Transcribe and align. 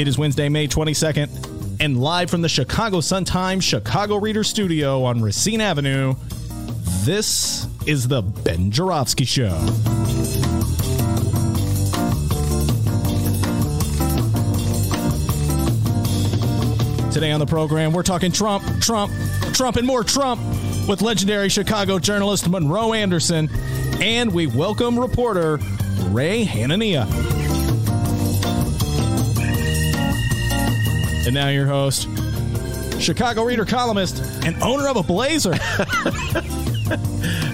It 0.00 0.08
is 0.08 0.16
Wednesday, 0.16 0.48
May 0.48 0.66
22nd, 0.66 1.76
and 1.78 2.00
live 2.00 2.30
from 2.30 2.40
the 2.40 2.48
Chicago 2.48 3.02
Sun-Times 3.02 3.62
Chicago 3.62 4.16
Reader 4.16 4.42
Studio 4.44 5.04
on 5.04 5.20
Racine 5.20 5.60
Avenue, 5.60 6.14
this 7.04 7.66
is 7.84 8.08
the 8.08 8.22
Ben 8.22 8.70
Joravsky 8.70 9.26
Show. 9.26 9.50
Today 17.12 17.30
on 17.30 17.38
the 17.38 17.46
program, 17.46 17.92
we're 17.92 18.02
talking 18.02 18.32
Trump, 18.32 18.64
Trump, 18.80 19.12
Trump, 19.52 19.76
and 19.76 19.86
more 19.86 20.02
Trump 20.02 20.40
with 20.88 21.02
legendary 21.02 21.50
Chicago 21.50 21.98
journalist 21.98 22.48
Monroe 22.48 22.94
Anderson, 22.94 23.50
and 24.00 24.32
we 24.32 24.46
welcome 24.46 24.98
reporter 24.98 25.58
Ray 26.08 26.46
Hanania. 26.46 27.49
And 31.26 31.34
now 31.34 31.48
your 31.48 31.66
host, 31.66 32.08
Chicago 32.98 33.44
Reader 33.44 33.64
columnist 33.64 34.22
and 34.44 34.60
owner 34.62 34.88
of 34.88 34.96
a 34.96 35.02
Blazer, 35.02 35.50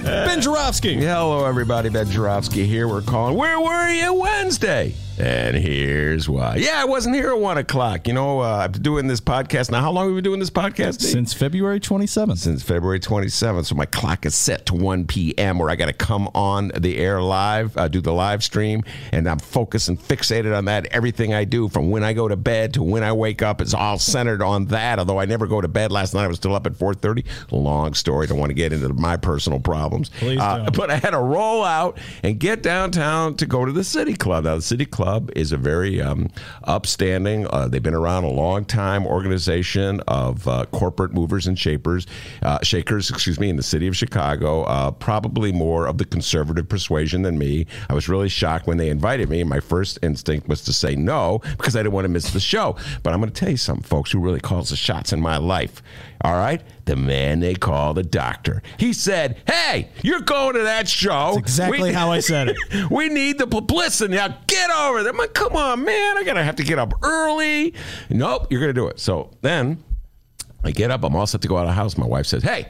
Ben 0.05 0.41
Joravsky. 0.41 0.95
Hello, 0.95 1.45
everybody. 1.45 1.89
Ben 1.89 2.09
Joravsky 2.11 2.65
here. 2.67 2.89
We're 2.89 3.03
calling. 3.03 3.37
Where 3.37 3.61
were 3.61 3.89
you 3.91 4.15
Wednesday? 4.15 4.95
And 5.19 5.57
here's 5.57 6.29
why. 6.29 6.57
Yeah, 6.57 6.81
I 6.81 6.85
wasn't 6.85 7.15
here 7.15 7.31
at 7.31 7.39
one 7.39 7.57
o'clock. 7.57 8.07
You 8.07 8.13
know, 8.13 8.41
uh, 8.41 8.57
I've 8.57 8.73
been 8.73 8.83
doing 8.83 9.07
this 9.07 9.21
podcast 9.21 9.71
now. 9.71 9.81
How 9.81 9.91
long 9.91 10.05
have 10.07 10.15
we 10.15 10.17
been 10.21 10.25
doing 10.25 10.41
this 10.41 10.51
podcast? 10.51 10.99
Dave? 10.99 11.09
Since 11.11 11.33
February 11.33 11.81
27th. 11.81 12.37
Since 12.37 12.63
February 12.63 13.01
27th. 13.01 13.65
So 13.65 13.75
my 13.75 13.87
clock 13.87 14.27
is 14.27 14.35
set 14.35 14.67
to 14.67 14.75
1 14.75 15.07
p.m. 15.07 15.59
where 15.59 15.71
I 15.71 15.77
got 15.77 15.87
to 15.87 15.95
come 15.95 16.29
on 16.35 16.71
the 16.77 16.99
air 16.99 17.23
live, 17.23 17.75
uh, 17.79 17.89
do 17.89 18.03
the 18.03 18.13
live 18.13 18.45
stream, 18.45 18.85
and 19.11 19.27
I'm 19.27 19.39
focused 19.39 19.89
and 19.89 19.99
fixated 19.99 20.55
on 20.57 20.67
that. 20.67 20.85
Everything 20.87 21.33
I 21.33 21.45
do 21.45 21.69
from 21.71 21.91
when 21.91 22.05
I 22.05 22.13
go 22.13 22.29
to 22.29 22.37
bed 22.37 22.75
to 22.75 22.83
when 22.83 23.03
I 23.03 23.13
wake 23.13 23.41
up 23.41 23.63
is 23.63 23.73
all 23.73 23.99
centered 23.99 24.43
on 24.43 24.67
that. 24.67 24.99
Although 24.99 25.19
I 25.19 25.25
never 25.25 25.47
go 25.47 25.63
to 25.63 25.69
bed 25.69 25.93
last 25.93 26.13
night, 26.13 26.25
I 26.25 26.29
was 26.29 26.37
still 26.37 26.55
up 26.55 26.67
at 26.67 26.75
4:30. 26.75 27.25
Long 27.51 27.95
story. 27.95 28.27
Don't 28.27 28.39
want 28.39 28.51
to 28.51 28.55
get 28.55 28.75
into 28.75 28.93
my 28.93 29.17
personal 29.17 29.61
problems. 29.61 30.11
Please 30.11 30.41
Uh, 30.41 30.69
but 30.75 30.91
I 30.91 30.97
had 30.97 31.11
to 31.11 31.19
roll 31.21 31.65
out 31.65 31.99
and 32.23 32.39
get 32.39 32.63
downtown 32.63 33.35
to 33.37 33.47
go 33.47 33.65
to 33.65 33.73
the 33.73 33.85
City 33.85 34.15
Club. 34.15 34.45
Now, 34.45 34.57
the 34.57 34.63
City 34.63 34.85
Club 34.85 35.06
is 35.35 35.53
a 35.53 35.57
very 35.57 36.01
um, 36.01 36.29
upstanding, 36.65 37.47
uh, 37.51 37.69
they've 37.69 37.83
been 37.83 37.95
around 37.95 38.25
a 38.25 38.31
long 38.31 38.65
time 38.65 39.07
organization 39.07 40.01
of 40.09 40.47
uh, 40.49 40.67
corporate 40.73 41.13
movers 41.13 41.47
and 41.47 41.59
shapers, 41.59 42.07
uh, 42.43 42.59
shakers, 42.63 43.11
excuse 43.11 43.39
me, 43.39 43.49
in 43.49 43.57
the 43.57 43.63
city 43.63 43.87
of 43.87 43.97
Chicago. 43.97 44.63
Uh, 44.63 44.91
probably 44.91 45.53
more 45.53 45.87
of 45.87 45.99
the 45.99 46.05
conservative 46.05 46.69
persuasion 46.69 47.23
than 47.23 47.39
me. 47.39 47.67
I 47.89 47.95
was 47.95 48.09
really 48.09 48.29
shocked 48.29 48.67
when 48.67 48.79
they 48.79 48.91
invited 48.91 49.29
me. 49.29 49.43
My 49.45 49.61
first 49.61 49.99
instinct 50.03 50.49
was 50.49 50.63
to 50.65 50.73
say 50.73 50.97
no 50.97 51.41
because 51.57 51.77
I 51.77 51.81
didn't 51.81 51.95
want 51.95 52.05
to 52.05 52.11
miss 52.11 52.33
the 52.33 52.41
show. 52.41 52.77
But 53.03 53.13
I'm 53.13 53.21
going 53.21 53.33
to 53.33 53.39
tell 53.39 53.51
you 53.51 53.57
something, 53.57 53.85
folks, 53.85 54.11
who 54.11 54.21
really 54.21 54.41
calls 54.41 54.71
the 54.71 54.77
shots 54.77 55.13
in 55.13 55.21
my 55.21 55.37
life. 55.37 55.83
All 56.23 56.35
right? 56.35 56.63
The 56.87 56.97
man 56.97 57.41
they 57.41 57.55
call 57.55 57.95
the 57.95 58.03
doctor. 58.03 58.63
He 58.79 58.93
said, 58.93 59.43
Hey, 59.47 59.91
you're 60.03 60.21
going 60.21 60.55
to 60.55 60.63
that 60.63 60.89
show. 60.89 61.27
That's 61.35 61.37
exactly 61.39 61.83
We- 61.83 61.93
how 61.93 62.13
I 62.13 62.21
said 62.21 62.49
it. 62.51 62.57
we 62.91 63.09
need 63.09 63.39
the 63.39 63.47
publicity. 63.47 64.15
Now 64.15 64.39
get 64.47 64.71
over 64.71 65.03
there. 65.03 65.13
I'm 65.13 65.19
like, 65.19 65.35
come 65.35 65.55
on, 65.57 65.85
man. 65.85 66.17
I 66.17 66.23
gotta 66.25 66.45
have 66.45 66.57
to 66.57 66.65
get 66.65 66.79
up 66.79 66.95
early. 67.03 67.75
Nope, 68.09 68.47
you're 68.51 68.61
gonna 68.61 68.73
do 68.73 68.87
it. 68.87 68.99
So 69.01 69.31
then 69.43 69.83
I 70.65 70.71
get 70.71 70.91
up. 70.91 71.05
I'm 71.05 71.15
all 71.17 71.27
set 71.27 71.43
to 71.43 71.49
go 71.49 71.57
out 71.59 71.63
of 71.65 71.69
the 71.69 71.73
house. 71.75 71.99
My 71.99 72.07
wife 72.07 72.27
says, 72.27 72.43
Hey, 72.45 72.69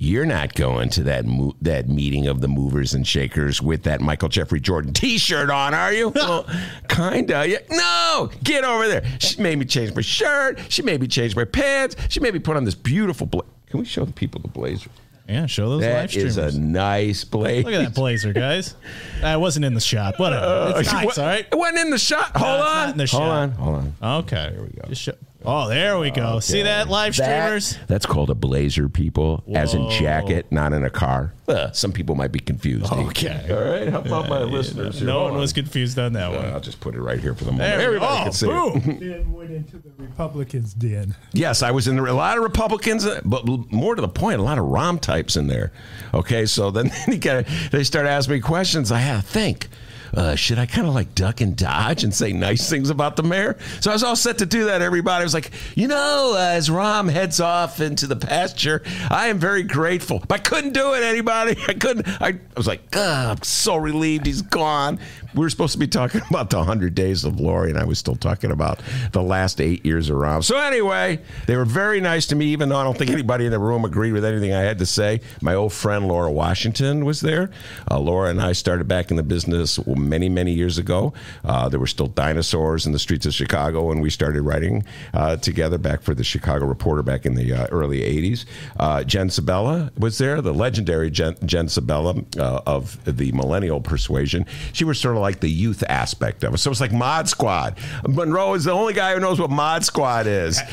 you're 0.00 0.26
not 0.26 0.54
going 0.54 0.88
to 0.90 1.02
that 1.04 1.26
mo- 1.26 1.56
that 1.60 1.88
meeting 1.88 2.28
of 2.28 2.40
the 2.40 2.46
movers 2.48 2.94
and 2.94 3.06
shakers 3.06 3.60
with 3.60 3.82
that 3.82 4.00
Michael 4.00 4.28
Jeffrey 4.28 4.60
Jordan 4.60 4.92
T-shirt 4.92 5.50
on, 5.50 5.74
are 5.74 5.92
you? 5.92 6.08
well, 6.14 6.46
kinda. 6.88 7.46
Yeah. 7.48 7.58
No, 7.70 8.30
get 8.44 8.62
over 8.64 8.86
there. 8.86 9.04
She 9.18 9.40
made 9.42 9.58
me 9.58 9.64
change 9.64 9.94
my 9.94 10.02
shirt. 10.02 10.60
She 10.68 10.82
made 10.82 11.00
me 11.00 11.08
change 11.08 11.34
my 11.34 11.44
pants. 11.44 11.96
She 12.08 12.20
made 12.20 12.32
me 12.32 12.40
put 12.40 12.56
on 12.56 12.64
this 12.64 12.74
beautiful. 12.76 13.26
Bla- 13.26 13.42
Can 13.66 13.80
we 13.80 13.86
show 13.86 14.04
the 14.04 14.12
people 14.12 14.40
the 14.40 14.48
blazer? 14.48 14.90
Yeah, 15.28 15.44
show 15.44 15.68
those 15.68 15.82
live 15.82 15.90
That 15.92 16.10
streamers. 16.10 16.38
is 16.38 16.54
a 16.54 16.58
nice 16.58 17.22
blazer. 17.24 17.68
Look 17.68 17.74
at 17.78 17.84
that 17.84 17.94
blazer, 17.94 18.32
guys. 18.32 18.76
I 19.22 19.36
wasn't 19.36 19.66
in 19.66 19.74
the 19.74 19.80
shot. 19.80 20.18
Whatever. 20.18 20.46
Uh, 20.46 20.78
it's 20.78 20.90
nice, 20.92 21.04
What- 21.04 21.18
all 21.18 21.26
right? 21.26 21.46
It 21.52 21.54
wasn't 21.54 21.80
in 21.80 21.90
the 21.90 21.98
shot. 21.98 22.32
No, 22.34 22.40
Hold 22.46 22.60
it's 22.60 22.66
on. 22.70 22.76
not 22.76 22.88
in 22.92 22.96
the 22.98 23.06
hold 23.06 23.10
shot. 23.10 23.30
on. 23.30 23.50
Hold 23.50 23.76
on. 24.00 24.18
Okay. 24.20 24.50
There 24.54 24.62
we 24.62 24.68
go. 24.80 24.88
Just 24.88 25.02
show- 25.02 25.12
oh, 25.44 25.68
there 25.68 25.98
we 25.98 26.10
go. 26.10 26.40
See 26.40 26.62
that, 26.62 26.88
live 26.88 27.16
That- 27.16 27.24
streamers? 27.58 27.78
that's 27.86 28.06
called 28.06 28.30
a 28.30 28.34
blazer, 28.34 28.88
people, 28.88 29.42
as 29.54 29.74
in 29.74 29.88
jacket, 29.90 30.46
not 30.50 30.72
in 30.72 30.84
a 30.84 30.90
car. 30.90 31.32
Uh, 31.48 31.70
some 31.72 31.92
people 31.92 32.14
might 32.14 32.32
be 32.32 32.38
confused. 32.38 32.92
Okay. 32.92 33.46
All 33.50 33.70
right. 33.72 33.88
How 33.88 34.00
about 34.00 34.28
my 34.28 34.42
listeners? 34.42 34.98
here? 34.98 35.06
No 35.06 35.20
Hold 35.20 35.30
one 35.32 35.40
was 35.40 35.52
confused 35.54 35.98
on 35.98 36.12
that 36.12 36.26
on. 36.30 36.34
one. 36.36 36.44
I'll 36.46 36.60
just 36.60 36.80
put 36.80 36.94
it 36.94 37.00
right 37.00 37.18
here 37.18 37.34
for 37.34 37.44
the 37.44 37.52
moment. 37.52 37.78
There 37.78 37.90
we 37.92 37.98
go. 37.98 38.04
Everybody 38.04 38.20
Oh, 38.20 38.24
can 38.24 38.32
see 38.32 38.46
it. 38.46 38.50
boom. 38.84 38.98
then 39.08 39.32
went 39.32 39.50
into 39.52 39.78
the 39.78 39.90
Republicans' 39.96 40.74
den. 40.74 41.14
Yes, 41.32 41.62
I 41.62 41.70
was 41.70 41.88
in 41.88 41.98
a 41.98 42.12
lot 42.12 42.36
of 42.36 42.42
Republicans, 42.44 43.06
uh, 43.06 43.20
but 43.24 43.46
more 43.72 43.94
to 43.94 44.02
the 44.02 44.08
point, 44.08 44.40
a 44.40 44.42
lot 44.42 44.58
of 44.58 44.66
Rahm 44.66 45.00
types 45.00 45.36
in 45.36 45.46
there. 45.46 45.72
Okay, 46.12 46.44
so 46.44 46.70
then 46.70 46.90
he 47.06 47.16
got, 47.16 47.46
they 47.70 47.82
start 47.84 48.06
asking 48.06 48.34
me 48.34 48.40
questions. 48.40 48.92
I 48.92 48.98
had 48.98 49.22
to 49.22 49.26
think. 49.26 49.68
Uh, 50.14 50.34
should 50.34 50.58
I 50.58 50.66
kind 50.66 50.86
of 50.86 50.94
like 50.94 51.14
duck 51.14 51.40
and 51.40 51.56
dodge 51.56 52.04
and 52.04 52.14
say 52.14 52.32
nice 52.32 52.68
things 52.68 52.90
about 52.90 53.16
the 53.16 53.22
mayor? 53.22 53.56
So 53.80 53.90
I 53.90 53.94
was 53.94 54.02
all 54.02 54.16
set 54.16 54.38
to 54.38 54.46
do 54.46 54.66
that. 54.66 54.82
Everybody 54.82 55.24
was 55.24 55.34
like, 55.34 55.50
you 55.74 55.88
know, 55.88 56.34
uh, 56.36 56.40
as 56.40 56.68
Rahm 56.68 57.10
heads 57.10 57.40
off 57.40 57.80
into 57.80 58.06
the 58.06 58.16
pasture, 58.16 58.82
I 59.10 59.28
am 59.28 59.38
very 59.38 59.62
grateful. 59.62 60.22
But 60.26 60.40
I 60.40 60.42
couldn't 60.42 60.72
do 60.72 60.94
it. 60.94 61.02
Anybody? 61.02 61.56
I 61.68 61.74
couldn't. 61.74 62.08
I, 62.20 62.28
I 62.28 62.38
was 62.56 62.66
like, 62.66 62.82
"Ugh, 62.96 63.36
I'm 63.38 63.42
so 63.42 63.76
relieved 63.76 64.26
he's 64.26 64.42
gone. 64.42 64.98
We 65.34 65.40
were 65.40 65.50
supposed 65.50 65.72
to 65.74 65.78
be 65.78 65.86
talking 65.86 66.22
about 66.30 66.50
the 66.50 66.56
100 66.56 66.94
days 66.94 67.24
of 67.24 67.38
Lori, 67.38 67.70
and 67.70 67.78
I 67.78 67.84
was 67.84 67.98
still 67.98 68.16
talking 68.16 68.50
about 68.50 68.80
the 69.12 69.22
last 69.22 69.60
eight 69.60 69.84
years 69.84 70.10
of 70.10 70.16
Rahm. 70.16 70.42
So 70.42 70.56
anyway, 70.56 71.20
they 71.46 71.56
were 71.56 71.64
very 71.64 72.00
nice 72.00 72.26
to 72.28 72.34
me, 72.36 72.46
even 72.46 72.68
though 72.68 72.76
I 72.76 72.84
don't 72.84 72.96
think 72.96 73.10
anybody 73.10 73.44
in 73.44 73.52
the 73.52 73.58
room 73.58 73.84
agreed 73.84 74.12
with 74.12 74.24
anything 74.24 74.52
I 74.52 74.62
had 74.62 74.78
to 74.78 74.86
say. 74.86 75.20
My 75.42 75.54
old 75.54 75.72
friend 75.72 76.08
Laura 76.08 76.30
Washington 76.30 77.04
was 77.04 77.20
there. 77.20 77.50
Uh, 77.90 77.98
Laura 77.98 78.30
and 78.30 78.40
I 78.40 78.52
started 78.52 78.88
back 78.88 79.10
in 79.10 79.16
the 79.16 79.22
business 79.22 79.78
many, 79.98 80.28
many 80.28 80.52
years 80.52 80.78
ago. 80.78 81.12
Uh, 81.44 81.68
there 81.68 81.80
were 81.80 81.86
still 81.86 82.06
dinosaurs 82.06 82.86
in 82.86 82.92
the 82.92 82.98
streets 82.98 83.26
of 83.26 83.34
Chicago, 83.34 83.90
and 83.90 84.00
we 84.00 84.10
started 84.10 84.42
writing 84.42 84.84
uh, 85.14 85.36
together 85.36 85.78
back 85.78 86.02
for 86.02 86.14
the 86.14 86.24
Chicago 86.24 86.66
Reporter 86.66 87.02
back 87.02 87.26
in 87.26 87.34
the 87.34 87.52
uh, 87.52 87.66
early 87.70 88.00
80s. 88.00 88.44
Uh, 88.78 89.02
Jen 89.04 89.30
Sabella 89.30 89.90
was 89.98 90.18
there, 90.18 90.40
the 90.40 90.54
legendary 90.54 91.10
Jen, 91.10 91.36
Jen 91.44 91.68
Sabella 91.68 92.14
uh, 92.38 92.60
of 92.66 93.02
the 93.04 93.32
millennial 93.32 93.80
persuasion. 93.80 94.46
She 94.72 94.84
was 94.84 95.00
sort 95.00 95.16
of 95.16 95.22
like 95.22 95.40
the 95.40 95.50
youth 95.50 95.82
aspect 95.88 96.44
of 96.44 96.54
it. 96.54 96.58
So 96.58 96.70
it's 96.70 96.80
like 96.80 96.92
Mod 96.92 97.28
Squad. 97.28 97.78
Monroe 98.06 98.54
is 98.54 98.64
the 98.64 98.72
only 98.72 98.92
guy 98.94 99.14
who 99.14 99.20
knows 99.20 99.40
what 99.40 99.50
Mod 99.50 99.84
Squad 99.84 100.26
is. 100.26 100.60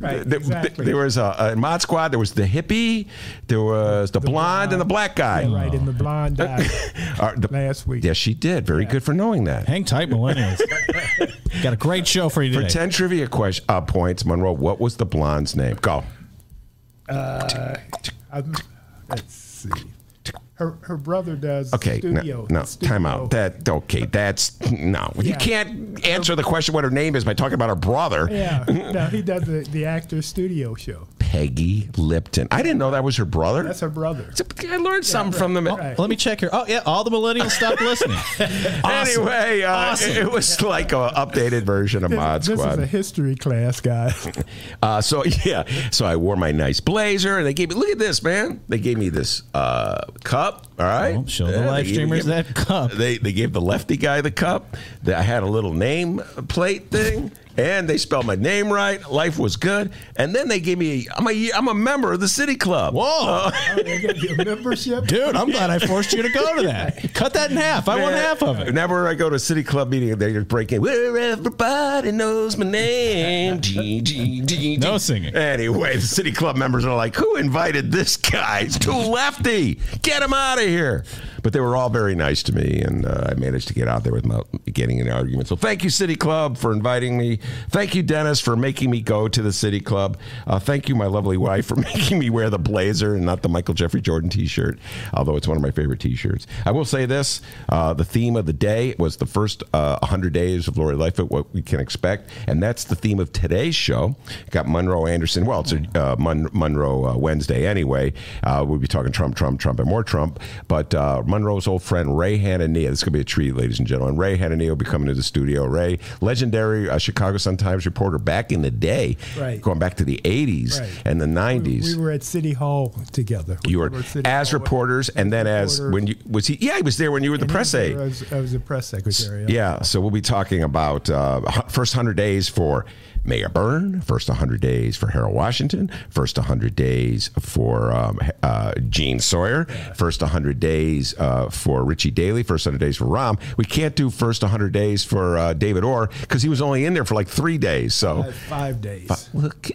Right, 0.00 0.22
There- 0.24 0.38
exactly. 0.38 0.84
There 0.84 0.96
was 0.96 1.16
a, 1.16 1.34
a 1.38 1.56
Mod 1.56 1.82
Squad, 1.82 2.12
there 2.12 2.18
was 2.18 2.32
the 2.32 2.42
hippie, 2.46 3.06
there 3.48 3.60
was 3.62 4.10
the, 4.10 4.20
blonde, 4.20 4.72
and 4.72 4.80
the 4.80 4.84
black 4.84 5.16
guy. 5.16 5.42
Yeah, 5.42 5.54
right 5.54 5.72
in 5.74 5.84
the 5.84 5.92
blind 5.92 6.36
died 6.36 6.66
Uh, 7.18 7.32
the- 7.36 7.48
last 7.50 7.86
week. 7.86 8.04
Yes, 8.04 8.16
she 8.16 8.34
did. 8.34 8.47
Very 8.56 8.84
good 8.84 9.02
for 9.02 9.12
knowing 9.14 9.44
that. 9.44 9.66
Hang 9.68 9.84
tight, 9.84 10.08
millennials. 10.10 10.60
Got 11.62 11.72
a 11.72 11.76
great 11.76 12.06
show 12.06 12.28
for 12.28 12.42
you 12.42 12.52
For 12.54 12.60
today. 12.62 12.72
10 12.72 12.90
trivia 12.90 13.26
question, 13.28 13.64
uh, 13.68 13.80
points, 13.80 14.24
Monroe, 14.24 14.52
what 14.52 14.80
was 14.80 14.96
the 14.96 15.06
blonde's 15.06 15.54
name? 15.56 15.76
Go. 15.80 16.04
Um, 17.08 18.54
let's 19.08 19.34
see. 19.34 19.70
Her 20.54 20.76
her 20.82 20.96
brother 20.96 21.36
does 21.36 21.72
Okay, 21.72 22.00
no, 22.02 22.18
studio. 22.18 22.46
no, 22.50 22.64
studio. 22.64 22.88
time 22.88 23.06
out. 23.06 23.30
That 23.30 23.68
okay? 23.68 24.06
That's 24.06 24.60
no. 24.72 25.12
You 25.20 25.34
can't 25.36 26.04
answer 26.04 26.34
the 26.34 26.42
question 26.42 26.74
what 26.74 26.82
her 26.82 26.90
name 26.90 27.14
is 27.14 27.24
by 27.24 27.32
talking 27.34 27.54
about 27.54 27.68
her 27.68 27.76
brother, 27.76 28.28
Yeah, 28.28 28.64
no, 28.92 29.06
he 29.06 29.22
does 29.32 29.42
the, 29.44 29.60
the 29.70 29.84
actor 29.86 30.20
studio 30.20 30.74
show. 30.74 31.06
Peggy 31.28 31.90
Lipton. 31.98 32.48
I 32.50 32.62
didn't 32.62 32.78
know 32.78 32.90
that 32.92 33.04
was 33.04 33.18
her 33.18 33.26
brother. 33.26 33.62
That's 33.62 33.80
her 33.80 33.90
brother. 33.90 34.30
I 34.66 34.76
learned 34.78 35.04
something 35.04 35.38
from 35.38 35.52
them. 35.52 35.66
right. 35.68 35.98
Let 35.98 36.08
me 36.08 36.16
check 36.16 36.40
here. 36.40 36.48
Oh, 36.52 36.64
yeah, 36.66 36.80
all 36.86 37.04
the 37.04 37.10
millennials 37.10 37.50
stopped 37.50 37.82
listening. 37.82 38.16
Awesome. 38.16 38.78
Anyway, 39.28 39.62
uh, 39.62 39.72
Awesome. 39.72 40.10
it, 40.10 40.16
it 40.18 40.30
was 40.32 40.60
like 40.62 40.92
an 40.92 41.10
updated 41.10 41.62
version 41.64 42.02
of 42.04 42.10
Mod 42.10 42.40
This, 42.40 42.48
this 42.48 42.58
is 42.58 42.62
Squad. 42.64 42.78
a 42.78 42.86
history 42.86 43.34
class, 43.36 43.80
guys. 43.80 44.26
Uh, 44.82 45.00
so 45.00 45.24
yeah, 45.44 45.64
so 45.90 46.06
I 46.06 46.16
wore 46.16 46.36
my 46.36 46.52
nice 46.52 46.78
blazer, 46.80 47.36
and 47.38 47.46
they 47.46 47.52
gave 47.52 47.68
me 47.70 47.74
look 47.74 47.88
at 47.90 47.98
this, 47.98 48.22
man. 48.22 48.60
They 48.68 48.78
gave 48.78 48.96
me 48.96 49.08
this 49.08 49.42
uh, 49.54 50.02
cup. 50.24 50.66
All 50.78 50.86
right, 50.86 51.14
Well, 51.16 51.26
show 51.26 51.46
the 51.50 51.60
live 51.66 51.86
streamers 51.88 52.24
gave- 52.26 52.46
that 52.46 52.54
cup. 52.66 52.92
They 52.92 53.18
they 53.18 53.32
gave 53.32 53.52
the 53.52 53.60
lefty 53.60 53.96
guy 53.96 54.20
the 54.20 54.30
cup. 54.30 54.76
They- 55.02 55.14
I 55.14 55.22
had 55.22 55.42
a 55.42 55.46
little 55.46 55.72
name 55.72 56.18
plate 56.48 56.90
thing, 56.90 57.32
and 57.58 57.88
they 57.88 57.98
spelled 57.98 58.24
my 58.24 58.36
name 58.36 58.72
right. 58.72 59.04
Life 59.10 59.38
was 59.38 59.56
good, 59.56 59.92
and 60.16 60.34
then 60.34 60.48
they 60.48 60.60
gave 60.60 60.78
me. 60.78 61.08
I'm 61.16 61.26
a 61.26 61.50
I'm 61.52 61.68
a 61.68 61.74
member 61.74 62.12
of 62.12 62.20
the 62.20 62.28
City 62.28 62.54
Club. 62.54 62.94
Whoa. 62.94 63.02
Uh, 63.02 63.50
got 64.00 64.46
membership. 64.46 65.04
Dude, 65.06 65.34
I'm 65.34 65.50
glad 65.50 65.68
I 65.68 65.78
forced 65.80 66.12
you 66.12 66.22
to 66.22 66.30
go 66.30 66.56
to 66.56 66.62
that. 66.68 67.12
Cut 67.14 67.34
that 67.34 67.50
in 67.50 67.56
half. 67.56 67.88
I 67.88 68.00
want 68.00 68.14
Man, 68.14 68.24
half 68.24 68.42
of 68.42 68.60
it. 68.60 68.66
Whenever 68.66 69.08
I 69.08 69.14
go 69.14 69.28
to 69.28 69.34
a 69.34 69.40
city 69.40 69.64
club 69.64 69.90
meeting, 69.90 70.16
they 70.16 70.32
just 70.32 70.46
break 70.48 70.72
in. 70.72 70.80
Where 70.80 71.18
everybody 71.18 72.12
knows 72.12 72.56
my 72.56 72.66
name. 72.66 73.60
G, 73.60 74.00
G, 74.02 74.40
G, 74.42 74.76
No 74.76 74.98
singing. 74.98 75.34
Anyway, 75.34 75.96
the 75.96 76.02
city 76.02 76.30
club 76.30 76.56
members 76.56 76.84
are 76.84 76.94
like, 76.96 77.16
"Who 77.16 77.36
invited 77.36 77.90
this 77.90 78.16
guy? 78.16 78.64
He's 78.64 78.78
too 78.78 78.92
lefty. 78.92 79.80
Get 80.02 80.22
him 80.22 80.32
out 80.32 80.58
of 80.58 80.64
here." 80.64 81.04
But 81.42 81.52
they 81.52 81.60
were 81.60 81.76
all 81.76 81.90
very 81.90 82.14
nice 82.14 82.42
to 82.44 82.54
me, 82.54 82.82
and 82.82 83.06
uh, 83.06 83.28
I 83.30 83.34
managed 83.34 83.68
to 83.68 83.74
get 83.74 83.88
out 83.88 84.04
there 84.04 84.12
without 84.12 84.48
getting 84.72 84.98
in 84.98 85.06
an 85.06 85.12
argument. 85.12 85.48
So 85.48 85.56
thank 85.56 85.84
you, 85.84 85.90
City 85.90 86.16
Club, 86.16 86.56
for 86.56 86.72
inviting 86.72 87.16
me. 87.16 87.38
Thank 87.70 87.94
you, 87.94 88.02
Dennis, 88.02 88.40
for 88.40 88.56
making 88.56 88.90
me 88.90 89.00
go 89.00 89.28
to 89.28 89.42
the 89.42 89.52
City 89.52 89.80
Club. 89.80 90.18
Uh, 90.46 90.58
thank 90.58 90.88
you, 90.88 90.94
my 90.94 91.06
lovely 91.06 91.36
wife, 91.36 91.66
for 91.66 91.76
making 91.94 92.18
me 92.18 92.30
wear 92.30 92.50
the 92.50 92.58
blazer 92.58 93.14
and 93.14 93.24
not 93.24 93.42
the 93.42 93.48
Michael 93.48 93.74
Jeffrey 93.74 94.00
Jordan 94.00 94.30
T-shirt, 94.30 94.78
although 95.14 95.36
it's 95.36 95.48
one 95.48 95.56
of 95.56 95.62
my 95.62 95.70
favorite 95.70 96.00
T-shirts. 96.00 96.46
I 96.66 96.70
will 96.72 96.84
say 96.84 97.06
this: 97.06 97.40
uh, 97.68 97.94
the 97.94 98.04
theme 98.04 98.36
of 98.36 98.46
the 98.46 98.52
day 98.52 98.94
was 98.98 99.16
the 99.18 99.26
first 99.26 99.62
uh, 99.72 99.98
100 100.00 100.32
days 100.32 100.68
of 100.68 100.76
Lori 100.76 100.96
Lightfoot, 100.96 101.30
what 101.30 101.52
we 101.54 101.62
can 101.62 101.80
expect, 101.80 102.30
and 102.46 102.62
that's 102.62 102.84
the 102.84 102.94
theme 102.94 103.20
of 103.20 103.32
today's 103.32 103.74
show. 103.74 104.16
Got 104.50 104.68
Monroe 104.68 105.06
Anderson. 105.06 105.46
Well, 105.46 105.60
it's 105.60 105.72
a 105.72 105.86
uh, 105.94 106.16
Mon- 106.18 106.48
Monroe 106.52 107.06
uh, 107.06 107.16
Wednesday 107.16 107.66
anyway. 107.66 108.12
Uh, 108.42 108.64
we'll 108.66 108.78
be 108.78 108.86
talking 108.86 109.12
Trump, 109.12 109.36
Trump, 109.36 109.60
Trump, 109.60 109.78
and 109.78 109.88
more 109.88 110.02
Trump. 110.02 110.40
But 110.66 110.94
uh, 110.94 111.22
Monroe's 111.28 111.66
old 111.68 111.82
friend 111.82 112.16
Ray 112.16 112.38
Hanania. 112.38 112.88
This 112.88 113.00
is 113.00 113.04
going 113.04 113.12
to 113.12 113.18
be 113.18 113.20
a 113.20 113.24
treat, 113.24 113.54
ladies 113.54 113.78
and 113.78 113.86
gentlemen. 113.86 114.16
Ray 114.16 114.38
Hanania 114.38 114.68
will 114.70 114.76
be 114.76 114.84
coming 114.86 115.08
to 115.08 115.14
the 115.14 115.22
studio. 115.22 115.64
Ray, 115.66 115.98
legendary 116.20 116.88
uh, 116.88 116.96
Chicago 116.98 117.36
Sun 117.36 117.58
Times 117.58 117.84
reporter 117.84 118.18
back 118.18 118.50
in 118.50 118.62
the 118.62 118.70
day, 118.70 119.16
Right. 119.38 119.60
going 119.60 119.78
back 119.78 119.96
to 119.96 120.04
the 120.04 120.20
80s 120.24 120.80
Right. 120.80 120.90
and 121.04 121.20
the 121.20 121.26
90s. 121.26 121.84
We 121.84 121.96
were 122.02 122.10
at 122.10 122.22
City 122.22 122.54
Hall 122.54 122.94
together. 123.12 123.58
We 123.66 123.72
you 123.72 123.78
were 123.80 124.02
City 124.02 124.26
as 124.28 124.50
Hall 124.50 124.58
reporters, 124.60 125.08
and 125.10 125.32
then 125.32 125.46
as 125.46 125.80
when 125.80 126.06
you 126.06 126.16
was 126.28 126.46
he? 126.46 126.56
Yeah, 126.60 126.76
he 126.76 126.82
was 126.82 126.96
there 126.96 127.12
when 127.12 127.22
you 127.22 127.30
were 127.30 127.36
the 127.38 127.42
And 127.42 127.50
press 127.52 127.74
aide. 127.74 127.96
was 127.96 128.24
I 128.32 128.40
was 128.40 128.52
the 128.52 128.60
press 128.60 128.86
secretary. 128.86 129.46
Yeah, 129.48 129.82
so 129.82 130.00
we'll 130.00 130.10
be 130.10 130.20
talking 130.22 130.62
about 130.62 131.10
uh, 131.10 131.40
first 131.68 131.94
100 131.94 132.16
days 132.16 132.48
for 132.48 132.86
Mayor 133.24 133.48
Byrne, 133.48 134.00
first 134.00 134.28
100 134.28 134.60
days 134.60 134.96
for 134.96 135.08
Harold 135.08 135.34
Washington, 135.34 135.90
first 136.10 136.36
100 136.36 136.74
days 136.74 137.30
for 137.40 137.92
um, 137.92 138.18
uh, 138.42 138.72
Gene 138.88 139.20
Sawyer, 139.20 139.64
first 139.94 140.20
100 140.20 140.60
days 140.60 141.14
uh, 141.18 141.50
for 141.50 141.84
Richie 141.84 142.10
Daley, 142.10 142.42
first 142.42 142.66
100 142.66 142.78
days 142.78 142.96
for 142.96 143.04
Rahm. 143.04 143.40
We 143.56 143.64
can't 143.64 143.94
do 143.94 144.10
first 144.10 144.42
100 144.42 144.72
days 144.72 145.04
for 145.04 145.36
uh, 145.36 145.52
David 145.52 145.84
Orr 145.84 146.08
because 146.22 146.42
he 146.42 146.48
was 146.48 146.60
only 146.60 146.84
in 146.84 146.94
there 146.94 147.04
for 147.04 147.14
like 147.14 147.28
three 147.28 147.58
days. 147.58 147.94
So. 147.94 148.20
Uh, 148.20 148.32
Five 148.32 148.80
days. 148.80 149.28
Look, 149.34 149.70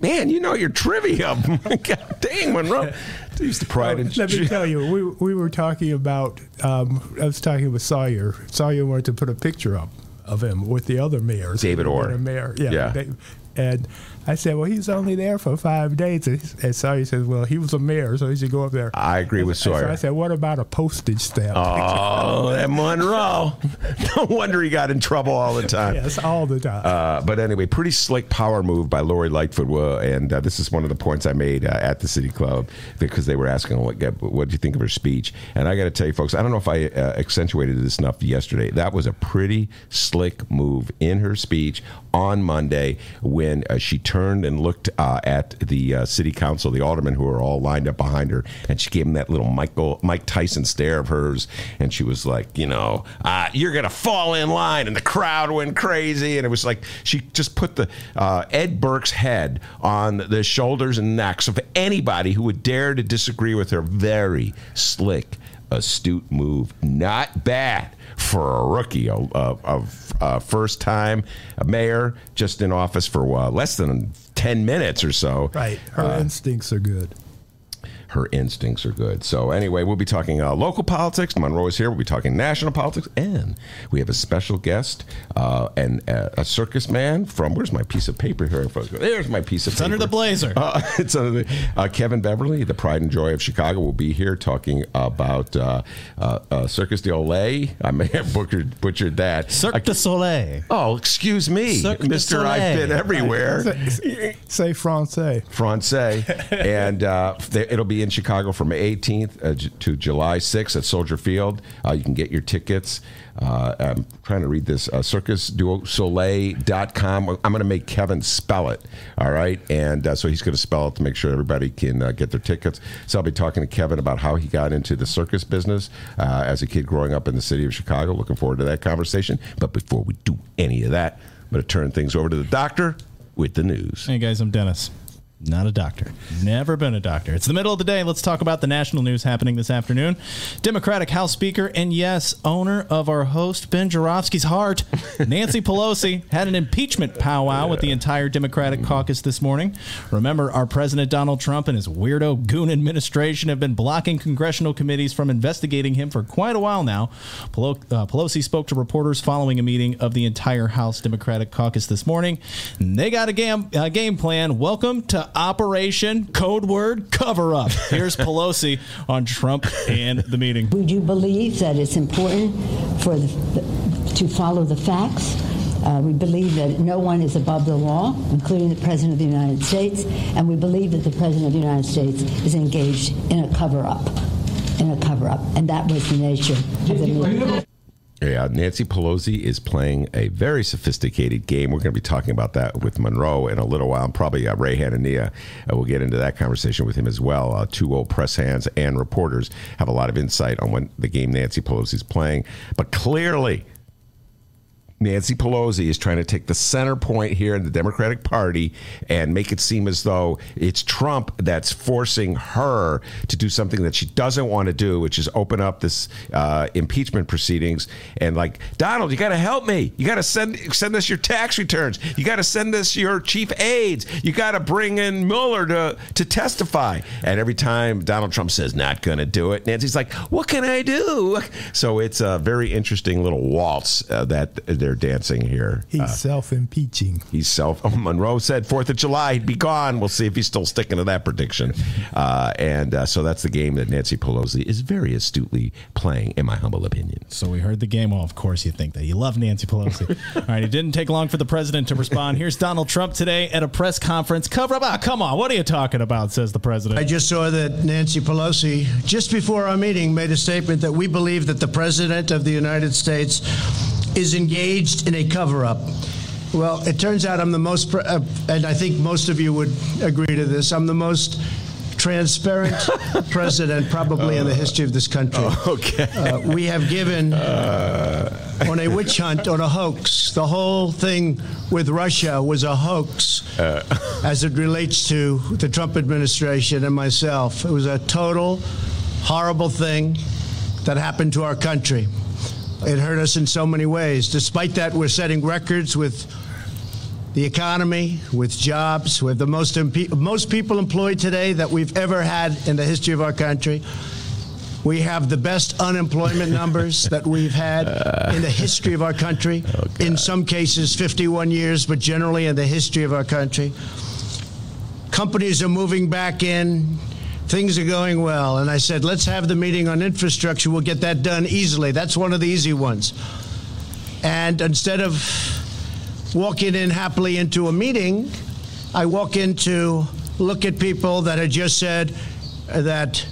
man, 0.00 0.30
you 0.30 0.40
know 0.40 0.54
your 0.54 0.70
trivia. 0.70 1.36
God 1.82 2.16
dang, 2.20 2.52
Monroe. 2.52 2.92
He's 3.38 3.60
the 3.60 3.66
pride 3.66 4.00
and 4.00 4.16
Let 4.16 4.32
me 4.32 4.48
tell 4.48 4.66
you, 4.66 4.90
we, 4.90 5.02
we 5.02 5.34
were 5.34 5.48
talking 5.48 5.92
about, 5.92 6.40
um, 6.62 7.16
I 7.20 7.24
was 7.24 7.40
talking 7.40 7.70
with 7.70 7.82
Sawyer. 7.82 8.34
Sawyer 8.50 8.84
wanted 8.84 9.04
to 9.06 9.12
put 9.12 9.28
a 9.28 9.34
picture 9.34 9.76
up 9.76 9.90
of 10.28 10.42
him 10.42 10.66
with 10.68 10.86
the 10.86 10.98
other 10.98 11.20
mayors. 11.20 11.60
David 11.62 11.86
Orr. 11.86 12.16
Mayor. 12.18 12.54
Yeah. 12.58 12.70
Yeah. 12.70 12.88
they- 12.90 13.08
and 13.56 13.88
I 14.28 14.34
said, 14.34 14.56
well, 14.56 14.70
he's 14.70 14.88
only 14.90 15.14
there 15.14 15.38
for 15.38 15.56
five 15.56 15.96
days. 15.96 16.26
And, 16.26 16.40
and 16.62 16.76
Sawyer 16.76 17.04
says, 17.06 17.24
well, 17.24 17.44
he 17.44 17.56
was 17.56 17.72
a 17.72 17.78
mayor, 17.78 18.16
so 18.18 18.28
he 18.28 18.36
should 18.36 18.50
go 18.50 18.62
up 18.62 18.72
there. 18.72 18.90
I 18.92 19.20
agree 19.20 19.42
with 19.42 19.56
And 19.56 19.58
so 19.58 19.72
Sawyer. 19.72 19.88
I 19.88 19.94
said, 19.94 20.10
what 20.12 20.30
about 20.30 20.58
a 20.58 20.64
postage 20.66 21.20
stamp? 21.20 21.56
Oh, 21.56 22.50
that 22.50 22.68
Monroe. 22.70 23.54
No 24.16 24.24
wonder 24.24 24.62
he 24.62 24.70
got 24.70 24.90
in 24.90 25.00
trouble 25.00 25.32
all 25.32 25.54
the 25.54 25.66
time. 25.66 25.94
yes, 25.94 26.18
all 26.18 26.46
the 26.46 26.60
time. 26.60 26.82
Uh, 26.84 27.20
but 27.22 27.38
anyway, 27.38 27.66
pretty 27.66 27.90
slick 27.90 28.28
power 28.28 28.62
move 28.62 28.90
by 28.90 29.00
Lori 29.00 29.28
Lightfoot, 29.28 29.68
uh, 29.70 29.98
and 29.98 30.32
uh, 30.32 30.40
this 30.40 30.58
is 30.60 30.70
one 30.72 30.82
of 30.82 30.88
the 30.88 30.94
points 30.94 31.24
I 31.26 31.32
made 31.32 31.64
uh, 31.64 31.70
at 31.80 32.00
the 32.00 32.08
City 32.08 32.28
Club 32.28 32.68
because 32.98 33.26
they 33.26 33.36
were 33.36 33.46
asking 33.46 33.78
what 33.80 33.96
what 34.20 34.48
did 34.48 34.52
you 34.52 34.58
think 34.58 34.74
of 34.74 34.80
her 34.80 34.88
speech, 34.88 35.32
and 35.54 35.68
I 35.68 35.76
got 35.76 35.84
to 35.84 35.90
tell 35.90 36.06
you, 36.06 36.12
folks, 36.12 36.34
I 36.34 36.42
don't 36.42 36.50
know 36.50 36.56
if 36.58 36.68
I 36.68 36.86
uh, 36.86 37.14
accentuated 37.18 37.78
this 37.80 37.98
enough 37.98 38.22
yesterday. 38.22 38.70
That 38.70 38.92
was 38.92 39.06
a 39.06 39.12
pretty 39.12 39.68
slick 39.88 40.50
move 40.50 40.90
in 41.00 41.20
her 41.20 41.36
speech 41.36 41.82
on 42.12 42.42
Monday 42.42 42.98
when 43.22 43.64
uh, 43.68 43.78
she 43.78 43.98
turned 43.98 44.44
and 44.44 44.60
looked 44.60 44.88
uh, 44.98 45.20
at 45.24 45.58
the 45.60 45.94
uh, 45.94 46.04
City 46.04 46.32
Council, 46.32 46.70
the 46.70 46.80
aldermen 46.80 47.14
who 47.14 47.24
were 47.24 47.40
all 47.40 47.60
lined 47.60 47.88
up 47.88 47.96
behind 47.96 48.30
her, 48.30 48.44
and 48.68 48.80
she 48.80 48.90
gave 48.90 49.04
them 49.04 49.14
that 49.14 49.30
little 49.30 49.48
Michael 49.48 50.00
Mike 50.02 50.26
Tyson 50.26 50.64
stare 50.64 50.98
of 50.98 51.08
hers, 51.08 51.48
and 51.78 51.92
she 51.92 52.02
was 52.02 52.26
like, 52.26 52.56
you 52.56 52.66
know, 52.66 53.04
uh, 53.24 53.48
you're 53.52 53.72
gonna 53.72 53.90
fall 53.90 54.34
in 54.34 54.48
line, 54.48 54.86
and 54.86 54.96
the 54.96 55.00
crowd 55.00 55.50
went 55.50 55.76
crazy, 55.76 56.38
and 56.38 56.44
it 56.44 56.50
was 56.50 56.64
like 56.64 56.82
she 57.04 57.20
just 57.32 57.54
put 57.56 57.76
the 57.76 57.88
uh, 58.16 58.44
Ed 58.50 58.80
Burke's 58.80 59.12
head 59.12 59.60
on 59.80 60.18
the 60.18 60.42
shoulders 60.42 60.98
and 60.98 61.16
necks 61.16 61.48
of 61.48 61.58
anybody 61.74 62.32
who 62.32 62.42
would 62.44 62.62
dare 62.62 62.94
to 62.94 63.02
disagree 63.02 63.54
with 63.54 63.70
her. 63.70 63.82
Very 63.82 64.54
slick, 64.74 65.36
astute 65.70 66.30
move, 66.30 66.72
not 66.82 67.44
bad 67.44 67.94
for 68.16 68.56
a 68.58 68.66
rookie, 68.66 69.08
a, 69.08 69.82
a 70.20 70.40
first 70.40 70.80
time 70.80 71.24
mayor, 71.64 72.14
just 72.34 72.62
in 72.62 72.72
office 72.72 73.06
for 73.06 73.36
uh, 73.36 73.50
less 73.50 73.76
than 73.76 74.12
ten 74.34 74.64
minutes 74.64 75.04
or 75.04 75.12
so. 75.12 75.50
right. 75.54 75.78
Her 75.92 76.04
uh, 76.04 76.20
instincts 76.20 76.72
are 76.72 76.80
good. 76.80 77.14
Her 78.08 78.28
instincts 78.32 78.86
are 78.86 78.92
good. 78.92 79.22
So 79.24 79.50
anyway, 79.50 79.82
we'll 79.84 79.96
be 79.96 80.04
talking 80.04 80.40
uh, 80.40 80.54
local 80.54 80.82
politics. 80.82 81.36
Monroe 81.36 81.66
is 81.66 81.76
here. 81.78 81.90
We'll 81.90 81.98
be 81.98 82.04
talking 82.04 82.36
national 82.36 82.72
politics, 82.72 83.08
and 83.16 83.56
we 83.90 83.98
have 84.00 84.08
a 84.08 84.14
special 84.14 84.56
guest 84.58 85.04
uh, 85.36 85.68
and 85.76 86.08
uh, 86.08 86.30
a 86.38 86.44
circus 86.44 86.88
man 86.88 87.24
from. 87.26 87.54
Where's 87.54 87.72
my 87.72 87.82
piece 87.82 88.08
of 88.08 88.16
paper 88.18 88.46
here? 88.46 88.68
folks? 88.68 88.88
There's 88.88 89.28
my 89.28 89.40
piece 89.42 89.66
of 89.66 89.74
It's 89.74 89.80
paper. 89.80 89.84
under 89.92 89.98
the 89.98 90.06
blazer. 90.08 90.52
Uh, 90.56 90.80
it's 90.98 91.14
under 91.14 91.42
the, 91.42 91.56
uh, 91.76 91.88
Kevin 91.88 92.20
Beverly, 92.20 92.64
the 92.64 92.74
pride 92.74 93.02
and 93.02 93.10
joy 93.10 93.32
of 93.34 93.42
Chicago, 93.42 93.80
will 93.80 93.92
be 93.92 94.12
here 94.12 94.36
talking 94.36 94.84
about 94.94 95.54
uh, 95.54 95.82
uh, 96.18 96.38
uh, 96.50 96.66
Circus 96.66 97.00
de 97.02 97.10
Olay. 97.10 97.70
I 97.82 97.90
may 97.90 98.06
have 98.08 98.32
butchered, 98.32 98.80
butchered 98.80 99.16
that. 99.18 99.50
Cirque 99.52 99.84
du 99.84 99.92
Soleil. 99.94 100.62
Oh, 100.70 100.96
excuse 100.96 101.50
me, 101.50 101.74
Cirque 101.76 102.00
du 102.00 102.08
Mister. 102.08 102.44
I've 102.46 102.76
been 102.78 102.90
everywhere. 102.92 103.62
Say, 103.90 104.36
say 104.48 104.72
Francais. 104.72 105.42
Francais, 105.50 106.24
and 106.50 107.02
uh, 107.02 107.36
they- 107.50 107.68
it'll 107.68 107.84
be 107.84 107.97
in 108.02 108.10
Chicago 108.10 108.52
from 108.52 108.68
May 108.68 108.94
18th 108.96 109.44
uh, 109.44 109.54
to 109.80 109.96
July 109.96 110.38
6th 110.38 110.76
at 110.76 110.84
Soldier 110.84 111.16
Field. 111.16 111.60
Uh, 111.84 111.92
you 111.92 112.04
can 112.04 112.14
get 112.14 112.30
your 112.30 112.40
tickets. 112.40 113.00
Uh, 113.40 113.74
I'm 113.78 114.06
trying 114.22 114.42
to 114.42 114.48
read 114.48 114.66
this. 114.66 114.88
Uh, 114.88 114.98
CircusDuSoleil.com. 114.98 117.28
I'm 117.28 117.52
going 117.52 117.60
to 117.60 117.64
make 117.64 117.86
Kevin 117.86 118.20
spell 118.22 118.70
it. 118.70 118.84
All 119.16 119.30
right, 119.30 119.60
and 119.70 120.06
uh, 120.06 120.14
so 120.14 120.28
he's 120.28 120.42
going 120.42 120.54
to 120.54 120.60
spell 120.60 120.88
it 120.88 120.96
to 120.96 121.02
make 121.02 121.16
sure 121.16 121.30
everybody 121.30 121.70
can 121.70 122.02
uh, 122.02 122.12
get 122.12 122.30
their 122.30 122.40
tickets. 122.40 122.80
So 123.06 123.18
I'll 123.18 123.22
be 123.22 123.32
talking 123.32 123.62
to 123.62 123.66
Kevin 123.66 123.98
about 123.98 124.18
how 124.18 124.36
he 124.36 124.48
got 124.48 124.72
into 124.72 124.96
the 124.96 125.06
circus 125.06 125.44
business 125.44 125.90
as 126.18 126.62
a 126.62 126.66
kid 126.66 126.86
growing 126.86 127.14
up 127.14 127.28
in 127.28 127.34
the 127.34 127.42
city 127.42 127.64
of 127.64 127.74
Chicago. 127.74 128.12
Looking 128.12 128.36
forward 128.36 128.58
to 128.58 128.64
that 128.64 128.80
conversation. 128.80 129.38
But 129.58 129.72
before 129.72 130.02
we 130.02 130.14
do 130.24 130.38
any 130.56 130.82
of 130.82 130.90
that, 130.92 131.14
I'm 131.14 131.50
going 131.50 131.62
to 131.62 131.68
turn 131.68 131.90
things 131.90 132.16
over 132.16 132.28
to 132.28 132.36
the 132.36 132.44
doctor 132.44 132.96
with 133.36 133.54
the 133.54 133.62
news. 133.62 134.06
Hey 134.06 134.18
guys, 134.18 134.40
I'm 134.40 134.50
Dennis. 134.50 134.90
Not 135.40 135.68
a 135.68 135.72
doctor. 135.72 136.12
Never 136.42 136.76
been 136.76 136.94
a 136.94 137.00
doctor. 137.00 137.32
It's 137.32 137.46
the 137.46 137.52
middle 137.52 137.72
of 137.72 137.78
the 137.78 137.84
day. 137.84 138.02
Let's 138.02 138.20
talk 138.20 138.40
about 138.40 138.60
the 138.60 138.66
national 138.66 139.04
news 139.04 139.22
happening 139.22 139.54
this 139.54 139.70
afternoon. 139.70 140.16
Democratic 140.62 141.10
House 141.10 141.30
Speaker 141.30 141.70
and 141.76 141.92
yes, 141.92 142.34
owner 142.44 142.88
of 142.90 143.08
our 143.08 143.22
host 143.22 143.70
Ben 143.70 143.88
Joravsky's 143.88 144.42
heart, 144.42 144.82
Nancy 145.28 145.60
Pelosi 145.60 146.28
had 146.32 146.48
an 146.48 146.56
impeachment 146.56 147.20
powwow 147.20 147.68
with 147.68 147.78
the 147.78 147.92
entire 147.92 148.28
Democratic 148.28 148.82
caucus 148.82 149.20
this 149.20 149.40
morning. 149.40 149.76
Remember, 150.10 150.50
our 150.50 150.66
President 150.66 151.08
Donald 151.08 151.40
Trump 151.40 151.68
and 151.68 151.76
his 151.76 151.86
weirdo 151.86 152.44
goon 152.48 152.68
administration 152.68 153.48
have 153.48 153.60
been 153.60 153.74
blocking 153.74 154.18
congressional 154.18 154.74
committees 154.74 155.12
from 155.12 155.30
investigating 155.30 155.94
him 155.94 156.10
for 156.10 156.24
quite 156.24 156.56
a 156.56 156.60
while 156.60 156.82
now. 156.82 157.10
Uh, 157.44 158.06
Pelosi 158.06 158.42
spoke 158.42 158.66
to 158.66 158.74
reporters 158.74 159.20
following 159.20 159.60
a 159.60 159.62
meeting 159.62 160.00
of 160.00 160.14
the 160.14 160.24
entire 160.24 160.66
House 160.66 161.00
Democratic 161.00 161.52
caucus 161.52 161.86
this 161.86 162.08
morning. 162.08 162.40
And 162.80 162.98
they 162.98 163.08
got 163.08 163.28
a 163.28 163.32
game, 163.32 163.70
uh, 163.76 163.88
game 163.88 164.16
plan. 164.16 164.58
Welcome 164.58 165.02
to 165.02 165.27
Operation 165.34 166.26
Code 166.26 166.64
Word 166.64 167.10
Cover 167.10 167.54
Up. 167.54 167.70
Here's 167.70 168.16
Pelosi 168.28 168.78
on 169.08 169.24
Trump 169.24 169.66
and 169.88 170.20
the 170.20 170.38
meeting. 170.38 170.70
We 170.70 170.84
do 170.84 171.00
believe 171.00 171.58
that 171.60 171.76
it's 171.76 171.96
important 171.96 172.54
for 173.02 173.16
the, 173.16 174.14
to 174.16 174.28
follow 174.28 174.64
the 174.64 174.76
facts. 174.76 175.36
Uh, 175.84 176.00
we 176.02 176.12
believe 176.12 176.54
that 176.56 176.80
no 176.80 176.98
one 176.98 177.22
is 177.22 177.36
above 177.36 177.64
the 177.64 177.76
law, 177.76 178.14
including 178.30 178.68
the 178.68 178.80
President 178.82 179.12
of 179.12 179.18
the 179.18 179.24
United 179.24 179.62
States, 179.62 180.04
and 180.34 180.48
we 180.48 180.56
believe 180.56 180.90
that 180.90 181.08
the 181.08 181.16
President 181.16 181.46
of 181.46 181.52
the 181.52 181.58
United 181.60 181.86
States 181.86 182.22
is 182.44 182.54
engaged 182.54 183.14
in 183.30 183.44
a 183.44 183.54
cover 183.54 183.86
up, 183.86 184.06
in 184.80 184.90
a 184.90 185.00
cover 185.00 185.28
up, 185.28 185.40
and 185.56 185.68
that 185.68 185.90
was 185.90 186.08
the 186.10 186.16
nature 186.16 186.54
of 186.54 186.98
the 186.98 187.06
meeting. 187.06 187.67
Yeah, 188.20 188.48
Nancy 188.50 188.84
Pelosi 188.84 189.38
is 189.38 189.60
playing 189.60 190.08
a 190.12 190.26
very 190.28 190.64
sophisticated 190.64 191.46
game. 191.46 191.70
We're 191.70 191.78
going 191.78 191.92
to 191.94 192.00
be 192.00 192.00
talking 192.00 192.32
about 192.32 192.52
that 192.54 192.82
with 192.82 192.98
Monroe 192.98 193.46
in 193.46 193.58
a 193.58 193.64
little 193.64 193.88
while. 193.88 194.08
Probably 194.08 194.48
uh, 194.48 194.56
Ray 194.56 194.76
Hanania. 194.76 195.28
Uh, 195.28 195.76
we'll 195.76 195.84
get 195.84 196.02
into 196.02 196.16
that 196.16 196.36
conversation 196.36 196.84
with 196.84 196.96
him 196.96 197.06
as 197.06 197.20
well. 197.20 197.54
Uh, 197.54 197.66
two 197.70 197.94
old 197.94 198.08
press 198.08 198.34
hands 198.34 198.66
and 198.76 198.98
reporters 198.98 199.50
have 199.78 199.86
a 199.86 199.92
lot 199.92 200.10
of 200.10 200.18
insight 200.18 200.58
on 200.58 200.72
what 200.72 200.84
the 200.98 201.06
game 201.06 201.30
Nancy 201.30 201.60
Pelosi 201.60 201.94
is 201.94 202.02
playing. 202.02 202.44
But 202.76 202.90
clearly, 202.90 203.64
Nancy 205.00 205.34
Pelosi 205.34 205.88
is 205.88 205.98
trying 205.98 206.16
to 206.16 206.24
take 206.24 206.46
the 206.46 206.54
center 206.54 206.96
point 206.96 207.32
here 207.32 207.54
in 207.54 207.62
the 207.64 207.70
Democratic 207.70 208.24
Party 208.24 208.72
and 209.08 209.32
make 209.32 209.52
it 209.52 209.60
seem 209.60 209.86
as 209.86 210.02
though 210.02 210.38
it's 210.56 210.82
Trump 210.82 211.32
that's 211.38 211.72
forcing 211.72 212.34
her 212.34 213.00
to 213.28 213.36
do 213.36 213.48
something 213.48 213.82
that 213.82 213.94
she 213.94 214.06
doesn't 214.06 214.46
want 214.46 214.66
to 214.66 214.72
do, 214.72 214.98
which 214.98 215.18
is 215.18 215.28
open 215.34 215.60
up 215.60 215.80
this 215.80 216.08
uh, 216.32 216.68
impeachment 216.74 217.28
proceedings. 217.28 217.86
And 218.16 218.36
like 218.36 218.58
Donald, 218.76 219.12
you 219.12 219.16
got 219.16 219.28
to 219.28 219.36
help 219.36 219.66
me. 219.66 219.92
You 219.96 220.06
got 220.06 220.16
to 220.16 220.22
send 220.22 220.58
send 220.74 220.96
us 220.96 221.08
your 221.08 221.18
tax 221.18 221.58
returns. 221.58 221.98
You 222.16 222.24
got 222.24 222.36
to 222.36 222.44
send 222.44 222.74
us 222.74 222.96
your 222.96 223.20
chief 223.20 223.52
aides. 223.60 224.06
You 224.24 224.32
got 224.32 224.52
to 224.52 224.60
bring 224.60 224.98
in 224.98 225.28
Mueller 225.28 225.66
to 225.66 225.96
to 226.14 226.24
testify. 226.24 227.00
And 227.22 227.38
every 227.38 227.54
time 227.54 228.04
Donald 228.04 228.32
Trump 228.32 228.50
says 228.50 228.74
not 228.74 229.02
going 229.02 229.18
to 229.18 229.26
do 229.26 229.52
it, 229.52 229.66
Nancy's 229.66 229.94
like, 229.94 230.12
"What 230.12 230.48
can 230.48 230.64
I 230.64 230.82
do?" 230.82 231.40
So 231.72 232.00
it's 232.00 232.20
a 232.20 232.38
very 232.38 232.72
interesting 232.72 233.22
little 233.22 233.48
waltz 233.48 234.08
uh, 234.10 234.24
that 234.26 234.58
they're 234.88 234.94
dancing 234.94 235.42
here. 235.46 235.84
He's 235.88 236.00
Uh, 236.00 236.06
self-impeaching. 236.06 237.22
He's 237.30 237.46
self. 237.46 237.80
Oh, 237.84 237.90
Monroe 237.96 238.38
said 238.38 238.66
Fourth 238.66 238.88
of 238.88 238.96
July 238.96 239.34
he'd 239.34 239.44
be 239.44 239.54
gone. 239.54 240.00
We'll 240.00 240.08
see 240.08 240.24
if 240.26 240.34
he's 240.34 240.46
still 240.46 240.64
sticking 240.64 240.96
to 240.96 241.04
that 241.04 241.24
prediction. 241.26 241.74
Uh, 242.14 242.52
and 242.58 242.94
uh, 242.94 243.04
so 243.04 243.22
that's 243.22 243.42
the 243.42 243.50
game 243.50 243.74
that 243.74 243.90
Nancy 243.90 244.16
Pelosi 244.16 244.62
is 244.62 244.80
very 244.80 245.14
astutely 245.14 245.72
playing, 245.94 246.32
in 246.38 246.46
my 246.46 246.56
humble 246.56 246.86
opinion. 246.86 247.20
So 247.28 247.48
we 247.50 247.58
heard 247.58 247.80
the 247.80 247.86
game. 247.86 248.10
Well, 248.12 248.22
of 248.22 248.34
course 248.34 248.64
you 248.64 248.72
think 248.72 248.94
that. 248.94 249.04
You 249.04 249.14
love 249.14 249.36
Nancy 249.36 249.66
Pelosi. 249.66 250.16
All 250.36 250.42
right, 250.48 250.62
it 250.64 250.70
didn't 250.70 250.92
take 250.92 251.10
long 251.10 251.28
for 251.28 251.36
the 251.36 251.44
president 251.44 251.88
to 251.88 251.94
respond. 251.94 252.38
Here's 252.38 252.56
Donald 252.56 252.88
Trump 252.88 253.12
today 253.12 253.50
at 253.50 253.62
a 253.62 253.68
press 253.68 253.98
conference. 253.98 254.48
Cover 254.48 254.74
up. 254.76 254.82
Ah, 254.82 254.96
come 254.96 255.20
on. 255.20 255.36
What 255.36 255.50
are 255.50 255.54
you 255.54 255.64
talking 255.64 256.00
about? 256.00 256.32
Says 256.32 256.52
the 256.52 256.58
president. 256.60 256.98
I 256.98 257.04
just 257.04 257.28
saw 257.28 257.50
that 257.50 257.84
Nancy 257.84 258.20
Pelosi, 258.20 258.84
just 259.04 259.30
before 259.32 259.66
our 259.66 259.76
meeting, 259.76 260.14
made 260.14 260.30
a 260.30 260.36
statement 260.36 260.80
that 260.80 260.92
we 260.92 261.06
believe 261.06 261.46
that 261.46 261.60
the 261.60 261.68
President 261.68 262.30
of 262.30 262.44
the 262.44 262.50
United 262.52 262.94
States 262.94 263.42
is 264.16 264.34
engaged 264.34 264.77
in 264.78 265.14
a 265.16 265.24
cover 265.24 265.64
up. 265.64 265.78
Well, 266.54 266.86
it 266.86 267.00
turns 267.00 267.26
out 267.26 267.40
I'm 267.40 267.50
the 267.50 267.58
most, 267.58 267.92
uh, 267.92 268.20
and 268.48 268.64
I 268.64 268.72
think 268.72 268.98
most 268.98 269.28
of 269.28 269.40
you 269.40 269.52
would 269.52 269.72
agree 270.02 270.36
to 270.36 270.44
this, 270.44 270.72
I'm 270.72 270.86
the 270.86 270.94
most 270.94 271.40
transparent 271.96 272.76
president 273.30 273.90
probably 273.90 274.36
in 274.36 274.46
the 274.46 274.54
history 274.54 274.84
of 274.84 274.92
this 274.92 275.08
country. 275.08 275.44
Okay. 275.66 276.04
Uh, 276.04 276.38
we 276.40 276.64
have 276.66 276.88
given 276.88 277.34
on 277.34 278.78
a 278.78 278.86
witch 278.88 279.18
hunt, 279.18 279.48
on 279.48 279.60
a 279.60 279.68
hoax. 279.68 280.30
The 280.32 280.46
whole 280.46 280.92
thing 280.92 281.40
with 281.72 281.88
Russia 281.88 282.40
was 282.40 282.62
a 282.62 282.76
hoax 282.76 283.42
as 284.24 284.44
it 284.44 284.52
relates 284.52 285.08
to 285.08 285.38
the 285.56 285.68
Trump 285.68 285.96
administration 285.96 286.84
and 286.84 286.94
myself. 286.94 287.64
It 287.64 287.72
was 287.72 287.86
a 287.86 287.98
total 287.98 288.60
horrible 289.22 289.68
thing 289.68 290.16
that 290.84 290.96
happened 290.96 291.32
to 291.32 291.42
our 291.42 291.56
country. 291.56 292.06
It 292.82 292.98
hurt 292.98 293.18
us 293.18 293.36
in 293.36 293.46
so 293.46 293.66
many 293.66 293.86
ways. 293.86 294.28
Despite 294.28 294.74
that, 294.76 294.94
we're 294.94 295.08
setting 295.08 295.44
records 295.44 295.96
with 295.96 296.26
the 297.34 297.44
economy, 297.44 298.20
with 298.32 298.56
jobs. 298.56 299.22
with 299.22 299.38
the 299.38 299.46
most, 299.46 299.74
impe- 299.76 300.16
most 300.16 300.48
people 300.48 300.78
employed 300.78 301.18
today 301.18 301.52
that 301.54 301.70
we've 301.70 301.96
ever 301.96 302.22
had 302.22 302.56
in 302.68 302.76
the 302.76 302.84
history 302.84 303.14
of 303.14 303.20
our 303.20 303.32
country. 303.32 303.82
We 304.84 305.00
have 305.00 305.28
the 305.28 305.36
best 305.36 305.80
unemployment 305.80 306.52
numbers 306.52 307.04
that 307.10 307.26
we've 307.26 307.52
had 307.52 307.88
in 308.34 308.42
the 308.42 308.50
history 308.50 308.94
of 308.94 309.02
our 309.02 309.12
country. 309.12 309.64
Oh, 309.74 309.84
in 310.04 310.16
some 310.16 310.44
cases, 310.44 310.94
51 310.94 311.50
years, 311.50 311.84
but 311.84 311.98
generally 311.98 312.46
in 312.46 312.54
the 312.56 312.66
history 312.66 313.02
of 313.02 313.12
our 313.12 313.24
country. 313.24 313.72
Companies 315.10 315.62
are 315.62 315.68
moving 315.68 316.08
back 316.08 316.42
in. 316.44 316.98
Things 317.48 317.78
are 317.78 317.84
going 317.84 318.20
well. 318.20 318.58
And 318.58 318.70
I 318.70 318.76
said, 318.76 319.04
let's 319.04 319.24
have 319.24 319.48
the 319.48 319.56
meeting 319.56 319.88
on 319.88 320.02
infrastructure. 320.02 320.70
We'll 320.70 320.82
get 320.82 321.00
that 321.00 321.22
done 321.22 321.46
easily. 321.46 321.92
That's 321.92 322.16
one 322.16 322.34
of 322.34 322.40
the 322.40 322.46
easy 322.46 322.74
ones. 322.74 323.14
And 324.22 324.60
instead 324.60 325.00
of 325.00 325.14
walking 326.34 326.74
in 326.74 326.90
happily 326.90 327.38
into 327.38 327.68
a 327.68 327.72
meeting, 327.72 328.30
I 328.94 329.06
walk 329.06 329.36
in 329.36 329.54
to 329.56 330.04
look 330.38 330.66
at 330.66 330.78
people 330.78 331.22
that 331.22 331.38
had 331.38 331.50
just 331.50 331.78
said 331.78 332.14
that 332.66 333.26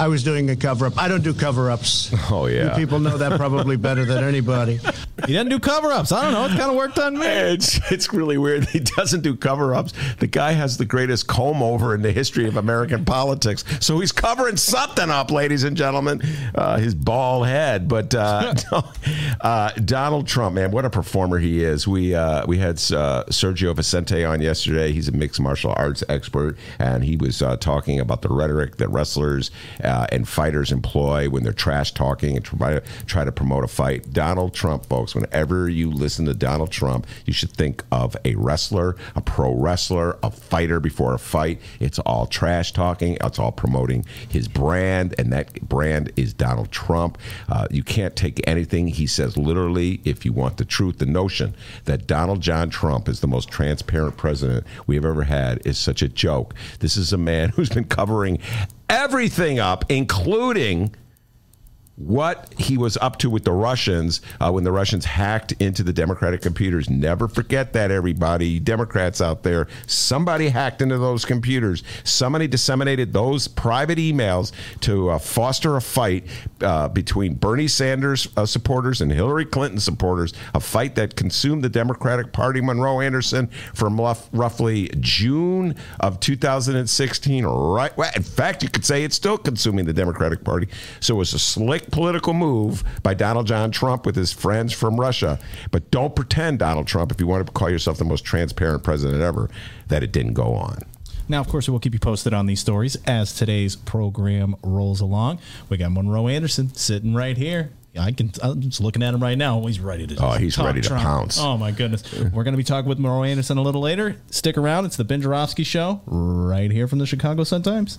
I 0.00 0.08
was 0.08 0.24
doing 0.24 0.48
a 0.48 0.56
cover 0.56 0.86
up. 0.86 0.96
I 0.96 1.08
don't 1.08 1.22
do 1.22 1.34
cover 1.34 1.70
ups. 1.70 2.10
Oh, 2.32 2.46
yeah. 2.46 2.76
You 2.76 2.86
people 2.86 3.00
know 3.00 3.18
that 3.18 3.36
probably 3.36 3.76
better 3.76 4.04
than 4.04 4.22
anybody. 4.22 4.78
He 5.26 5.32
doesn't 5.32 5.48
do 5.48 5.58
cover 5.58 5.90
ups. 5.90 6.12
I 6.12 6.22
don't 6.22 6.32
know. 6.32 6.44
It 6.44 6.56
kind 6.56 6.70
of 6.70 6.76
worked 6.76 6.98
on 6.98 7.18
me. 7.18 7.26
It's 7.26 7.80
it's 7.90 8.12
really 8.12 8.38
weird. 8.38 8.68
He 8.68 8.78
doesn't 8.78 9.22
do 9.22 9.34
cover 9.34 9.74
ups. 9.74 9.92
The 10.20 10.28
guy 10.28 10.52
has 10.52 10.78
the 10.78 10.84
greatest 10.84 11.26
comb 11.26 11.60
over 11.60 11.92
in 11.94 12.02
the 12.02 12.12
history 12.12 12.46
of 12.46 12.56
American 12.56 13.04
politics. 13.04 13.64
So 13.80 13.98
he's 13.98 14.12
covering 14.12 14.56
something 14.56 15.10
up, 15.10 15.32
ladies 15.32 15.64
and 15.64 15.76
gentlemen. 15.76 16.22
Uh, 16.54 16.78
his 16.78 16.94
bald 16.94 17.46
head. 17.48 17.88
But 17.88 18.14
uh, 18.14 18.54
uh, 19.40 19.70
Donald 19.72 20.28
Trump, 20.28 20.54
man, 20.54 20.70
what 20.70 20.84
a 20.84 20.90
performer 20.90 21.38
he 21.38 21.64
is. 21.64 21.88
We 21.88 22.14
uh, 22.14 22.46
we 22.46 22.58
had 22.58 22.76
uh, 22.92 23.24
Sergio 23.28 23.74
Vicente 23.74 24.24
on 24.24 24.40
yesterday. 24.40 24.92
He's 24.92 25.08
a 25.08 25.12
mixed 25.12 25.40
martial 25.40 25.74
arts 25.76 26.04
expert, 26.08 26.56
and 26.78 27.02
he 27.02 27.16
was 27.16 27.42
uh, 27.42 27.56
talking 27.56 27.98
about 27.98 28.22
the 28.22 28.28
rhetoric 28.28 28.76
that 28.76 28.88
wrestlers 28.88 29.50
uh, 29.90 30.06
and 30.12 30.28
fighters 30.28 30.70
employ 30.70 31.28
when 31.28 31.42
they're 31.42 31.52
trash 31.52 31.92
talking 31.92 32.36
and 32.36 32.44
try 32.44 32.74
to 32.74 32.82
try 33.06 33.24
to 33.24 33.32
promote 33.32 33.64
a 33.64 33.68
fight. 33.68 34.12
Donald 34.12 34.54
Trump, 34.54 34.86
folks. 34.86 35.16
Whenever 35.16 35.68
you 35.68 35.90
listen 35.90 36.26
to 36.26 36.34
Donald 36.34 36.70
Trump, 36.70 37.08
you 37.26 37.32
should 37.32 37.50
think 37.50 37.82
of 37.90 38.16
a 38.24 38.36
wrestler, 38.36 38.94
a 39.16 39.20
pro 39.20 39.52
wrestler, 39.52 40.16
a 40.22 40.30
fighter 40.30 40.78
before 40.78 41.12
a 41.12 41.18
fight. 41.18 41.60
It's 41.80 41.98
all 41.98 42.26
trash 42.26 42.72
talking. 42.72 43.18
It's 43.20 43.40
all 43.40 43.50
promoting 43.50 44.04
his 44.28 44.46
brand, 44.46 45.16
and 45.18 45.32
that 45.32 45.60
brand 45.68 46.12
is 46.14 46.32
Donald 46.32 46.70
Trump. 46.70 47.18
Uh, 47.48 47.66
you 47.72 47.82
can't 47.82 48.14
take 48.14 48.46
anything 48.46 48.86
he 48.86 49.08
says 49.08 49.36
literally 49.36 50.00
if 50.04 50.24
you 50.24 50.32
want 50.32 50.56
the 50.56 50.64
truth. 50.64 50.98
The 50.98 51.06
notion 51.06 51.56
that 51.86 52.06
Donald 52.06 52.40
John 52.40 52.70
Trump 52.70 53.08
is 53.08 53.18
the 53.18 53.26
most 53.26 53.48
transparent 53.48 54.16
president 54.16 54.64
we 54.86 54.94
have 54.94 55.04
ever 55.04 55.24
had 55.24 55.66
is 55.66 55.78
such 55.78 56.00
a 56.00 56.08
joke. 56.08 56.54
This 56.78 56.96
is 56.96 57.12
a 57.12 57.18
man 57.18 57.48
who's 57.56 57.70
been 57.70 57.86
covering 57.86 58.38
everything 58.90 59.60
up, 59.60 59.84
including 59.88 60.94
what 62.00 62.52
he 62.58 62.78
was 62.78 62.96
up 62.98 63.18
to 63.18 63.28
with 63.28 63.44
the 63.44 63.52
Russians 63.52 64.22
uh, 64.40 64.50
when 64.50 64.64
the 64.64 64.72
Russians 64.72 65.04
hacked 65.04 65.52
into 65.52 65.82
the 65.82 65.92
Democratic 65.92 66.40
computers. 66.40 66.88
Never 66.88 67.28
forget 67.28 67.74
that, 67.74 67.90
everybody. 67.90 68.58
Democrats 68.58 69.20
out 69.20 69.42
there, 69.42 69.68
somebody 69.86 70.48
hacked 70.48 70.80
into 70.80 70.96
those 70.96 71.26
computers. 71.26 71.82
Somebody 72.04 72.46
disseminated 72.46 73.12
those 73.12 73.48
private 73.48 73.98
emails 73.98 74.52
to 74.80 75.10
uh, 75.10 75.18
foster 75.18 75.76
a 75.76 75.82
fight 75.82 76.24
uh, 76.62 76.88
between 76.88 77.34
Bernie 77.34 77.68
Sanders 77.68 78.28
uh, 78.36 78.46
supporters 78.46 79.02
and 79.02 79.12
Hillary 79.12 79.44
Clinton 79.44 79.78
supporters, 79.78 80.32
a 80.54 80.60
fight 80.60 80.94
that 80.94 81.16
consumed 81.16 81.62
the 81.62 81.68
Democratic 81.68 82.32
Party. 82.32 82.60
Monroe 82.60 83.00
Anderson 83.00 83.48
from 83.74 84.00
rough, 84.00 84.28
roughly 84.32 84.90
June 85.00 85.74
of 86.00 86.18
2016, 86.20 87.44
right? 87.44 87.92
In 88.16 88.22
fact, 88.22 88.62
you 88.62 88.68
could 88.68 88.84
say 88.84 89.04
it's 89.04 89.16
still 89.16 89.36
consuming 89.36 89.84
the 89.84 89.92
Democratic 89.92 90.44
Party. 90.44 90.68
So 91.00 91.16
it 91.16 91.18
was 91.18 91.34
a 91.34 91.38
slick 91.38 91.89
political 91.90 92.32
move 92.34 92.84
by 93.02 93.14
Donald 93.14 93.46
John 93.46 93.70
Trump 93.70 94.06
with 94.06 94.16
his 94.16 94.32
friends 94.32 94.72
from 94.72 94.98
Russia. 94.98 95.38
But 95.70 95.90
don't 95.90 96.14
pretend, 96.14 96.58
Donald 96.58 96.86
Trump, 96.86 97.12
if 97.12 97.20
you 97.20 97.26
want 97.26 97.46
to 97.46 97.52
call 97.52 97.70
yourself 97.70 97.98
the 97.98 98.04
most 98.04 98.24
transparent 98.24 98.82
president 98.82 99.20
ever, 99.22 99.50
that 99.88 100.02
it 100.02 100.12
didn't 100.12 100.34
go 100.34 100.54
on. 100.54 100.78
Now, 101.28 101.40
of 101.40 101.48
course, 101.48 101.68
we'll 101.68 101.78
keep 101.78 101.92
you 101.92 102.00
posted 102.00 102.34
on 102.34 102.46
these 102.46 102.58
stories 102.60 102.96
as 103.06 103.34
today's 103.34 103.76
program 103.76 104.56
rolls 104.64 105.00
along. 105.00 105.38
We 105.68 105.76
got 105.76 105.92
Monroe 105.92 106.26
Anderson 106.26 106.74
sitting 106.74 107.14
right 107.14 107.36
here. 107.36 107.70
I 107.98 108.12
can. 108.12 108.32
I'm 108.42 108.60
just 108.60 108.80
looking 108.80 109.02
at 109.02 109.14
him 109.14 109.22
right 109.22 109.36
now. 109.36 109.64
He's 109.66 109.80
ready 109.80 110.06
to. 110.06 110.16
Oh, 110.24 110.32
he's 110.32 110.56
ready 110.58 110.80
to 110.80 110.88
Trump. 110.88 111.02
pounce. 111.02 111.38
Oh 111.40 111.56
my 111.56 111.72
goodness. 111.72 112.02
We're 112.12 112.44
going 112.44 112.52
to 112.52 112.56
be 112.58 112.64
talking 112.64 112.88
with 112.88 112.98
Monroe 113.00 113.24
Anderson 113.24 113.58
a 113.58 113.62
little 113.62 113.80
later. 113.80 114.16
Stick 114.30 114.56
around. 114.56 114.84
It's 114.84 114.96
the 114.96 115.04
Ben 115.04 115.20
Joravsky 115.20 115.64
Show 115.64 116.00
right 116.06 116.70
here 116.70 116.86
from 116.86 117.00
the 117.00 117.06
Chicago 117.06 117.42
Sun 117.42 117.62
Times. 117.62 117.98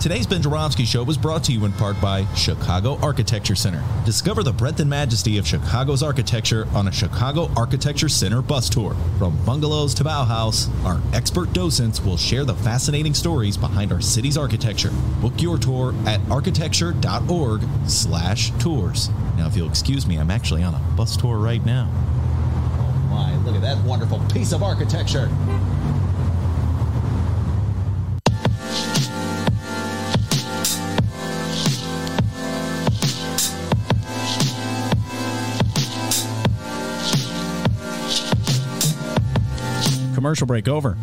Today's 0.00 0.28
Ben 0.28 0.40
Joravsky 0.40 0.84
Show 0.84 1.02
was 1.02 1.18
brought 1.18 1.42
to 1.44 1.52
you 1.52 1.64
in 1.64 1.72
part 1.72 2.00
by 2.00 2.24
Chicago 2.36 3.00
Architecture 3.02 3.56
Center. 3.56 3.82
Discover 4.04 4.44
the 4.44 4.52
breadth 4.52 4.78
and 4.78 4.88
majesty 4.88 5.38
of 5.38 5.46
Chicago's 5.46 6.04
architecture 6.04 6.68
on 6.72 6.86
a 6.86 6.92
Chicago 6.92 7.50
Architecture 7.56 8.08
Center 8.08 8.40
bus 8.40 8.70
tour. 8.70 8.94
From 9.18 9.36
bungalows 9.44 9.94
to 9.94 10.04
Bauhaus, 10.04 10.68
our 10.84 11.00
expert 11.12 11.52
docents 11.52 12.00
will 12.00 12.16
share 12.16 12.44
the 12.44 12.54
fascinating 12.54 13.12
stories 13.12 13.56
behind 13.56 13.90
our 13.90 14.00
city's 14.00 14.38
architecture. 14.38 14.92
Book 15.20 15.42
your 15.42 15.58
tour 15.58 15.92
at 16.06 16.20
architecture.org 16.30 17.62
slash 17.88 18.52
tours. 18.60 19.10
Now, 19.36 19.48
if 19.48 19.56
you'll 19.56 19.68
excuse 19.68 20.06
me, 20.06 20.16
I'm 20.16 20.30
actually 20.30 20.62
on 20.62 20.74
a 20.74 20.78
bus 20.96 21.16
tour 21.16 21.38
right 21.38 21.66
now. 21.66 21.90
Oh 22.78 23.08
my, 23.10 23.36
look 23.38 23.56
at 23.56 23.62
that 23.62 23.82
wonderful 23.84 24.20
piece 24.32 24.52
of 24.52 24.62
architecture. 24.62 25.28
Commercial 40.18 40.48
break 40.48 40.66
over. 40.66 40.98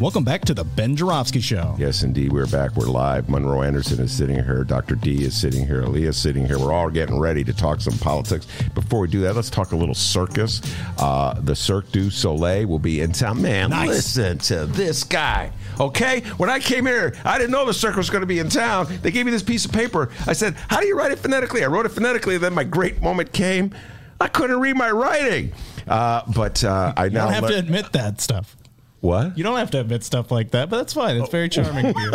Welcome 0.00 0.22
back 0.22 0.42
to 0.44 0.54
the 0.54 0.62
Ben 0.62 0.94
Joravsky 0.94 1.40
Show. 1.40 1.74
Yes, 1.76 2.04
indeed. 2.04 2.32
We're 2.32 2.46
back. 2.46 2.76
We're 2.76 2.86
live. 2.86 3.28
Monroe 3.28 3.62
Anderson 3.62 3.98
is 3.98 4.12
sitting 4.12 4.36
here. 4.36 4.62
Dr. 4.62 4.94
D 4.94 5.24
is 5.24 5.34
sitting 5.36 5.66
here. 5.66 5.82
Aaliyah 5.82 6.10
is 6.10 6.16
sitting 6.16 6.46
here. 6.46 6.56
We're 6.56 6.72
all 6.72 6.88
getting 6.88 7.18
ready 7.18 7.42
to 7.42 7.52
talk 7.52 7.80
some 7.80 7.98
politics. 7.98 8.46
Before 8.76 9.00
we 9.00 9.08
do 9.08 9.22
that, 9.22 9.34
let's 9.34 9.50
talk 9.50 9.72
a 9.72 9.76
little 9.76 9.96
circus. 9.96 10.60
Uh, 10.98 11.34
the 11.40 11.56
Cirque 11.56 11.90
du 11.90 12.10
Soleil 12.10 12.68
will 12.68 12.78
be 12.78 13.00
in 13.00 13.10
town. 13.10 13.42
Man, 13.42 13.70
Nice. 13.70 13.88
listen 13.88 14.38
to 14.38 14.66
this 14.66 15.02
guy. 15.02 15.50
Okay? 15.80 16.20
When 16.36 16.48
I 16.48 16.60
came 16.60 16.86
here, 16.86 17.16
I 17.24 17.38
didn't 17.38 17.50
know 17.50 17.66
the 17.66 17.74
circus 17.74 17.96
was 17.96 18.10
going 18.10 18.22
to 18.22 18.26
be 18.26 18.38
in 18.38 18.48
town. 18.50 18.86
They 19.02 19.10
gave 19.10 19.26
me 19.26 19.32
this 19.32 19.42
piece 19.42 19.64
of 19.64 19.72
paper. 19.72 20.10
I 20.28 20.32
said, 20.32 20.54
How 20.68 20.78
do 20.78 20.86
you 20.86 20.96
write 20.96 21.10
it 21.10 21.18
phonetically? 21.18 21.64
I 21.64 21.66
wrote 21.66 21.86
it 21.86 21.90
phonetically. 21.90 22.38
Then 22.38 22.54
my 22.54 22.62
great 22.62 23.02
moment 23.02 23.32
came. 23.32 23.74
I 24.20 24.28
couldn't 24.28 24.60
read 24.60 24.76
my 24.76 24.92
writing. 24.92 25.54
Uh, 25.88 26.22
but 26.36 26.62
uh, 26.62 26.92
I 26.96 27.08
now 27.08 27.26
have 27.28 27.42
lear- 27.42 27.52
to 27.54 27.58
admit 27.58 27.90
that 27.94 28.20
stuff. 28.20 28.56
What? 29.00 29.38
You 29.38 29.42
don't 29.44 29.56
have 29.56 29.70
to 29.70 29.80
admit 29.80 30.04
stuff 30.04 30.30
like 30.30 30.50
that, 30.50 30.68
but 30.68 30.76
that's 30.76 30.92
fine. 30.92 31.16
It's 31.16 31.30
very 31.30 31.48
charming 31.48 31.86
of 31.86 31.96
you. 31.96 32.12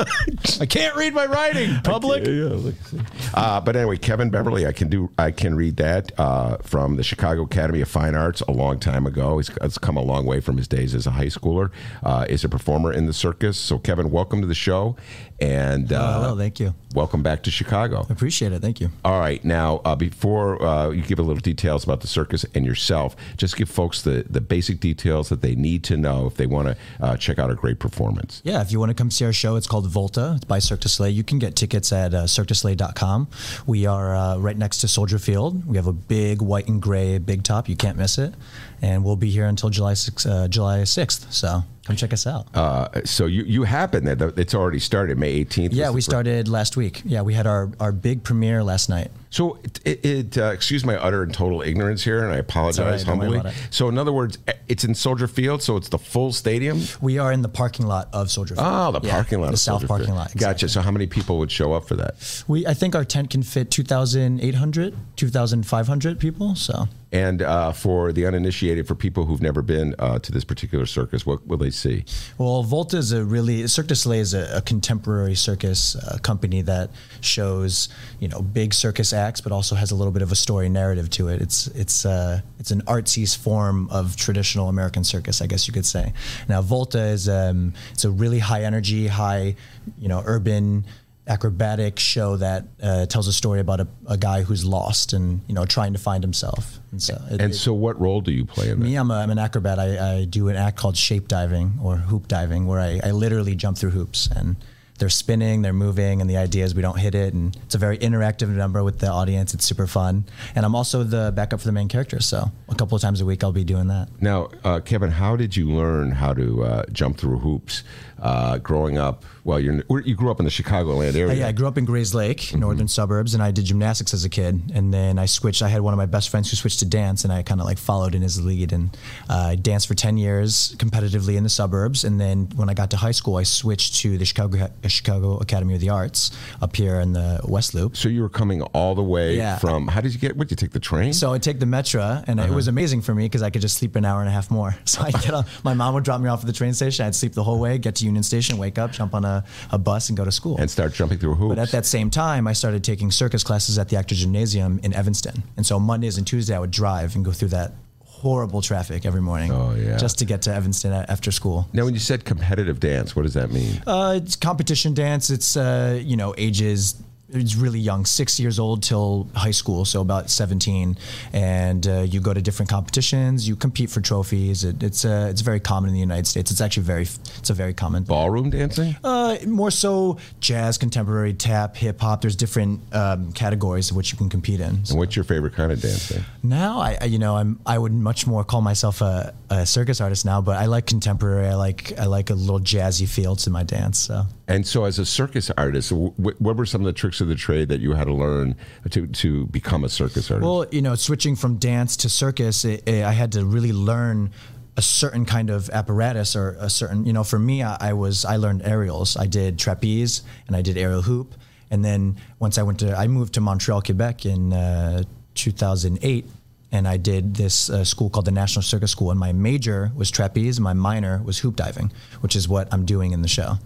I 0.62 0.68
can't 0.68 0.96
read 0.96 1.16
my 1.16 1.26
writing. 1.26 1.74
Public. 1.84 2.26
Yeah, 2.28 2.32
yeah, 2.34 2.44
look, 2.50 2.76
see. 2.86 3.00
Uh, 3.34 3.60
but 3.60 3.76
anyway, 3.76 3.98
Kevin 3.98 4.30
Beverly, 4.30 4.68
I 4.68 4.72
can 4.72 4.88
do. 4.88 5.10
I 5.18 5.32
can 5.32 5.56
read 5.56 5.78
that 5.78 6.12
uh, 6.20 6.58
from 6.58 6.96
the 6.98 7.04
Chicago 7.04 7.42
Academy 7.42 7.82
of 7.82 7.90
Fine 7.90 8.14
Arts 8.14 8.42
a 8.42 8.52
long 8.52 8.80
time 8.80 9.08
ago. 9.08 9.38
He's, 9.38 9.50
he's 9.64 9.80
come 9.80 9.98
a 9.98 10.02
long 10.04 10.28
way 10.28 10.42
from 10.42 10.58
his 10.58 10.68
days 10.68 10.94
as 10.94 11.08
a 11.08 11.12
high 11.12 11.26
schooler. 11.26 11.72
Uh, 12.04 12.28
is 12.30 12.44
a 12.44 12.50
performer 12.50 12.94
in 12.94 13.08
the 13.08 13.14
circus. 13.14 13.58
So, 13.58 13.80
Kevin, 13.80 14.12
welcome 14.12 14.42
to 14.42 14.48
the 14.48 14.54
show, 14.54 14.96
and 15.40 15.92
uh, 15.92 16.22
Hello, 16.22 16.38
thank 16.38 16.60
you. 16.60 16.76
welcome 16.94 17.24
back 17.24 17.42
to 17.44 17.52
Chicago. 17.52 18.06
Appreciate 18.12 18.54
it. 18.54 18.62
Thank 18.62 18.80
you. 18.80 18.92
All 19.04 19.20
right, 19.20 19.44
now 19.44 19.82
uh, 19.86 19.96
before 19.96 20.62
uh, 20.64 20.92
you 20.92 21.02
give 21.02 21.18
a 21.18 21.24
little 21.24 21.42
details 21.42 21.84
about 21.84 22.02
the 22.02 22.08
circus 22.08 22.46
and 22.54 22.64
yourself, 22.64 23.16
just 23.38 23.58
give 23.58 23.70
folks 23.70 24.04
the 24.04 24.24
the 24.30 24.42
basic 24.42 24.80
details 24.80 25.30
that 25.30 25.42
they 25.42 25.56
need 25.56 25.84
to 25.86 25.98
know 25.98 26.28
if 26.28 26.36
they 26.36 26.46
want 26.46 26.68
to 26.68 26.75
uh, 27.00 27.18
check 27.18 27.40
out 27.40 27.50
a 27.50 27.56
great 27.56 27.80
performance. 27.80 28.42
Yeah, 28.44 28.62
if 28.62 28.72
you 28.72 28.80
want 28.80 28.90
to 28.90 28.94
come 28.94 29.12
see 29.12 29.26
our 29.26 29.34
show, 29.34 29.56
it's 29.56 29.68
called 29.68 29.88
Volta. 29.88 30.34
It's 30.36 30.46
by 30.46 30.60
Cirque 30.60 30.82
du 30.82 30.90
Soleil. 30.90 31.12
You 31.12 31.24
can 31.24 31.40
get 31.40 31.56
tickets 31.56 31.92
at 31.92 32.14
uh, 32.14 32.24
cirquedusoleil.com. 32.24 33.28
We 33.66 33.86
are 33.86 34.16
uh, 34.16 34.38
right 34.38 34.58
next 34.58 34.80
to 34.80 34.88
Soldier 34.88 35.20
Field. 35.20 35.66
We 35.66 35.78
have 35.78 35.88
a 35.88 35.94
big 35.94 36.42
white 36.42 36.68
and 36.68 36.82
gray 36.82 37.18
big 37.18 37.44
top. 37.44 37.70
You 37.70 37.76
can't 37.76 37.98
miss 37.98 38.18
it. 38.18 38.34
And 38.82 39.04
we'll 39.04 39.16
be 39.16 39.30
here 39.30 39.46
until 39.46 39.70
July 39.70 39.94
6th, 39.94 40.30
uh, 40.30 40.48
July 40.48 40.80
6th. 40.80 41.32
So 41.32 41.64
come 41.86 41.96
check 41.96 42.14
us 42.14 42.28
out. 42.28 42.48
Uh, 42.54 42.88
so 43.06 43.26
you 43.26 43.44
you 43.44 43.64
happen 43.64 44.06
that 44.06 44.22
it's 44.38 44.54
already 44.54 44.80
started 44.80 45.18
May 45.18 45.30
eighteenth. 45.32 45.74
yeah, 45.74 45.90
we 45.92 46.02
started 46.02 46.48
last 46.48 46.76
week. 46.76 47.02
Yeah, 47.06 47.22
we 47.22 47.34
had 47.34 47.48
our, 47.48 47.72
our 47.80 47.92
big 47.92 48.24
premiere 48.24 48.64
last 48.64 48.90
night. 48.90 49.12
So 49.36 49.60
it, 49.66 49.82
it, 49.84 50.06
it 50.06 50.38
uh, 50.38 50.46
excuse 50.46 50.86
my 50.86 50.96
utter 50.96 51.22
and 51.22 51.34
total 51.34 51.62
ignorance 51.62 52.02
here, 52.02 52.24
and 52.24 52.32
I 52.34 52.38
apologize 52.38 53.06
right, 53.06 53.20
humbly. 53.20 53.52
So 53.70 53.90
in 53.90 53.98
other 53.98 54.14
words, 54.14 54.38
it's 54.70 54.86
in 54.86 54.96
Soldier 54.96 55.28
Field, 55.28 55.62
so 55.62 55.76
it's 55.76 55.90
the 55.90 55.98
full 55.98 56.32
stadium. 56.32 56.80
We 57.02 57.18
are 57.18 57.34
in 57.34 57.42
the 57.42 57.50
parking 57.50 57.86
lot 57.86 58.08
of 58.14 58.32
Soldier 58.32 58.56
Field. 58.56 58.66
Oh, 58.66 58.92
the 58.98 59.06
Yeah, 59.06 59.12
parking 59.16 59.42
lot, 59.42 59.48
The 59.48 59.54
of 59.56 59.60
south 59.60 59.74
Soldier 59.82 59.88
parking 59.88 60.06
Field. 60.08 60.18
lot. 60.20 60.38
Gotcha. 60.38 60.70
So 60.70 60.80
how 60.80 60.90
many 60.92 61.06
people 61.06 61.38
would 61.40 61.52
show 61.52 61.74
up 61.74 61.86
for 61.86 61.96
that? 61.98 62.44
We, 62.48 62.66
I 62.66 62.74
think 62.74 62.96
our 62.96 63.04
tent 63.04 63.30
can 63.30 63.44
fit 63.44 63.72
2,800, 63.72 64.96
2,500 65.18 66.18
people. 66.18 66.56
So 66.56 66.88
And 67.16 67.42
uh, 67.42 67.72
for 67.72 68.12
the 68.12 68.26
uninitiated, 68.26 68.88
for 68.88 68.94
people 68.94 69.26
who've 69.26 69.42
never 69.42 69.62
been 69.62 69.96
uh, 70.00 70.20
to 70.20 70.34
this 70.34 70.44
particular 70.44 70.86
circus, 70.86 71.26
what 71.26 71.48
will 71.48 71.56
they 71.56 71.70
see? 71.70 72.04
Well, 72.38 72.62
Volta 72.62 72.98
is 72.98 73.14
a 73.14 73.24
really 73.24 73.68
Cirque 73.68 73.88
du 73.88 73.96
Soleil 73.96 74.20
is 74.20 74.34
a, 74.34 74.58
a 74.58 74.62
contemporary 74.62 75.34
circus 75.36 75.96
uh, 75.96 76.18
company 76.22 76.62
that 76.64 76.90
shows 77.22 77.88
you 78.20 78.28
know 78.28 78.42
big 78.42 78.74
circus 78.74 79.14
acts, 79.14 79.40
but 79.40 79.54
also 79.54 79.76
has 79.76 79.92
a 79.92 79.96
little 79.96 80.12
bit 80.12 80.24
of 80.24 80.34
a 80.34 80.36
story 80.36 80.68
narrative 80.68 81.10
to 81.12 81.30
it. 81.30 81.42
It's 81.42 81.68
it's 81.68 82.06
uh, 82.06 82.42
it's 82.60 82.72
an 82.72 82.82
artsy 82.82 83.26
form 83.38 83.88
of 83.92 84.18
traditional 84.18 84.68
American 84.68 85.06
circus, 85.06 85.42
I 85.42 85.48
guess 85.48 85.68
you 85.68 85.74
could 85.74 85.86
say. 85.86 86.12
Now, 86.50 86.62
Volta 86.62 87.00
is 87.00 87.30
um, 87.30 87.74
it's 87.94 88.04
a 88.04 88.12
really 88.12 88.40
high 88.40 88.64
energy, 88.64 89.08
high 89.08 89.56
you 89.98 90.10
know 90.10 90.22
urban 90.26 90.84
acrobatic 91.28 91.98
show 92.00 92.38
that 92.38 92.66
uh, 92.82 93.06
tells 93.08 93.28
a 93.28 93.34
story 93.34 93.60
about 93.60 93.80
a, 93.80 93.88
a 94.08 94.18
guy 94.18 94.44
who's 94.44 94.64
lost 94.64 95.14
and 95.14 95.42
you 95.48 95.56
know 95.56 95.66
trying 95.66 95.94
to 95.94 96.00
find 96.00 96.24
himself. 96.24 96.80
And 96.92 97.02
so, 97.02 97.20
it- 97.32 97.42
And 97.42 97.54
so, 97.56 97.74
what 97.74 98.00
role 98.00 98.22
do 98.22 98.32
you 98.32 98.46
play 98.46 98.70
in 98.70 98.80
that? 98.80 98.86
me, 98.86 98.96
I'm, 98.96 99.12
a, 99.12 99.16
I'm 99.16 99.30
an 99.32 99.40
acrobat. 99.40 99.80
I, 99.80 100.18
I 100.20 100.26
do 100.26 100.48
an 100.50 100.56
act 100.56 100.78
called 100.78 100.98
shape 100.98 101.28
diving 101.28 101.74
or 101.82 101.98
hoop 101.98 102.28
diving, 102.28 102.68
where 102.68 102.80
I, 102.80 103.00
I 103.04 103.12
literally 103.12 103.56
jump 103.56 103.78
through 103.78 103.92
hoops 103.92 104.30
and 104.36 104.56
they're 104.98 105.10
spinning, 105.10 105.62
they're 105.62 105.74
moving, 105.74 106.22
and 106.22 106.30
the 106.30 106.38
idea 106.38 106.64
is 106.64 106.74
we 106.74 106.82
don't 106.82 106.98
hit 106.98 107.16
it. 107.16 107.34
And 107.34 107.54
it's 107.66 107.76
a 107.76 107.78
very 107.78 107.98
interactive 107.98 108.48
number 108.48 108.82
with 108.82 109.00
the 109.00 109.08
audience. 109.10 109.54
It's 109.54 109.66
super 109.66 109.88
fun. 109.88 110.24
And 110.56 110.66
I'm 110.66 110.74
also 110.74 111.04
the 111.04 111.34
backup 111.36 111.60
for 111.60 111.66
the 111.66 111.74
main 111.74 111.90
character. 111.90 112.22
So 112.22 112.50
a 112.70 112.76
couple 112.76 112.96
of 112.96 113.02
times 113.02 113.20
a 113.20 113.26
week, 113.26 113.44
I'll 113.44 113.52
be 113.52 113.66
doing 113.66 113.88
that. 113.90 114.08
Now, 114.22 114.52
uh, 114.64 114.80
Kevin, 114.80 115.12
how 115.12 115.36
did 115.36 115.54
you 115.58 115.70
learn 115.70 116.12
how 116.12 116.34
to 116.34 116.64
uh, 116.64 116.84
jump 116.94 117.18
through 117.18 117.40
hoops 117.40 117.84
uh, 118.22 118.58
growing 118.60 118.98
up? 118.98 119.24
Well, 119.44 119.60
you're, 119.60 119.84
you 120.02 120.16
grew 120.16 120.32
up 120.32 120.40
in 120.40 120.46
the 120.46 120.52
Chicagoland 120.52 121.16
area. 121.16 121.34
Yeah, 121.36 121.48
I 121.48 121.52
grew 121.52 121.68
up 121.68 121.78
in 121.78 121.86
Grayslake, 121.86 122.56
northern 122.58 122.88
suburbs, 122.88 123.34
and 123.36 123.44
I 123.44 123.52
did 123.52 123.66
gymnastics 123.66 124.14
as 124.14 124.26
a 124.26 124.30
kid. 124.30 124.72
And 124.74 124.94
then 124.94 125.20
I 125.20 125.26
switched. 125.28 125.62
I 125.62 125.68
had 125.70 125.82
one 125.82 125.94
of 125.94 125.98
my 125.98 126.08
best 126.08 126.30
friends 126.30 126.50
who 126.50 126.56
switched 126.56 126.80
to 126.80 126.86
dance, 126.86 127.24
and 127.24 127.32
I 127.32 127.44
kind 127.44 127.62
of 127.62 127.68
like 127.68 127.78
followed 127.78 128.16
in 128.16 128.22
his 128.24 128.44
lead. 128.44 128.74
And 128.74 128.96
uh, 129.30 129.50
I 129.52 129.56
danced 129.56 129.88
for 129.88 129.94
ten 129.94 130.18
years 130.18 130.76
competitively 130.80 131.36
in 131.36 131.44
the 131.44 131.50
suburbs. 131.50 132.04
And 132.04 132.20
then 132.20 132.50
when 132.56 132.70
I 132.70 132.74
got 132.74 132.90
to 132.92 132.98
high 132.98 133.12
school, 133.12 133.36
I 133.38 133.44
switched 133.44 133.96
to 133.98 134.18
the 134.18 134.26
Chicago 134.26 134.64
uh, 134.84 134.88
Chicago 134.88 135.38
Academy 135.38 135.76
of 135.76 135.82
the 135.82 135.90
Arts 135.90 136.32
up 136.62 136.76
here 136.76 137.00
in 137.00 137.14
the 137.14 137.40
West 137.44 137.76
Loop. 137.76 137.96
So 137.96 138.10
you 138.10 138.22
were 138.24 138.30
coming 138.30 138.62
all 138.64 138.96
the 138.96 139.04
way 139.04 139.36
Yeah. 139.38 139.58
from. 139.60 139.88
How 139.88 140.02
did 140.02 140.14
you 140.14 140.20
get? 140.20 140.36
What 140.36 140.48
did 140.48 140.60
you 140.60 140.68
take 140.68 140.74
the 140.74 140.80
train? 140.80 141.14
So 141.14 141.34
I 141.34 141.38
take 141.38 141.60
the 141.60 141.66
Metra, 141.68 142.24
and 142.28 142.40
it 142.40 142.50
was 142.50 142.68
amazing 142.68 143.02
for 143.02 143.14
me 143.14 143.26
because 143.26 143.44
I 143.44 143.52
could 143.52 143.62
just 143.62 143.78
sleep 143.78 143.96
an 143.96 144.06
hour 144.06 144.22
and 144.22 144.30
a 144.30 144.32
half 144.32 144.50
more. 144.50 144.76
So 144.96 145.02
I 145.04 145.12
get 145.12 145.34
on, 145.34 145.44
my 145.66 145.74
mom 145.74 145.94
would 145.96 146.06
drop 146.06 146.22
me 146.22 146.30
off 146.30 146.40
at 146.40 146.46
the 146.48 146.54
train 146.54 146.74
station. 146.74 147.06
I'd 147.06 147.16
sleep 147.16 147.34
the 147.34 147.44
whole 147.44 147.60
way, 147.60 147.78
get 147.78 147.96
to 147.96 148.05
Union 148.06 148.24
Station, 148.24 148.58
wake 148.58 148.78
up, 148.78 148.92
jump 148.92 149.14
on 149.14 149.26
a, 149.26 149.44
a 149.72 149.78
bus, 149.78 150.10
and 150.10 150.18
go 150.18 150.24
to 150.24 150.32
school. 150.32 150.56
and 150.58 150.70
start 150.70 150.94
jumping 150.94 151.18
through 151.18 151.36
hoops. 151.36 151.56
But 151.56 151.60
at 151.60 151.72
that 151.72 151.86
same 151.86 152.10
time, 152.10 152.48
I 152.48 152.54
started 152.54 152.84
taking 152.84 153.12
circus 153.12 153.44
classes 153.44 153.78
at 153.78 153.90
the 153.90 153.98
Actor 153.98 154.16
Gymnasium 154.16 154.80
in 154.84 154.94
Evanston. 154.94 155.44
And 155.58 155.66
so 155.66 155.80
Mondays 155.80 156.18
and 156.18 156.26
Tuesdays, 156.26 156.56
I 156.56 156.60
would 156.60 156.72
drive 156.72 157.16
and 157.16 157.26
go 157.26 157.32
through 157.32 157.50
that 157.50 157.74
horrible 158.04 158.62
traffic 158.62 159.06
every 159.06 159.22
morning. 159.22 159.52
Oh, 159.52 159.76
yeah. 159.76 159.98
Just 159.98 160.18
to 160.20 160.26
get 160.26 160.42
to 160.44 160.54
Evanston 160.54 160.94
after 160.94 161.32
school. 161.32 161.68
now, 161.74 161.86
when 161.86 161.94
you 161.94 162.00
said 162.00 162.26
competitive 162.26 162.80
dance, 162.80 163.16
what 163.16 163.24
does 163.24 163.34
that 163.34 163.52
mean? 163.52 163.82
Uh, 163.86 164.20
it's 164.22 164.36
competition 164.36 164.94
dance. 164.94 165.30
It's, 165.30 165.58
uh, 165.58 166.00
you 166.04 166.16
know, 166.18 166.34
ages. 166.38 166.96
It's 167.36 167.56
really 167.56 167.80
young, 167.80 168.06
six 168.06 168.40
years 168.40 168.60
old 168.60 168.84
till 168.84 169.28
high 169.36 169.52
school, 169.52 169.86
so 169.86 170.02
about 170.02 170.30
17. 170.30 170.98
And 171.34 171.88
uh, 171.88 172.02
you 172.02 172.20
go 172.20 172.34
to 172.34 172.42
different 172.42 172.70
competitions, 172.70 173.48
you 173.48 173.56
compete 173.56 173.90
for 173.90 174.02
trophies. 174.02 174.64
It, 174.64 174.82
it's 174.82 175.06
uh, 175.06 175.28
it's 175.30 175.42
very 175.42 175.60
common 175.60 175.90
in 175.90 175.94
the 175.94 176.00
United 176.00 176.28
States. 176.28 176.52
It's 176.52 176.62
actually 176.62 176.84
very, 176.84 177.04
it's 177.04 177.50
a 177.50 177.54
very 177.54 177.74
common. 177.74 178.04
Ballroom 178.04 178.50
dancing? 178.50 178.96
Uh, 179.04 179.38
more 179.46 179.72
so 179.72 180.18
jazz, 180.40 180.78
contemporary, 180.78 181.34
tap, 181.34 181.76
hip 181.76 182.00
hop. 182.00 182.22
There's 182.22 182.36
different 182.36 182.82
um, 182.94 183.32
categories 183.34 183.92
of 183.92 183.98
which 183.98 184.12
you 184.12 184.18
can 184.18 184.30
compete 184.30 184.60
in. 184.60 184.86
So 184.86 184.94
and 184.94 185.00
what's 185.00 185.16
your 185.16 185.26
favorite 185.26 185.54
kind 185.54 185.72
of 185.72 185.82
dancing? 185.82 186.24
now, 186.44 186.80
I, 186.80 186.98
I 187.02 187.06
you 187.06 187.20
know 187.20 187.36
I'm 187.36 187.60
I 187.66 187.78
would 187.78 187.94
much 187.94 188.28
more 188.28 188.44
call 188.44 188.62
myself 188.62 189.02
a, 189.02 189.34
a 189.50 189.66
circus 189.66 190.02
artist 190.02 190.26
now, 190.26 190.42
but 190.42 190.58
I 190.58 190.66
like 190.66 190.86
contemporary. 190.86 191.48
I 191.48 191.56
like 191.56 191.98
I 192.00 192.06
like 192.06 192.30
a 192.30 192.36
little 192.36 192.60
jazzy 192.60 193.08
feel 193.08 193.36
to 193.38 193.50
my 193.50 193.64
dance. 193.64 194.00
So 194.00 194.26
And 194.48 194.66
so, 194.68 194.86
as 194.86 195.00
a 195.00 195.06
circus 195.06 195.50
artist, 195.58 195.90
wh- 195.90 196.42
what 196.42 196.56
were 196.56 196.66
some 196.66 196.82
of 196.82 196.86
the 196.86 196.94
tricks 196.94 197.20
of 197.20 197.28
the 197.28 197.36
trade 197.36 197.70
that 197.70 197.80
you 197.80 197.94
had 197.94 198.06
to 198.06 198.14
learn 198.14 198.56
to, 198.92 199.08
to 199.08 199.48
become 199.48 199.84
a 199.84 199.90
circus 199.90 200.30
artist? 200.30 200.46
Well, 200.46 200.66
you 200.72 200.82
know, 200.82 200.96
switching 200.96 201.36
from 201.36 201.58
dance 201.58 201.98
to 201.98 202.10
circus, 202.10 202.64
it, 202.64 202.88
it, 202.88 203.04
I 203.04 203.12
had 203.12 203.32
to 203.32 203.44
really 203.44 203.74
learn 203.74 204.32
a 204.78 204.82
certain 204.82 205.26
kind 205.26 205.50
of 205.50 205.70
apparatus 205.70 206.36
or 206.36 206.58
a 206.60 206.70
certain, 206.70 207.06
you 207.06 207.14
know, 207.14 207.24
for 207.24 207.40
me, 207.40 207.64
I, 207.64 207.78
I 207.80 207.94
was, 207.94 208.26
I 208.26 208.36
learned 208.36 208.62
aerials. 208.64 209.16
I 209.18 209.26
did 209.26 209.58
trapeze 209.58 210.22
and 210.48 210.56
I 210.56 210.62
did 210.62 210.78
aerial 210.78 211.02
hoop. 211.02 211.34
And 211.72 211.84
then 211.84 212.18
once 212.40 212.58
I 212.58 212.64
went 212.64 212.80
to, 212.80 212.96
I 212.96 213.08
moved 213.08 213.34
to 213.36 213.42
Montreal, 213.42 213.82
Quebec 213.82 214.26
in 214.26 214.54
uh, 214.54 215.04
2008. 215.36 216.26
And 216.72 216.88
I 216.88 216.98
did 216.98 217.36
this 217.36 217.70
uh, 217.70 217.86
school 217.86 218.10
called 218.10 218.26
the 218.26 218.32
National 218.32 218.62
Circus 218.62 218.92
School. 218.92 219.12
And 219.12 219.20
my 219.20 219.32
major 219.32 219.92
was 219.96 220.12
trapeze, 220.12 220.58
and 220.58 220.64
my 220.64 220.74
minor 220.74 221.22
was 221.24 221.40
hoop 221.40 221.56
diving, 221.56 221.92
which 222.20 222.36
is 222.36 222.50
what 222.50 222.68
I'm 222.74 222.86
doing 222.86 223.14
in 223.14 223.22
the 223.22 223.30
show. 223.30 223.58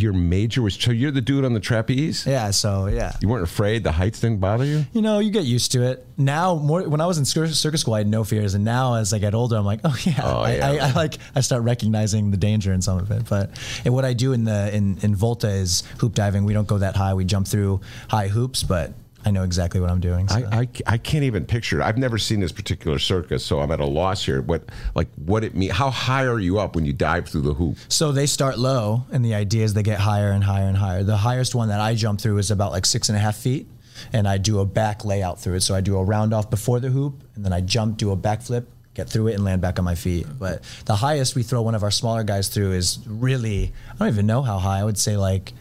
Your 0.00 0.12
major 0.12 0.62
was 0.62 0.74
so 0.74 0.90
you're 0.90 1.10
the 1.10 1.20
dude 1.20 1.44
on 1.44 1.52
the 1.54 1.60
trapeze. 1.60 2.26
Yeah, 2.26 2.50
so 2.50 2.86
yeah. 2.86 3.12
You 3.20 3.28
weren't 3.28 3.44
afraid 3.44 3.84
the 3.84 3.92
heights 3.92 4.20
didn't 4.20 4.40
bother 4.40 4.64
you. 4.64 4.84
You 4.92 5.02
know, 5.02 5.18
you 5.18 5.30
get 5.30 5.44
used 5.44 5.72
to 5.72 5.82
it. 5.82 6.06
Now, 6.16 6.54
more 6.56 6.88
when 6.88 7.00
I 7.00 7.06
was 7.06 7.18
in 7.18 7.24
circus 7.24 7.80
school, 7.80 7.94
I 7.94 7.98
had 7.98 8.08
no 8.08 8.24
fears, 8.24 8.54
and 8.54 8.64
now 8.64 8.94
as 8.94 9.12
I 9.12 9.18
get 9.18 9.34
older, 9.34 9.56
I'm 9.56 9.64
like, 9.64 9.80
oh 9.84 9.96
yeah, 10.04 10.20
Oh, 10.22 10.40
I, 10.40 10.56
yeah. 10.56 10.68
I, 10.70 10.88
I 10.88 10.92
like 10.92 11.18
I 11.34 11.40
start 11.40 11.62
recognizing 11.62 12.30
the 12.30 12.36
danger 12.36 12.72
in 12.72 12.82
some 12.82 12.98
of 12.98 13.10
it. 13.10 13.24
But 13.28 13.50
and 13.84 13.94
what 13.94 14.04
I 14.04 14.12
do 14.12 14.32
in 14.32 14.44
the 14.44 14.74
in 14.74 14.98
in 15.02 15.14
Volta 15.14 15.48
is 15.48 15.82
hoop 15.98 16.14
diving. 16.14 16.44
We 16.44 16.52
don't 16.52 16.68
go 16.68 16.78
that 16.78 16.96
high. 16.96 17.14
We 17.14 17.24
jump 17.24 17.46
through 17.46 17.80
high 18.08 18.28
hoops, 18.28 18.62
but 18.62 18.92
I 19.28 19.30
know 19.30 19.42
exactly 19.42 19.78
what 19.78 19.90
I'm 19.90 20.00
doing. 20.00 20.26
So. 20.26 20.36
I, 20.36 20.60
I, 20.60 20.68
I 20.86 20.96
can't 20.96 21.24
even 21.24 21.44
picture 21.44 21.80
it. 21.80 21.84
I've 21.84 21.98
never 21.98 22.16
seen 22.16 22.40
this 22.40 22.50
particular 22.50 22.98
circus, 22.98 23.44
so 23.44 23.60
I'm 23.60 23.70
at 23.70 23.78
a 23.78 23.86
loss 23.86 24.24
here. 24.24 24.40
What 24.40 24.64
like 24.94 25.08
what 25.16 25.44
it 25.44 25.54
mean? 25.54 25.68
How 25.68 25.90
high 25.90 26.24
are 26.24 26.40
you 26.40 26.58
up 26.58 26.74
when 26.74 26.86
you 26.86 26.94
dive 26.94 27.28
through 27.28 27.42
the 27.42 27.52
hoop? 27.52 27.76
So 27.88 28.10
they 28.10 28.24
start 28.24 28.58
low, 28.58 29.04
and 29.12 29.22
the 29.22 29.34
idea 29.34 29.64
is 29.64 29.74
they 29.74 29.82
get 29.82 30.00
higher 30.00 30.30
and 30.30 30.42
higher 30.42 30.66
and 30.66 30.78
higher. 30.78 31.02
The 31.02 31.18
highest 31.18 31.54
one 31.54 31.68
that 31.68 31.78
I 31.78 31.94
jump 31.94 32.22
through 32.22 32.38
is 32.38 32.50
about 32.50 32.72
like 32.72 32.86
six 32.86 33.10
and 33.10 33.18
a 33.18 33.20
half 33.20 33.36
feet, 33.36 33.68
and 34.14 34.26
I 34.26 34.38
do 34.38 34.60
a 34.60 34.64
back 34.64 35.04
layout 35.04 35.38
through 35.40 35.56
it. 35.56 35.60
So 35.60 35.74
I 35.74 35.82
do 35.82 35.98
a 35.98 36.02
round 36.02 36.32
off 36.32 36.48
before 36.48 36.80
the 36.80 36.88
hoop, 36.88 37.22
and 37.34 37.44
then 37.44 37.52
I 37.52 37.60
jump, 37.60 37.98
do 37.98 38.10
a 38.12 38.16
backflip, 38.16 38.64
get 38.94 39.10
through 39.10 39.26
it, 39.28 39.34
and 39.34 39.44
land 39.44 39.60
back 39.60 39.78
on 39.78 39.84
my 39.84 39.94
feet. 39.94 40.26
But 40.38 40.62
the 40.86 40.96
highest 40.96 41.36
we 41.36 41.42
throw 41.42 41.60
one 41.60 41.74
of 41.74 41.82
our 41.82 41.90
smaller 41.90 42.24
guys 42.24 42.48
through 42.48 42.72
is 42.72 42.98
really 43.06 43.74
I 43.92 43.98
don't 43.98 44.08
even 44.08 44.26
know 44.26 44.40
how 44.40 44.58
high. 44.58 44.80
I 44.80 44.84
would 44.84 44.96
say 44.96 45.18
like 45.18 45.52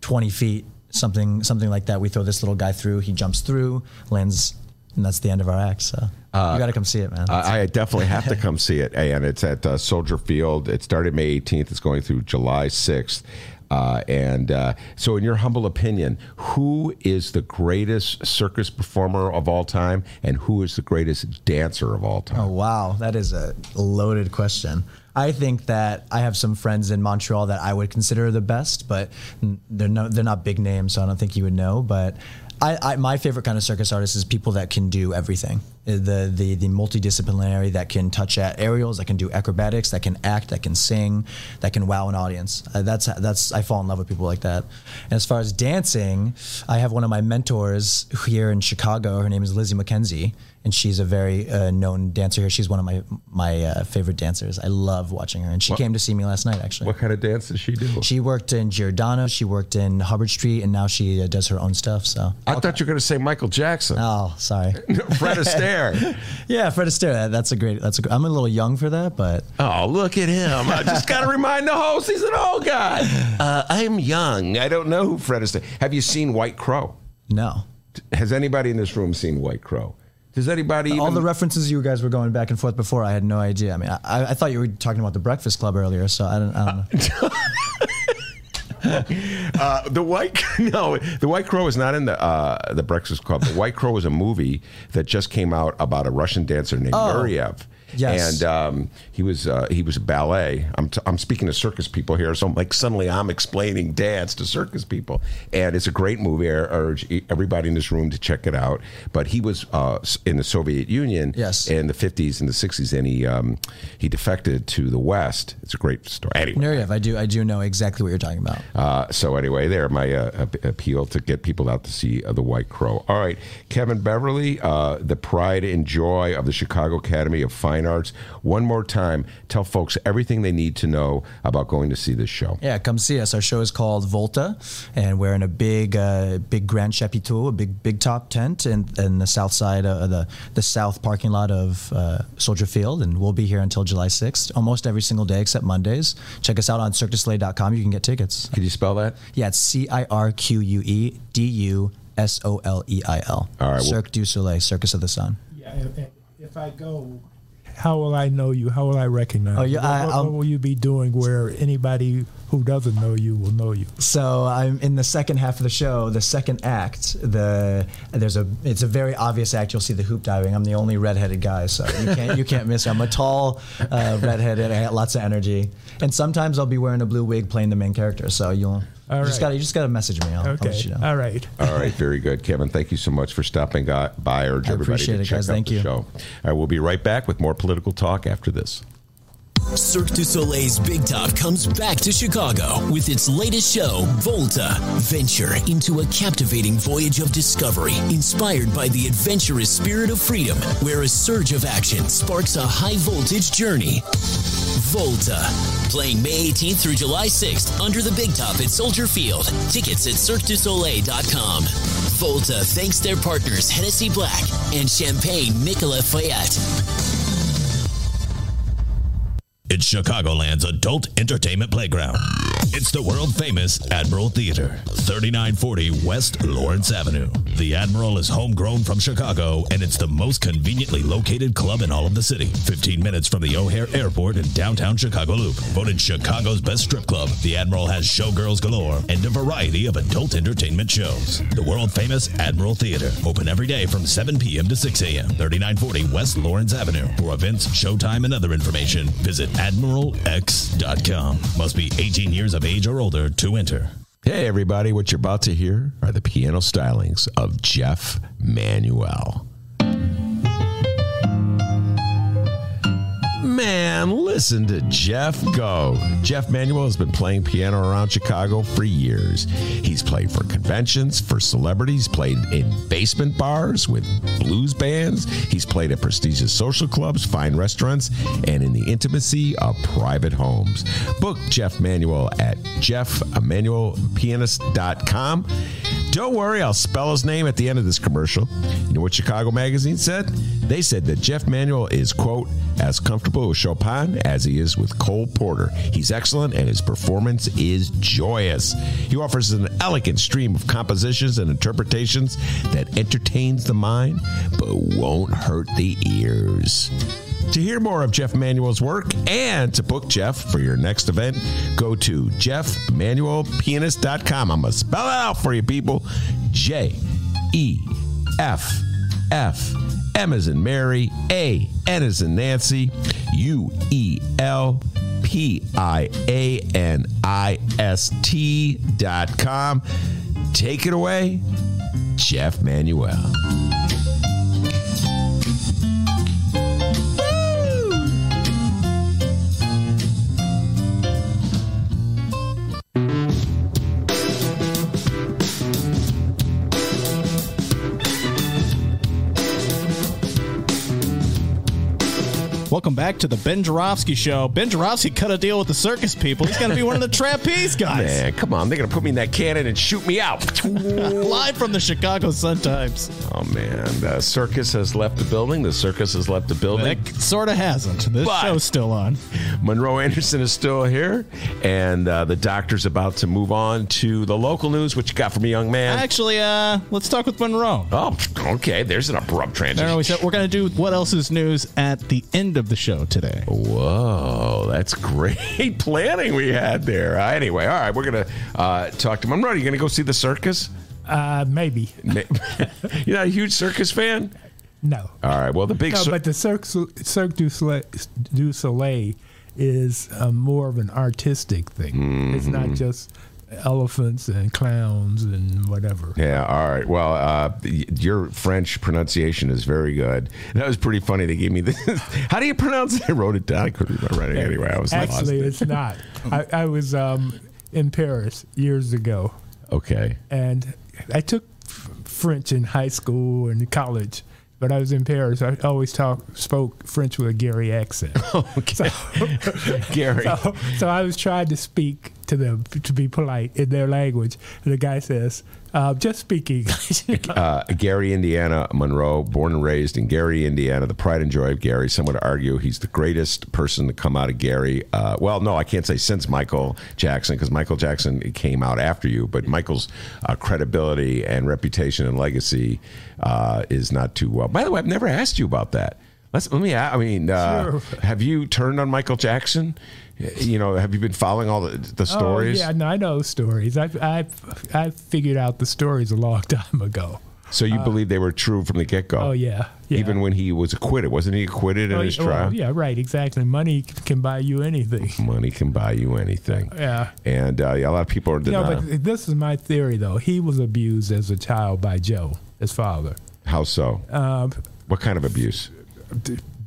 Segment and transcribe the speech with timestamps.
[0.00, 0.64] twenty feet,
[0.96, 2.00] something something like that.
[2.00, 3.00] We throw this little guy through.
[3.00, 4.54] He jumps through, lands,
[4.94, 5.82] and that's the end of our act.
[5.82, 7.26] So you got to come see it, man.
[7.30, 10.68] I, I definitely have to come see it, and it's at uh, Soldier Field.
[10.68, 11.70] It started May 18th.
[11.70, 13.22] It's going through July 6th.
[13.70, 19.48] Uh, and uh, so, in your humble opinion, who is the greatest circus performer of
[19.48, 22.40] all time, and who is the greatest dancer of all time?
[22.40, 24.84] Oh wow, that is a loaded question.
[25.16, 28.86] I think that I have some friends in Montreal that I would consider the best,
[28.86, 29.10] but
[29.70, 31.82] they're no, they're not big names, so I don't think you would know.
[31.82, 32.18] But
[32.60, 35.62] I, I, my favorite kind of circus artist is people that can do everything.
[35.86, 40.02] Uh, The the the multidisciplinary that can touch at aerials, that can do acrobatics, that
[40.02, 41.24] can act, that can sing,
[41.60, 42.62] that can wow an audience.
[42.74, 44.64] Uh, that's that's I fall in love with people like that.
[45.04, 46.34] And as far as dancing,
[46.68, 49.20] I have one of my mentors here in Chicago.
[49.22, 50.32] Her name is Lizzie McKenzie
[50.66, 52.50] and she's a very uh, known dancer here.
[52.50, 54.58] She's one of my my uh, favorite dancers.
[54.58, 56.60] I love watching her, and she came to see me last night.
[56.60, 58.02] Actually, What kind of dance does she do?
[58.02, 61.60] she worked in Giordano, she worked in Hubbard Street, and now she uh, does her
[61.60, 62.04] own stuff.
[62.04, 63.96] So, I thought you were going to say Michael Jackson.
[64.00, 64.72] oh, sorry.
[65.20, 65.75] Fred Astaire.
[66.48, 67.12] yeah, Fred Astaire.
[67.12, 67.80] That, that's a great.
[67.80, 68.02] That's a.
[68.12, 70.68] I'm a little young for that, but Oh, look at him.
[70.68, 73.00] I just got to remind the host he's an old guy.
[73.38, 74.56] Uh, I'm young.
[74.58, 76.96] I don't know who Fred Astaire Have you seen White Crow?
[77.28, 77.64] no.
[78.12, 79.94] Has anybody in this room seen White Crow?
[80.34, 83.12] Does anybody All even- the references you guys were going back and forth before, I
[83.12, 83.72] had no idea.
[83.72, 86.38] I mean, I, I thought you were talking about the Breakfast Club earlier, so I
[86.38, 87.28] don't, I don't know.
[89.58, 93.42] Uh, the white no, the White Crow is not in the uh, the Breakfast Club.
[93.42, 94.60] The White Crow is a movie
[94.92, 97.66] that just came out about a Russian dancer named Oh, Nureyev.
[97.96, 98.40] Yes.
[98.40, 100.66] and um, he was uh, he was a ballet.
[100.76, 104.34] I'm t- I'm speaking to circus people here, so I'm like suddenly I'm explaining dance
[104.36, 106.48] to circus people, and it's a great movie.
[106.50, 108.80] I urge everybody in this room to check it out.
[109.12, 111.68] But he was uh, in the Soviet Union Yes.
[111.68, 113.58] in the 50s and the 60s, and he um,
[113.98, 115.56] he defected to the West.
[115.62, 116.32] It's a great story.
[116.34, 118.60] Anyway, Nureyev, I do, I do know exactly what you're talking about.
[118.74, 122.42] uh, so anyway, there my uh, appeal to get people out to see uh, the
[122.42, 123.04] White Crow.
[123.08, 127.85] All right, Kevin Beverly, uh, the pride and joy of the Chicago Academy of Fine
[127.86, 128.12] Arts.
[128.42, 132.30] One more time, tell folks everything they need to know about going to see this
[132.30, 132.58] show.
[132.62, 133.34] Yeah, come see us.
[133.34, 134.56] Our show is called Volta,
[134.94, 138.86] and we're in a big, uh, big Grand Chapiteau, a big, big top tent, in,
[138.98, 143.18] in the south side of the the south parking lot of uh, Soldier Field, and
[143.18, 146.14] we'll be here until July 6th, almost every single day except Mondays.
[146.42, 147.74] Check us out on CircusLay.com.
[147.74, 148.48] You can get tickets.
[148.52, 149.16] Could you spell that?
[149.34, 153.20] Yeah, it's C I R Q U E D U S O L E I
[153.26, 153.48] L.
[153.60, 155.36] All right, well- Cirque du Soleil, Circus of the Sun.
[155.56, 157.20] Yeah, if, if I go,
[157.76, 158.70] how will I know you?
[158.70, 159.78] How will I recognize Oh, you?
[159.78, 163.52] I- what, I'll- what will you be doing where anybody who doesn't know you will
[163.52, 163.86] know you?
[163.98, 167.16] So I'm in the second half of the show, the second act.
[167.20, 169.72] The there's a it's a very obvious act.
[169.72, 170.54] You'll see the hoop diving.
[170.54, 172.86] I'm the only redheaded guy, so you can't you can't miss.
[172.86, 172.90] me.
[172.92, 174.70] I'm a tall uh, redheaded.
[174.70, 177.76] I got lots of energy, and sometimes I'll be wearing a blue wig playing the
[177.76, 178.30] main character.
[178.30, 180.32] So you'll All you just got you just got to message me.
[180.34, 180.98] I'll, I'll Okay, let you know.
[181.02, 181.46] all right.
[181.60, 182.68] All right, very good, Kevin.
[182.68, 184.10] Thank you so much for stopping by.
[184.18, 185.48] I urge I everybody appreciate to it, check guys.
[185.50, 185.80] out Thank the you.
[185.82, 185.94] show.
[185.94, 186.06] All
[186.44, 188.82] right, we'll be right back with more political talk after this.
[189.76, 194.76] Cirque du Soleil's Big Top comes back to Chicago with its latest show, Volta.
[195.00, 201.02] Venture into a captivating voyage of discovery inspired by the adventurous spirit of freedom, where
[201.02, 204.02] a surge of action sparks a high voltage journey.
[204.90, 205.44] Volta.
[205.90, 209.46] Playing May 18th through July 6th under the Big Top at Soldier Field.
[209.70, 211.64] Tickets at CirqueDuSoleil.com.
[212.16, 217.05] Volta thanks their partners Hennessy Black and Champagne Nicolas Feuillatte.
[219.76, 222.16] It's Chicagoland's adult entertainment playground.
[222.72, 227.28] It's the world famous Admiral Theater, 3940 West Lawrence Avenue.
[227.56, 232.06] The Admiral is homegrown from Chicago, and it's the most conveniently located club in all
[232.06, 232.46] of the city.
[232.46, 235.54] 15 minutes from the O'Hare Airport in downtown Chicago Loop.
[235.74, 240.34] Voted Chicago's best strip club, the Admiral has showgirls galore and a variety of adult
[240.34, 241.42] entertainment shows.
[241.50, 244.68] The world famous Admiral Theater, open every day from 7 p.m.
[244.68, 245.28] to 6 a.m.
[245.28, 247.08] 3940 West Lawrence Avenue.
[247.18, 251.38] For events, showtime, and other information, visit AdmiralX.com.
[251.58, 253.90] Must be 18 years of age or older to enter.
[254.24, 259.46] Hey, everybody, what you're about to hear are the piano stylings of Jeff Manuel.
[263.56, 265.98] Man, listen to Jeff go.
[266.22, 269.44] Jeff Manuel has been playing piano around Chicago for years.
[269.44, 274.04] He's played for conventions, for celebrities, played in basement bars with
[274.40, 275.24] blues bands.
[275.24, 278.10] He's played at prestigious social clubs, fine restaurants,
[278.46, 280.84] and in the intimacy of private homes.
[281.18, 285.46] Book Jeff Manuel at jeffemanuelpianist.com.
[286.16, 288.48] Don't worry, I'll spell his name at the end of this commercial.
[288.86, 290.26] You know what Chicago Magazine said?
[290.62, 292.48] They said that Jeff Manuel is, quote,
[292.80, 295.68] as comfortable with Chopin as he is with Cole Porter.
[295.92, 298.72] He's excellent and his performance is joyous.
[299.10, 302.38] He offers an elegant stream of compositions and interpretations
[302.72, 304.18] that entertains the mind
[304.58, 306.90] but won't hurt the ears.
[307.52, 311.38] To hear more of Jeff Manuel's work and to book Jeff for your next event,
[311.76, 314.50] go to jeffmanuelpianist.com.
[314.50, 316.04] I'm going to spell it out for you, people.
[316.50, 316.94] J
[317.54, 317.78] E
[318.38, 318.70] F
[319.32, 319.72] F
[320.14, 322.90] M as in Mary, A N as in Nancy,
[323.34, 324.80] U E L
[325.22, 329.82] P I A N I S T dot com.
[330.52, 331.40] Take it away,
[332.16, 333.32] Jeff Manuel.
[352.76, 354.48] Welcome back to the Ben Joravsky Show.
[354.48, 356.44] Ben Joravsky cut a deal with the circus people.
[356.44, 358.04] He's going to be one of the trapeze guys.
[358.04, 358.68] Man, come on.
[358.68, 360.62] They're going to put me in that cannon and shoot me out.
[360.66, 363.28] Live from the Chicago Sun-Times.
[363.34, 363.86] Oh, man.
[364.00, 365.62] The circus has left the building.
[365.62, 366.98] The circus has left the building.
[366.98, 368.12] It sort of hasn't.
[368.12, 369.16] This But- show's still on.
[369.62, 371.24] Monroe Anderson is still here,
[371.62, 374.94] and uh, the doctor's about to move on to the local news.
[374.94, 375.98] What you got for me, young man?
[375.98, 377.86] Actually, uh, let's talk with Monroe.
[377.90, 378.82] Oh, okay.
[378.82, 379.88] There's an abrupt transition.
[379.88, 382.65] No, we said we're going to do what else is news at the end of
[382.68, 383.44] the show today.
[383.46, 387.18] Whoa, that's great planning we had there.
[387.18, 389.50] Uh, anyway, all right, we're gonna uh, talk to Monroe.
[389.50, 390.70] Are you gonna go see the circus?
[391.06, 391.90] Uh, maybe.
[393.04, 394.34] You're not a huge circus fan?
[394.82, 395.10] No.
[395.22, 395.54] All right.
[395.54, 397.82] Well, the big No, cir- but the Cirque, Cirque du, Soleil,
[398.34, 399.14] du Soleil
[399.56, 402.34] is uh, more of an artistic thing.
[402.34, 403.12] It's not just
[403.64, 406.12] elephants and clowns and whatever.
[406.16, 406.86] Yeah, all right.
[406.86, 410.30] Well, uh, your French pronunciation is very good.
[410.54, 411.26] That was pretty funny.
[411.26, 411.76] They gave me this.
[412.30, 413.08] How do you pronounce it?
[413.08, 413.66] I wrote it down.
[413.66, 414.70] I couldn't my writing anyway.
[414.72, 415.62] I was Actually, lost.
[415.62, 415.96] it's not.
[416.30, 417.38] I, I was um,
[417.72, 419.32] in Paris years ago,
[419.72, 420.16] Okay.
[420.30, 420.74] and
[421.12, 421.44] I took
[422.04, 424.22] French in high school and college.
[424.58, 425.42] But I was in Paris.
[425.42, 428.16] I always talk spoke French with a Gary accent.
[428.34, 428.88] Okay.
[429.92, 430.22] Gary.
[430.24, 434.36] So, so I was trying to speak to them to be polite in their language.
[434.64, 435.42] And the guy says,
[435.74, 440.94] uh, "Just speak English." uh, Gary, Indiana, Monroe, born and raised in Gary, Indiana, the
[440.94, 441.88] pride and joy of Gary.
[441.88, 444.82] Some would argue he's the greatest person to come out of Gary.
[444.92, 449.08] Uh, well, no, I can't say since Michael Jackson, because Michael Jackson came out after
[449.08, 449.88] you, but Michael's
[450.28, 452.80] uh, credibility and reputation and legacy
[453.20, 454.48] uh, is not too well.
[454.48, 455.98] By the way, I've never asked you about that.
[456.32, 456.74] Let's, let me.
[456.74, 458.00] I mean, uh, Sure.
[458.00, 459.76] have you turned on Michael Jackson?
[460.18, 462.60] You know, have you been following all the, the stories?
[462.62, 463.76] Oh, yeah, no, I know stories.
[463.76, 464.26] I I
[464.72, 467.20] I figured out the stories a long time ago.
[467.50, 469.18] So you believe they were true from the get go?
[469.18, 469.98] Oh yeah, yeah.
[469.98, 472.52] Even when he was acquitted, wasn't he acquitted in Oh, his well, trial?
[472.52, 473.44] yeah, right, exactly.
[473.44, 475.10] Money can buy you anything.
[475.24, 476.72] Money can buy you anything.
[476.74, 477.10] Yeah.
[477.24, 480.16] And uh, yeah, a lot of people are No, but this is my theory though.
[480.16, 483.14] He was abused as a child by Joe, his father.
[483.44, 484.00] How so?
[484.10, 484.52] Um,
[484.88, 485.70] what kind of abuse?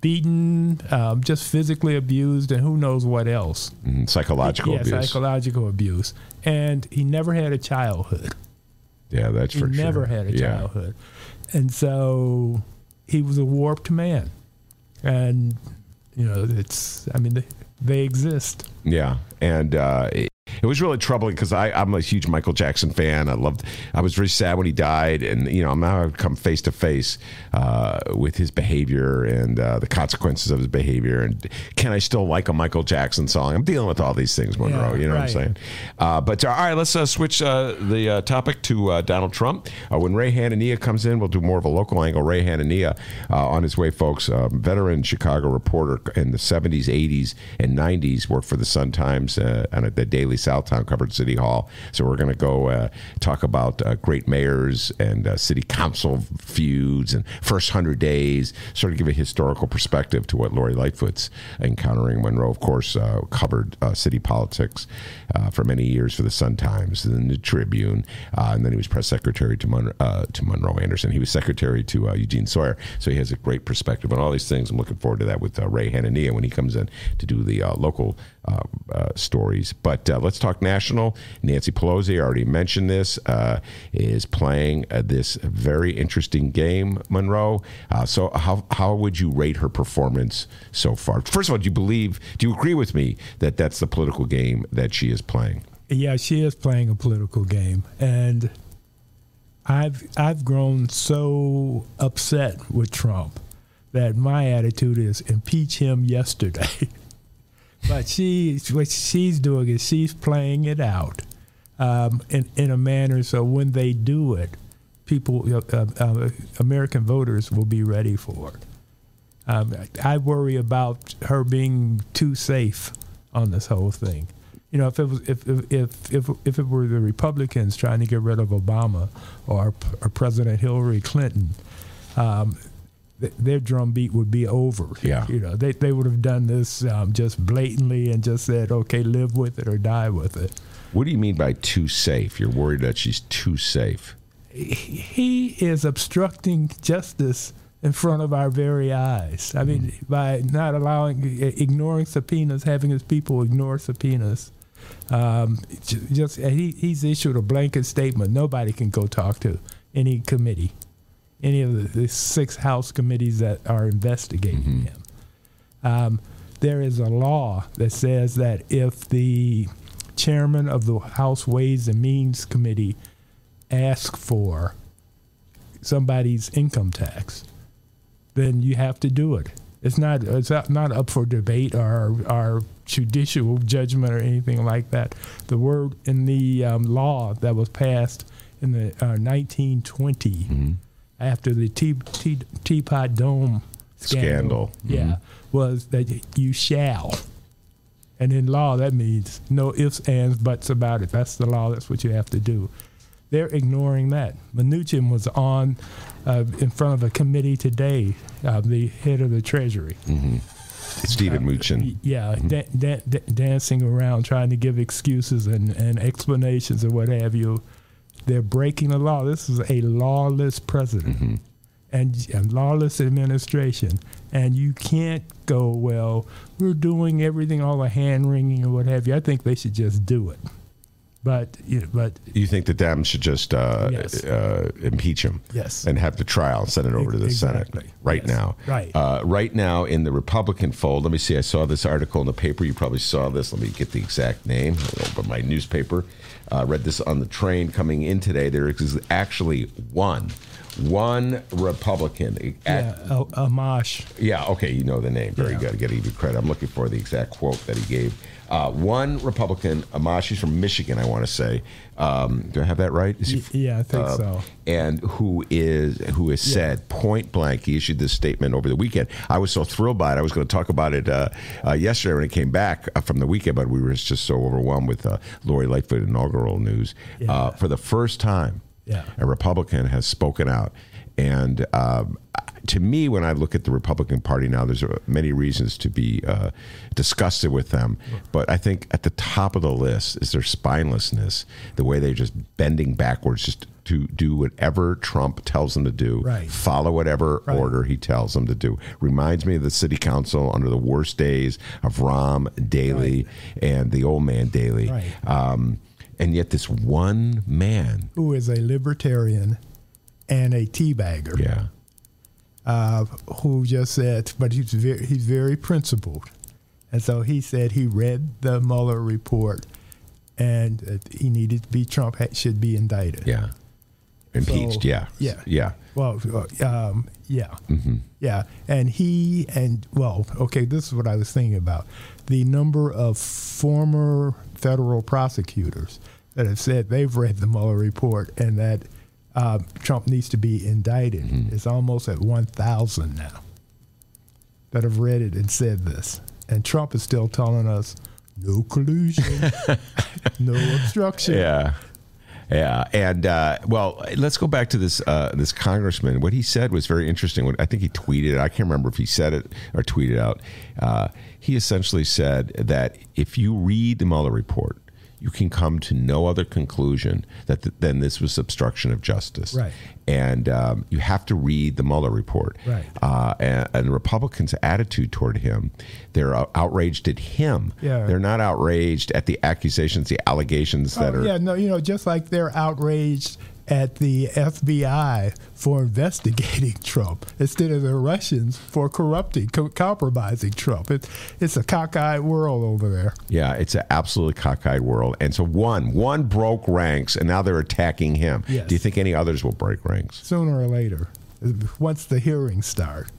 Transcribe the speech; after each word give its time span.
Beaten, 0.01 0.81
um, 0.91 1.23
just 1.23 1.49
physically 1.49 1.95
abused, 1.95 2.51
and 2.51 2.61
who 2.61 2.77
knows 2.77 3.05
what 3.05 3.27
else. 3.27 3.71
Mm, 3.85 4.09
psychological 4.09 4.73
yeah, 4.73 4.81
abuse. 4.81 5.09
psychological 5.09 5.67
abuse. 5.67 6.13
And 6.43 6.87
he 6.91 7.03
never 7.03 7.33
had 7.33 7.51
a 7.51 7.57
childhood. 7.57 8.33
yeah, 9.09 9.29
that's 9.29 9.53
he 9.53 9.59
for 9.59 9.71
sure. 9.73 9.83
never 9.83 10.05
had 10.05 10.27
a 10.27 10.31
Yeah. 10.31 10.57
childhood. 10.57 10.95
And 11.51 11.71
so 11.73 12.61
he 13.07 13.21
was 13.21 13.37
a 13.37 13.45
warped 13.45 13.89
man. 13.89 14.29
And, 15.03 15.57
you 16.15 16.25
know, 16.25 16.45
it's, 16.49 17.07
I 17.13 17.19
mean, 17.19 17.33
they, 17.33 17.45
they 17.81 17.99
exist. 18.01 18.69
Yeah, 18.83 19.17
and 19.41 19.75
uh, 19.75 20.09
it, 20.61 20.65
was 20.65 20.81
really 20.81 20.97
troubling 20.97 21.35
because 21.35 21.53
I'm 21.53 21.93
a 21.93 22.01
huge 22.01 22.27
Michael 22.27 22.53
Jackson 22.53 22.91
fan. 22.91 23.29
I 23.29 23.33
loved. 23.33 23.63
I 23.93 24.01
was 24.01 24.17
really 24.17 24.29
sad 24.29 24.57
when 24.57 24.65
he 24.65 24.71
died, 24.71 25.23
and 25.23 25.51
you 25.51 25.63
know, 25.63 25.71
I'm 25.71 25.79
now 25.79 26.03
I've 26.03 26.17
come 26.17 26.35
face 26.35 26.61
to 26.63 26.71
face 26.71 27.17
uh, 27.53 27.99
with 28.15 28.35
his 28.35 28.51
behavior 28.51 29.23
and 29.23 29.59
uh, 29.59 29.79
the 29.79 29.87
consequences 29.87 30.51
of 30.51 30.59
his 30.59 30.67
behavior. 30.67 31.21
And 31.21 31.47
can 31.75 31.91
I 31.91 31.99
still 31.99 32.27
like 32.27 32.47
a 32.47 32.53
Michael 32.53 32.83
Jackson 32.83 33.27
song? 33.27 33.55
I'm 33.55 33.63
dealing 33.63 33.87
with 33.87 33.99
all 33.99 34.13
these 34.13 34.35
things, 34.35 34.57
Monroe. 34.57 34.93
Yeah, 34.93 35.01
you 35.01 35.07
know 35.07 35.15
what 35.15 35.23
I'm 35.23 35.29
saying? 35.29 35.57
Uh, 35.97 36.21
but 36.21 36.43
all 36.43 36.51
right, 36.51 36.73
let's 36.73 36.95
uh, 36.95 37.05
switch 37.05 37.41
uh, 37.41 37.75
the 37.79 38.09
uh, 38.09 38.21
topic 38.21 38.61
to 38.63 38.91
uh, 38.91 39.01
Donald 39.01 39.33
Trump. 39.33 39.67
Uh, 39.91 39.99
when 39.99 40.15
Ray 40.15 40.31
Hanania 40.31 40.79
comes 40.79 41.05
in, 41.05 41.19
we'll 41.19 41.29
do 41.29 41.41
more 41.41 41.57
of 41.57 41.65
a 41.65 41.69
local 41.69 42.03
angle. 42.03 42.21
Ray 42.21 42.43
Hanania 42.43 42.97
uh, 43.29 43.47
on 43.47 43.63
his 43.63 43.77
way, 43.77 43.91
folks. 43.91 44.29
Um, 44.29 44.61
veteran 44.61 45.03
Chicago 45.03 45.49
reporter 45.49 45.99
in 46.15 46.31
the 46.31 46.37
70s, 46.37 46.85
80s, 46.85 47.35
and 47.59 47.77
90s. 47.77 48.29
Worked 48.29 48.47
for 48.47 48.57
the 48.57 48.65
Sun 48.65 48.91
Times 48.91 49.37
uh, 49.37 49.65
and 49.71 49.85
the 49.95 50.05
Daily 50.05 50.37
Sun 50.37 50.48
Southtown, 50.49 50.85
covered 50.85 51.13
City 51.13 51.35
Hall. 51.35 51.69
So 51.91 52.03
we're 52.03 52.15
going 52.15 52.31
to 52.31 52.35
go 52.35 52.69
uh, 52.69 52.89
talk 53.19 53.43
about 53.43 53.85
uh, 53.85 53.95
great 53.95 54.27
mayors 54.27 54.91
and 54.99 55.27
uh, 55.27 55.37
city 55.37 55.61
council 55.61 56.23
feuds 56.39 57.13
and 57.13 57.23
first 57.41 57.69
hundred 57.69 57.99
days. 57.99 58.53
Sort 58.73 58.93
of 58.93 58.97
give 58.97 59.07
a 59.07 59.11
historical 59.11 59.67
perspective 59.67 60.25
to 60.27 60.37
what 60.37 60.53
Lori 60.53 60.73
Lightfoot's 60.73 61.29
encountering 61.59 62.21
Monroe. 62.21 62.49
Of 62.49 62.59
course, 62.59 62.95
uh, 62.95 63.21
covered 63.29 63.77
uh, 63.81 63.93
city 63.93 64.17
politics 64.17 64.87
uh, 65.35 65.51
for 65.51 65.63
many 65.63 65.83
years 65.83 66.15
for 66.15 66.23
the 66.23 66.31
Sun 66.31 66.57
Times 66.57 67.05
and 67.05 67.29
the 67.29 67.37
Tribune, 67.37 68.03
and 68.33 68.65
then 68.65 68.71
he 68.71 68.77
was 68.77 68.87
press 68.87 69.07
secretary 69.07 69.57
to 69.57 69.67
Mon- 69.67 69.93
to 70.33 70.45
Monroe 70.45 70.77
Anderson. 70.81 71.11
He 71.11 71.19
was 71.19 71.29
secretary 71.29 71.83
to 71.83 72.11
Eugene 72.15 72.47
Sawyer, 72.47 72.77
so 72.97 73.11
he 73.11 73.17
has 73.17 73.31
a 73.31 73.35
great 73.35 73.65
perspective 73.65 74.11
on 74.11 74.19
all 74.19 74.31
these 74.31 74.49
things. 74.49 74.71
I'm 74.71 74.77
looking 74.77 74.97
forward 74.97 75.19
to 75.19 75.25
that 75.25 75.41
with 75.41 75.59
Ray 75.59 75.91
Hanania 75.91 76.31
when 76.31 76.43
he 76.43 76.49
comes 76.49 76.75
in 76.75 76.89
to 77.19 77.25
do 77.25 77.43
the 77.43 77.63
local 77.77 78.17
uh, 78.49 78.59
uh, 78.93 79.09
stories. 79.15 79.73
But 79.73 80.09
uh, 80.09 80.19
let's 80.19 80.39
talk 80.39 80.61
national. 80.61 81.15
Nancy 81.43 81.71
Pelosi, 81.71 82.19
already 82.19 82.45
mentioned 82.45 82.89
this, 82.89 83.19
uh, 83.25 83.59
is 83.93 84.25
playing 84.25 84.85
uh, 84.89 85.01
this 85.05 85.35
very 85.35 85.91
interesting 85.91 86.51
game, 86.51 87.01
Monroe. 87.09 87.61
Uh, 87.91 88.05
so, 88.05 88.29
how, 88.29 88.65
how 88.71 88.95
would 88.95 89.19
you 89.19 89.29
rate 89.31 89.57
her 89.57 89.69
performance 89.69 90.47
so 90.71 90.95
far? 90.95 91.21
First 91.21 91.49
of 91.49 91.53
all, 91.53 91.57
do 91.59 91.65
you 91.65 91.71
believe, 91.71 92.19
do 92.37 92.47
you 92.47 92.53
agree 92.53 92.73
with 92.73 92.95
me 92.95 93.17
that 93.39 93.57
that's 93.57 93.79
the 93.79 93.87
political 93.87 94.25
game 94.25 94.65
that 94.71 94.93
she 94.93 95.11
is 95.11 95.21
playing? 95.21 95.63
Yeah, 95.89 96.17
she 96.17 96.43
is 96.43 96.53
playing 96.53 96.89
a 96.89 96.95
political 96.95 97.43
game, 97.43 97.83
and 97.99 98.51
I've 99.65 100.07
I've 100.17 100.45
grown 100.45 100.87
so 100.89 101.85
upset 101.97 102.71
with 102.71 102.91
Trump 102.91 103.39
that 103.91 104.15
my 104.15 104.51
attitude 104.51 104.99
is 104.99 105.21
impeach 105.21 105.79
him 105.79 106.05
yesterday. 106.05 106.67
but 107.87 108.07
she 108.07 108.59
what 108.71 108.87
she's 108.89 109.39
doing 109.39 109.67
is 109.69 109.85
she's 109.85 110.13
playing 110.13 110.65
it 110.65 110.79
out 110.79 111.21
um, 111.79 112.21
in 112.29 112.49
in 112.55 112.71
a 112.71 112.77
manner 112.77 113.23
so 113.23 113.43
when 113.43 113.71
they 113.71 113.93
do 113.93 114.33
it, 114.35 114.51
people 115.05 115.45
uh, 115.53 115.85
uh, 115.99 116.29
American 116.59 117.03
voters 117.03 117.51
will 117.51 117.65
be 117.65 117.83
ready 117.83 118.15
for 118.15 118.49
it. 118.49 118.65
Um, 119.47 119.73
I 120.03 120.17
worry 120.17 120.55
about 120.55 121.15
her 121.23 121.43
being 121.43 122.01
too 122.13 122.35
safe 122.35 122.93
on 123.33 123.49
this 123.49 123.65
whole 123.67 123.91
thing. 123.91 124.27
You 124.69 124.77
know, 124.77 124.87
if 124.87 124.99
it 124.99 125.05
was 125.05 125.21
if 125.27 125.47
if 125.47 125.71
if 125.71 126.13
if, 126.13 126.29
if 126.45 126.59
it 126.59 126.67
were 126.67 126.85
the 126.85 126.99
Republicans 126.99 127.75
trying 127.75 128.01
to 128.01 128.05
get 128.05 128.21
rid 128.21 128.39
of 128.39 128.49
Obama 128.49 129.09
or, 129.47 129.73
or 130.01 130.09
President 130.09 130.59
Hillary 130.59 131.01
Clinton, 131.01 131.49
um, 132.15 132.57
th- 133.19 133.33
their 133.37 133.59
drumbeat 133.59 134.11
would 134.13 134.31
be 134.31 134.47
over. 134.47 134.89
Yeah. 135.01 135.25
you 135.27 135.39
know, 135.39 135.55
they 135.55 135.71
they 135.71 135.91
would 135.91 136.05
have 136.05 136.21
done 136.21 136.47
this 136.47 136.83
um, 136.85 137.13
just 137.13 137.43
blatantly 137.45 138.11
and 138.11 138.23
just 138.23 138.45
said, 138.45 138.71
okay, 138.71 139.03
live 139.03 139.35
with 139.37 139.59
it 139.59 139.67
or 139.67 139.77
die 139.77 140.09
with 140.09 140.37
it. 140.37 140.59
What 140.91 141.05
do 141.05 141.11
you 141.11 141.17
mean 141.17 141.35
by 141.35 141.53
too 141.53 141.87
safe? 141.87 142.39
You're 142.39 142.49
worried 142.49 142.81
that 142.81 142.97
she's 142.97 143.19
too 143.21 143.57
safe. 143.57 144.15
he 144.51 145.49
is 145.59 145.85
obstructing 145.85 146.71
justice 146.81 147.53
in 147.81 147.91
front 147.91 148.21
of 148.21 148.33
our 148.33 148.49
very 148.49 148.91
eyes. 148.91 149.53
I 149.55 149.63
mean, 149.63 149.93
by 150.07 150.41
not 150.51 150.75
allowing, 150.75 151.41
ignoring 151.41 152.05
subpoenas, 152.05 152.63
having 152.63 152.89
his 152.89 153.03
people 153.03 153.41
ignore 153.41 153.77
subpoenas. 153.77 154.51
Um, 155.09 155.59
just 155.85 156.37
he, 156.37 156.71
he's 156.71 157.03
issued 157.03 157.35
a 157.35 157.41
blanket 157.41 157.85
statement. 157.85 158.31
Nobody 158.31 158.73
can 158.73 158.89
go 158.89 159.07
talk 159.07 159.39
to 159.41 159.59
any 159.93 160.19
committee, 160.19 160.71
any 161.41 161.61
of 161.61 161.93
the, 161.93 162.01
the 162.01 162.07
six 162.07 162.57
House 162.57 162.91
committees 162.91 163.39
that 163.39 163.59
are 163.67 163.87
investigating 163.87 164.81
him. 164.81 165.03
Um, 165.83 166.21
there 166.59 166.81
is 166.81 166.99
a 166.99 167.05
law 167.05 167.65
that 167.75 167.91
says 167.91 168.35
that 168.35 168.63
if 168.69 169.07
the 169.07 169.67
chairman 170.15 170.67
of 170.67 170.85
the 170.85 170.99
House 170.99 171.47
Ways 171.47 171.87
and 171.87 172.01
Means 172.01 172.43
Committee 172.45 172.97
asks 173.71 174.19
for 174.19 174.75
somebody's 175.81 176.49
income 176.49 176.91
tax, 176.91 177.45
then 178.33 178.61
you 178.61 178.75
have 178.75 178.99
to 178.99 179.09
do 179.09 179.35
it. 179.35 179.51
It's 179.81 179.97
not 179.97 180.23
it's 180.25 180.49
not 180.49 180.91
up 180.91 181.09
for 181.09 181.25
debate 181.25 181.73
or 181.73 182.13
or 182.29 182.63
judicial 182.83 183.57
judgment 183.59 184.11
or 184.11 184.17
anything 184.19 184.65
like 184.65 184.91
that. 184.91 185.15
The 185.47 185.57
word 185.57 185.95
in 186.03 186.25
the 186.25 186.65
um, 186.65 186.83
law 186.83 187.33
that 187.35 187.55
was 187.55 187.69
passed 187.69 188.29
in 188.61 188.73
the 188.73 188.87
uh, 189.01 189.15
1920 189.15 190.75
after 191.19 191.53
the 191.53 191.69
tea, 191.69 191.93
tea, 192.11 192.39
teapot 192.63 193.15
dome 193.15 193.61
scandal, 193.97 194.71
Scandal. 194.71 194.71
yeah, 194.85 195.15
was 195.51 195.87
that 195.87 196.21
you 196.37 196.53
shall. 196.53 197.13
And 198.21 198.33
in 198.33 198.47
law, 198.47 198.75
that 198.75 198.93
means 198.93 199.39
no 199.49 199.73
ifs, 199.75 200.01
ands, 200.01 200.37
buts 200.37 200.69
about 200.69 201.01
it. 201.01 201.09
That's 201.09 201.35
the 201.37 201.45
law. 201.45 201.69
That's 201.69 201.89
what 201.89 202.03
you 202.03 202.11
have 202.11 202.29
to 202.31 202.39
do. 202.39 202.69
They're 203.31 203.47
ignoring 203.47 204.09
that. 204.09 204.35
Mnuchin 204.55 205.09
was 205.09 205.27
on 205.27 205.77
uh, 206.25 206.43
in 206.59 206.69
front 206.69 206.95
of 206.95 207.03
a 207.03 207.09
committee 207.09 207.55
today, 207.55 208.15
uh, 208.43 208.59
the 208.61 208.87
head 208.87 209.21
of 209.21 209.29
the 209.31 209.41
Treasury. 209.41 209.95
Stephen 211.05 211.45
Mnuchin. 211.45 211.95
Yeah, 212.01 212.35
da- 212.45 212.67
da- 212.77 213.01
da- 213.07 213.19
dancing 213.33 213.83
around 213.83 214.23
trying 214.23 214.49
to 214.49 214.57
give 214.57 214.79
excuses 214.79 215.47
and, 215.47 215.69
and 215.77 215.99
explanations 215.99 216.83
and 216.83 216.91
what 216.91 217.07
have 217.09 217.35
you. 217.35 217.61
They're 218.29 218.43
breaking 218.43 218.89
the 218.89 218.99
law. 218.99 219.23
This 219.23 219.49
is 219.49 219.59
a 219.71 219.81
lawless 219.81 220.59
president 220.59 221.17
mm-hmm. 221.17 221.35
and 221.91 222.27
a 222.31 222.43
lawless 222.53 223.01
administration. 223.01 223.97
And 224.31 224.55
you 224.55 224.73
can't 224.73 225.23
go, 225.47 225.69
well, 225.69 226.27
we're 226.59 226.75
doing 226.75 227.23
everything, 227.23 227.59
all 227.59 227.79
the 227.79 227.89
hand 227.89 228.29
wringing 228.29 228.61
and 228.61 228.71
what 228.71 228.85
have 228.85 229.07
you. 229.07 229.15
I 229.15 229.19
think 229.19 229.41
they 229.41 229.55
should 229.55 229.73
just 229.73 230.05
do 230.05 230.29
it. 230.29 230.37
But, 231.21 231.57
you 231.67 231.81
know, 231.81 231.87
but 231.93 232.17
You 232.33 232.47
think 232.47 232.65
the 232.65 232.73
Dems 232.73 233.05
should 233.07 233.19
just 233.19 233.53
uh, 233.53 233.89
Yes. 233.91 234.23
uh, 234.23 234.71
impeach 234.81 235.21
him? 235.23 235.41
Yes. 235.53 235.83
And 235.85 235.99
have 235.99 236.15
the 236.15 236.23
trial 236.23 236.61
and 236.61 236.69
send 236.71 236.87
it 236.87 236.93
over 236.93 237.11
to 237.11 237.17
the 237.17 237.25
Exactly. 237.25 237.81
Senate 237.81 237.93
right 238.03 238.21
Yes. 238.25 238.37
now. 238.37 238.55
Right. 238.65 238.91
Uh, 238.95 239.21
right 239.25 239.53
now 239.53 239.83
in 239.83 240.05
the 240.05 240.13
Republican 240.13 240.71
fold, 240.71 241.03
let 241.03 241.11
me 241.11 241.17
see. 241.17 241.37
I 241.37 241.41
saw 241.41 241.65
this 241.65 241.85
article 241.85 242.21
in 242.21 242.27
the 242.27 242.33
paper. 242.33 242.63
You 242.63 242.73
probably 242.73 242.99
saw 242.99 243.27
this. 243.29 243.51
Let 243.51 243.61
me 243.61 243.67
get 243.67 243.91
the 243.91 243.99
exact 243.99 244.45
name. 244.45 244.77
Open 245.11 245.27
my 245.27 245.41
newspaper. 245.41 246.05
Uh, 246.51 246.63
read 246.65 246.85
this 246.85 247.01
on 247.01 247.19
the 247.19 247.25
train 247.25 247.69
coming 247.69 248.01
in 248.03 248.21
today. 248.21 248.47
There 248.49 248.69
is 248.69 248.97
actually 249.09 249.63
one, 249.91 250.31
one 250.81 251.43
Republican. 251.51 252.55
yeah, 252.65 252.95
a, 253.09 253.25
a. 253.33 253.83
Yeah, 254.17 254.45
okay, 254.45 254.71
you 254.71 254.85
know 254.85 255.01
the 255.01 255.11
name. 255.11 255.33
Very 255.33 255.51
Yeah. 255.53 255.59
good. 255.59 255.79
Get 255.79 255.91
even 255.91 256.11
credit. 256.11 256.37
I'm 256.37 256.47
looking 256.47 256.69
for 256.69 256.87
the 256.87 256.95
exact 256.97 257.31
quote 257.31 257.59
that 257.67 257.77
he 257.77 257.85
gave. 257.93 258.13
Uh, 258.49 258.71
one 258.71 259.19
Republican, 259.19 259.83
Amash, 259.93 260.35
from 260.37 260.59
Michigan, 260.59 260.97
I 260.97 261.05
want 261.05 261.23
to 261.25 261.31
say. 261.31 261.61
Um, 261.97 262.49
do 262.51 262.61
I 262.61 262.63
have 262.63 262.77
that 262.77 262.91
right? 262.91 263.15
Is 263.19 263.29
he- 263.51 263.65
yeah, 263.65 263.77
I 263.79 263.83
think 263.83 264.03
uh, 264.05 264.17
so. 264.17 264.41
And 264.65 264.99
who 265.01 265.43
is 265.49 265.97
who 266.15 266.29
has 266.31 266.41
said 266.41 266.87
point 266.89 267.31
blank? 267.31 267.65
He 267.65 267.75
issued 267.77 267.99
this 267.99 268.11
statement 268.13 268.55
over 268.55 268.67
the 268.69 268.75
weekend. 268.75 269.07
I 269.29 269.37
was 269.37 269.51
so 269.51 269.63
thrilled 269.63 269.97
by 269.97 270.13
it. 270.13 270.17
I 270.17 270.21
was 270.21 270.31
going 270.31 270.47
to 270.47 270.51
talk 270.55 270.69
about 270.69 270.93
it 270.93 271.07
uh, 271.09 271.29
uh, 271.65 271.73
yesterday 271.73 272.15
when 272.15 272.23
it 272.23 272.31
came 272.31 272.51
back 272.51 272.87
uh, 272.95 273.01
from 273.01 273.19
the 273.19 273.27
weekend, 273.27 273.55
but 273.55 273.67
we 273.67 273.81
were 273.81 273.93
just 273.93 274.25
so 274.25 274.35
overwhelmed 274.43 274.87
with 274.87 275.05
uh, 275.05 275.17
Lori 275.43 275.67
Lightfoot 275.67 276.01
inaugural 276.03 276.57
news. 276.59 276.95
Uh, 277.27 277.51
for 277.51 277.67
the 277.67 277.77
first 277.77 278.19
time, 278.19 278.61
Yeah. 278.85 279.03
a 279.17 279.25
Republican 279.25 279.85
has 279.87 280.05
spoken 280.07 280.47
out. 280.49 280.71
And 281.19 281.65
um, 281.73 282.17
to 282.67 282.79
me, 282.79 283.09
when 283.09 283.23
I 283.25 283.33
look 283.33 283.53
at 283.55 283.65
the 283.65 283.71
Republican 283.71 284.21
Party 284.21 284.47
now, 284.47 284.63
there's 284.63 284.83
uh, 284.83 284.97
many 285.05 285.33
reasons 285.33 285.77
to 285.79 285.89
be 285.89 286.21
uh, 286.25 286.51
disgusted 286.95 287.51
with 287.51 287.69
them. 287.71 287.97
But 288.31 288.49
I 288.49 288.55
think 288.57 288.87
at 288.91 289.03
the 289.03 289.09
top 289.11 289.55
of 289.57 289.61
the 289.61 289.71
list 289.71 290.17
is 290.21 290.31
their 290.31 290.41
spinelessness, 290.41 291.43
the 291.75 291.83
way 291.83 291.99
they're 291.99 292.13
just 292.13 292.33
bending 292.55 292.93
backwards 292.93 293.43
just 293.43 293.67
to 293.85 294.07
do 294.07 294.35
whatever 294.35 294.95
Trump 294.95 295.43
tells 295.45 295.73
them 295.73 295.83
to 295.83 295.91
do, 295.91 296.21
Right. 296.21 296.49
follow 296.49 296.91
whatever 296.91 297.41
Right. 297.45 297.57
order 297.57 297.83
he 297.83 297.97
tells 297.97 298.33
them 298.33 298.45
to 298.45 298.55
do. 298.55 298.77
Reminds 299.01 299.45
me 299.45 299.55
of 299.55 299.63
the 299.63 299.71
city 299.71 299.97
council 299.97 300.51
under 300.53 300.69
the 300.69 300.77
worst 300.77 301.17
days 301.17 301.57
of 301.83 301.97
Rahm 301.97 302.47
Daley 302.69 303.25
and 303.61 303.91
the 303.91 304.03
old 304.05 304.23
man 304.23 304.47
Daley. 304.49 304.89
Right. 304.89 305.11
Um, 305.27 305.79
and 306.19 306.35
yet, 306.35 306.49
this 306.51 306.69
one 306.69 307.43
man, 307.47 308.09
Who 308.15 308.33
is 308.33 308.47
a 308.49 308.61
libertarian 308.61 309.57
and 310.29 310.53
a 310.53 310.65
teabagger. 310.65 311.37
yeah. 311.39 311.65
uh, 312.65 313.05
who 313.41 313.65
just 313.65 313.93
said, 313.93 314.31
but 314.37 314.53
he's 314.53 314.73
very, 314.73 315.05
he's 315.05 315.25
very 315.25 315.55
principled. 315.55 316.25
And 316.91 317.01
so 317.01 317.21
he 317.21 317.41
said 317.41 317.73
he 317.73 317.87
read 317.87 318.41
the 318.41 318.59
Mueller 318.61 319.01
report 319.01 319.65
and 320.37 320.83
uh, 320.87 320.97
he 321.17 321.29
needed 321.29 321.63
to 321.63 321.69
be, 321.69 321.85
Trump 321.85 322.17
ha- 322.17 322.27
should 322.33 322.59
be 322.61 322.75
indicted. 322.75 323.27
Yeah. 323.27 323.49
Impeached. 324.33 324.83
So, 324.83 324.87
yeah. 324.87 325.07
yeah. 325.17 325.41
Yeah. 325.45 325.71
Well, 325.95 326.21
uh, 326.33 326.65
um, 326.65 327.09
yeah. 327.27 327.55
Mm-hmm. 327.69 327.95
Yeah. 328.19 328.43
And 328.67 328.89
he, 328.89 329.47
and 329.49 329.87
well, 329.93 330.25
okay, 330.39 330.65
this 330.65 330.87
is 330.87 330.93
what 330.93 331.07
I 331.07 331.15
was 331.15 331.31
thinking 331.31 331.55
about. 331.55 331.87
The 332.27 332.43
number 332.43 332.91
of 332.91 333.17
former 333.17 334.35
federal 334.55 335.01
prosecutors 335.01 335.99
that 336.35 336.45
have 336.45 336.59
said 336.59 336.89
they've 336.89 337.15
read 337.15 337.37
the 337.37 337.47
Mueller 337.47 337.77
report 337.77 338.31
and 338.39 338.57
that 338.59 338.83
uh, 339.35 339.59
Trump 339.79 340.07
needs 340.07 340.29
to 340.29 340.37
be 340.37 340.65
indicted 340.65 341.23
Mm-hmm. 341.23 341.55
is 341.55 341.67
almost 341.67 342.07
at 342.09 342.19
1,000 342.19 343.15
now 343.15 343.41
that 344.71 344.83
have 344.83 344.99
read 344.99 345.21
it 345.21 345.33
and 345.33 345.49
said 345.49 345.85
this. 345.85 346.21
And 346.47 346.63
Trump 346.65 346.95
is 346.95 347.03
still 347.03 347.27
telling 347.27 347.67
us 347.67 347.95
no 348.41 348.63
collusion, 348.63 349.51
no 350.39 350.53
obstruction. 350.75 351.35
Yeah. 351.35 351.73
Yeah, 352.51 352.85
and 352.93 353.27
uh, 353.27 353.59
well, 353.67 354.03
let's 354.17 354.37
go 354.37 354.47
back 354.47 354.69
to 354.69 354.79
this 354.79 355.01
uh, 355.05 355.31
this 355.35 355.51
congressman. 355.51 356.19
What 356.19 356.33
he 356.33 356.41
said 356.41 356.71
was 356.71 356.87
very 356.87 357.07
interesting. 357.07 357.53
I 357.59 357.67
think 357.67 357.83
he 357.83 357.89
tweeted. 357.89 358.39
I 358.39 358.49
can't 358.49 358.61
remember 358.67 358.89
if 358.89 358.97
he 358.97 359.05
said 359.05 359.33
it 359.35 359.51
or 359.75 359.83
tweeted 359.83 360.17
out. 360.17 360.41
Uh, 360.79 361.09
he 361.39 361.55
essentially 361.55 362.03
said 362.03 362.47
that 362.57 362.97
if 363.15 363.37
you 363.37 363.53
read 363.53 363.99
the 363.99 364.05
Mueller 364.07 364.31
report, 364.31 364.81
you 365.21 365.29
can 365.29 365.49
come 365.49 365.79
to 365.79 365.93
no 365.93 366.27
other 366.27 366.45
conclusion 366.45 367.25
that 367.47 367.61
th- 367.63 367.75
than 367.79 367.99
this 367.99 368.21
was 368.21 368.37
obstruction 368.37 368.91
of 368.91 369.01
justice. 369.01 369.53
Right. 369.53 369.71
And 370.07 370.47
um, 370.49 370.85
you 370.89 370.99
have 370.99 371.25
to 371.27 371.35
read 371.35 371.75
the 371.77 371.83
Mueller 371.83 372.09
report. 372.09 372.57
Right. 372.65 372.85
Uh, 373.01 373.33
and, 373.39 373.67
and 373.73 373.93
Republicans' 373.93 374.55
attitude 374.63 375.11
toward 375.11 375.37
him, 375.39 375.71
they're 376.13 376.33
outraged 376.57 377.07
at 377.07 377.19
him. 377.19 377.73
Yeah. 377.81 378.05
They're 378.05 378.19
not 378.19 378.39
outraged 378.41 379.11
at 379.11 379.25
the 379.25 379.37
accusations, 379.43 380.09
the 380.09 380.19
allegations 380.27 380.95
that 380.95 381.13
Oh, 381.13 381.19
are. 381.19 381.25
yeah, 381.25 381.37
no, 381.37 381.53
you 381.53 381.67
know, 381.67 381.79
just 381.79 382.07
like 382.07 382.29
they're 382.29 382.55
outraged 382.57 383.37
at 383.69 383.95
the 383.95 384.27
FBI 384.27 385.35
for 385.53 385.81
investigating 385.83 386.73
Trump 386.83 387.25
instead 387.37 387.71
of 387.71 387.81
the 387.81 387.95
Russians 387.95 388.57
for 388.57 388.89
corrupting, 388.89 389.49
co- 389.49 389.69
compromising 389.69 390.51
Trump. 390.51 390.91
It's 390.91 391.07
it's 391.39 391.55
a 391.55 391.63
cockeyed 391.63 392.21
world 392.21 392.63
over 392.63 392.89
there. 392.89 393.13
Yeah, 393.27 393.53
it's 393.53 393.75
an 393.75 393.83
absolutely 393.89 394.41
cockeyed 394.41 394.81
world. 394.81 395.17
And 395.19 395.33
so 395.33 395.43
one, 395.43 395.93
one 395.93 396.23
broke 396.23 396.67
ranks, 396.67 397.15
and 397.15 397.27
now 397.27 397.41
they're 397.41 397.59
attacking 397.59 398.15
him. 398.15 398.43
Yes. 398.47 398.67
Do 398.67 398.75
you 398.75 398.79
think 398.79 398.97
any 398.97 399.13
others 399.13 399.43
will 399.43 399.51
break 399.51 399.85
ranks? 399.85 400.23
Sooner 400.25 400.59
or 400.59 400.67
later, 400.67 401.09
once 401.77 402.05
the 402.05 402.19
hearings 402.19 402.65
start, 402.65 403.09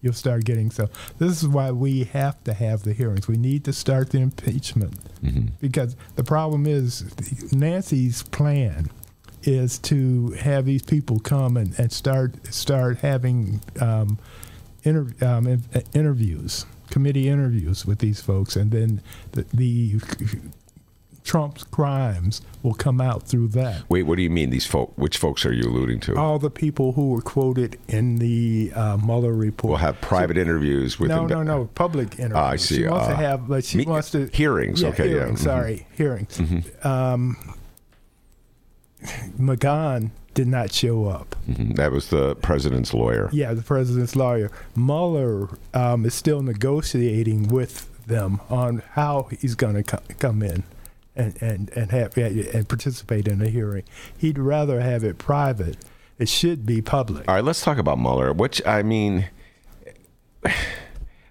you'll 0.00 0.12
start 0.12 0.44
getting 0.44 0.70
so. 0.70 0.88
This 1.18 1.42
is 1.42 1.48
why 1.48 1.70
we 1.70 2.04
have 2.04 2.42
to 2.44 2.52
have 2.52 2.82
the 2.82 2.92
hearings. 2.92 3.28
We 3.28 3.36
need 3.36 3.64
to 3.64 3.72
start 3.72 4.10
the 4.10 4.18
impeachment 4.18 4.94
mm-hmm. 5.22 5.54
because 5.60 5.96
the 6.16 6.24
problem 6.24 6.66
is 6.66 7.04
Nancy's 7.52 8.22
plan 8.24 8.90
is 9.44 9.78
to 9.78 10.30
have 10.32 10.64
these 10.64 10.82
people 10.82 11.18
come 11.20 11.56
and, 11.56 11.78
and 11.78 11.92
start 11.92 12.34
start 12.52 12.98
having 12.98 13.60
um, 13.80 14.18
inter, 14.84 15.06
um, 15.24 15.62
uh, 15.74 15.80
interviews, 15.94 16.66
committee 16.90 17.28
interviews 17.28 17.86
with 17.86 17.98
these 18.00 18.20
folks, 18.20 18.56
and 18.56 18.70
then 18.70 19.00
the, 19.32 19.44
the 19.54 20.00
Trump's 21.24 21.62
crimes 21.62 22.42
will 22.64 22.74
come 22.74 23.00
out 23.00 23.22
through 23.22 23.46
that. 23.48 23.88
Wait, 23.88 24.02
what 24.02 24.16
do 24.16 24.22
you 24.22 24.28
mean? 24.30 24.50
These 24.50 24.66
folk? 24.66 24.92
Which 24.96 25.18
folks 25.18 25.46
are 25.46 25.52
you 25.52 25.62
alluding 25.62 26.00
to? 26.00 26.16
All 26.16 26.40
the 26.40 26.50
people 26.50 26.92
who 26.94 27.10
were 27.10 27.20
quoted 27.22 27.78
in 27.86 28.16
the 28.16 28.72
uh, 28.74 28.96
Mueller 28.96 29.32
report. 29.32 29.68
We'll 29.70 29.78
have 29.78 30.00
private 30.00 30.36
interviews 30.36 30.98
with. 30.98 31.10
no, 31.10 31.24
no, 31.26 31.44
no, 31.44 31.66
public 31.76 32.14
interviews. 32.18 32.32
Ah, 32.36 32.48
I 32.50 32.56
see. 32.56 32.76
She 32.78 32.88
wants 32.88 33.06
to 33.06 33.12
Uh, 33.12 33.16
have, 33.18 33.46
but 33.46 33.64
she 33.64 33.78
me- 33.78 33.84
wants 33.86 34.10
to 34.10 34.26
hearings, 34.32 34.82
Yeah, 34.82 34.88
okay, 34.88 35.04
yeah, 35.06 35.10
hearings, 35.20 35.40
mhm. 35.40 35.44
Sorry, 35.44 35.86
hearings. 35.96 36.40
Um, 36.84 37.36
McGahn 39.38 40.10
did 40.34 40.46
not 40.48 40.72
show 40.72 41.06
up. 41.06 41.36
Mhm, 41.48 41.76
That 41.76 41.92
was 41.92 42.08
the 42.08 42.34
president's 42.36 42.94
lawyer. 42.94 43.28
Yeah, 43.32 43.52
the 43.54 43.62
president's 43.62 44.16
lawyer. 44.16 44.50
Mueller 44.74 45.48
um, 45.74 46.06
is 46.06 46.14
still 46.14 46.42
negotiating 46.42 47.48
with 47.48 47.88
them 48.06 48.40
on 48.48 48.82
how 48.92 49.28
he's 49.40 49.54
going 49.54 49.74
to 49.74 49.82
co- 49.82 50.02
come 50.18 50.42
in 50.42 50.62
and 51.14 51.36
and 51.42 51.70
and 51.76 51.90
have 51.90 52.16
and 52.16 52.68
participate 52.68 53.28
in 53.28 53.42
a 53.42 53.48
hearing. 53.48 53.84
He'd 54.16 54.38
rather 54.38 54.80
have 54.80 55.04
it 55.04 55.18
private. 55.18 55.76
It 56.18 56.28
should 56.28 56.64
be 56.64 56.80
public. 56.80 57.28
All 57.28 57.34
right, 57.34 57.44
let's 57.44 57.62
talk 57.62 57.78
about 57.78 57.98
Mueller. 57.98 58.32
Which 58.32 58.64
I 58.66 58.82
mean, 58.82 59.26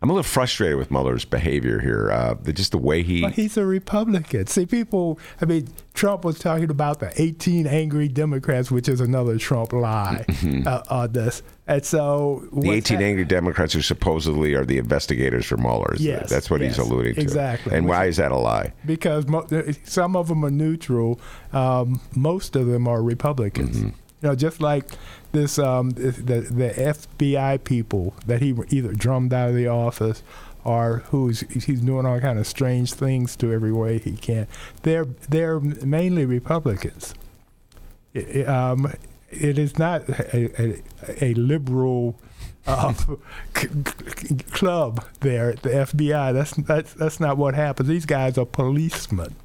I'm 0.02 0.10
a 0.10 0.14
little 0.14 0.24
frustrated 0.24 0.78
with 0.78 0.90
Mueller's 0.90 1.26
behavior 1.26 1.80
here. 1.80 2.12
Uh, 2.12 2.34
just 2.52 2.72
the 2.72 2.80
way 2.80 3.04
he. 3.04 3.22
But 3.22 3.34
he's 3.34 3.56
a 3.56 3.64
Republican. 3.66 4.48
See, 4.48 4.66
people, 4.66 5.20
I 5.40 5.46
mean, 5.46 5.68
Trump 5.94 6.26
was 6.26 6.40
talking 6.40 6.72
about 6.72 7.00
the 7.02 7.12
18 7.22 7.68
angry 7.68 8.08
Democrats, 8.08 8.72
which 8.72 8.90
is 8.90 9.00
another 9.00 9.38
Trump 9.38 9.74
lie 9.74 10.26
uh, 10.66 10.82
on 10.90 11.12
this. 11.12 11.44
And 11.68 11.86
so. 11.86 12.42
Mm-hmm. 12.48 12.60
The 12.62 12.72
18 12.72 12.98
hap- 12.98 13.04
angry 13.06 13.26
Democrats 13.26 13.74
who 13.74 13.82
supposedly 13.84 14.56
are 14.56 14.66
the 14.66 14.80
investigators 14.80 15.46
for 15.46 15.58
Mueller. 15.58 15.94
Yes, 15.98 16.32
That's 16.32 16.50
what 16.50 16.62
yes, 16.62 16.78
he's 16.78 16.86
alluding 16.88 17.14
to. 17.16 17.22
exactly. 17.22 17.76
And 17.76 17.86
Which- 17.86 17.90
why 17.92 18.06
is 18.08 18.18
that 18.18 18.32
a 18.32 18.38
lie? 18.38 18.74
Because 18.84 19.28
mo- 19.28 19.48
some 19.84 20.16
of 20.16 20.30
them 20.30 20.44
are 20.44 20.50
neutral, 20.52 21.20
um, 21.54 22.02
most 22.16 22.56
of 22.56 22.66
them 22.66 22.88
are 22.88 23.04
Republicans. 23.04 23.78
Mm-hmm. 23.78 23.90
You 24.22 24.30
know, 24.30 24.36
just 24.36 24.62
like 24.62 24.86
this, 25.32 25.58
um, 25.58 25.92
the, 25.92 26.12
the 26.12 26.70
FBI 26.78 27.64
people 27.64 28.14
that 28.28 28.42
he 28.42 28.56
either 28.70 28.94
drummed 28.94 29.34
out 29.34 29.50
of 29.50 29.56
the 29.56 29.68
office 29.68 30.22
or 30.64 31.00
who's 31.08 31.40
he's 31.42 31.82
doing 31.82 32.06
all 32.06 32.20
kind 32.20 32.38
of 32.38 32.46
strange 32.46 32.94
things 32.94 33.36
to 33.38 33.52
every 33.52 33.72
way 33.72 33.98
he 33.98 34.16
can. 34.16 34.48
They're 34.84 35.06
they're 35.30 35.60
mainly 35.60 36.26
Republicans. 36.26 37.16
I- 38.16 38.44
um, 38.44 38.94
it 39.32 39.58
is 39.58 39.80
not 39.80 40.08
a, 40.10 40.62
a, 40.62 40.84
a 41.24 41.34
liberal 41.36 42.20
uh, 42.68 42.94
c- 42.94 43.68
c- 44.18 44.36
club 44.52 45.04
there 45.22 45.50
at 45.52 45.64
the 45.64 45.70
FBI. 45.70 46.32
That's 46.34 46.52
that's 46.52 46.94
that's 46.94 47.20
not 47.20 47.38
what 47.38 47.56
happens. 47.56 47.90
These 47.90 48.06
guys 48.06 48.38
are 48.38 48.46
policemen. 48.46 49.36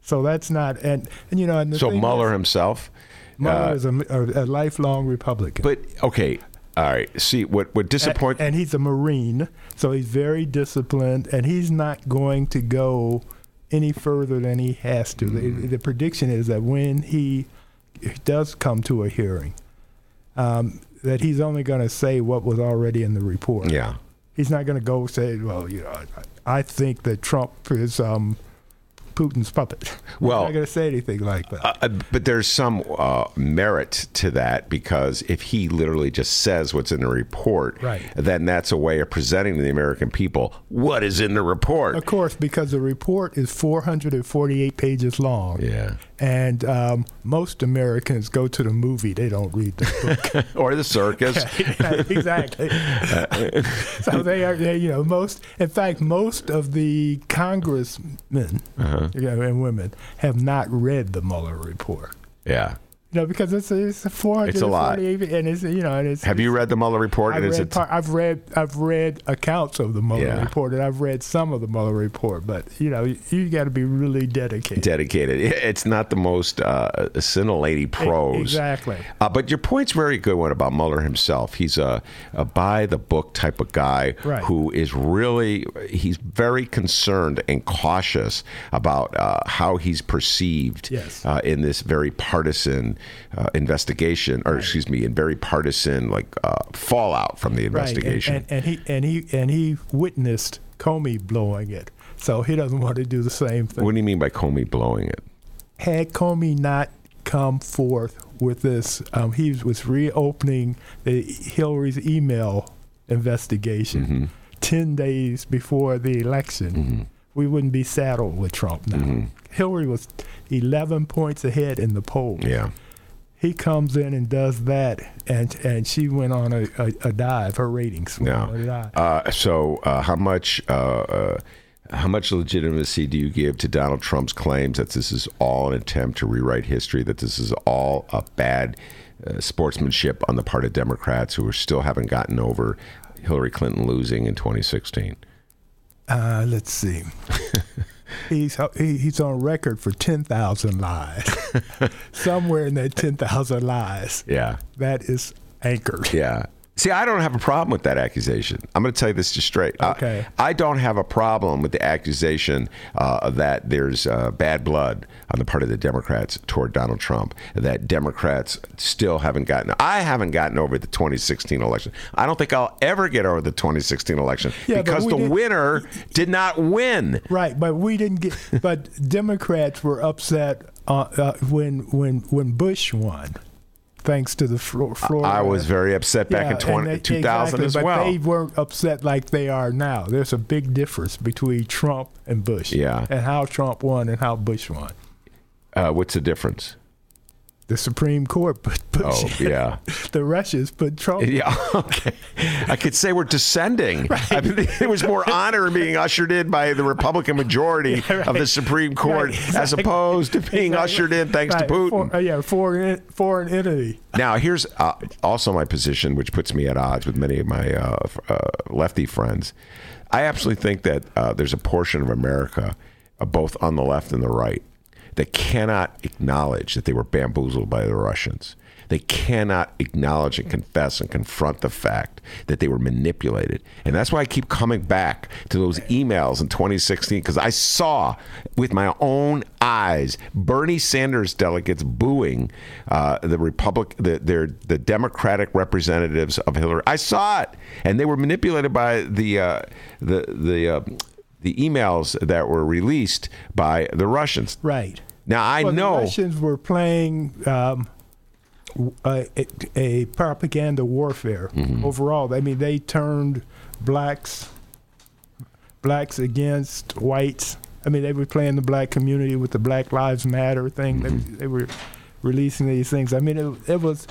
So 0.00 0.22
that's 0.22 0.50
not 0.50 0.78
and 0.82 1.08
and 1.30 1.38
you 1.40 1.46
know 1.46 1.58
and 1.58 1.72
the 1.72 1.78
So 1.78 1.90
Mueller 1.90 2.28
is, 2.28 2.32
himself. 2.32 2.90
Mueller 3.38 3.70
uh, 3.70 3.74
is 3.74 3.84
a, 3.84 3.90
a, 4.08 4.44
a 4.44 4.46
lifelong 4.46 5.06
Republican. 5.06 5.62
But 5.62 5.80
okay, 6.02 6.38
all 6.76 6.84
right. 6.84 7.20
See 7.20 7.44
what 7.44 7.74
what 7.74 7.88
disappoint. 7.88 8.38
and, 8.38 8.48
and 8.48 8.56
he's 8.56 8.74
a 8.74 8.78
Marine, 8.78 9.48
so 9.74 9.92
he's 9.92 10.06
very 10.06 10.44
disciplined, 10.44 11.28
and 11.28 11.46
he's 11.46 11.70
not 11.70 12.08
going 12.08 12.46
to 12.48 12.60
go 12.60 13.22
any 13.70 13.92
further 13.92 14.38
than 14.40 14.58
he 14.58 14.74
has 14.74 15.14
to. 15.14 15.26
Mm-hmm. 15.26 15.62
The, 15.62 15.66
the 15.68 15.78
prediction 15.78 16.30
is 16.30 16.46
that 16.46 16.62
when 16.62 17.02
he 17.02 17.46
does 18.24 18.54
come 18.54 18.82
to 18.84 19.04
a 19.04 19.08
hearing, 19.08 19.54
um, 20.36 20.80
that 21.02 21.20
he's 21.20 21.40
only 21.40 21.62
going 21.62 21.80
to 21.80 21.88
say 21.88 22.20
what 22.20 22.44
was 22.44 22.58
already 22.58 23.02
in 23.02 23.14
the 23.14 23.20
report. 23.20 23.70
yeah. 23.70 23.96
He's 24.34 24.50
not 24.50 24.66
going 24.66 24.78
to 24.78 24.84
go 24.84 25.06
say, 25.06 25.36
"Well, 25.38 25.70
you 25.70 25.80
know, 25.80 25.88
I, 26.44 26.58
I 26.58 26.62
think 26.62 27.04
that 27.04 27.22
Trump 27.22 27.52
is 27.70 27.98
um, 27.98 28.36
Putin's 29.16 29.50
puppet." 29.50 29.92
Well- 30.20 30.38
I'm 30.40 30.44
not 30.46 30.52
going 30.54 30.64
to 30.66 30.70
say 30.72 30.86
anything 30.86 31.18
like 31.20 31.50
that. 31.50 31.82
Uh, 31.82 31.88
but 32.10 32.24
there's 32.24 32.46
some 32.46 32.82
uh, 32.98 33.24
merit 33.36 34.06
to 34.14 34.30
that 34.30 34.70
because 34.70 35.20
if 35.28 35.42
he 35.42 35.68
literally 35.68 36.10
just 36.10 36.38
says 36.40 36.72
what's 36.72 36.90
in 36.90 37.00
the 37.00 37.08
report, 37.08 37.82
Right. 37.82 38.00
then 38.16 38.46
that's 38.46 38.72
a 38.72 38.78
way 38.78 39.00
of 39.00 39.10
presenting 39.10 39.56
to 39.56 39.62
the 39.62 39.68
American 39.68 40.10
people 40.10 40.54
what 40.68 41.02
is 41.04 41.20
in 41.20 41.34
the 41.34 41.42
report. 41.42 41.96
Of 41.96 42.06
course, 42.06 42.34
because 42.34 42.70
the 42.70 42.80
report 42.80 43.36
is 43.36 43.52
448 43.52 44.76
pages 44.78 45.20
long. 45.20 45.60
Yeah. 45.60 45.96
And 46.18 46.64
um, 46.64 47.04
most 47.24 47.62
Americans 47.62 48.28
go 48.30 48.48
to 48.48 48.62
the 48.62 48.70
movie; 48.70 49.12
they 49.12 49.28
don't 49.28 49.52
read 49.54 49.76
the 49.76 50.26
book. 50.32 50.44
or 50.56 50.74
the 50.74 50.82
circus. 50.84 51.36
exactly. 52.10 52.70
so 54.02 54.22
they 54.22 54.44
are, 54.44 54.56
they, 54.56 54.76
you 54.78 54.88
know, 54.88 55.04
most. 55.04 55.42
In 55.58 55.68
fact, 55.68 56.00
most 56.00 56.50
of 56.50 56.72
the 56.72 57.20
congressmen 57.28 58.60
Uh-huh. 58.78 59.08
you 59.14 59.20
know, 59.22 59.40
and 59.42 59.60
women 59.60 59.92
have 60.18 60.40
not 60.40 60.66
read 60.70 61.12
the 61.12 61.20
Mueller 61.22 61.56
report. 61.56 62.12
yeah. 62.44 62.76
You 63.16 63.22
know, 63.22 63.26
because 63.28 63.50
it's 63.54 63.70
a, 63.70 63.76
it's 63.86 64.04
a 64.04 64.10
448, 64.10 65.22
and 65.32 65.48
it's 65.48 65.62
you 65.62 65.80
know, 65.80 65.98
and 65.98 66.06
it's. 66.06 66.22
Have 66.24 66.38
you 66.38 66.50
read 66.50 66.68
the 66.68 66.76
Mueller 66.76 66.98
report? 66.98 67.34
I've 67.34 67.44
And 67.44 67.50
is 67.50 67.58
read, 67.58 67.68
it- 67.68 67.72
part, 67.74 67.90
I've 67.90 68.10
read 68.10 68.42
I've 68.54 68.76
read 68.76 69.22
accounts 69.26 69.80
of 69.80 69.94
the 69.94 70.02
Mueller 70.02 70.26
Yeah. 70.26 70.42
report, 70.42 70.74
and 70.74 70.82
I've 70.82 71.00
read 71.00 71.22
some 71.22 71.50
of 71.54 71.62
the 71.62 71.66
Mueller 71.66 71.94
report. 71.94 72.46
But 72.46 72.66
you 72.78 72.90
know, 72.90 73.04
you, 73.04 73.16
you 73.30 73.48
got 73.48 73.64
to 73.64 73.70
be 73.70 73.84
really 73.84 74.26
dedicated. 74.26 74.82
dedicated. 74.84 75.40
It's 75.40 75.86
not 75.86 76.10
the 76.10 76.16
most 76.16 76.60
uh, 76.60 77.08
scintillating 77.18 77.88
prose. 77.88 78.38
Exactly. 78.42 78.98
Uh, 79.18 79.30
but 79.30 79.48
your 79.48 79.56
point's 79.58 79.92
very 79.92 80.18
good 80.18 80.34
one 80.36 80.52
about 80.52 80.74
Mueller 80.74 81.00
himself. 81.00 81.54
He's 81.54 81.78
a, 81.78 82.02
a 82.34 82.44
by 82.44 82.84
the 82.84 82.98
book 82.98 83.32
type 83.32 83.60
of 83.62 83.72
guy 83.72 84.14
Right. 84.24 84.42
who 84.44 84.70
is 84.72 84.92
really 84.92 85.64
he's 85.88 86.18
very 86.18 86.66
concerned 86.66 87.42
and 87.48 87.64
cautious 87.64 88.44
about 88.72 89.16
uh, 89.16 89.40
how 89.46 89.78
he's 89.78 90.02
perceived 90.02 90.90
Yes. 90.90 91.24
uh, 91.24 91.40
in 91.42 91.62
this 91.62 91.80
very 91.80 92.10
partisan 92.10 92.98
uh, 93.36 93.48
investigation, 93.54 94.42
or 94.46 94.58
excuse 94.58 94.88
me, 94.88 95.04
in 95.04 95.14
very 95.14 95.36
partisan 95.36 96.10
like 96.10 96.34
uh, 96.44 96.56
fallout 96.72 97.38
from 97.38 97.54
the 97.56 97.64
investigation. 97.66 98.34
Right, 98.34 98.46
and, 98.50 98.64
and, 98.66 98.82
and 98.88 99.04
he 99.04 99.16
and 99.16 99.30
he 99.30 99.38
and 99.38 99.50
he 99.50 99.76
witnessed 99.92 100.60
Comey 100.78 101.20
blowing 101.20 101.70
it, 101.70 101.90
so 102.16 102.42
he 102.42 102.56
doesn't 102.56 102.80
want 102.80 102.96
to 102.96 103.04
do 103.04 103.22
the 103.22 103.30
same 103.30 103.66
thing. 103.66 103.84
what 103.84 103.92
do 103.92 103.96
you 103.98 104.04
mean 104.04 104.18
by 104.18 104.28
Comey 104.30 104.68
blowing 104.68 105.08
it? 105.08 105.20
Had 105.78 106.12
Comey 106.12 106.58
not 106.58 106.90
come 107.24 107.58
forth 107.58 108.24
with 108.40 108.62
this, 108.62 109.02
um, 109.12 109.32
he 109.32 109.52
was 109.64 109.84
reopening 109.86 110.76
the 111.04 111.22
Hillary's 111.22 111.98
email 112.06 112.72
investigation 113.08 114.04
Mm-hmm. 114.06 114.24
ten 114.60 114.96
days 114.96 115.44
before 115.44 115.98
the 115.98 116.18
election. 116.20 117.08
We 117.34 117.46
wouldn't 117.46 117.72
be 117.72 117.82
saddled 117.82 118.38
with 118.38 118.52
Trump 118.52 118.86
now. 118.86 119.26
Hillary 119.50 119.86
was 119.86 120.08
eleven 120.50 121.06
points 121.06 121.44
ahead 121.44 121.78
in 121.78 121.94
the 121.94 122.02
poll. 122.02 122.38
Yeah. 122.42 122.70
He 123.38 123.52
comes 123.52 123.96
in 123.96 124.14
and 124.14 124.28
does 124.28 124.64
that, 124.64 125.00
and 125.26 125.54
and 125.64 125.86
she 125.86 126.08
went 126.08 126.32
on 126.32 126.52
a, 126.52 126.66
a, 126.78 126.92
a 127.08 127.12
dive. 127.12 127.56
Her 127.58 127.70
ratings 127.70 128.18
went 128.18 128.32
Now, 128.32 128.48
on 128.50 128.60
a 128.60 128.64
dive. 128.66 128.96
uh, 128.96 129.30
so 129.30 129.76
uh, 129.84 130.02
how 130.02 130.16
much 130.16 130.62
uh, 130.68 130.72
uh, 130.72 131.38
How 131.90 132.08
much 132.08 132.32
legitimacy 132.32 133.06
do 133.06 133.18
you 133.18 133.28
give 133.30 133.58
to 133.58 133.68
Donald 133.68 134.00
Trump's 134.02 134.32
claims 134.32 134.78
that 134.78 134.90
this 134.90 135.12
is 135.12 135.28
all 135.38 135.70
an 135.72 135.80
attempt 135.80 136.18
to 136.18 136.26
rewrite 136.26 136.64
history, 136.66 137.02
that 137.04 137.18
this 137.18 137.38
is 137.38 137.52
all 137.64 138.06
a 138.10 138.22
bad 138.36 138.76
uh, 139.26 139.38
sportsmanship 139.40 140.24
on 140.28 140.36
the 140.36 140.42
part 140.42 140.64
of 140.64 140.72
Democrats 140.72 141.34
who 141.34 141.46
are 141.46 141.52
still 141.52 141.82
haven't 141.82 142.08
gotten 142.10 142.40
over 142.40 142.76
Hillary 143.22 143.50
Clinton 143.50 143.86
losing 143.86 144.26
in 144.26 144.34
2016? 144.34 145.14
Uh, 146.08 146.44
let's 146.48 146.72
see. 146.72 147.02
he's 148.28 148.58
he's 148.76 149.20
on 149.20 149.40
record 149.40 149.80
for 149.80 149.90
ten 149.92 150.24
thousand 150.24 150.80
lies. 150.80 151.26
Somewhere 152.12 152.66
in 152.66 152.74
that 152.74 152.94
ten 152.96 153.16
thousand 153.16 153.62
lies, 153.66 154.24
Yeah. 154.26 154.58
that 154.78 155.02
is 155.04 155.34
anchored. 155.62 156.12
Yeah. 156.12 156.46
See, 156.78 156.90
I 156.90 157.06
don't 157.06 157.20
have 157.20 157.34
a 157.34 157.38
problem 157.38 157.70
with 157.70 157.84
that 157.84 157.96
accusation. 157.96 158.58
I'm 158.74 158.82
going 158.82 158.92
to 158.92 159.00
tell 159.00 159.08
you 159.08 159.14
this 159.14 159.32
just 159.32 159.46
straight. 159.46 159.76
I- 159.80 159.90
Okay. 159.92 160.26
I, 160.38 160.52
don't 160.52 160.78
have 160.78 160.98
a 160.98 161.04
problem 161.04 161.62
with 161.62 161.72
the 161.72 161.82
accusation 161.82 162.68
uh, 162.96 163.30
that 163.30 163.70
there's 163.70 164.06
uh, 164.06 164.30
bad 164.32 164.62
blood 164.62 165.06
on 165.30 165.38
the 165.38 165.44
part 165.44 165.62
of 165.62 165.68
the 165.68 165.76
Democrats 165.76 166.38
toward 166.46 166.72
Donald 166.72 167.00
Trump. 167.00 167.34
That 167.54 167.88
Democrats 167.88 168.58
still 168.76 169.18
haven't 169.18 169.44
gotten. 169.44 169.74
I 169.80 170.00
haven't 170.00 170.30
gotten 170.30 170.58
over 170.58 170.78
the 170.78 170.86
2016 170.86 171.60
election. 171.62 171.92
I 172.14 172.26
don't 172.26 172.36
think 172.38 172.52
I'll 172.52 172.76
ever 172.82 173.08
get 173.08 173.26
over 173.26 173.40
the 173.40 173.50
2016 173.52 174.18
election 174.18 174.52
Yeah, 174.66 174.82
because 174.82 175.06
the 175.06 175.16
winner 175.16 175.82
did 176.14 176.28
not 176.28 176.58
win. 176.58 177.20
Right, 177.30 177.58
but 177.58 177.74
we 177.74 177.96
didn't 177.96 178.20
get. 178.20 178.36
But 178.62 178.88
Democrats 179.08 179.82
were 179.82 180.02
upset 180.02 180.62
uh, 180.88 181.00
uh, 181.16 181.32
when 181.50 181.80
when 181.90 182.20
when 182.30 182.52
Bush 182.52 182.92
won, 182.94 183.34
thanks 183.98 184.34
to 184.36 184.46
the 184.46 184.58
Flo- 184.58 184.94
Florida. 184.94 185.26
I 185.28 185.42
was 185.42 185.66
very 185.66 185.94
upset 185.94 186.28
back 186.30 186.50
in 186.52 186.58
20, 186.58 186.88
they- 186.88 186.98
2000 187.00 187.60
exactly, 187.60 187.66
as 187.66 187.74
but 187.74 187.84
well. 187.84 188.04
they 188.04 188.18
weren't 188.18 188.56
upset 188.56 189.02
like 189.02 189.30
they 189.30 189.48
are 189.48 189.72
now. 189.72 190.04
There's 190.04 190.32
a 190.32 190.38
big 190.38 190.72
difference 190.74 191.16
between 191.16 191.64
Trump 191.64 192.10
and 192.26 192.44
Bush. 192.44 192.72
Yeah. 192.72 193.06
and 193.10 193.20
how 193.20 193.44
Trump 193.46 193.82
won 193.82 194.08
and 194.08 194.20
how 194.20 194.36
Bush 194.36 194.70
won. 194.70 194.92
Uh, 195.76 195.92
what's 195.92 196.14
the 196.14 196.20
difference? 196.20 196.76
The 197.68 197.76
Supreme 197.76 198.28
Court 198.28 198.62
put 198.62 198.80
Bush. 198.92 199.02
Oh, 199.04 199.28
yeah. 199.40 199.78
the 200.12 200.24
Russians 200.24 200.70
put 200.70 200.96
Trump. 200.96 201.26
Yeah, 201.26 201.52
okay. 201.74 202.12
I 202.68 202.76
could 202.76 202.94
say 202.94 203.12
we're 203.12 203.24
descending. 203.24 204.06
I 204.30 204.40
mean, 204.40 204.54
it 204.56 204.88
was 204.88 205.02
more 205.02 205.28
honor 205.28 205.68
being 205.72 205.96
ushered 205.96 206.30
in 206.30 206.48
by 206.48 206.74
the 206.74 206.84
Republican 206.84 207.36
majority 207.36 207.94
of 208.08 208.34
the 208.36 208.46
Supreme 208.46 208.94
Court 208.94 209.30
Right, 209.30 209.54
as 209.56 209.72
opposed 209.72 210.32
to 210.34 210.40
being 210.40 210.74
Exactly. 210.74 210.76
ushered 210.76 211.12
in 211.12 211.28
thanks 211.32 211.56
Right, 211.56 211.66
to 211.66 211.74
Putin. 211.74 211.90
For, 212.10 212.14
uh, 212.16 212.18
yeah, 212.20 212.40
foreign 212.40 213.00
foreign 213.10 213.48
entity. 213.48 213.98
Now, 214.16 214.36
here's 214.36 214.64
uh, 214.78 214.92
also 215.24 215.52
my 215.52 215.64
position, 215.64 216.14
which 216.14 216.32
puts 216.32 216.54
me 216.54 216.68
at 216.68 216.76
odds 216.76 217.04
with 217.04 217.16
many 217.16 217.40
of 217.40 217.48
my 217.48 217.74
uh, 217.74 218.06
uh, 218.28 218.38
lefty 218.70 219.06
friends. 219.06 219.52
I 220.12 220.22
absolutely 220.22 220.62
think 220.62 220.82
that 220.82 221.02
uh, 221.16 221.32
there's 221.32 221.52
a 221.52 221.56
portion 221.58 222.00
of 222.00 222.10
America, 222.10 222.76
uh, 223.18 223.24
both 223.24 223.56
on 223.60 223.74
the 223.74 223.82
left 223.82 224.12
and 224.12 224.22
the 224.22 224.28
right, 224.28 224.62
that 225.16 225.32
cannot 225.32 225.98
acknowledge 226.02 226.74
that 226.74 226.84
they 226.84 226.92
were 226.92 227.04
bamboozled 227.04 227.68
by 227.68 227.84
the 227.84 227.96
Russians. 227.96 228.56
They 228.88 228.98
cannot 229.00 229.72
acknowledge 229.78 230.38
and 230.38 230.48
confess 230.48 231.00
and 231.00 231.10
confront 231.10 231.60
the 231.60 231.70
fact 231.70 232.20
that 232.46 232.60
they 232.60 232.68
were 232.68 232.78
manipulated. 232.78 233.62
And 233.84 233.94
that's 233.94 234.12
why 234.12 234.20
I 234.20 234.26
keep 234.26 234.48
coming 234.48 234.82
back 234.82 235.28
to 235.48 235.58
those 235.58 235.80
emails 235.80 236.40
in 236.40 236.48
2016 236.48 237.18
because 237.18 237.38
I 237.38 237.50
saw 237.50 238.16
with 238.56 238.72
my 238.72 238.94
own 239.00 239.44
eyes 239.60 240.18
Bernie 240.34 240.78
Sanders 240.78 241.34
delegates 241.34 241.82
booing 241.82 242.50
uh, 242.88 243.18
the 243.22 243.38
Republic, 243.38 243.94
the, 243.98 244.18
their, 244.18 244.46
the 244.46 244.78
Democratic 244.78 245.52
representatives 245.54 246.38
of 246.38 246.56
Hillary. 246.56 246.82
I 246.86 246.96
saw 246.96 247.42
it, 247.42 247.50
and 247.84 247.98
they 247.98 248.04
were 248.04 248.16
manipulated 248.16 248.72
by 248.72 249.02
the 249.02 249.40
uh, 249.40 249.62
the 250.00 250.24
the 250.28 250.68
uh, 250.68 250.80
the 251.40 251.54
emails 251.54 252.18
that 252.26 252.48
were 252.48 252.64
released 252.64 253.28
by 253.54 253.88
the 253.92 254.06
Russians. 254.06 254.58
Right. 254.62 255.00
Now 255.26 255.44
I 255.44 255.64
well, 255.64 255.72
know 255.72 255.94
the 255.96 256.02
Russians 256.02 256.40
were 256.40 256.56
playing 256.56 257.34
um, 257.46 257.88
a, 259.04 259.26
a 259.74 260.04
propaganda 260.06 260.84
warfare 260.84 261.50
Mm-hmm. 261.54 261.84
overall. 261.84 262.32
I 262.32 262.40
mean, 262.40 262.58
they 262.58 262.78
turned 262.78 263.42
blacks 263.80 264.50
blacks 265.82 266.18
against 266.18 266.96
whites. 267.00 267.56
I 267.84 267.88
mean, 267.90 268.02
they 268.02 268.12
were 268.12 268.26
playing 268.26 268.56
the 268.56 268.62
black 268.62 268.90
community 268.90 269.36
with 269.36 269.52
the 269.52 269.60
Black 269.60 269.92
Lives 269.92 270.26
Matter 270.26 270.68
thing. 270.68 271.02
Mm-hmm. 271.02 271.32
They, 271.34 271.38
they 271.38 271.46
were 271.46 271.68
releasing 272.22 272.66
these 272.66 272.90
things. 272.90 273.12
I 273.12 273.20
mean, 273.20 273.38
it, 273.38 273.68
it 273.68 273.80
was 273.80 274.06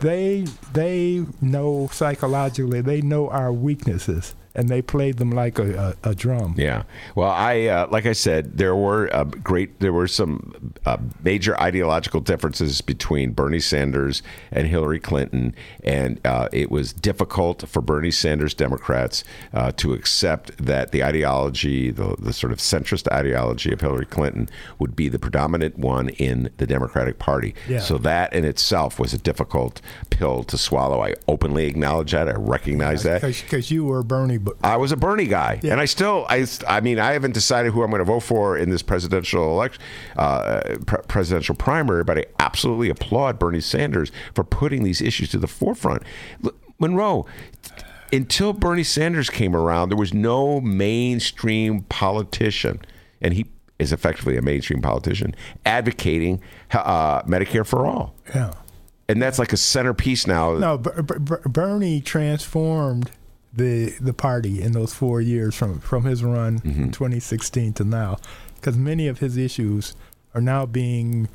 they 0.00 0.46
they 0.72 1.24
know 1.40 1.88
psychologically 1.92 2.80
they 2.80 3.00
know 3.00 3.28
our 3.30 3.52
weaknesses 3.52 4.34
and 4.56 4.68
they 4.68 4.82
played 4.82 5.18
them 5.18 5.30
like 5.30 5.58
a, 5.58 5.96
a, 6.02 6.10
a 6.10 6.14
drum. 6.14 6.54
Yeah. 6.56 6.84
Well, 7.14 7.30
I 7.30 7.66
uh, 7.66 7.86
like 7.90 8.06
I 8.06 8.12
said, 8.12 8.56
there 8.56 8.74
were 8.74 9.14
uh, 9.14 9.24
great, 9.24 9.78
there 9.80 9.92
were 9.92 10.08
some 10.08 10.74
uh, 10.84 10.96
major 11.22 11.60
ideological 11.60 12.20
differences 12.20 12.80
between 12.80 13.32
Bernie 13.32 13.60
Sanders 13.60 14.22
and 14.50 14.66
Hillary 14.66 14.98
Clinton, 14.98 15.54
and 15.84 16.20
uh, 16.26 16.48
it 16.52 16.70
was 16.70 16.92
difficult 16.92 17.68
for 17.68 17.82
Bernie 17.82 18.10
Sanders 18.10 18.54
Democrats 18.54 19.22
uh, 19.52 19.72
to 19.72 19.92
accept 19.92 20.56
that 20.56 20.90
the 20.90 21.04
ideology, 21.04 21.90
the, 21.90 22.16
the 22.18 22.32
sort 22.32 22.52
of 22.52 22.58
centrist 22.58 23.06
ideology 23.12 23.72
of 23.72 23.82
Hillary 23.82 24.06
Clinton, 24.06 24.48
would 24.78 24.96
be 24.96 25.08
the 25.08 25.18
predominant 25.18 25.78
one 25.78 26.08
in 26.08 26.50
the 26.56 26.66
Democratic 26.66 27.18
Party. 27.18 27.54
Yeah. 27.68 27.80
So 27.80 27.98
that 27.98 28.32
in 28.32 28.44
itself 28.46 28.98
was 28.98 29.12
a 29.12 29.18
difficult 29.18 29.82
pill 30.08 30.42
to 30.44 30.56
swallow. 30.56 31.02
I 31.02 31.14
openly 31.28 31.66
acknowledge 31.66 32.12
that. 32.12 32.28
I 32.28 32.32
recognize 32.32 33.02
that. 33.02 33.20
Because 33.20 33.70
you 33.70 33.84
were 33.84 34.02
Bernie, 34.02 34.38
I 34.62 34.76
was 34.76 34.92
a 34.92 34.96
Bernie 34.96 35.26
guy, 35.26 35.60
Yeah. 35.62 35.72
and 35.72 35.80
I 35.80 35.84
still, 35.86 36.26
I, 36.28 36.46
I 36.68 36.80
mean, 36.80 36.98
I 36.98 37.12
haven't 37.12 37.32
decided 37.32 37.72
who 37.72 37.82
I'm 37.82 37.90
going 37.90 38.00
to 38.00 38.04
vote 38.04 38.20
for 38.20 38.56
in 38.56 38.70
this 38.70 38.82
presidential 38.82 39.44
election, 39.50 39.82
uh, 40.16 40.60
pre- 40.86 41.02
presidential 41.08 41.54
primary, 41.54 42.04
but 42.04 42.18
I 42.18 42.24
absolutely 42.40 42.88
applaud 42.90 43.38
Bernie 43.38 43.60
Sanders 43.60 44.12
for 44.34 44.44
putting 44.44 44.82
these 44.84 45.00
issues 45.00 45.30
to 45.30 45.38
the 45.38 45.46
forefront. 45.46 46.02
Look, 46.42 46.56
Monroe, 46.78 47.26
until 48.12 48.52
Bernie 48.52 48.82
Sanders 48.84 49.30
came 49.30 49.56
around, 49.56 49.88
there 49.88 49.98
was 49.98 50.14
no 50.14 50.60
mainstream 50.60 51.82
politician, 51.82 52.80
and 53.20 53.34
he 53.34 53.46
is 53.78 53.92
effectively 53.92 54.36
a 54.36 54.42
mainstream 54.42 54.80
politician 54.80 55.34
advocating 55.66 56.40
uh, 56.72 57.22
Medicare 57.22 57.66
for 57.66 57.86
all, 57.86 58.14
yeah. 58.34 58.52
and 59.08 59.20
that's 59.20 59.38
like 59.38 59.52
a 59.52 59.56
centerpiece 59.56 60.26
now. 60.26 60.54
No, 60.54 60.78
Ber- 60.78 61.02
Ber- 61.02 61.18
Ber- 61.18 61.42
Bernie 61.48 62.00
transformed 62.00 63.10
the 63.56 63.94
the 64.00 64.12
party 64.12 64.60
in 64.62 64.72
those 64.72 64.92
four 64.94 65.20
years 65.20 65.54
from 65.54 65.80
from 65.80 66.04
his 66.04 66.22
run 66.22 66.60
Mm-hmm. 66.60 66.82
in 66.84 66.90
2016 66.92 67.72
to 67.74 67.84
now, 67.84 68.18
because 68.56 68.76
many 68.76 69.08
of 69.08 69.18
his 69.20 69.36
issues 69.36 69.94
are 70.34 70.40
now 70.40 70.66
being 70.66 71.28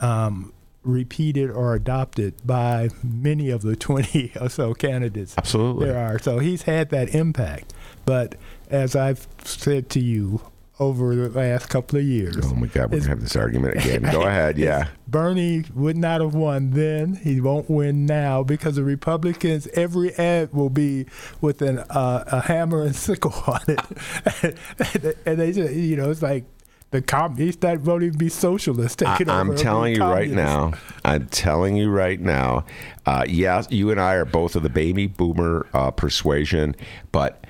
um, 0.00 0.52
repeated 0.84 1.50
or 1.50 1.74
adopted 1.74 2.34
by 2.44 2.88
many 3.02 3.50
of 3.50 3.62
the 3.62 3.76
20 3.88 4.32
or 4.40 4.48
so 4.48 4.74
candidates. 4.74 5.34
Absolutely. 5.38 5.86
there 5.86 5.98
are. 5.98 6.18
So 6.18 6.38
he's 6.38 6.62
had 6.62 6.90
that 6.90 7.14
impact. 7.14 7.72
But 8.04 8.34
as 8.70 8.96
I've 8.96 9.26
said 9.44 9.88
to 9.90 10.00
you 10.00 10.40
over 10.88 11.14
the 11.14 11.28
last 11.30 11.68
couple 11.68 11.98
of 11.98 12.04
years, 12.04 12.36
Oh 12.44 12.54
my 12.54 12.66
God, 12.66 12.90
we're 12.90 12.96
it's- 12.98 13.02
gonna 13.02 13.08
have 13.10 13.20
this 13.20 13.36
argument 13.36 13.76
again. 13.76 14.02
Go 14.02 14.22
ahead, 14.26 14.58
yeah. 14.58 14.88
Bernie 15.08 15.64
would 15.74 15.96
not 15.96 16.20
have 16.20 16.34
won 16.34 16.70
then. 16.70 17.14
He 17.16 17.40
won't 17.40 17.68
win 17.70 18.06
now 18.06 18.42
because 18.42 18.76
the 18.76 18.84
Republicans, 18.84 19.68
every 19.74 20.14
ad 20.14 20.52
will 20.54 20.70
be 20.70 21.06
with 21.40 21.60
an, 21.62 21.78
uh, 21.90 22.24
a 22.26 22.40
hammer 22.42 22.82
and 22.82 22.96
sickle 22.96 23.32
on 23.46 23.60
it. 23.68 24.56
and 25.26 25.38
they 25.38 25.52
just, 25.52 25.74
you 25.74 25.96
know, 25.96 26.10
it's 26.10 26.22
like 26.22 26.44
the 26.92 27.00
com- 27.02 27.36
he's 27.36 27.60
not 27.62 27.78
voting 27.78 28.12
to 28.12 28.18
be 28.18 28.28
socialist 28.28 29.02
I, 29.02 29.12
taking 29.16 29.30
over. 29.30 29.40
I'm 29.52 29.56
telling 29.56 29.94
you 29.94 30.02
right 30.02 30.30
now. 30.30 30.72
I'm 31.04 31.26
telling 31.28 31.76
you 31.76 31.90
right 31.90 32.20
now. 32.20 32.64
Uh, 33.06 33.24
yeah, 33.26 33.62
you 33.70 33.90
and 33.90 34.00
I 34.00 34.14
are 34.14 34.24
both 34.26 34.56
of 34.56 34.62
the 34.62 34.68
baby 34.70 35.06
boomer 35.06 35.66
uh, 35.72 35.90
persuasion, 35.90 36.74
but 37.10 37.46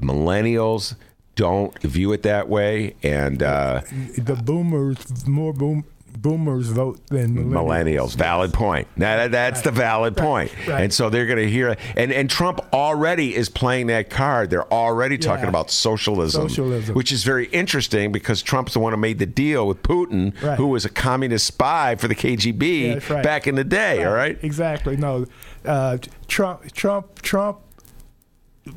millennials 0.00 0.96
don't 1.36 1.78
view 1.82 2.12
it 2.12 2.22
that 2.24 2.48
way, 2.48 2.96
and 3.02 3.42
uh, 3.42 3.82
The 4.18 4.34
boomers, 4.34 5.26
more 5.28 5.52
boom, 5.52 5.84
boomers 6.18 6.68
vote 6.68 6.98
than 7.08 7.36
millennials. 7.36 7.52
millennials. 7.52 8.16
Valid 8.16 8.54
point. 8.54 8.88
Now 8.96 9.18
that, 9.18 9.32
that's 9.32 9.60
the 9.60 9.70
valid 9.70 10.16
point. 10.16 10.50
right. 10.66 10.84
And 10.84 10.92
so 10.94 11.10
they're 11.10 11.26
going 11.26 11.38
to 11.44 11.50
hear. 11.50 11.76
And 11.94 12.10
and 12.10 12.30
Trump 12.30 12.60
already 12.72 13.36
is 13.36 13.50
playing 13.50 13.88
that 13.88 14.08
card. 14.08 14.48
They're 14.48 14.72
already 14.72 15.18
talking 15.18 15.44
Yeah. 15.44 15.50
about 15.50 15.70
socialism, 15.70 16.48
Socialism. 16.48 16.94
which 16.94 17.12
is 17.12 17.22
very 17.22 17.48
interesting 17.48 18.12
because 18.12 18.40
Trump's 18.40 18.72
the 18.72 18.80
one 18.80 18.94
who 18.94 18.98
made 18.98 19.18
the 19.18 19.26
deal 19.26 19.68
with 19.68 19.82
Putin, 19.82 20.32
Right. 20.42 20.56
who 20.56 20.68
was 20.68 20.86
a 20.86 20.88
communist 20.90 21.46
spy 21.46 21.96
for 21.96 22.08
the 22.08 22.14
KGB 22.14 22.64
Yeah, 23.08 23.14
right. 23.14 23.22
back 23.22 23.46
in 23.46 23.54
the 23.56 23.64
day. 23.64 24.02
All 24.02 24.14
right. 24.14 24.38
Exactly. 24.42 24.96
No, 24.96 25.26
uh, 25.66 25.98
Trump, 26.28 26.72
Trump, 26.72 27.20
Trump 27.20 27.58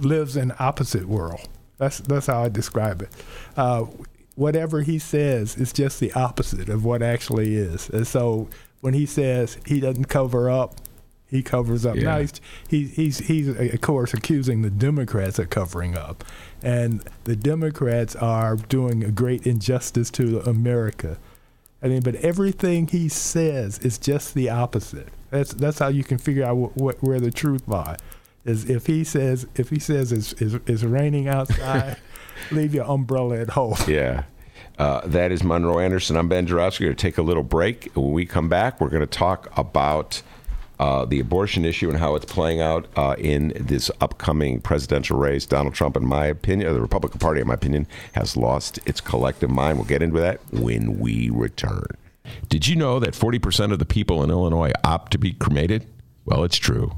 lives 0.01 0.35
in 0.35 0.51
opposite 0.59 1.07
world. 1.07 1.47
That's 1.79 1.99
that's 1.99 2.27
how 2.27 2.43
I 2.43 2.49
describe 2.49 3.01
it. 3.01 3.09
Uh, 3.57 3.85
whatever 4.35 4.83
he 4.83 4.99
says 4.99 5.57
is 5.57 5.73
just 5.73 5.99
the 5.99 6.13
opposite 6.13 6.69
of 6.69 6.85
what 6.85 7.01
actually 7.01 7.55
is. 7.55 7.89
And 7.89 8.05
so 8.05 8.47
when 8.81 8.93
he 8.93 9.07
says 9.07 9.57
he 9.65 9.79
doesn't 9.79 10.05
cover 10.05 10.49
up 10.49 10.75
he 11.29 11.43
covers 11.43 11.85
up. 11.85 11.95
Yeah. 11.95 12.03
Now 12.03 12.19
he's, 12.19 12.41
he's 12.67 12.95
he's 12.95 13.17
he's 13.19 13.47
of 13.47 13.81
course 13.81 14.13
accusing 14.13 14.63
the 14.63 14.69
Democrats 14.69 15.37
of 15.37 15.49
covering 15.49 15.95
up, 15.95 16.23
and 16.63 17.03
the 17.25 17.35
Democrats 17.35 18.15
are 18.15 18.55
doing 18.55 19.03
a 19.03 19.11
great 19.11 19.45
injustice 19.45 20.09
to 20.11 20.39
America. 20.41 21.17
I 21.83 21.87
mean, 21.87 22.01
but 22.01 22.15
everything 22.15 22.87
he 22.87 23.09
says 23.09 23.77
is 23.79 23.97
just 23.97 24.33
the 24.33 24.49
opposite. 24.49 25.09
That's 25.29 25.53
that's 25.53 25.77
how 25.79 25.89
you 25.89 26.03
can 26.03 26.17
figure 26.17 26.43
out 26.43 26.55
wh- 26.57 26.73
wh- 26.73 27.03
where 27.03 27.19
the 27.19 27.31
truth 27.31 27.67
lies. 27.67 27.99
Is 28.45 28.69
if 28.69 28.87
he 28.87 29.03
says 29.03 29.47
if 29.55 29.69
he 29.69 29.79
says 29.79 30.11
it's 30.11 30.33
it's, 30.33 30.55
it's 30.65 30.83
raining 30.83 31.27
outside, 31.27 31.97
leave 32.51 32.73
your 32.73 32.85
umbrella 32.85 33.39
at 33.39 33.51
home. 33.51 33.75
Yeah. 33.87 34.23
Uh, 34.77 35.05
that 35.05 35.31
is 35.31 35.43
Monroe 35.43 35.79
Anderson. 35.79 36.15
I'm 36.15 36.29
Ben 36.29 36.47
Joravsky. 36.47 36.85
We're 36.85 36.89
going 36.89 36.95
to 36.95 37.01
take 37.01 37.17
a 37.17 37.21
little 37.21 37.43
break. 37.43 37.91
When 37.95 38.13
we 38.13 38.25
come 38.25 38.47
back, 38.47 38.79
we're 38.79 38.89
going 38.89 39.01
to 39.01 39.07
talk 39.07 39.51
about 39.57 40.21
uh, 40.79 41.03
the 41.03 41.19
abortion 41.19 41.65
issue 41.65 41.89
and 41.89 41.99
how 41.99 42.15
it's 42.15 42.25
playing 42.25 42.61
out 42.61 42.87
uh, 42.95 43.15
in 43.17 43.51
this 43.59 43.91
upcoming 43.99 44.61
presidential 44.61 45.17
race. 45.17 45.45
Donald 45.45 45.75
Trump, 45.75 45.97
in 45.97 46.05
my 46.05 46.25
opinion, 46.27 46.69
or 46.69 46.73
the 46.73 46.81
Republican 46.81 47.19
Party, 47.19 47.41
in 47.41 47.47
my 47.47 47.55
opinion, 47.55 47.85
has 48.13 48.37
lost 48.37 48.79
its 48.85 49.01
collective 49.01 49.49
mind. 49.49 49.77
We'll 49.77 49.87
get 49.87 50.01
into 50.01 50.19
that 50.21 50.39
when 50.51 50.97
we 50.99 51.29
return. 51.29 51.87
Did 52.47 52.67
you 52.67 52.77
know 52.77 52.99
that 52.99 53.13
40% 53.13 53.73
of 53.73 53.79
the 53.79 53.85
people 53.85 54.23
in 54.23 54.29
Illinois 54.29 54.71
opt 54.85 55.11
to 55.11 55.17
be 55.17 55.33
cremated? 55.33 55.85
Well, 56.23 56.45
it's 56.45 56.57
true. 56.57 56.97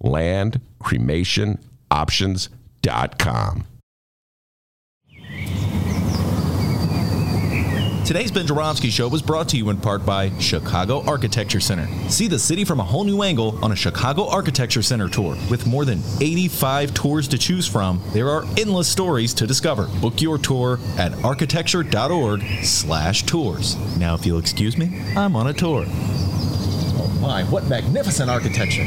Land 0.00 0.60
Cremation 0.78 1.58
Options.com. 1.90 3.66
Today's 8.06 8.30
Ben 8.30 8.46
Joravsky 8.46 8.90
Show 8.90 9.08
was 9.08 9.20
brought 9.20 9.48
to 9.48 9.56
you 9.56 9.68
in 9.68 9.78
part 9.78 10.06
by 10.06 10.30
Chicago 10.38 11.04
Architecture 11.06 11.58
Center. 11.58 11.88
See 12.08 12.28
the 12.28 12.38
city 12.38 12.64
from 12.64 12.78
a 12.78 12.84
whole 12.84 13.02
new 13.02 13.22
angle 13.22 13.58
on 13.64 13.72
a 13.72 13.76
Chicago 13.76 14.28
Architecture 14.28 14.80
Center 14.80 15.08
tour. 15.08 15.36
With 15.50 15.66
more 15.66 15.84
than 15.84 16.00
85 16.20 16.94
tours 16.94 17.26
to 17.26 17.36
choose 17.36 17.66
from, 17.66 18.00
there 18.12 18.28
are 18.28 18.44
endless 18.56 18.86
stories 18.86 19.34
to 19.34 19.44
discover. 19.44 19.88
Book 20.00 20.22
your 20.22 20.38
tour 20.38 20.78
at 20.98 21.12
architecture.org 21.24 22.44
slash 22.62 23.24
tours. 23.24 23.74
Now, 23.98 24.14
if 24.14 24.24
you'll 24.24 24.38
excuse 24.38 24.78
me, 24.78 25.02
I'm 25.16 25.34
on 25.34 25.48
a 25.48 25.52
tour. 25.52 25.84
Oh 25.88 27.18
my, 27.20 27.42
what 27.42 27.64
magnificent 27.66 28.30
architecture! 28.30 28.86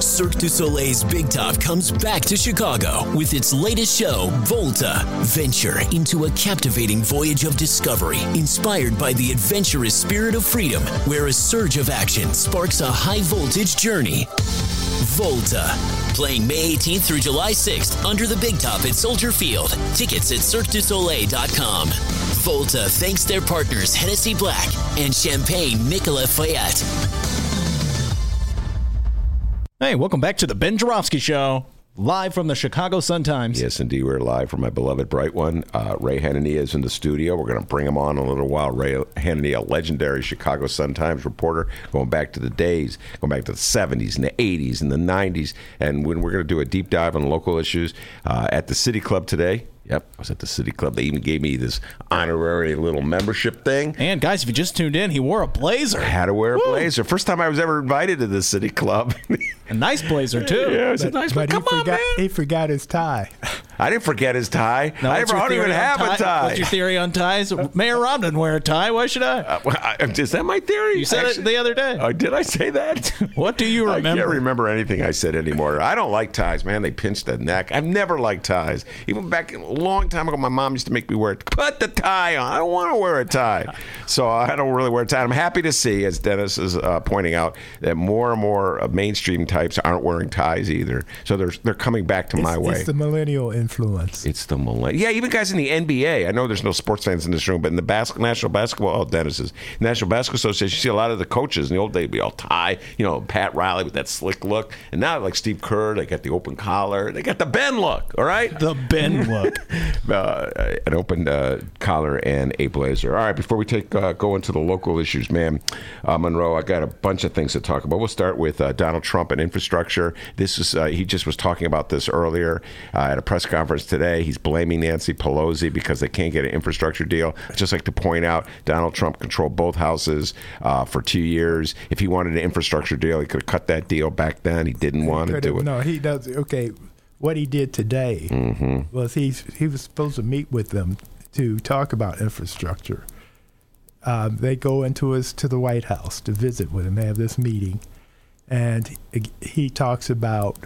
Cirque 0.00 0.34
du 0.34 0.48
Soleil's 0.48 1.04
Big 1.04 1.28
Top 1.28 1.60
comes 1.60 1.90
back 1.90 2.22
to 2.22 2.36
Chicago 2.36 3.10
with 3.14 3.32
its 3.32 3.52
latest 3.52 3.98
show, 3.98 4.28
Volta. 4.44 5.02
Venture 5.22 5.80
into 5.92 6.24
a 6.24 6.30
captivating 6.32 7.02
voyage 7.02 7.44
of 7.44 7.56
discovery 7.56 8.22
inspired 8.34 8.98
by 8.98 9.12
the 9.14 9.30
adventurous 9.30 9.94
spirit 9.94 10.34
of 10.34 10.44
freedom, 10.44 10.82
where 11.06 11.26
a 11.26 11.32
surge 11.32 11.76
of 11.76 11.90
action 11.90 12.34
sparks 12.34 12.80
a 12.80 12.90
high 12.90 13.22
voltage 13.22 13.76
journey. 13.76 14.26
Volta. 15.14 15.70
Playing 16.14 16.46
May 16.46 16.74
18th 16.74 17.02
through 17.02 17.20
July 17.20 17.52
6th 17.52 18.04
under 18.04 18.26
the 18.26 18.36
Big 18.36 18.58
Top 18.58 18.84
at 18.84 18.94
Soldier 18.94 19.32
Field. 19.32 19.70
Tickets 19.94 20.32
at 20.32 20.38
CirqueDuSoleil.com. 20.38 21.88
Volta 22.42 22.88
thanks 22.88 23.24
their 23.24 23.40
partners 23.40 23.94
Hennessy 23.94 24.34
Black 24.34 24.68
and 24.98 25.14
Champagne 25.14 25.88
Nicolas 25.88 26.36
Feuillatte. 26.36 27.43
Hey, 29.84 29.96
welcome 29.96 30.18
back 30.18 30.38
to 30.38 30.46
the 30.46 30.54
Ben 30.54 30.78
Joravsky 30.78 31.18
Show, 31.18 31.66
live 31.94 32.32
from 32.32 32.46
the 32.46 32.54
Chicago 32.54 33.00
Sun-Times. 33.00 33.60
Yes, 33.60 33.80
indeed. 33.80 34.04
We're 34.04 34.18
live 34.18 34.48
from 34.48 34.62
my 34.62 34.70
beloved 34.70 35.10
Bright 35.10 35.34
One. 35.34 35.62
Uh, 35.74 35.96
Ray 36.00 36.18
Hanania 36.20 36.56
is 36.56 36.74
in 36.74 36.80
the 36.80 36.88
studio. 36.88 37.36
We're 37.36 37.44
going 37.46 37.60
to 37.60 37.66
bring 37.66 37.86
him 37.86 37.98
on 37.98 38.16
in 38.16 38.24
a 38.24 38.26
little 38.26 38.48
while. 38.48 38.70
Ray 38.70 38.94
Hanania, 38.94 39.58
a 39.58 39.60
legendary 39.60 40.22
Chicago 40.22 40.68
Sun-Times 40.68 41.26
reporter, 41.26 41.68
going 41.92 42.08
back 42.08 42.32
to 42.32 42.40
the 42.40 42.48
days, 42.48 42.96
going 43.20 43.28
back 43.28 43.44
to 43.44 43.52
the 43.52 43.58
70s 43.58 44.16
and 44.16 44.24
the 44.24 44.32
80s 44.38 44.80
and 44.80 44.90
the 44.90 44.96
90s. 44.96 45.52
And 45.78 46.06
when 46.06 46.22
we're 46.22 46.32
going 46.32 46.44
to 46.44 46.48
do 46.48 46.60
a 46.60 46.64
deep 46.64 46.88
dive 46.88 47.14
on 47.14 47.28
local 47.28 47.58
issues 47.58 47.92
uh, 48.24 48.48
at 48.50 48.68
the 48.68 48.74
City 48.74 49.00
Club 49.00 49.26
today. 49.26 49.66
Yep, 49.86 50.06
I 50.16 50.20
was 50.20 50.30
at 50.30 50.38
the 50.38 50.46
City 50.46 50.70
Club. 50.72 50.94
They 50.94 51.02
even 51.02 51.20
gave 51.20 51.42
me 51.42 51.56
this 51.56 51.78
honorary 52.10 52.74
little 52.74 53.02
membership 53.02 53.66
thing. 53.66 53.94
And 53.98 54.18
guys, 54.18 54.42
if 54.42 54.48
you 54.48 54.54
just 54.54 54.76
tuned 54.76 54.96
in, 54.96 55.10
he 55.10 55.20
wore 55.20 55.42
a 55.42 55.46
blazer. 55.46 56.00
I 56.00 56.04
had 56.04 56.26
to 56.26 56.34
wear 56.34 56.54
a 56.54 56.56
Woo. 56.56 56.64
blazer. 56.68 57.04
First 57.04 57.26
time 57.26 57.38
I 57.40 57.48
was 57.50 57.58
ever 57.58 57.80
invited 57.80 58.18
to 58.20 58.26
the 58.26 58.42
City 58.42 58.70
Club. 58.70 59.14
A 59.68 59.74
nice 59.74 60.00
blazer 60.00 60.42
too. 60.42 60.56
yeah, 60.70 60.88
it 60.88 60.92
was 60.92 61.02
a 61.02 61.10
nice 61.10 61.32
But 61.34 61.52
one. 61.52 61.62
he 61.62 61.66
Come 61.68 61.78
on, 61.78 61.80
forgot 61.84 62.00
man. 62.00 62.14
he 62.16 62.28
forgot 62.28 62.70
his 62.70 62.86
tie. 62.86 63.30
I 63.78 63.90
didn't 63.90 64.02
forget 64.04 64.34
his 64.34 64.48
tie. 64.48 64.92
Now, 65.02 65.12
I 65.12 65.18
never 65.18 65.36
I 65.36 65.40
don't 65.40 65.52
even 65.52 65.64
theory 65.66 65.74
on 65.74 65.80
have 65.80 66.00
a 66.00 66.16
tie. 66.16 66.44
What's 66.44 66.58
your 66.58 66.66
theory 66.66 66.96
on 66.96 67.12
ties? 67.12 67.52
Mayor 67.74 67.96
Rahm 67.96 68.20
didn't 68.20 68.38
wear 68.38 68.56
a 68.56 68.60
tie. 68.60 68.90
Why 68.90 69.06
should 69.06 69.22
I? 69.22 69.40
Uh, 69.40 69.60
well, 69.64 69.76
I- 69.80 69.96
is 70.00 70.30
that 70.32 70.44
my 70.44 70.60
theory? 70.60 70.98
You 70.98 71.04
said 71.04 71.26
it 71.26 71.44
the 71.44 71.56
other 71.56 71.74
day. 71.74 71.98
Oh, 72.00 72.12
did 72.12 72.32
I 72.34 72.42
say 72.42 72.70
that? 72.70 73.12
What 73.34 73.58
do 73.58 73.66
you 73.66 73.82
remember? 73.84 73.94
I 73.94 73.96
remember? 73.96 74.22
can't 74.22 74.34
remember 74.34 74.68
anything 74.68 75.02
I 75.02 75.10
said 75.10 75.34
anymore. 75.34 75.80
I 75.80 75.94
don't 75.96 76.12
like 76.12 76.32
ties, 76.32 76.64
man. 76.64 76.82
They 76.82 76.92
pinch 76.92 77.24
the 77.24 77.36
neck. 77.36 77.72
I've 77.72 77.84
never 77.84 78.18
liked 78.18 78.44
ties. 78.44 78.84
Even 79.08 79.28
back 79.28 79.52
a 79.52 79.58
long 79.58 80.08
time 80.08 80.28
ago, 80.28 80.36
my 80.36 80.48
mom 80.48 80.74
used 80.74 80.86
to 80.86 80.92
make 80.92 81.10
me 81.10 81.16
wear 81.16 81.32
it. 81.32 81.44
Put 81.46 81.80
the 81.80 81.88
tie 81.88 82.36
on. 82.36 82.52
I 82.52 82.58
don't 82.58 82.70
want 82.70 82.92
to 82.92 82.96
wear 82.96 83.18
a 83.20 83.24
tie. 83.24 83.66
So 84.06 84.28
I 84.28 84.54
don't 84.54 84.72
really 84.72 84.90
wear 84.90 85.02
a 85.02 85.06
tie. 85.06 85.22
I'm 85.22 85.30
happy 85.30 85.62
to 85.62 85.72
see, 85.72 86.04
as 86.04 86.18
Dennis 86.18 86.58
is 86.58 86.76
uh, 86.76 87.00
pointing 87.00 87.34
out, 87.34 87.56
that 87.80 87.96
more 87.96 88.32
and 88.32 88.40
more 88.40 88.82
uh, 88.82 88.88
mainstream 88.88 89.46
types 89.46 89.78
aren't 89.78 90.04
wearing 90.04 90.30
ties 90.30 90.70
either. 90.70 91.02
So 91.24 91.36
they're 91.36 91.52
they're 91.64 91.74
coming 91.74 92.04
back 92.06 92.28
to 92.30 92.36
my 92.36 92.56
way. 92.56 92.74
It's 92.76 92.86
the 92.86 92.94
millennial 92.94 93.50
influence. 93.64 94.26
It's 94.26 94.44
the 94.46 94.58
millennial. 94.58 95.00
Yeah, 95.02 95.10
even 95.10 95.30
guys 95.30 95.50
in 95.50 95.56
the 95.58 95.68
NBA. 95.68 96.28
I 96.28 96.32
know 96.32 96.46
there's 96.46 96.62
no 96.62 96.72
sports 96.72 97.04
fans 97.04 97.24
in 97.24 97.32
this 97.32 97.48
room, 97.48 97.62
but 97.62 97.68
in 97.68 97.76
the 97.76 97.82
bas- 97.82 98.16
National 98.18 98.50
Basketball, 98.50 99.00
oh, 99.00 99.04
Dennis 99.04 99.40
is 99.40 99.52
National 99.80 100.10
Basketball 100.10 100.36
Association. 100.36 100.76
You 100.76 100.80
see 100.80 100.88
a 100.90 100.94
lot 100.94 101.10
of 101.10 101.18
the 101.18 101.24
coaches 101.24 101.70
in 101.70 101.76
the 101.76 101.80
old 101.80 101.92
days 101.92 102.08
be 102.08 102.20
all 102.20 102.30
tie. 102.30 102.78
You 102.98 103.04
know, 103.06 103.22
Pat 103.22 103.54
Riley 103.54 103.84
with 103.84 103.94
that 103.94 104.06
slick 104.08 104.44
look, 104.44 104.72
and 104.92 105.00
now 105.00 105.18
like 105.18 105.34
Steve 105.34 105.60
Kerr, 105.62 105.94
they 105.94 106.04
got 106.06 106.22
the 106.22 106.30
open 106.30 106.56
collar. 106.56 107.10
They 107.10 107.22
got 107.22 107.38
the 107.38 107.46
Ben 107.46 107.80
look. 107.80 108.14
All 108.18 108.24
right, 108.24 108.56
the 108.58 108.74
Ben 108.74 109.28
look. 109.30 109.54
uh, 110.10 110.50
an 110.86 110.94
open 110.94 111.26
uh, 111.26 111.60
collar 111.78 112.18
and 112.18 112.54
a 112.58 112.66
blazer. 112.68 113.16
All 113.16 113.24
right, 113.24 113.36
before 113.36 113.56
we 113.56 113.64
take 113.64 113.94
uh, 113.94 114.12
go 114.12 114.36
into 114.36 114.52
the 114.52 114.58
local 114.58 114.98
issues, 114.98 115.30
man, 115.30 115.60
uh, 116.04 116.18
Monroe, 116.18 116.56
I 116.56 116.62
got 116.62 116.82
a 116.82 116.86
bunch 116.86 117.24
of 117.24 117.32
things 117.32 117.52
to 117.52 117.60
talk 117.60 117.84
about. 117.84 117.98
We'll 117.98 118.08
start 118.08 118.36
with 118.36 118.60
uh, 118.60 118.72
Donald 118.72 119.02
Trump 119.02 119.30
and 119.32 119.40
infrastructure. 119.40 120.12
This 120.36 120.58
is 120.58 120.74
uh, 120.74 120.86
he 120.86 121.04
just 121.04 121.24
was 121.26 121.36
talking 121.36 121.66
about 121.66 121.88
this 121.88 122.08
earlier 122.08 122.60
uh, 122.92 122.98
at 123.12 123.18
a 123.18 123.22
press 123.22 123.46
conference 123.54 123.86
today. 123.86 124.22
He's 124.22 124.38
blaming 124.38 124.80
Nancy 124.80 125.14
Pelosi 125.14 125.72
because 125.72 126.00
they 126.00 126.08
can't 126.08 126.32
get 126.32 126.44
an 126.44 126.50
infrastructure 126.50 127.04
deal. 127.04 127.34
I'd 127.48 127.56
just 127.56 127.72
like 127.72 127.84
to 127.84 127.92
point 127.92 128.24
out, 128.24 128.46
Donald 128.64 128.94
Trump 128.94 129.18
controlled 129.18 129.56
both 129.56 129.76
houses 129.76 130.34
uh, 130.62 130.84
for 130.84 131.02
two 131.02 131.20
years. 131.20 131.74
If 131.90 132.00
he 132.00 132.08
wanted 132.08 132.32
an 132.34 132.40
infrastructure 132.40 132.96
deal, 132.96 133.20
he 133.20 133.26
could 133.26 133.42
have 133.42 133.46
cut 133.46 133.66
that 133.68 133.88
deal 133.88 134.10
back 134.10 134.42
then. 134.42 134.66
He 134.66 134.72
didn't 134.72 135.06
want 135.06 135.30
to 135.30 135.40
do 135.40 135.58
it. 135.58 135.64
No, 135.64 135.80
he 135.80 135.98
does. 135.98 136.26
Okay, 136.28 136.70
what 137.18 137.36
he 137.36 137.46
did 137.46 137.72
today 137.72 138.28
Mm-hmm. 138.30 138.96
was 138.96 139.14
he 139.14 139.30
he 139.56 139.66
was 139.68 139.82
supposed 139.82 140.16
to 140.16 140.22
meet 140.22 140.50
with 140.52 140.70
them 140.70 140.96
to 141.32 141.58
talk 141.60 141.92
about 141.92 142.20
infrastructure. 142.20 143.04
Um, 144.04 144.36
they 144.36 144.54
go 144.56 144.82
into 144.82 145.10
his 145.12 145.32
to 145.34 145.48
the 145.48 145.58
White 145.58 145.84
House 145.84 146.20
to 146.22 146.32
visit 146.32 146.70
with 146.72 146.86
him. 146.86 146.96
They 146.96 147.06
have 147.06 147.16
this 147.16 147.38
meeting, 147.38 147.80
and 148.48 148.96
he, 149.12 149.22
he 149.40 149.70
talks 149.70 150.10
about 150.10 150.58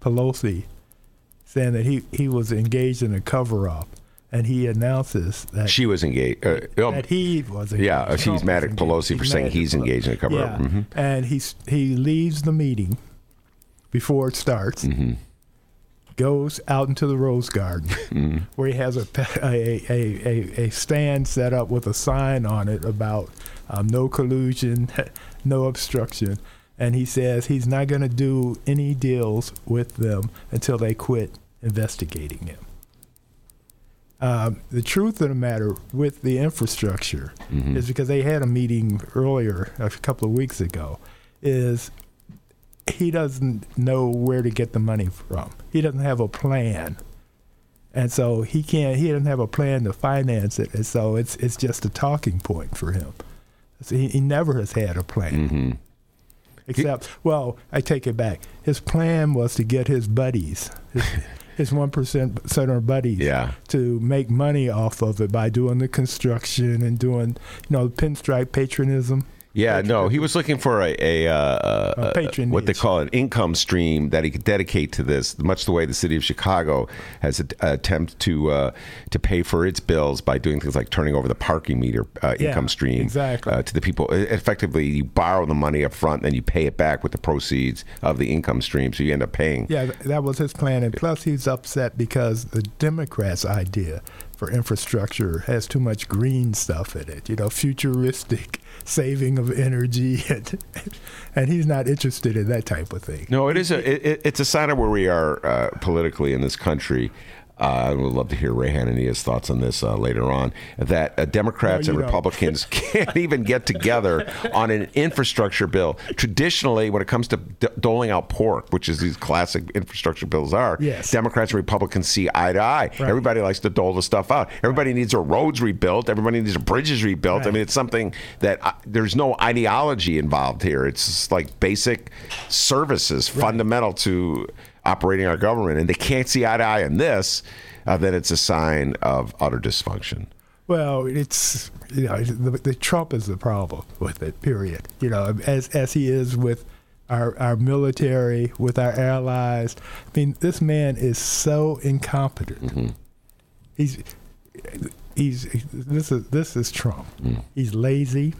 Pelosi 0.00 0.64
saying 1.50 1.72
that 1.72 1.84
he, 1.84 2.02
he 2.12 2.28
was 2.28 2.52
engaged 2.52 3.02
in 3.02 3.12
a 3.12 3.20
cover 3.20 3.68
up, 3.68 3.88
and 4.30 4.46
he 4.46 4.68
announces 4.68 5.44
that 5.46 5.68
She 5.68 5.84
was 5.84 6.04
engaged. 6.04 6.46
Uh, 6.46 6.60
um, 6.86 6.94
that 6.94 7.06
he 7.06 7.42
was 7.42 7.72
engaged. 7.72 7.86
yeah, 7.86 8.10
she's 8.14 8.22
Trump 8.24 8.44
mad 8.44 8.62
at 8.64 8.70
Pelosi 8.70 9.18
for 9.18 9.24
saying 9.24 9.50
he's 9.50 9.74
engaged 9.74 10.06
in 10.06 10.12
a 10.12 10.16
cover-up. 10.16 10.60
Yeah. 10.60 10.66
Mhm. 10.68 10.84
and 10.94 11.24
he's 11.26 11.56
he 11.66 11.96
leaves 11.96 12.42
the 12.42 12.52
meeting 12.52 12.98
before 13.90 14.28
it 14.28 14.36
starts. 14.36 14.84
Mm-hmm. 14.84 15.14
Goes 16.16 16.60
out 16.68 16.88
into 16.88 17.06
the 17.06 17.16
rose 17.16 17.48
garden 17.48 17.88
Mm-hmm. 17.88 18.38
where 18.56 18.68
he 18.68 18.74
has 18.74 18.96
a, 18.98 19.06
a, 19.42 19.82
a, 19.88 20.28
a, 20.28 20.64
a 20.66 20.70
stand 20.70 21.26
set 21.26 21.52
up 21.54 21.68
with 21.68 21.86
a 21.86 21.94
sign 21.94 22.44
on 22.44 22.68
it 22.68 22.84
about 22.84 23.30
um, 23.70 23.86
no 23.86 24.06
collusion, 24.08 24.88
no 25.44 25.64
obstruction. 25.64 26.38
And 26.78 26.94
he 26.94 27.04
says 27.06 27.46
he's 27.46 27.66
not 27.66 27.86
going 27.88 28.02
to 28.02 28.08
do 28.08 28.56
any 28.66 28.94
deals 28.94 29.52
with 29.66 29.96
them 29.96 30.30
until 30.50 30.76
they 30.78 30.92
quit 30.94 31.38
investigating 31.62 32.46
him. 32.46 32.58
Um, 34.22 34.60
the 34.70 34.82
truth 34.82 35.20
of 35.22 35.30
the 35.30 35.34
matter 35.34 35.74
with 35.92 36.22
the 36.22 36.38
infrastructure 36.38 37.32
Mm-hmm. 37.50 37.76
is 37.76 37.88
because 37.88 38.06
they 38.08 38.22
had 38.22 38.42
a 38.42 38.46
meeting 38.46 39.00
earlier, 39.14 39.72
a 39.78 39.90
couple 39.90 40.28
of 40.28 40.34
weeks 40.34 40.60
ago, 40.60 40.98
is 41.42 41.90
he 42.92 43.10
doesn't 43.10 43.66
know 43.78 44.08
where 44.08 44.42
to 44.42 44.50
get 44.50 44.72
the 44.72 44.78
money 44.78 45.06
from. 45.06 45.50
He 45.72 45.80
doesn't 45.80 46.00
have 46.00 46.20
a 46.20 46.28
plan. 46.28 46.96
And 47.92 48.12
so 48.12 48.42
he 48.42 48.62
can't 48.62 48.96
he 48.98 49.08
doesn't 49.08 49.26
have 49.26 49.40
a 49.40 49.48
plan 49.48 49.82
to 49.84 49.92
finance 49.92 50.60
it. 50.60 50.72
And 50.74 50.86
so 50.86 51.16
it's 51.16 51.34
it's 51.36 51.56
just 51.56 51.84
a 51.84 51.88
talking 51.88 52.38
point 52.38 52.76
for 52.78 52.92
him. 52.92 53.14
So 53.82 53.96
he, 53.96 54.06
he 54.08 54.20
never 54.20 54.54
has 54.60 54.72
had 54.72 54.96
a 54.96 55.02
plan. 55.02 55.32
Mm-hmm. 55.48 55.70
Except, 56.68 57.08
well, 57.24 57.56
I 57.72 57.80
take 57.80 58.06
it 58.06 58.16
back. 58.16 58.42
His 58.62 58.78
plan 58.78 59.34
was 59.34 59.56
to 59.56 59.64
get 59.64 59.88
his 59.88 60.06
buddies, 60.06 60.70
his, 60.92 61.02
his 61.60 61.72
one 61.72 61.90
percent 61.90 62.50
center 62.50 62.80
buddies, 62.80 63.18
Yeah. 63.18 63.52
to 63.68 64.00
make 64.00 64.30
money 64.30 64.68
off 64.68 65.02
of 65.02 65.20
it 65.20 65.30
by 65.30 65.48
doing 65.50 65.78
the 65.78 65.88
construction 65.88 66.82
and 66.82 66.98
doing, 66.98 67.36
you 67.68 67.76
know, 67.76 67.88
pinstripe 67.88 68.50
patronism. 68.52 69.26
Yeah, 69.52 69.80
no, 69.82 70.06
he 70.08 70.20
was 70.20 70.36
looking 70.36 70.58
for 70.58 70.80
a, 70.80 70.94
a, 71.00 71.26
uh, 71.26 71.34
uh, 71.34 72.12
patronage. 72.12 72.52
what 72.52 72.66
they 72.66 72.74
call 72.74 73.00
an 73.00 73.08
income 73.08 73.56
stream 73.56 74.10
that 74.10 74.22
he 74.22 74.30
could 74.30 74.44
dedicate 74.44 74.92
to 74.92 75.02
this, 75.02 75.36
much 75.38 75.64
the 75.64 75.72
way 75.72 75.86
the 75.86 75.94
city 75.94 76.14
of 76.14 76.22
Chicago 76.24 76.86
has 77.20 77.40
a, 77.40 77.46
attempt 77.60 78.16
to 78.20 78.50
uh, 78.50 78.70
to 79.10 79.18
pay 79.18 79.42
for 79.42 79.66
its 79.66 79.80
bills 79.80 80.20
by 80.20 80.38
doing 80.38 80.60
things 80.60 80.76
like 80.76 80.90
turning 80.90 81.16
over 81.16 81.26
the 81.26 81.34
parking 81.34 81.80
meter 81.80 82.06
uh, 82.22 82.36
Yeah, 82.38 82.48
income 82.48 82.68
stream 82.68 83.00
exactly. 83.00 83.52
uh, 83.52 83.62
to 83.62 83.74
the 83.74 83.80
people. 83.80 84.06
Effectively, 84.12 84.86
you 84.86 85.04
borrow 85.04 85.44
the 85.46 85.54
money 85.54 85.84
up 85.84 85.92
front, 85.92 86.22
and 86.22 86.26
then 86.26 86.34
you 86.34 86.42
pay 86.42 86.66
it 86.66 86.76
back 86.76 87.02
with 87.02 87.10
the 87.12 87.18
proceeds 87.18 87.84
of 88.02 88.18
the 88.18 88.32
income 88.32 88.62
stream, 88.62 88.92
so 88.92 89.02
you 89.02 89.12
end 89.12 89.22
up 89.22 89.32
paying. 89.32 89.66
Yeah, 89.68 89.86
that 90.04 90.22
was 90.22 90.38
his 90.38 90.52
plan. 90.52 90.84
And 90.84 90.94
plus, 90.94 91.24
he's 91.24 91.48
upset 91.48 91.98
because 91.98 92.44
the 92.46 92.62
Democrats' 92.78 93.44
idea 93.44 94.00
for 94.40 94.50
infrastructure 94.50 95.40
has 95.40 95.66
too 95.66 95.78
much 95.78 96.08
green 96.08 96.54
stuff 96.54 96.96
in 96.96 97.10
it, 97.10 97.28
you 97.28 97.36
know, 97.36 97.50
futuristic 97.50 98.58
saving 98.86 99.38
of 99.38 99.50
energy. 99.52 100.22
And, 100.30 100.58
and 101.36 101.48
he's 101.50 101.66
not 101.66 101.86
interested 101.86 102.36
in 102.38 102.48
that 102.48 102.64
type 102.64 102.92
of 102.94 103.02
thing. 103.02 103.26
No, 103.28 103.48
it 103.48 103.58
is 103.58 103.70
a 103.70 103.78
it, 103.86 104.06
it- 104.06 104.20
it's 104.24 104.40
a 104.40 104.44
sign 104.46 104.70
of 104.70 104.78
where 104.78 104.88
we 104.88 105.08
are 105.08 105.44
uh, 105.44 105.68
politically 105.82 106.32
in 106.32 106.40
this 106.40 106.56
country. 106.56 107.10
Uh, 107.60 107.64
I 107.90 107.94
would 107.94 108.12
love 108.12 108.28
to 108.28 108.36
hear 108.36 108.52
Ray 108.54 108.70
Hanania's 108.70 109.22
thoughts 109.22 109.50
on 109.50 109.60
this 109.60 109.82
uh, 109.82 109.94
later 109.96 110.30
on. 110.32 110.52
That 110.78 111.18
uh, 111.18 111.26
Democrats 111.26 111.86
No, 111.86 111.92
and 111.92 111.98
don't. 112.00 112.06
Republicans 112.06 112.64
can't 112.70 113.14
even 113.16 113.42
get 113.42 113.66
together 113.66 114.32
on 114.54 114.70
an 114.70 114.88
infrastructure 114.94 115.66
bill. 115.66 115.98
Traditionally, 116.16 116.88
when 116.88 117.02
it 117.02 117.08
comes 117.08 117.28
to 117.28 117.36
d- 117.36 117.68
doling 117.78 118.10
out 118.10 118.30
pork, 118.30 118.68
which 118.70 118.88
is 118.88 118.98
these 118.98 119.16
classic 119.16 119.70
infrastructure 119.72 120.26
bills 120.26 120.54
are, 120.54 120.78
Yes. 120.80 121.10
Democrats 121.10 121.50
and 121.52 121.56
Republicans 121.56 122.08
see 122.08 122.30
eye 122.34 122.52
to 122.54 122.60
eye. 122.60 122.90
Right. 122.98 123.00
Everybody 123.02 123.40
likes 123.42 123.58
to 123.60 123.70
dole 123.70 123.92
the 123.92 124.02
stuff 124.02 124.30
out. 124.30 124.48
Everybody 124.62 124.94
needs 124.94 125.10
their 125.12 125.20
roads 125.20 125.60
rebuilt. 125.60 126.08
Everybody 126.08 126.40
needs 126.40 126.54
their 126.54 126.62
bridges 126.64 127.04
rebuilt. 127.04 127.46
I 127.46 127.50
mean, 127.50 127.60
it's 127.62 127.74
something 127.74 128.14
that 128.38 128.80
there's 128.86 129.14
no 129.14 129.36
ideology 129.42 130.18
involved 130.18 130.62
here. 130.62 130.86
It's 130.86 131.30
like 131.30 131.60
basic 131.60 132.10
services, 132.48 133.28
fundamental 133.28 133.92
to 133.92 134.46
operating 134.84 135.26
our 135.26 135.36
government. 135.36 135.78
And 135.78 135.88
they 135.88 135.94
can't 135.94 136.28
see 136.28 136.46
eye 136.46 136.56
to 136.56 136.64
eye 136.64 136.84
on 136.84 136.96
this, 136.96 137.42
uh, 137.86 137.96
then 137.96 138.14
it's 138.14 138.30
a 138.30 138.36
sign 138.36 138.94
of 139.02 139.34
utter 139.40 139.58
dysfunction. 139.58 140.26
Well, 140.66 141.06
it's 141.06 141.70
you 141.92 142.04
know 142.04 142.22
the, 142.22 142.50
the 142.52 142.74
Trump 142.76 143.12
is 143.12 143.26
the 143.26 143.36
problem 143.36 143.84
with 143.98 144.22
it. 144.22 144.40
Period. 144.40 144.86
You 145.00 145.10
know, 145.10 145.36
as 145.44 145.68
as 145.70 145.94
he 145.94 146.08
is 146.08 146.36
with 146.36 146.64
our 147.08 147.36
our 147.38 147.56
military, 147.56 148.52
with 148.56 148.78
our 148.78 148.92
allies. 148.92 149.74
I 150.06 150.10
mean, 150.18 150.36
this 150.38 150.62
man 150.62 150.96
is 150.96 151.18
so 151.18 151.80
incompetent. 151.82 152.94
He's 153.76 153.98
he's 155.16 155.48
this 155.72 156.12
is 156.12 156.28
this 156.28 156.56
is 156.56 156.70
Trump. 156.70 157.06
He's 157.54 157.74
lazy. 157.74 158.34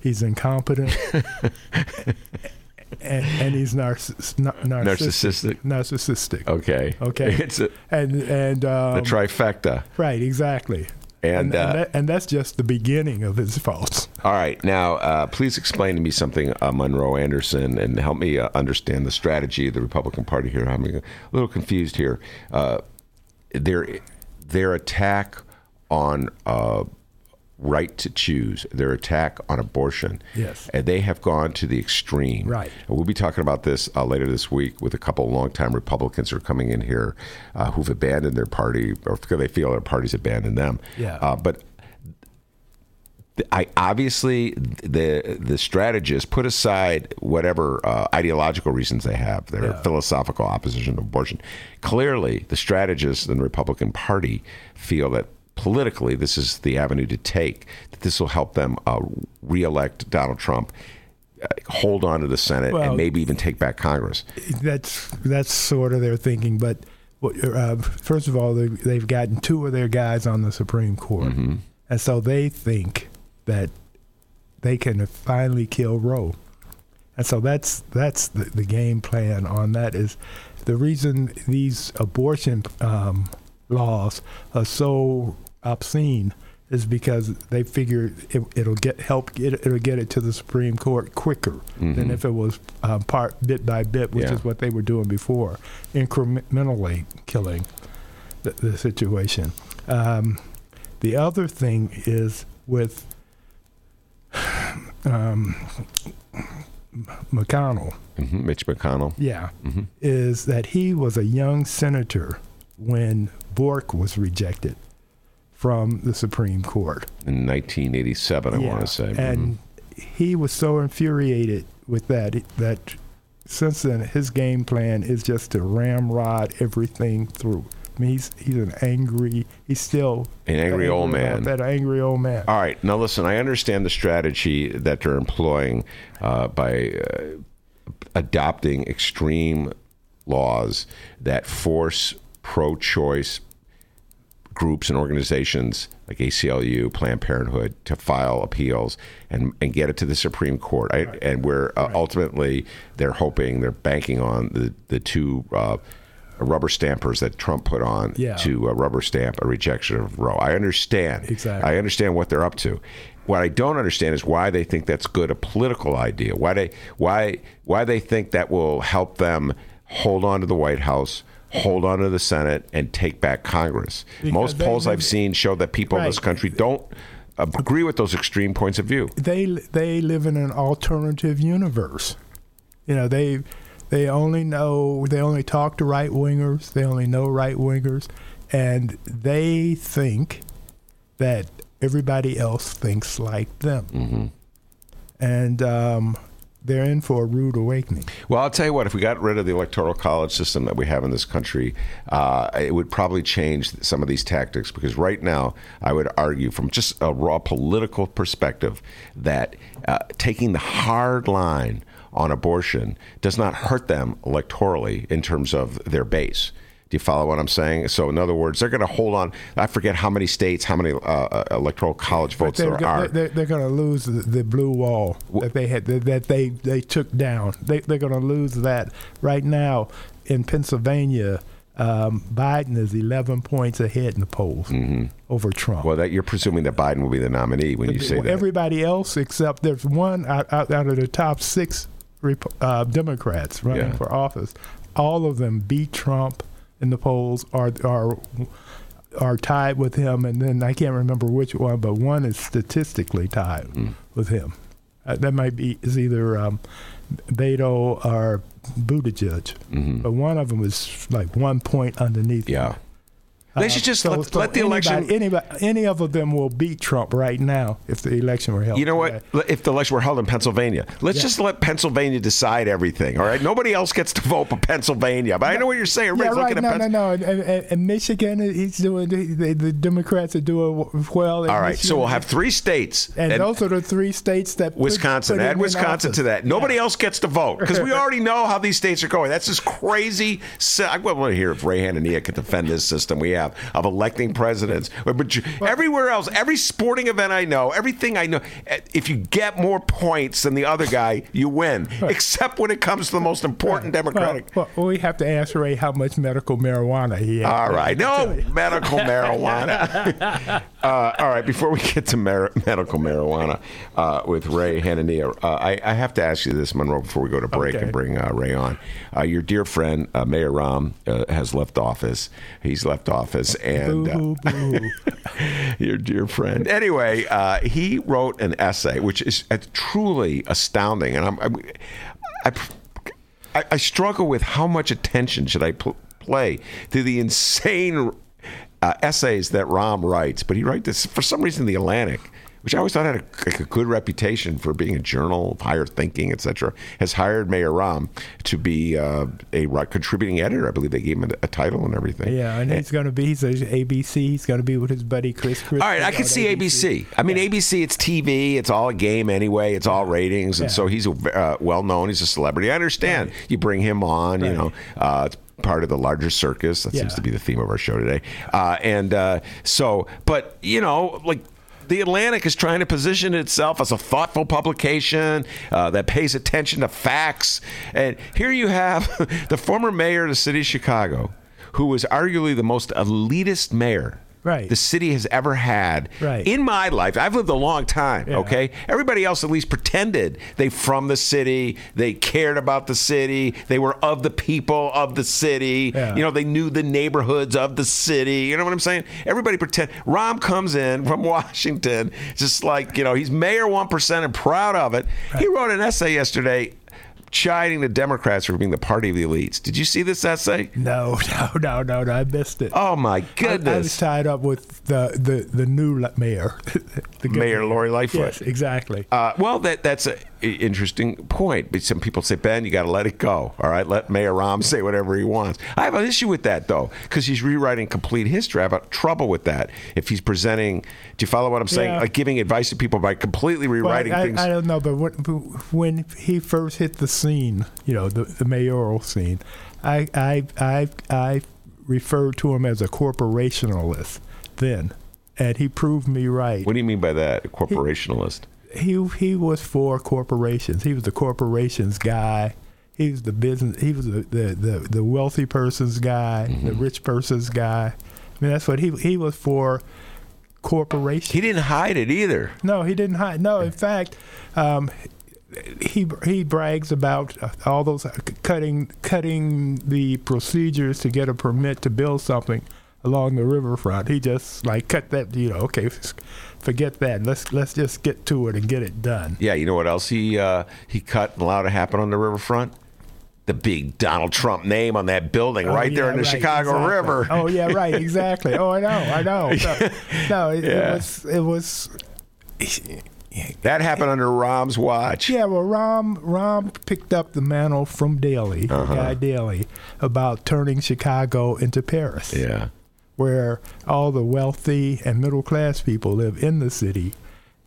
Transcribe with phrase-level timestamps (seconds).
[0.00, 0.96] He's incompetent.
[3.00, 5.58] and, and he's narciss- nar- narcissistic.
[5.62, 6.42] Narcissistic.
[6.42, 6.48] Narcissistic.
[6.48, 6.94] Okay.
[7.00, 7.34] Okay.
[7.42, 9.84] It's a, And and um, the trifecta.
[9.96, 10.86] Right, exactly.
[11.22, 14.08] And, and, uh, that, and that's just the beginning of his faults.
[14.22, 14.62] All right.
[14.62, 19.06] Now, uh, please explain to me something, uh, Monroe Anderson, and help me uh, understand
[19.06, 20.64] the strategy of the Republican Party here.
[20.64, 22.20] I'm a little confused here.
[22.52, 22.78] Uh,
[23.52, 23.98] their
[24.48, 25.42] their attack
[25.90, 26.84] on uh,
[27.58, 30.68] right to choose, their attack on abortion, Yes.
[30.74, 32.46] and they have gone to the extreme.
[32.46, 32.70] Right.
[32.86, 35.74] And we'll be talking about this uh, later this week with a couple of longtime
[35.74, 37.16] Republicans who are coming in here
[37.54, 40.78] uh, who've abandoned their party or because they feel their party's abandoned them.
[40.98, 41.16] Yeah.
[41.22, 41.62] Uh, but
[43.52, 44.52] I obviously
[44.82, 49.82] the the strategists put aside whatever uh, ideological reasons they have, their Yeah.
[49.82, 51.40] philosophical opposition to abortion.
[51.82, 54.42] Clearly, the strategists in the Republican Party
[54.74, 55.26] feel that
[55.56, 57.66] politically this is the avenue to take.
[57.90, 59.00] That this will help them uh,
[59.42, 60.72] reelect Donald Trump,
[61.42, 64.24] uh, hold on to the Senate, Well- and maybe even take back Congress.
[64.62, 66.58] That's that's sort of their thinking.
[66.58, 66.78] But
[67.42, 71.32] uh, first of all, they, they've gotten two of their guys on the Supreme Court,
[71.88, 73.08] and so they think
[73.46, 73.70] that
[74.60, 76.34] they can finally kill Roe.
[77.16, 80.16] And so that's that's the, the game plan on that is
[80.66, 83.30] the reason these abortion um,
[83.70, 84.20] laws
[84.52, 85.34] are so
[85.72, 86.32] obscene
[86.68, 90.32] is because they figure it, it'll get help get it, it'll get it to the
[90.32, 94.34] Supreme Court quicker than if it was um, part bit by bit, which Yeah.
[94.34, 95.58] is what they were doing before,
[95.94, 97.66] incrementally killing
[98.42, 99.52] the, the situation.
[99.86, 100.38] Um,
[101.00, 103.06] the other thing is with
[105.04, 105.54] um,
[107.32, 107.94] McConnell.
[108.16, 109.14] hmm Mitch McConnell.
[109.18, 109.50] Yeah,
[110.00, 112.40] is that he was a young senator
[112.78, 114.76] when Bork was rejected
[115.56, 117.06] from the Supreme Court.
[117.26, 119.14] In 1987, I want to say.
[119.16, 119.58] And
[119.96, 122.94] he was so infuriated with that that
[123.46, 127.64] since then his game plan is just to ramrod everything through.
[127.96, 129.46] I mean, he's he's an angry.
[129.66, 131.44] He's still An angry old man.
[131.44, 132.44] That angry old man.
[132.46, 132.82] All right.
[132.84, 135.84] Now, listen, I understand the strategy that they're employing
[136.20, 137.22] uh, by uh,
[138.14, 139.72] adopting extreme
[140.26, 140.86] laws
[141.18, 143.40] that force pro choice
[144.56, 148.96] groups and organizations like ACLU, Planned Parenthood to file appeals
[149.28, 150.90] and, and get it to the Supreme Court.
[150.94, 152.64] I, And where uh, ultimately
[152.96, 155.76] they're hoping, they're banking on the, the two uh,
[156.38, 158.36] rubber stampers that Trump put on Yeah.
[158.36, 160.36] to uh, rubber stamp a rejection of Roe.
[160.36, 161.30] I understand.
[161.30, 161.70] Exactly.
[161.70, 162.80] I understand what they're up to.
[163.26, 166.34] What I don't understand is why they think that's good a political idea.
[166.34, 169.52] Why they why why they think that will help them
[169.84, 174.04] hold on to the White House, hold on to the Senate, and take back Congress.
[174.20, 176.82] Because Most polls live- I've seen show that people in this country don't
[177.38, 179.08] agree with those extreme points of view.
[179.16, 182.16] they they live in an alternative universe.
[182.86, 183.42] You know, they
[183.90, 186.72] they only know they only talk to right wingers.
[186.72, 188.08] They only know right wingers,
[188.52, 190.40] and they think
[191.18, 191.46] that
[191.82, 193.86] everybody else thinks like them.
[193.92, 194.26] Mm-hmm.
[195.20, 196.16] And um,
[196.66, 198.04] they're in for a rude awakening.
[198.28, 198.86] Well, I'll tell you what.
[198.86, 201.74] If we got rid of the electoral college system that we have in this country,
[202.08, 204.70] uh, it would probably change some of these tactics.
[204.70, 208.82] Because right now, I would argue, from just a raw political perspective,
[209.14, 209.56] that
[209.86, 215.82] uh, taking the hard line on abortion does not hurt them electorally in terms of
[215.84, 216.52] their base.
[216.88, 217.88] Do you follow what I'm saying?
[217.88, 219.32] So, in other words, they're going to hold on.
[219.56, 223.08] I forget how many states, how many uh, uh, electoral college votes there go- are.
[223.08, 226.80] they're, they're going to lose the, the blue wall that they had that, they, they
[226.80, 227.54] took down.
[227.60, 229.88] They, they're going to lose that right now
[230.26, 231.40] in Pennsylvania.
[231.76, 234.72] Um, Biden is 11 points ahead in the polls
[235.28, 235.80] over Trump.
[235.80, 235.88] Mm-hmm.
[235.88, 238.26] Well, that you're presuming that Biden will be the nominee when you say that.
[238.30, 241.88] Everybody else except there's one out, out, out of the top six
[242.60, 243.96] uh, Democrats running Yeah.
[243.96, 244.54] for office.
[244.94, 246.42] All of them beat Trump
[246.80, 248.18] in the polls are are
[249.20, 253.28] are tied with him, and then I can't remember which one, but one is statistically
[253.28, 253.88] tied Hmm.
[254.14, 254.52] with him.
[255.06, 256.58] Uh, that might be is either um,
[257.32, 258.42] Beto or
[258.78, 259.54] Buttigieg,
[260.02, 262.44] but one of them is like one point underneath.
[262.46, 262.52] Mm-hmm.
[262.52, 262.72] Yeah.
[262.72, 262.80] him.
[263.56, 266.80] They uh, should just let- let the anybody, election- Anybody, any of them will beat
[266.80, 268.78] Trump right now if the election were held.
[268.78, 269.20] You know today.
[269.32, 269.50] what?
[269.50, 271.22] If the election were held in Pennsylvania, let's Yeah.
[271.22, 273.18] just let Pennsylvania decide everything.
[273.18, 275.38] All right, nobody else gets to vote but Pennsylvania.
[275.38, 276.16] But I know what you're saying.
[276.16, 276.34] Yeah, right.
[276.34, 277.26] looking No, at no, Pennsylvania.
[277.26, 277.32] no.
[277.32, 279.08] And, and, and Michigan, he's doing.
[279.08, 281.50] The, the Democrats are doing well.
[281.50, 283.10] All right, so we'll have three states.
[283.16, 286.44] And, those are the three states that Wisconsin, put him add Wisconsin to that.
[286.44, 289.30] Nobody else gets to vote because we already know how these states are going.
[289.30, 290.40] That's just crazy.
[290.80, 294.34] I want to hear if Ray Hanania could defend this system we have of electing
[294.34, 294.90] presidents.
[295.04, 299.58] But everywhere else, every sporting event I know, everything I know, eh, if you get
[299.58, 301.88] more points than the other guy, you win.
[302.02, 304.54] Except when it comes to the most important Democratic.
[304.54, 307.46] Well, well, we have to ask Ray how much medical marijuana he has.
[307.52, 310.62] All right, no medical marijuana.
[310.82, 313.60] uh, all right, before we get to mar- medical marijuana
[313.96, 317.28] uh, with Ray Hanania, uh, I, I have to ask you this, Monroe, before we
[317.30, 317.84] go to break Okay.
[317.84, 318.78] and bring uh, Ray on.
[319.16, 322.30] Uh, your dear friend uh, Mayor Rahm uh, has left office.
[322.62, 323.26] He's left office,
[323.56, 324.90] and uh, Boo, boo.
[325.78, 326.66] your dear friend.
[326.66, 331.56] Anyway, uh, he wrote an essay, which is uh, truly astounding, and I'm, I'm
[332.44, 332.52] I,
[333.54, 336.58] I, I struggle with how much attention should I pl- play
[336.90, 338.12] to the insane
[338.82, 340.42] uh, essays that Rahm writes.
[340.42, 342.20] But he writes this for some reason, the Atlantic.
[342.66, 345.60] Which I always thought had a, like a good reputation for being a journal of
[345.60, 348.08] higher thinking, etc., has hired Mayor Rahm
[348.42, 350.66] to be uh, a contributing editor.
[350.66, 352.36] I believe they gave him a, a title and everything.
[352.36, 353.26] Yeah, and he's going to be.
[353.26, 354.14] He's a ABC.
[354.14, 355.62] He's going to be with his buddy Chris.
[355.62, 357.06] Chris All right, I can see ABC.
[357.16, 360.74] I mean, ABC, it's TV, it's all a game anyway, it's all ratings, and Yeah.
[360.74, 362.72] so he's a, uh, well known, he's a celebrity.
[362.72, 363.30] I understand.
[363.48, 366.82] You bring him on, you know, uh, it's part of the larger circus.
[366.82, 368.22] That seems to be the theme of our show today.
[368.52, 371.38] Uh, and uh, so, but, you know, like,
[371.88, 376.80] the Atlantic is trying to position itself as a thoughtful publication uh, that pays attention
[376.80, 377.60] to facts.
[377.94, 379.06] And here you have
[379.48, 381.32] the former mayor of the city of Chicago,
[381.72, 384.68] who was arguably the most elitist mayor Right.
[384.68, 386.46] the city has ever had Right.
[386.46, 387.18] in my life.
[387.18, 388.36] I've lived a long time, Yeah.
[388.38, 388.70] okay?
[388.88, 393.80] Everybody else at least pretended they from the city, they cared about the city, they
[393.80, 395.90] were of the people of the city.
[395.94, 396.14] Yeah.
[396.14, 398.42] You know, they knew the neighborhoods of the city.
[398.42, 399.02] You know what I'm saying?
[399.26, 404.32] Everybody pretend Rahm comes in from Washington, just like, you know, he's mayor 1% and
[404.32, 405.06] proud of it.
[405.40, 406.72] He wrote an essay yesterday
[407.36, 409.62] chiding the Democrats for being the party of the elites.
[409.62, 410.70] Did you see this essay?
[410.74, 412.12] No, no, no, no, no.
[412.12, 412.72] I missed it.
[412.74, 413.74] Oh my goodness.
[413.74, 416.58] I was tied up with the the, the new mayor,
[417.20, 418.20] the Mayor Lori Lightfoot.
[418.20, 419.06] Yes, exactly.
[419.12, 421.72] Uh, well, that that's an interesting point.
[421.72, 423.54] But some people say, Ben, you got to let it go.
[423.58, 425.58] All right, let Mayor Rahm say whatever he wants.
[425.76, 428.60] I have an issue with that though, because he's rewriting complete history.
[428.60, 429.70] I have a trouble with that.
[429.94, 430.80] If he's presenting,
[431.16, 431.92] do you follow what I'm saying?
[431.94, 432.00] Yeah.
[432.00, 434.40] Like giving advice to people by completely Well, rewriting I, things.
[434.40, 435.12] I don't know, but when,
[435.72, 439.40] when he first hit the scene, you know, the, the mayoral scene,
[439.82, 441.40] I, I, I, I
[441.86, 444.18] referred to him as a corporationalist.
[444.56, 444.92] then,
[445.38, 446.64] and he proved me right.
[446.66, 447.44] What do you mean by that?
[447.44, 448.40] A corporationalist?
[448.40, 450.82] He he he was for corporations.
[450.84, 452.54] He was the corporations guy.
[452.96, 453.80] He was the business.
[453.80, 456.66] He was the the, the, the wealthy person's guy, Mm-hmm.
[456.66, 457.94] the rich person's guy.
[457.96, 459.80] I mean, that's what he he was for.
[460.62, 461.30] Corporations.
[461.30, 462.50] He didn't hide it either.
[462.64, 463.40] No, he didn't hide.
[463.40, 464.16] No, in fact,
[464.56, 464.90] um,
[465.80, 468.10] he he brags about uh, all those uh,
[468.42, 472.62] cutting cutting the procedures to get a permit to build something
[473.04, 474.08] along the riverfront.
[474.08, 475.36] He just like cut that.
[475.36, 475.88] You know, okay,
[476.66, 477.22] forget that.
[477.22, 479.36] Let's let's just get to it and get it done.
[479.40, 482.16] Yeah, you know what else he uh, he cut and allowed to happen on the
[482.18, 482.72] riverfront?
[483.46, 486.70] The big Donald Trump name on that building Oh, right there in the right, Chicago
[486.70, 486.94] exactly.
[486.96, 487.26] River.
[487.30, 488.54] Oh yeah, right, exactly.
[488.54, 489.50] Oh, I know, I know.
[489.52, 489.88] No,
[490.28, 490.90] no it, Yeah.
[490.90, 491.88] it was it was.
[493.62, 495.28] That happened under Rahm's watch.
[495.28, 498.94] Yeah, well, Rahm Rahm picked up the mantle from Daley, Uh-huh.
[498.94, 499.66] Guy Daley,
[500.00, 502.68] about turning Chicago into Paris, Yeah.
[503.16, 507.12] Where all the wealthy and middle class people live in the city,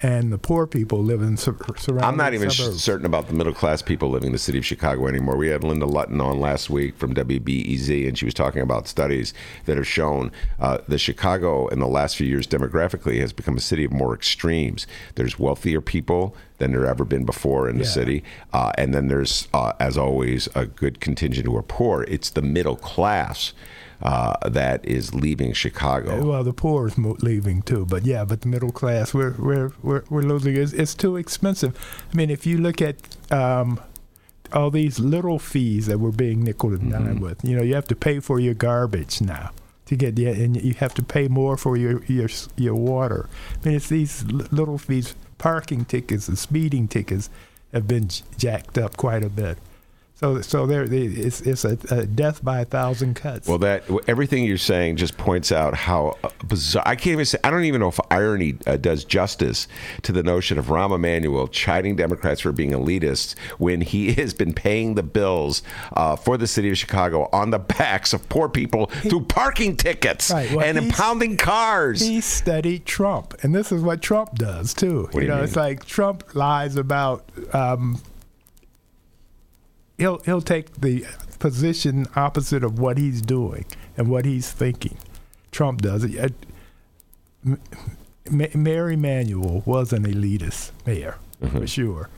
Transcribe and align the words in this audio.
and 0.01 0.31
the 0.31 0.37
poor 0.37 0.65
people 0.65 1.03
live 1.03 1.21
in 1.21 1.35
sur- 1.35 1.57
surrounding 1.75 2.05
I'm 2.07 2.15
not 2.15 2.33
even 2.33 2.49
suburbs. 2.49 2.81
certain 2.81 3.05
about 3.05 3.27
the 3.27 3.33
middle 3.33 3.51
class 3.51 3.81
people 3.81 4.09
living 4.09 4.27
in 4.27 4.31
the 4.31 4.37
city 4.39 4.57
of 4.57 4.65
Chicago 4.65 5.07
anymore. 5.07 5.35
We 5.35 5.49
had 5.49 5.61
Linda 5.61 5.85
Lutton 5.87 6.21
on 6.21 6.39
last 6.39 6.69
week 6.69 6.95
from 6.97 7.13
WBEZ, 7.13 8.07
and 8.07 8.17
she 8.17 8.23
was 8.23 8.33
talking 8.33 8.61
about 8.61 8.87
studies 8.87 9.33
that 9.65 9.75
have 9.75 9.85
shown 9.87 10.31
uh, 10.57 10.77
that 10.87 10.99
Chicago 10.99 11.67
in 11.67 11.79
the 11.79 11.87
last 11.87 12.15
few 12.15 12.27
years 12.27 12.47
demographically 12.47 13.19
has 13.19 13.33
become 13.33 13.57
a 13.57 13.59
city 13.59 13.83
of 13.83 13.91
more 13.91 14.13
extremes. 14.15 14.87
There's 15.15 15.37
wealthier 15.37 15.81
people 15.81 16.33
than 16.59 16.71
there 16.71 16.85
ever 16.85 17.03
been 17.03 17.25
before 17.25 17.67
in 17.67 17.77
the 17.77 17.83
Yeah. 17.83 17.89
city, 17.89 18.23
uh, 18.53 18.71
and 18.77 18.93
then 18.93 19.09
there's, 19.09 19.49
uh, 19.53 19.73
as 19.81 19.97
always, 19.97 20.47
a 20.55 20.65
good 20.65 21.01
contingent 21.01 21.45
who 21.45 21.57
are 21.57 21.63
poor. 21.63 22.03
It's 22.03 22.29
the 22.29 22.41
middle 22.41 22.77
class. 22.77 23.51
Uh, 24.01 24.33
that 24.47 24.85
is 24.85 25.13
leaving 25.13 25.51
Chicago. 25.51 26.23
Well, 26.25 26.43
the 26.45 26.53
poor 26.53 26.87
is 26.87 26.97
mo- 26.97 27.17
leaving 27.21 27.61
too, 27.61 27.85
but 27.85 28.05
yeah, 28.05 28.23
but 28.23 28.41
the 28.41 28.47
middle 28.47 28.71
class, 28.71 29.13
we're 29.13 29.35
we're 29.37 29.71
we're, 29.83 30.03
we're 30.09 30.21
losing. 30.21 30.55
It's, 30.55 30.71
it's 30.71 30.95
too 30.95 31.17
expensive. 31.17 31.75
I 32.11 32.15
mean, 32.15 32.29
if 32.29 32.45
you 32.45 32.57
look 32.59 32.81
at 32.81 32.95
um, 33.29 33.77
all 34.53 34.71
these 34.71 34.99
little 34.99 35.37
fees 35.37 35.87
that 35.87 35.99
we're 35.99 36.11
being 36.11 36.43
nickel 36.45 36.69
and 36.69 36.79
Mm-hmm. 36.93 37.05
dime 37.07 37.19
with, 37.19 37.43
you 37.43 37.57
know, 37.57 37.61
you 37.63 37.75
have 37.75 37.87
to 37.89 37.95
pay 37.95 38.21
for 38.21 38.39
your 38.39 38.53
garbage 38.53 39.19
now 39.19 39.51
to 39.87 39.95
get 39.97 40.17
yeah, 40.17 40.29
and 40.29 40.55
you 40.63 40.75
have 40.75 40.93
to 40.93 41.03
pay 41.03 41.27
more 41.27 41.57
for 41.57 41.75
your 41.75 42.01
your 42.05 42.29
your 42.55 42.75
water. 42.75 43.27
I 43.61 43.67
mean, 43.67 43.75
it's 43.75 43.89
these 43.89 44.23
little 44.23 44.77
fees, 44.77 45.13
parking 45.37 45.83
tickets 45.83 46.29
and 46.29 46.37
speeding 46.37 46.87
tickets 46.87 47.29
have 47.73 47.85
been 47.85 48.07
j- 48.07 48.23
jacked 48.37 48.77
up 48.77 48.95
quite 48.95 49.23
a 49.23 49.29
bit. 49.29 49.57
So 50.19 50.41
so 50.41 50.65
there, 50.65 50.83
it's 50.83 51.39
it's 51.39 51.63
a, 51.63 51.77
a 51.91 52.05
death 52.05 52.43
by 52.43 52.59
a 52.59 52.65
thousand 52.65 53.13
cuts. 53.13 53.47
Well, 53.47 53.57
that 53.59 53.85
everything 54.05 54.43
you're 54.43 54.57
saying 54.57 54.97
just 54.97 55.17
points 55.17 55.49
out 55.49 55.73
how 55.73 56.17
uh, 56.25 56.29
bizarre. 56.45 56.83
I 56.85 56.97
can't 56.97 57.13
even 57.13 57.25
say. 57.25 57.37
I 57.41 57.49
don't 57.49 57.63
even 57.63 57.79
know 57.79 57.87
if 57.87 58.01
irony 58.11 58.57
uh, 58.67 58.75
does 58.75 59.05
justice 59.05 59.69
to 60.01 60.11
the 60.11 60.21
notion 60.21 60.59
of 60.59 60.65
Rahm 60.65 60.93
Emanuel 60.93 61.47
chiding 61.47 61.95
Democrats 61.95 62.41
for 62.41 62.51
being 62.51 62.71
elitists 62.71 63.37
when 63.59 63.79
he 63.79 64.11
has 64.19 64.33
been 64.33 64.53
paying 64.53 64.95
the 64.95 65.03
bills 65.03 65.63
uh, 65.93 66.17
for 66.17 66.37
the 66.37 66.47
city 66.47 66.69
of 66.69 66.77
Chicago 66.77 67.29
on 67.31 67.51
the 67.51 67.59
backs 67.59 68.11
of 68.11 68.27
poor 68.27 68.49
people 68.49 68.87
through 68.87 69.23
parking 69.23 69.77
tickets 69.77 70.31
Right, 70.31 70.51
well, 70.51 70.65
and 70.65 70.77
impounding 70.77 71.37
cars. 71.37 72.01
He 72.01 72.19
studied 72.19 72.85
Trump, 72.85 73.35
and 73.41 73.55
this 73.55 73.71
is 73.71 73.81
what 73.81 74.01
Trump 74.01 74.35
does 74.35 74.73
too. 74.73 75.07
do 75.13 75.21
you 75.21 75.29
know, 75.29 75.35
mean? 75.35 75.45
it's 75.45 75.55
like 75.55 75.85
Trump 75.85 76.35
lies 76.35 76.75
about. 76.75 77.23
Um, 77.53 78.01
he'll 79.99 80.19
he'll 80.19 80.41
take 80.41 80.73
the 80.81 81.05
position 81.37 82.07
opposite 82.15 82.63
of 82.63 82.79
what 82.79 82.97
he's 82.97 83.21
doing 83.21 83.65
and 83.97 84.09
what 84.09 84.25
he's 84.25 84.51
thinking. 84.51 84.97
Trump 85.51 85.81
does 85.81 86.03
it. 86.03 86.33
Mary 88.29 88.93
Emanuel 88.93 89.63
was 89.65 89.93
an 89.93 90.03
elitist 90.05 90.71
mayor 90.85 91.17
Mm-hmm. 91.41 91.57
for 91.59 91.67
sure, 91.67 92.09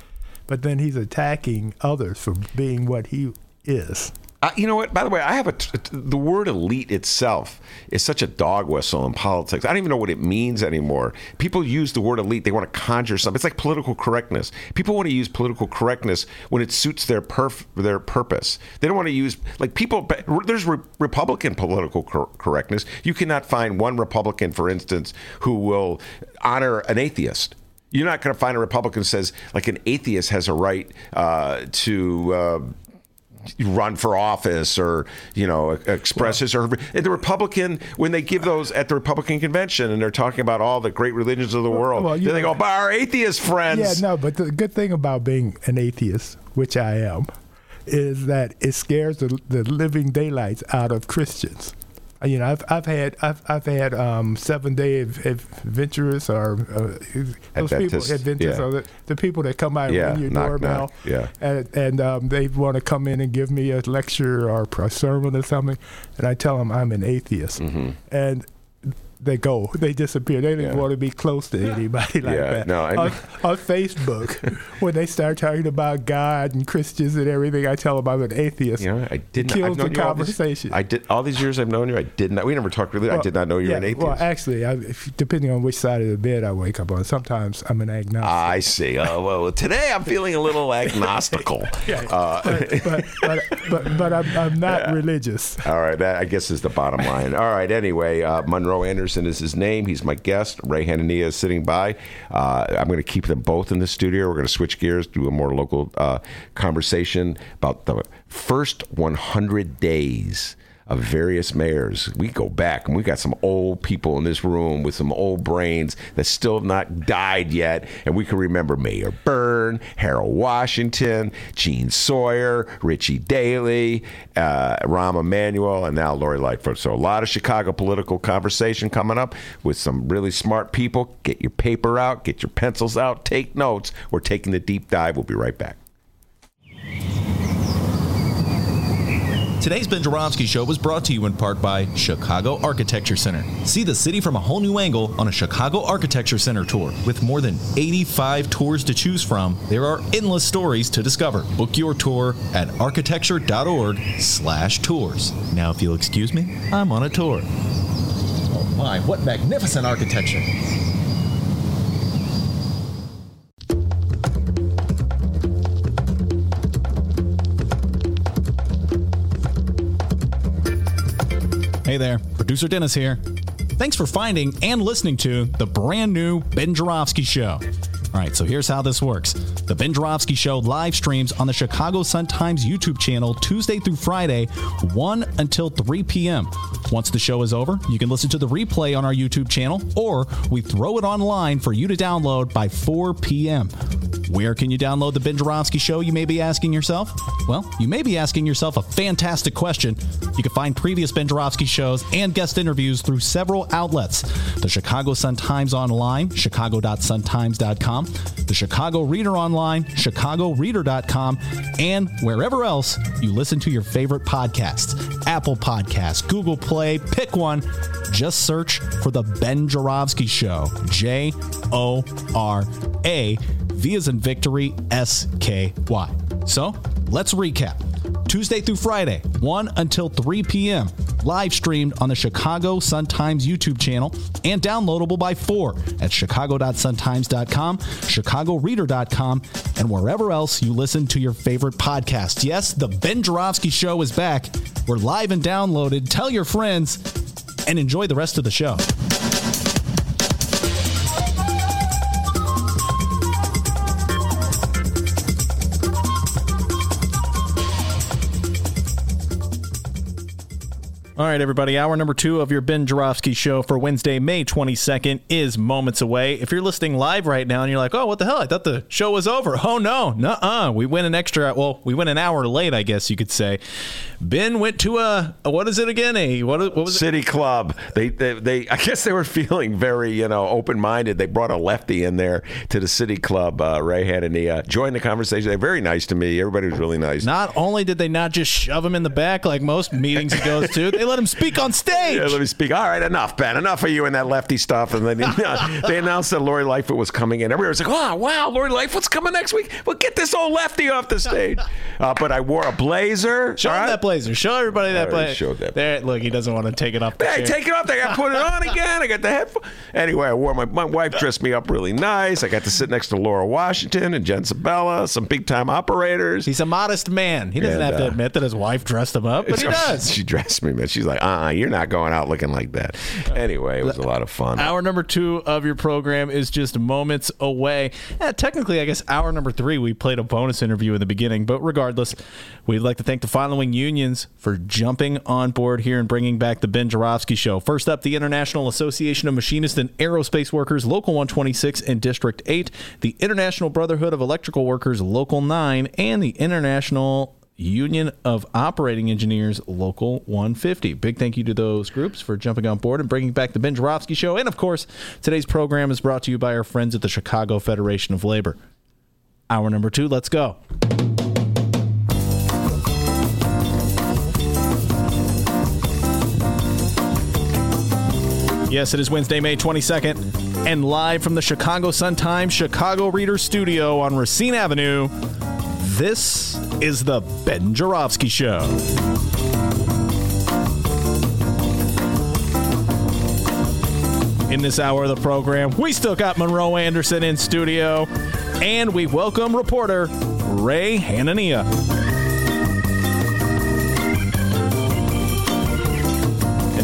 but 0.48 0.64
then 0.64 0.80
he's 0.80 0.96
attacking 0.96 1.76
others 1.82 2.18
for 2.18 2.34
being 2.56 2.88
what 2.88 3.08
he 3.08 3.32
is. 3.66 4.12
You 4.58 4.66
know 4.66 4.76
what? 4.76 4.92
By 4.92 5.04
the 5.04 5.10
way, 5.12 5.22
I 5.22 5.34
have 5.34 5.48
a 5.48 5.54
the 5.92 6.18
word 6.18 6.48
elite 6.48 6.90
itself 6.90 7.62
is 7.92 8.04
such 8.04 8.24
a 8.24 8.28
dog 8.28 8.68
whistle 8.68 9.06
in 9.06 9.14
politics. 9.14 9.66
I 9.66 9.68
don't 9.68 9.78
even 9.78 9.90
know 9.90 9.98
what 9.98 10.10
it 10.10 10.18
means 10.18 10.64
anymore. 10.64 11.14
People 11.38 11.64
use 11.64 11.94
the 11.94 12.02
word 12.02 12.18
elite; 12.18 12.44
they 12.44 12.52
want 12.52 12.72
to 12.72 12.80
conjure 12.80 13.20
something. 13.20 13.36
It's 13.36 13.44
like 13.44 13.58
political 13.58 13.94
correctness. 13.94 14.52
People 14.74 14.96
want 14.96 15.08
to 15.08 15.14
use 15.14 15.28
political 15.28 15.68
correctness 15.68 16.26
when 16.50 16.64
it 16.64 16.72
suits 16.72 17.06
their 17.06 17.22
perf- 17.22 17.66
their 17.76 18.00
purpose. 18.00 18.58
They 18.80 18.88
don't 18.88 18.98
want 18.98 19.10
to 19.10 19.14
use 19.14 19.38
like 19.60 19.76
people. 19.76 20.10
There's 20.48 20.66
re- 20.66 20.80
Republican 20.98 21.54
political 21.54 22.02
cor- 22.02 22.30
correctness. 22.40 22.84
You 23.04 23.14
cannot 23.14 23.46
find 23.46 23.80
one 23.80 23.98
Republican, 23.98 24.54
for 24.54 24.72
instance, 24.72 25.14
who 25.42 25.60
will 25.60 26.02
honor 26.42 26.80
an 26.80 26.98
atheist. 26.98 27.54
You're 27.92 28.08
not 28.08 28.22
going 28.22 28.34
to 28.34 28.40
find 28.40 28.56
a 28.56 28.60
Republican 28.60 29.04
says 29.04 29.34
like 29.54 29.68
an 29.68 29.78
atheist 29.86 30.30
has 30.32 30.48
a 30.48 30.54
right 30.54 30.90
uh, 31.14 31.66
to. 31.72 32.34
Uh, 32.34 32.60
run 33.60 33.96
for 33.96 34.16
office 34.16 34.78
or 34.78 35.06
you 35.36 35.48
know 35.48 35.72
express 35.72 36.40
his 36.40 36.56
or 36.56 36.68
the 36.68 37.10
Republican 37.10 37.80
when 37.98 38.12
they 38.12 38.22
give 38.22 38.44
those 38.44 38.72
at 38.72 38.88
the 38.88 38.96
Republican 38.96 39.40
convention 39.40 39.92
and 39.92 40.02
they're 40.02 40.12
talking 40.12 40.42
about 40.42 40.62
all 40.62 40.80
the 40.82 40.92
great 40.92 41.14
religions 41.14 41.54
of 41.54 41.64
the 41.64 41.72
world 41.72 42.04
well, 42.04 42.18
then 42.18 42.34
they 42.34 42.42
go 42.42 42.54
by 42.54 42.76
our 42.76 42.92
atheist 42.92 43.42
friends 43.42 44.02
Yeah, 44.02 44.10
no, 44.10 44.18
but 44.18 44.36
the 44.36 44.52
good 44.52 44.74
thing 44.74 44.92
about 44.92 45.24
being 45.24 45.58
an 45.66 45.78
atheist, 45.78 46.38
which 46.54 46.78
I 46.78 46.98
am, 46.98 47.28
is 47.86 48.26
that 48.28 48.56
it 48.60 48.74
scares 48.74 49.18
the, 49.18 49.40
the 49.50 49.64
living 49.64 50.12
daylights 50.12 50.64
out 50.74 50.92
of 50.92 51.08
Christians. 51.08 51.74
Uh, 52.24 52.28
You 52.28 52.40
know, 52.40 52.46
I've, 52.46 52.64
I've 52.70 52.86
had 52.86 53.16
I've, 53.22 53.42
I've 53.48 53.66
had 53.66 53.94
um, 53.94 54.36
seven 54.36 54.76
day 54.76 55.02
Ad- 55.02 55.26
adventurers 55.26 56.30
or 56.30 56.54
uh, 56.54 56.98
those 57.16 57.36
people 57.44 57.64
Adventists, 57.64 58.10
adventures 58.12 58.58
yeah. 58.60 58.70
the, 58.70 58.86
the 59.08 59.16
people 59.16 59.44
that 59.44 59.58
come 59.58 59.74
by 59.74 59.88
and 59.88 59.96
Yeah, 59.96 60.12
ring 60.12 60.22
your 60.22 60.30
knock, 60.32 60.48
doorbell, 60.50 60.80
knock, 60.80 60.94
yeah. 61.06 61.28
and, 61.42 61.76
and 61.76 62.02
um, 62.02 62.30
they 62.30 62.48
want 62.48 62.76
to 62.76 62.82
come 62.82 63.08
in 63.08 63.22
and 63.22 63.32
give 63.32 63.50
me 63.52 63.72
a 63.72 63.82
lecture 63.82 64.50
or 64.50 64.68
a 64.80 64.90
sermon 64.90 65.36
or 65.36 65.42
something, 65.44 65.78
and 66.18 66.28
I 66.28 66.34
tell 66.36 66.58
them 66.58 66.72
I'm 66.72 66.92
an 66.92 67.04
atheist, 67.04 67.60
and 68.12 68.46
they 69.24 69.38
go, 69.38 69.70
they 69.76 69.94
disappear. 69.94 70.42
They 70.42 70.56
don't 70.56 70.62
Mm-hmm. 70.62 70.76
Yeah. 70.76 70.82
want 70.82 70.92
to 70.92 70.98
be 70.98 71.10
close 71.12 71.50
to 71.52 71.72
anybody 71.72 72.22
like 72.22 72.36
Yeah, 72.36 72.52
that. 72.52 72.68
no, 72.68 72.84
I 72.84 72.96
on, 72.96 73.12
on 73.44 73.58
Facebook, 73.58 74.58
when 74.82 74.94
they 74.96 75.06
start 75.06 75.38
talking 75.38 75.68
about 75.68 76.06
God 76.06 76.54
and 76.56 76.66
Christians 76.68 77.16
and 77.16 77.28
everything, 77.28 77.66
I 77.68 77.76
tell 77.76 77.96
them 77.98 78.08
I'm 78.08 78.22
an 78.22 78.34
atheist. 78.34 78.84
know, 78.84 79.08
I 79.10 79.18
did 79.18 79.48
not. 79.50 79.56
Kills 79.56 79.70
I've 79.72 79.78
known 79.78 79.94
the 79.94 80.00
you 80.00 80.02
all 80.08 80.14
this- 80.16 80.36
conversation. 80.38 80.74
I 80.74 80.84
did 80.84 81.06
all 81.10 81.24
these 81.24 81.40
years 81.42 81.60
I've 81.60 81.68
known 81.70 81.90
you. 81.90 81.98
I 81.98 82.04
did 82.04 82.32
not. 82.32 82.46
We 82.46 82.54
never 82.56 82.70
talked 82.70 82.94
really. 82.94 83.10
I 83.10 83.20
did 83.22 83.34
not 83.34 83.48
know 83.48 83.58
you 83.60 83.70
were 83.72 83.76
an 83.78 83.84
atheist. 83.84 84.06
Well, 84.08 84.18
actually, 84.20 84.66
I, 84.66 84.74
if, 84.74 85.16
depending 85.18 85.52
on 85.52 85.62
which 85.64 85.76
side 85.76 86.02
of 86.02 86.08
the 86.10 86.18
bed 86.18 86.44
I 86.44 86.52
wake 86.52 86.80
up 86.80 86.92
on, 86.92 87.04
sometimes 87.04 87.64
I'm 87.70 87.82
an 87.82 87.90
agnostic. 87.90 88.30
I 88.32 88.60
see. 88.60 88.98
Oh 88.98 89.22
well, 89.24 89.52
today 89.52 89.92
I'm 89.94 90.04
feeling 90.04 90.36
a 90.36 90.40
little 90.42 90.68
agnostical. 90.70 91.62
Uh, 92.12 92.42
but, 92.44 92.70
but, 92.84 93.06
but, 93.22 93.40
but, 93.70 93.98
but 93.98 94.14
I'm, 94.14 94.38
I'm 94.38 94.60
not 94.60 94.92
religious. 94.94 95.58
All 95.66 95.80
right, 95.80 95.98
that 95.98 96.16
I 96.18 96.26
guess 96.26 96.50
is 96.52 96.62
the 96.62 96.70
bottom 96.70 97.06
line. 97.06 97.34
All 97.34 97.52
right, 97.52 97.70
anyway, 97.72 98.22
uh, 98.22 98.42
Monroe 98.44 98.84
Anderson 98.84 99.11
is 99.18 99.40
his 99.40 99.56
name. 99.56 99.86
He's 99.86 100.04
my 100.04 100.16
guest. 100.16 100.60
Ray 100.64 100.86
Hanania 100.86 101.26
is 101.26 101.36
sitting 101.36 101.64
by. 101.64 101.96
Uh, 102.30 102.66
I'm 102.70 102.88
going 102.88 102.98
to 102.98 103.04
keep 103.04 103.28
them 103.28 103.42
both 103.42 103.72
in 103.72 103.80
the 103.80 103.88
studio. 103.88 104.28
We're 104.28 104.36
going 104.36 104.46
to 104.46 104.52
switch 104.52 104.80
gears, 104.80 105.08
do 105.08 105.28
a 105.28 105.32
more 105.32 105.54
local 105.54 105.92
uh, 105.98 106.20
conversation 106.56 107.38
about 107.56 107.86
the 107.86 108.04
first 108.28 108.90
100 108.92 109.80
days 109.80 110.56
of 110.88 111.00
various 111.00 111.54
mayors. 111.56 112.14
We 112.16 112.30
go 112.30 112.50
back 112.50 112.88
and 112.88 112.96
we 112.96 113.04
got 113.04 113.20
some 113.20 113.36
old 113.42 113.82
people 113.82 114.18
in 114.18 114.24
this 114.24 114.44
room 114.44 114.84
with 114.84 114.96
some 114.96 115.12
old 115.14 115.44
brains 115.44 115.96
that 116.16 116.26
still 116.26 116.56
have 116.56 116.64
not 116.64 117.06
died 117.06 117.52
yet. 117.52 117.88
And 118.06 118.16
we 118.16 118.26
can 118.26 118.38
remember 118.38 118.76
Mayor 118.76 119.12
Byrne, 119.24 119.80
Harold 119.98 120.36
Washington, 120.36 121.32
Gene 121.56 121.90
Sawyer, 121.90 122.68
Richie 122.82 123.20
Daley, 123.20 124.04
uh, 124.36 124.78
Rahm 124.78 125.20
Emanuel, 125.20 125.86
and 125.86 125.96
now 125.96 126.14
Lori 126.14 126.40
Lightfoot. 126.40 126.78
So 126.78 126.94
a 126.94 126.96
lot 126.96 127.24
of 127.24 127.30
Chicago 127.30 127.72
political 127.72 128.20
conversation 128.20 128.90
coming 128.90 129.18
up 129.18 129.36
with 129.64 129.78
some 129.78 130.08
really 130.08 130.32
smart 130.32 130.72
people. 130.72 131.16
Get 131.24 131.42
your 131.42 131.52
paper 131.52 132.00
out, 132.00 132.24
get 132.24 132.44
your 132.44 132.50
pencils 132.50 132.98
out, 132.98 133.26
take 133.26 133.56
notes. 133.56 133.92
We're 134.10 134.20
taking 134.20 134.52
the 134.52 134.60
deep 134.60 134.90
dive. 134.90 135.16
We'll 135.16 135.24
be 135.24 135.36
right 135.36 135.58
back. 135.58 135.78
Today's 139.62 139.88
Ben 139.88 140.02
Joravsky 140.02 140.48
Show 140.48 140.64
was 140.64 140.80
brought 140.80 141.06
to 141.06 141.14
you 141.14 141.28
in 141.28 141.34
part 141.34 141.62
by 141.62 141.86
Chicago 141.94 142.60
Architecture 142.64 143.16
Center. 143.16 143.44
See 143.64 143.84
the 143.84 143.94
city 143.94 144.20
from 144.20 144.36
a 144.36 144.40
whole 144.40 144.60
new 144.60 144.80
angle 144.80 145.14
on 145.22 145.28
a 145.28 145.32
Chicago 145.32 145.86
Architecture 145.86 146.40
Center 146.40 146.66
tour. 146.66 146.92
With 147.06 147.22
more 147.22 147.42
than 147.42 147.60
85 147.78 148.50
tours 148.50 148.84
to 148.86 148.96
choose 148.96 149.22
from, 149.22 149.56
there 149.70 149.86
are 149.86 150.02
endless 150.16 150.44
stories 150.44 150.90
to 150.90 151.04
discover. 151.04 151.44
Book 151.58 151.78
your 151.78 151.94
tour 151.94 152.36
at 152.56 152.72
architecture.org 152.82 154.00
slash 154.18 154.80
tours. 154.80 155.32
Now, 155.54 155.70
if 155.70 155.80
you'll 155.80 155.94
excuse 155.94 156.34
me, 156.34 156.58
I'm 156.74 156.92
on 156.92 157.04
a 157.04 157.10
tour. 157.10 157.42
Oh 157.44 158.74
my, 158.76 159.00
what 159.02 159.24
magnificent 159.24 159.86
architecture! 159.86 160.42
Hey 171.92 171.98
there, 171.98 172.20
producer 172.38 172.70
Dennis 172.70 172.94
here. 172.94 173.18
Thanks 173.72 173.98
for 173.98 174.06
finding 174.06 174.54
and 174.64 174.82
listening 174.82 175.18
to 175.18 175.44
the 175.44 175.66
brand 175.66 176.14
new 176.14 176.40
Ben 176.40 176.74
Joravsky 176.74 177.24
Show. 177.24 177.60
All 178.14 178.20
right, 178.20 178.36
so 178.36 178.44
here's 178.44 178.68
how 178.68 178.82
this 178.82 179.02
works. 179.02 179.34
The 179.34 179.74
Ben 179.74 179.94
Joravsky 179.94 180.36
Show 180.36 180.60
live 180.60 180.96
streams 180.96 181.32
on 181.32 181.48
the 181.48 181.54
Chicago 181.54 182.04
Sun-Times 182.04 182.66
YouTube 182.66 183.00
channel 183.00 183.34
Tuesday 183.34 183.80
through 183.80 183.96
Friday, 183.96 184.48
1 184.94 185.26
until 185.40 185.70
3 185.70 186.04
p.m. 186.04 186.50
Once 186.92 187.10
the 187.10 187.20
show 187.20 187.42
is 187.42 187.54
over, 187.54 187.80
you 187.90 187.98
can 187.98 188.10
listen 188.10 188.30
to 188.30 188.38
the 188.38 188.48
replay 188.48 188.98
on 188.98 189.06
our 189.06 189.14
YouTube 189.14 189.50
channel, 189.50 189.82
or 189.96 190.28
we 190.50 190.60
throw 190.60 190.98
it 190.98 191.06
online 191.06 191.60
for 191.60 191.72
you 191.72 191.88
to 191.88 191.96
download 191.96 192.52
by 192.52 192.68
4 192.68 193.14
p.m. 193.14 193.70
Where 194.32 194.56
can 194.56 194.72
you 194.72 194.78
download 194.78 195.14
the 195.14 195.20
Ben 195.20 195.38
Joravsky 195.38 195.78
Show, 195.78 196.00
you 196.00 196.14
may 196.14 196.24
be 196.24 196.42
asking 196.42 196.72
yourself? 196.72 197.12
Well, 197.50 197.70
you 197.80 197.88
may 197.88 198.02
be 198.02 198.18
asking 198.18 198.46
yourself 198.46 198.78
a 198.78 198.82
fantastic 198.82 199.54
question. 199.54 199.96
You 200.38 200.44
can 200.44 200.54
find 200.54 200.76
previous 200.76 201.12
Ben 201.12 201.28
Joravsky 201.28 201.66
shows 201.66 202.06
and 202.14 202.34
guest 202.34 202.58
interviews 202.58 203.02
through 203.02 203.20
several 203.20 203.68
outlets 203.72 204.22
the 204.62 204.70
Chicago 204.70 205.14
Sun-Times 205.14 205.74
Online, 205.74 206.30
chicago.suntimes.com, 206.30 208.01
the 208.06 208.54
Chicago 208.54 209.02
Reader 209.02 209.38
Online, 209.38 209.84
chicagoreader.com, 209.84 211.40
and 211.80 212.10
wherever 212.22 212.64
else 212.64 212.98
you 213.22 213.32
listen 213.32 213.60
to 213.62 213.70
your 213.70 213.84
favorite 213.84 214.24
podcasts 214.24 215.26
Apple 215.28 215.56
Podcasts, 215.56 216.28
Google 216.28 216.58
Play, 216.58 216.98
pick 216.98 217.36
one. 217.36 217.62
Just 218.12 218.46
search 218.46 218.80
for 219.02 219.12
The 219.12 219.24
Ben 219.24 219.68
Joravsky 219.68 220.26
Show. 220.26 220.68
J 220.90 221.32
O 221.72 222.04
R 222.36 222.64
A. 223.06 223.38
V 223.72 223.96
as 223.96 224.08
in 224.08 224.20
victory, 224.20 224.76
S 224.92 225.28
K 225.40 225.74
Y. 225.88 226.14
So 226.46 226.76
let's 227.10 227.34
recap. 227.34 227.91
Tuesday 228.32 228.62
through 228.62 228.78
Friday, 228.78 229.22
1 229.42 229.72
until 229.76 230.08
3 230.08 230.42
p.m., 230.44 230.88
live 231.26 231.54
streamed 231.54 231.92
on 232.00 232.08
the 232.08 232.16
Chicago 232.16 232.80
Sun-Times 232.80 233.46
YouTube 233.46 233.78
channel 233.78 234.16
and 234.46 234.62
downloadable 234.62 235.20
by 235.20 235.36
4 235.36 235.76
at 236.00 236.14
chicago.suntimes.com, 236.14 237.78
chicagoreader.com, 237.78 239.42
and 239.76 239.90
wherever 239.90 240.32
else 240.32 240.64
you 240.64 240.72
listen 240.72 241.06
to 241.08 241.20
your 241.20 241.34
favorite 241.34 241.74
podcast. 241.74 242.46
Yes, 242.46 242.72
the 242.72 242.88
Ben 242.88 243.22
Joravsky 243.22 243.70
Show 243.70 244.02
is 244.02 244.14
back. 244.14 244.46
We're 244.88 244.96
live 244.96 245.32
and 245.32 245.44
downloaded. 245.44 246.08
Tell 246.08 246.30
your 246.30 246.46
friends 246.46 247.00
and 247.68 247.78
enjoy 247.78 248.08
the 248.08 248.16
rest 248.16 248.38
of 248.38 248.46
the 248.46 248.52
show. 248.52 248.78
All 261.18 261.26
right, 261.26 261.42
everybody. 261.42 261.78
Hour 261.78 261.98
number 261.98 262.14
two 262.14 262.40
of 262.40 262.52
your 262.52 262.62
Ben 262.62 262.86
Joravsky 262.86 263.34
show 263.34 263.62
for 263.62 263.78
Wednesday, 263.78 264.18
May 264.18 264.46
22nd 264.46 265.20
is 265.28 265.58
moments 265.58 266.00
away. 266.00 266.36
If 266.36 266.54
you're 266.54 266.62
listening 266.62 266.96
live 266.96 267.28
right 267.28 267.46
now 267.46 267.64
and 267.64 267.70
you're 267.70 267.82
like, 267.82 267.94
oh, 267.94 268.06
what 268.06 268.18
the 268.18 268.24
hell? 268.24 268.38
I 268.38 268.46
thought 268.46 268.64
the 268.64 268.86
show 268.88 269.12
was 269.12 269.28
over. 269.28 269.60
Oh, 269.62 269.78
no. 269.78 270.12
Nuh 270.12 270.38
uh. 270.42 270.72
We 270.74 270.86
went 270.86 271.06
an 271.06 271.14
extra, 271.14 271.54
well, 271.54 271.82
we 271.84 271.94
went 271.94 272.10
an 272.10 272.18
hour 272.18 272.48
late, 272.48 272.74
I 272.74 272.84
guess 272.84 273.10
you 273.10 273.18
could 273.18 273.30
say. 273.30 273.60
Ben 274.22 274.60
went 274.60 274.80
to 274.82 275.00
a, 275.00 275.36
a 275.44 275.52
what 275.52 275.68
is 275.68 275.80
it 275.80 275.90
again? 275.90 276.16
A, 276.16 276.44
what, 276.44 276.62
what 276.62 276.76
was 276.86 276.98
City 276.98 277.24
Club. 277.24 277.76
They, 277.94 278.08
they, 278.08 278.40
they, 278.40 278.70
I 278.70 278.78
guess 278.78 279.04
they 279.04 279.12
were 279.12 279.24
feeling 279.26 279.76
very, 279.76 280.14
you 280.14 280.30
know, 280.30 280.48
open 280.48 280.80
minded. 280.80 281.18
They 281.18 281.26
brought 281.26 281.52
a 281.52 281.58
lefty 281.58 282.06
in 282.06 282.16
there 282.16 282.42
to 282.70 282.80
the 282.80 282.88
City 282.88 283.18
Club. 283.18 283.60
Uh, 283.60 283.84
Ray 283.84 284.06
Hanania 284.06 284.66
joined 284.66 284.96
the 284.96 285.02
conversation. 285.02 285.50
They're 285.50 285.58
very 285.58 285.82
nice 285.82 286.06
to 286.08 286.16
me. 286.16 286.40
Everybody 286.40 286.70
was 286.70 286.80
really 286.80 286.98
nice. 286.98 287.26
Not 287.26 287.52
only 287.58 287.84
did 287.84 287.98
they 287.98 288.08
not 288.08 288.32
just 288.32 288.50
shove 288.50 288.86
him 288.86 288.96
in 288.96 289.04
the 289.04 289.10
back 289.10 289.44
like 289.44 289.62
most 289.62 289.92
meetings 289.92 290.34
he 290.34 290.40
goes 290.46 290.70
to, 290.70 290.92
they 291.02 291.06
let 291.12 291.20
him 291.20 291.28
speak 291.28 291.60
on 291.60 291.72
stage. 291.72 292.16
Yeah, 292.18 292.26
let 292.26 292.40
me 292.40 292.46
speak. 292.48 292.72
All 292.72 292.84
right, 292.88 293.02
enough, 293.04 293.38
Ben. 293.38 293.58
Enough 293.58 293.84
of 293.84 293.90
you 293.92 294.06
and 294.06 294.16
that 294.16 294.28
lefty 294.28 294.58
stuff. 294.58 294.94
And 294.94 295.06
then 295.06 295.18
they 295.88 295.98
announced 296.00 296.32
that 296.32 296.42
Lori 296.42 296.64
Lightfoot 296.64 296.98
was 296.98 297.12
coming 297.12 297.42
in. 297.42 297.52
Everybody 297.52 297.70
was 297.70 297.80
like, 297.82 297.90
"Oh, 297.90 298.16
wow, 298.16 298.50
Lori 298.50 298.70
Lightfoot's 298.72 299.08
coming 299.08 299.34
next 299.34 299.54
week. 299.54 299.72
Well, 299.86 299.96
get 299.98 300.16
this 300.16 300.34
old 300.34 300.54
lefty 300.54 300.90
off 300.90 301.08
the 301.10 301.20
stage." 301.20 301.60
Uh, 302.02 302.16
but 302.20 302.32
I 302.32 302.42
wore 302.42 302.66
a 302.66 302.72
blazer. 302.72 303.56
Show 303.56 303.70
him 303.70 303.76
right? 303.82 303.86
that 303.88 304.02
blazer. 304.02 304.34
Show 304.34 304.56
everybody 304.56 304.92
that 304.94 305.12
blazer. 305.12 305.36
showed 305.36 305.58
that. 305.60 305.76
There, 305.76 306.00
look, 306.02 306.20
he 306.24 306.32
doesn't 306.32 306.52
want 306.52 306.66
to 306.66 306.72
take 306.72 306.96
it 306.96 307.04
off. 307.04 307.16
The 307.20 307.26
Hey, 307.28 307.46
chair. 307.46 307.58
take 307.58 307.68
it 307.68 307.74
off. 307.76 307.88
I 307.92 307.98
got 307.98 308.10
to 308.10 308.16
put 308.16 308.32
it 308.32 308.40
on 308.42 308.64
again. 308.64 309.04
I 309.04 309.06
got 309.08 309.22
the 309.22 309.30
headphone. 309.30 309.62
Anyway, 309.94 310.28
I 310.28 310.34
wore 310.34 310.56
my 310.56 310.66
my 310.66 310.84
wife 310.84 311.20
dressed 311.20 311.44
me 311.44 311.54
up 311.54 311.70
really 311.70 311.94
nice. 311.94 312.44
I 312.44 312.48
got 312.48 312.64
to 312.64 312.72
sit 312.72 312.90
next 312.90 313.10
to 313.10 313.18
Laura 313.18 313.46
Washington 313.46 314.16
and 314.16 314.26
Jen 314.26 314.44
Sabella, 314.46 315.08
some 315.08 315.26
big 315.26 315.46
time 315.46 315.70
operators. 315.70 316.48
He's 316.48 316.60
a 316.60 316.66
modest 316.66 317.08
man. 317.12 317.52
He 317.52 317.60
doesn't 317.60 317.80
And, 317.80 317.84
have 317.92 317.98
to 318.00 318.06
uh, 318.06 318.08
admit 318.08 318.34
that 318.34 318.42
his 318.42 318.56
wife 318.56 318.84
dressed 318.84 319.16
him 319.16 319.28
up, 319.28 319.48
but 319.48 319.60
he 319.60 319.68
does. 319.68 320.10
She 320.10 320.24
dressed 320.24 320.64
me, 320.64 320.74
man. 320.74 320.88
She's 320.92 321.06
like, 321.06 321.22
uh, 321.24 321.46
uh 321.46 321.50
you're 321.50 321.70
not 321.70 321.90
going 321.90 322.14
out 322.14 322.30
looking 322.30 322.52
like 322.52 322.74
that. 322.74 322.96
Anyway, 323.36 323.80
it 323.80 323.86
was 323.86 323.98
a 323.98 324.02
lot 324.02 324.22
of 324.22 324.30
fun. 324.30 324.60
Hour 324.60 324.82
number 324.82 325.04
two 325.04 325.42
of 325.46 325.66
your 325.66 325.76
program 325.76 326.30
is 326.30 326.50
just 326.50 326.78
moments 326.78 327.32
away. 327.40 327.92
Eh, 328.20 328.32
technically, 328.34 328.80
I 328.80 328.86
guess 328.86 329.02
hour 329.08 329.32
number 329.32 329.52
three, 329.52 329.78
we 329.78 329.94
played 329.94 330.20
a 330.20 330.24
bonus 330.24 330.62
interview 330.62 330.94
in 330.94 331.00
the 331.00 331.06
beginning, 331.06 331.46
but 331.46 331.60
regardless, 331.62 332.16
we'd 332.66 332.80
like 332.80 332.98
to 332.98 333.04
thank 333.04 333.22
the 333.22 333.28
following 333.28 333.74
unions 333.74 334.28
for 334.38 334.58
jumping 334.58 335.18
on 335.26 335.52
board 335.52 335.82
here 335.82 336.00
and 336.00 336.08
bringing 336.08 336.38
back 336.38 336.62
the 336.62 336.68
Ben 336.68 336.90
Joravsky 336.90 337.36
Show. 337.36 337.60
First 337.60 337.88
up, 337.88 338.02
the 338.02 338.16
International 338.16 338.68
Association 338.68 339.28
of 339.28 339.34
Machinists 339.34 339.78
and 339.78 339.96
Aerospace 339.98 340.52
Workers, 340.52 340.86
Local 340.86 341.14
126 341.14 341.82
and 341.82 342.02
District 342.02 342.42
8, 342.46 342.70
the 343.02 343.16
International 343.20 343.70
Brotherhood 343.70 344.14
of 344.14 344.22
Electrical 344.22 344.66
Workers, 344.66 345.02
Local 345.02 345.42
9, 345.42 345.88
and 345.98 346.22
the 346.22 346.32
International 346.32 347.36
Union 347.56 348.12
of 348.26 348.46
Operating 348.54 349.12
Engineers 349.12 349.62
Local 349.68 350.20
150. 350.26 350.94
Big 350.96 351.18
thank 351.18 351.38
you 351.38 351.44
to 351.44 351.54
those 351.54 351.90
groups 351.90 352.22
for 352.22 352.38
jumping 352.38 352.66
on 352.66 352.78
board 352.78 353.00
and 353.00 353.10
bringing 353.10 353.32
back 353.32 353.54
the 353.54 353.60
Ben 353.60 353.76
Joravsky 353.76 354.14
Show. 354.14 354.38
And 354.38 354.48
of 354.48 354.58
course, 354.58 354.88
today's 355.22 355.46
program 355.46 355.92
is 355.92 356.02
brought 356.02 356.24
to 356.24 356.32
you 356.32 356.38
by 356.38 356.56
our 356.56 356.64
friends 356.64 356.96
at 356.96 357.02
the 357.02 357.10
Chicago 357.10 357.60
Federation 357.60 358.16
of 358.16 358.24
Labor. 358.24 358.58
Hour 359.50 359.70
number 359.70 359.90
two, 359.90 360.08
let's 360.08 360.30
go. 360.30 360.58
Yes, 368.72 368.94
it 368.94 369.02
is 369.02 369.12
Wednesday, 369.12 369.42
May 369.42 369.58
22nd, 369.58 370.66
and 370.66 370.86
live 370.86 371.22
from 371.22 371.36
the 371.36 371.42
Chicago 371.42 371.92
Sun-Times 371.92 372.54
Chicago 372.54 373.10
Reader 373.10 373.38
Studio 373.38 374.00
on 374.00 374.16
Racine 374.16 374.54
Avenue, 374.54 375.10
this 376.02 376.58
is 376.82 377.04
the 377.04 377.22
Ben 377.46 377.76
Joravsky 377.76 378.28
Show. 378.28 378.62
In 384.50 384.64
this 384.64 384.80
hour 384.80 385.04
of 385.04 385.10
the 385.10 385.20
program, 385.22 385.70
we 385.78 385.94
still 385.94 386.16
got 386.16 386.40
Monroe 386.40 386.76
Anderson 386.76 387.22
in 387.22 387.38
studio, 387.38 388.08
and 388.64 388.92
we 388.92 389.06
welcome 389.06 389.56
reporter 389.56 390.08
Ray 390.08 390.98
Hanania. 390.98 392.01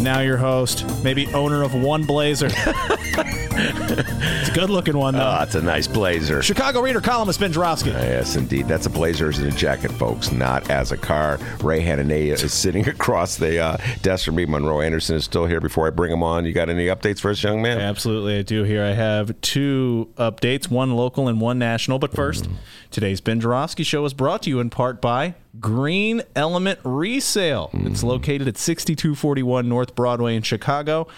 Now 0.08 0.20
your 0.20 0.38
host, 0.38 0.86
maybe 1.04 1.26
owner 1.34 1.62
of 1.62 1.74
one 1.74 2.02
blazer. 2.02 2.48
it's 2.50 4.48
a 4.48 4.52
good 4.54 4.70
looking 4.70 4.96
one, 4.96 5.12
though. 5.12 5.20
Ah, 5.20 5.36
oh, 5.36 5.38
that's 5.40 5.54
a 5.54 5.60
nice 5.60 5.86
blazer. 5.86 6.42
Chicago 6.42 6.80
Reader 6.80 7.02
columnist 7.02 7.38
Ben 7.38 7.52
Joravsky. 7.52 7.90
Ah, 7.90 7.98
yes, 7.98 8.34
indeed. 8.34 8.66
That's 8.66 8.86
a 8.86 8.90
blazer 8.90 9.28
as 9.28 9.38
in 9.38 9.48
a 9.48 9.50
jacket, 9.50 9.92
folks, 9.92 10.32
not 10.32 10.70
as 10.70 10.92
a 10.92 10.96
car. 10.96 11.38
Ray 11.62 11.84
Hanania 11.84 12.42
is 12.42 12.54
sitting 12.54 12.88
across 12.94 13.36
the 13.36 13.58
uh, 13.58 13.76
desk 14.00 14.24
from 14.24 14.36
me. 14.36 14.46
Monroe 14.46 14.80
Anderson 14.80 15.16
is 15.16 15.26
still 15.26 15.44
here. 15.44 15.60
Before 15.60 15.86
I 15.86 15.90
bring 15.90 16.10
him 16.10 16.22
on, 16.22 16.46
you 16.46 16.54
got 16.54 16.70
any 16.70 16.86
updates 16.86 17.20
for 17.20 17.30
us, 17.30 17.42
young 17.42 17.60
man? 17.60 17.78
Absolutely, 17.78 18.38
I 18.38 18.42
do. 18.42 18.62
Here 18.62 18.82
I 18.82 18.92
have 18.92 19.38
two 19.42 20.08
updates, 20.16 20.70
one 20.70 20.96
local 20.96 21.28
and 21.28 21.38
one 21.38 21.58
national. 21.58 21.98
But 21.98 22.14
first, 22.14 22.44
mm. 22.44 22.54
today's 22.90 23.20
Ben 23.20 23.40
Joravsky 23.40 23.82
Show 23.82 24.06
is 24.06 24.14
brought 24.14 24.44
to 24.44 24.48
you 24.48 24.58
in 24.58 24.70
part 24.70 25.02
by 25.02 25.34
Green 25.60 26.22
Element 26.36 26.78
Resale. 26.84 27.70
It's 27.72 28.02
mm. 28.02 28.08
located 28.08 28.48
at 28.48 28.56
6241 28.56 29.68
North 29.68 29.94
Broadway 29.94 30.36
in 30.36 30.42
Chicago. 30.42 31.08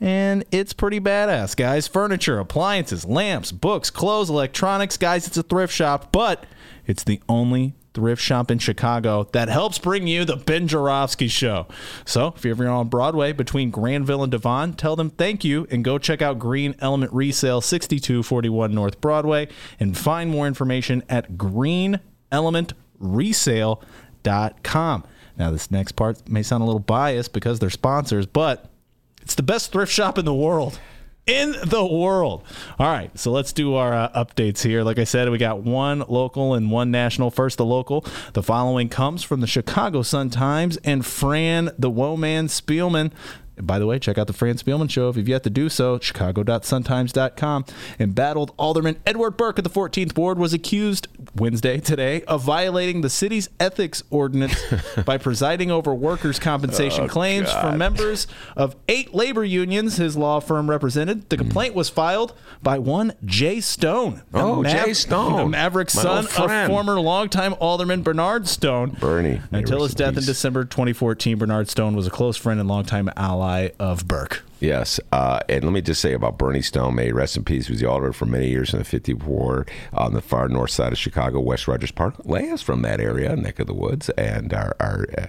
And 0.00 0.44
it's 0.50 0.72
pretty 0.72 0.98
badass, 0.98 1.54
guys. 1.54 1.86
Furniture, 1.86 2.38
appliances, 2.38 3.04
lamps, 3.04 3.52
books, 3.52 3.90
clothes, 3.90 4.30
electronics. 4.30 4.96
Guys, 4.96 5.26
it's 5.26 5.36
a 5.36 5.42
thrift 5.42 5.74
shop, 5.74 6.10
but 6.10 6.46
it's 6.86 7.04
the 7.04 7.20
only 7.28 7.74
thrift 7.92 8.22
shop 8.22 8.50
in 8.50 8.58
Chicago 8.58 9.28
that 9.32 9.48
helps 9.48 9.78
bring 9.78 10.06
you 10.06 10.24
the 10.24 10.36
Ben 10.36 10.68
Joravsky 10.68 11.28
Show. 11.28 11.66
So 12.04 12.32
if 12.36 12.44
you're 12.44 12.54
ever 12.54 12.68
on 12.68 12.88
Broadway 12.88 13.32
between 13.32 13.70
Granville 13.70 14.22
and 14.22 14.30
Devon, 14.32 14.74
tell 14.74 14.96
them 14.96 15.10
thank 15.10 15.44
you 15.44 15.66
and 15.70 15.84
go 15.84 15.98
check 15.98 16.22
out 16.22 16.38
Green 16.38 16.74
Element 16.80 17.12
Resale, 17.12 17.60
6241 17.60 18.72
North 18.74 19.00
Broadway, 19.00 19.48
and 19.78 19.98
find 19.98 20.30
more 20.30 20.46
information 20.46 21.02
at 21.08 21.36
greenelementresale.com. 23.00 25.04
Now, 25.36 25.50
this 25.50 25.70
next 25.70 25.92
part 25.92 26.28
may 26.28 26.42
sound 26.42 26.62
a 26.62 26.66
little 26.66 26.80
biased 26.80 27.32
because 27.32 27.58
they're 27.58 27.70
sponsors, 27.70 28.26
but 28.26 28.66
it's 29.22 29.34
the 29.34 29.42
best 29.42 29.72
thrift 29.72 29.92
shop 29.92 30.18
in 30.18 30.24
the 30.24 30.34
world. 30.34 30.78
In 31.26 31.54
the 31.64 31.84
world. 31.84 32.42
All 32.78 32.88
right, 32.88 33.16
so 33.18 33.30
let's 33.30 33.52
do 33.52 33.74
our 33.74 33.94
uh, 33.94 34.24
updates 34.24 34.62
here. 34.62 34.82
Like 34.82 34.98
I 34.98 35.04
said, 35.04 35.30
we 35.30 35.38
got 35.38 35.62
one 35.62 36.02
local 36.08 36.54
and 36.54 36.70
one 36.70 36.90
national. 36.90 37.30
First, 37.30 37.58
the 37.58 37.64
local. 37.64 38.04
The 38.32 38.42
following 38.42 38.88
comes 38.88 39.22
from 39.22 39.40
the 39.40 39.46
Chicago 39.46 40.02
Sun 40.02 40.30
Times 40.30 40.76
and 40.78 41.06
Fran 41.06 41.70
the 41.78 41.90
Woman 41.90 42.48
Spielman. 42.48 43.12
By 43.62 43.78
the 43.78 43.86
way, 43.86 43.98
check 43.98 44.18
out 44.18 44.26
the 44.26 44.32
Fran 44.32 44.56
Spielman 44.56 44.90
Show 44.90 45.08
if 45.08 45.16
you've 45.16 45.28
yet 45.28 45.42
to 45.44 45.50
do 45.50 45.68
so. 45.68 45.98
Chicago.suntimes.com. 45.98 47.64
Embattled 47.98 48.52
Alderman 48.56 49.00
Edward 49.06 49.32
Burke 49.36 49.58
of 49.58 49.64
the 49.64 49.70
14th 49.70 50.16
Ward 50.16 50.38
was 50.38 50.52
accused 50.52 51.08
Wednesday 51.36 51.78
today 51.78 52.22
of 52.22 52.42
violating 52.42 53.00
the 53.00 53.10
city's 53.10 53.48
ethics 53.58 54.02
ordinance 54.10 54.54
by 55.04 55.18
presiding 55.18 55.70
over 55.70 55.94
workers' 55.94 56.38
compensation 56.38 57.04
Oh, 57.04 57.08
claims 57.08 57.48
God. 57.48 57.60
from 57.60 57.78
members 57.78 58.26
of 58.56 58.76
eight 58.88 59.14
labor 59.14 59.44
unions 59.44 59.96
his 59.96 60.16
law 60.16 60.40
firm 60.40 60.70
represented. 60.70 61.28
The 61.28 61.36
hmm. 61.36 61.42
complaint 61.42 61.74
was 61.74 61.88
filed 61.88 62.34
by 62.62 62.78
one 62.78 63.12
Jay 63.24 63.60
Stone. 63.60 64.22
Oh, 64.32 64.64
Jay 64.64 64.94
Stone. 64.94 65.36
The 65.36 65.46
Maverick 65.46 65.90
son 65.90 66.26
of 66.26 66.66
former 66.66 67.00
longtime 67.00 67.54
Alderman 67.60 68.02
Bernard 68.02 68.48
Stone. 68.48 68.96
Bernie. 69.00 69.40
Until 69.50 69.82
his 69.82 69.94
death 69.94 70.16
in. 70.16 70.24
December 70.30 70.64
2014, 70.64 71.38
Bernard 71.38 71.68
Stone 71.68 71.96
was 71.96 72.06
a 72.06 72.10
close 72.10 72.36
friend 72.36 72.60
and 72.60 72.68
longtime 72.68 73.10
ally 73.16 73.49
of 73.78 74.06
Burke. 74.06 74.44
Yes, 74.60 75.00
uh, 75.10 75.40
and 75.48 75.64
let 75.64 75.72
me 75.72 75.80
just 75.80 76.02
say 76.02 76.12
about 76.12 76.36
Bernie 76.36 76.60
Stone, 76.60 76.94
may 76.94 77.06
he 77.06 77.12
rest 77.12 77.34
in 77.34 77.44
peace. 77.44 77.66
He 77.66 77.72
was 77.72 77.80
the 77.80 77.88
alderman 77.88 78.12
for 78.12 78.26
many 78.26 78.48
years 78.48 78.74
in 78.74 78.78
the 78.78 78.84
50th 78.84 79.24
Ward 79.24 79.70
on 79.94 80.12
the 80.12 80.20
far 80.20 80.48
north 80.50 80.70
side 80.70 80.92
of 80.92 80.98
Chicago, 80.98 81.40
West 81.40 81.66
Rogers 81.66 81.90
Park. 81.90 82.16
Leah's 82.26 82.60
from 82.60 82.82
that 82.82 83.00
area, 83.00 83.34
neck 83.34 83.58
of 83.58 83.66
the 83.66 83.74
woods, 83.74 84.10
and 84.10 84.52
our 84.52 84.76
our, 84.78 85.06
uh, 85.16 85.26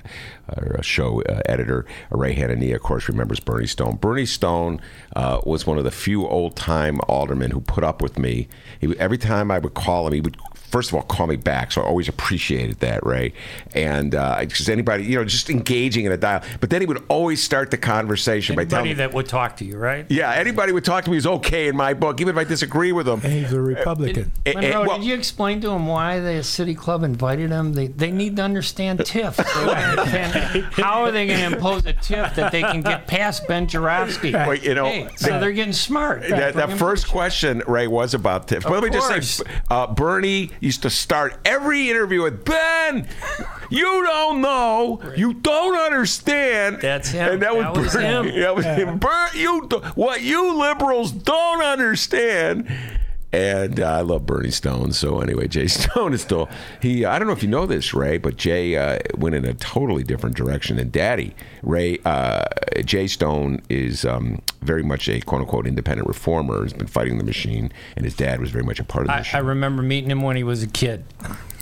our 0.50 0.80
uh, 0.80 0.82
show 0.82 1.22
uh, 1.24 1.42
editor 1.46 1.86
Ray 2.10 2.36
Hanania, 2.36 2.76
of 2.76 2.82
course, 2.82 3.08
remembers 3.08 3.40
Bernie 3.40 3.68
Stone. 3.68 3.96
Bernie 3.98 4.26
Stone 4.26 4.82
uh, 5.16 5.40
was 5.46 5.66
one 5.66 5.78
of 5.78 5.86
the 5.86 5.92
few 5.92 6.28
old 6.28 6.58
time 6.58 7.00
aldermen 7.08 7.52
who 7.52 7.62
put 7.62 7.86
up 7.86 8.02
with 8.02 8.20
me. 8.20 8.50
He, 8.82 9.00
every 9.00 9.18
time 9.18 9.50
I 9.50 9.60
would 9.60 9.76
call 9.76 10.08
him, 10.08 10.14
he 10.14 10.22
would 10.22 10.36
first 10.72 10.90
of 10.90 10.96
all 10.96 11.02
call 11.02 11.28
me 11.28 11.36
back 11.36 11.72
so 11.72 11.82
i 11.82 11.86
always 11.86 12.08
appreciated 12.08 12.80
that 12.80 13.06
ray 13.06 13.34
and 13.76 14.16
uh 14.16 14.40
because 14.40 14.70
anybody 14.70 15.04
you 15.04 15.18
know 15.18 15.26
just 15.26 15.50
engaging 15.50 16.06
in 16.06 16.14
a 16.14 16.18
dial 16.18 16.42
but 16.62 16.70
then 16.70 16.82
he 16.82 16.88
would 16.88 17.04
always 17.10 17.44
start 17.44 17.72
the 17.72 17.78
conversation 17.78 18.56
by 18.56 18.64
telling 18.64 18.86
Anybody 18.86 18.90
me 18.90 18.94
that 18.96 19.14
would 19.22 19.30
talk 19.30 19.58
to 19.58 19.66
you, 19.66 19.78
right? 19.78 20.06
yeah, 20.10 20.32
anybody 20.34 20.72
would 20.72 20.84
talk 20.84 21.04
to 21.06 21.12
me 21.12 21.18
is 21.18 21.28
okay 21.28 21.68
in 21.68 21.76
my 21.78 21.94
book, 21.94 22.20
even 22.22 22.36
if 22.36 22.40
I 22.40 22.44
disagree 22.44 22.92
with 22.92 23.06
them. 23.06 23.22
And 23.24 23.32
he's 23.32 23.54
a 23.54 23.62
Republican. 23.62 24.32
Eh, 24.46 24.54
Monroe, 24.54 24.88
well- 24.88 24.98
did 24.98 25.06
you 25.06 25.14
explain 25.14 25.62
to 25.62 25.70
him 25.72 25.86
why 25.88 26.20
the 26.20 26.44
city 26.44 26.74
club 26.74 27.04
invited 27.04 27.52
him? 27.52 27.74
They 27.74 27.88
they 27.88 28.12
need 28.12 28.36
to 28.38 28.42
understand 28.42 29.00
TIF. 29.00 29.36
They 29.36 29.66
wanna 29.66 29.80
understand 29.80 30.66
how 30.74 31.04
are 31.04 31.12
they 31.12 31.28
going 31.28 31.40
to 31.40 31.56
impose 31.58 31.86
a 31.86 31.94
TIF 31.94 32.36
that 32.36 32.52
they 32.52 32.62
can 32.62 32.82
get 32.82 33.06
past 33.08 33.48
Ben 33.48 33.68
Joravsky? 33.68 34.32
Well, 34.34 34.56
you 34.56 34.74
know, 34.74 34.86
Hey, 34.86 35.08
so 35.16 35.40
they're 35.40 35.52
getting 35.52 35.74
smart. 35.74 36.22
That, 36.28 36.56
that 36.56 36.78
first 36.78 37.08
question, 37.08 37.62
Ray, 37.68 37.88
was 37.88 38.14
about 38.14 38.48
TIF. 38.48 38.64
But 38.64 38.72
let 38.72 38.84
me 38.84 38.90
just 38.90 39.38
say, 39.38 39.44
uh, 39.70 39.88
Bernie 39.88 40.50
used 40.60 40.82
to 40.84 40.90
start 40.90 41.40
every 41.46 41.90
interview 41.90 42.24
with 42.24 42.44
Ben. 42.46 43.08
You 43.72 44.04
don't 44.04 44.42
know, 44.42 45.02
you 45.16 45.34
don't 45.34 45.76
understand. 45.80 46.80
That's 46.82 47.10
him. 47.10 47.34
And 47.34 47.42
that 47.42 47.56
was, 47.56 47.64
That 47.64 47.76
was 47.78 47.94
Bernie. 47.94 48.30
him. 48.32 48.42
That 48.42 48.56
was 48.56 48.66
him. 48.66 49.00
Ber- 49.00 49.30
you, 49.34 49.62
what 49.96 50.22
you 50.22 50.54
liberals 50.60 51.12
don't 51.12 51.64
understand. 51.64 52.70
And 53.34 53.80
uh, 53.80 53.90
I 53.90 54.02
love 54.02 54.26
Bernie 54.26 54.52
Stone. 54.52 54.92
So 54.92 55.22
anyway, 55.22 55.48
Jay 55.48 55.68
Stone 55.70 56.12
is 56.14 56.22
still 56.22 56.50
he. 56.82 57.06
I 57.06 57.18
don't 57.18 57.28
know 57.30 57.34
if 57.34 57.42
you 57.42 57.48
know 57.48 57.66
this, 57.66 57.94
Ray, 57.94 58.18
but 58.18 58.36
Jay 58.36 58.76
uh, 58.76 59.00
went 59.18 59.36
in 59.36 59.46
a 59.46 59.54
totally 59.54 60.04
different 60.04 60.36
direction 60.36 60.76
than 60.76 60.90
Daddy. 60.90 61.34
Ray 61.64 62.00
uh, 62.04 62.44
Jay 62.84 63.08
Stone 63.08 63.62
is 63.70 64.04
um, 64.04 64.42
very 64.64 64.84
much 64.84 65.08
a 65.08 65.22
quote 65.22 65.40
unquote 65.40 65.66
independent 65.66 66.10
reformer. 66.10 66.62
He's 66.64 66.74
been 66.74 66.88
fighting 66.88 67.20
the 67.20 67.24
machine, 67.24 67.72
and 67.96 68.04
his 68.04 68.18
dad 68.18 68.42
was 68.42 68.50
very 68.50 68.66
much 68.66 68.82
a 68.82 68.84
part 68.84 69.04
of 69.06 69.08
the 69.08 69.38
I, 69.38 69.40
I 69.40 69.42
remember 69.42 69.82
meeting 69.82 70.12
him 70.12 70.22
when 70.22 70.36
he 70.36 70.44
was 70.44 70.62
a 70.62 70.68
kid, 70.68 71.06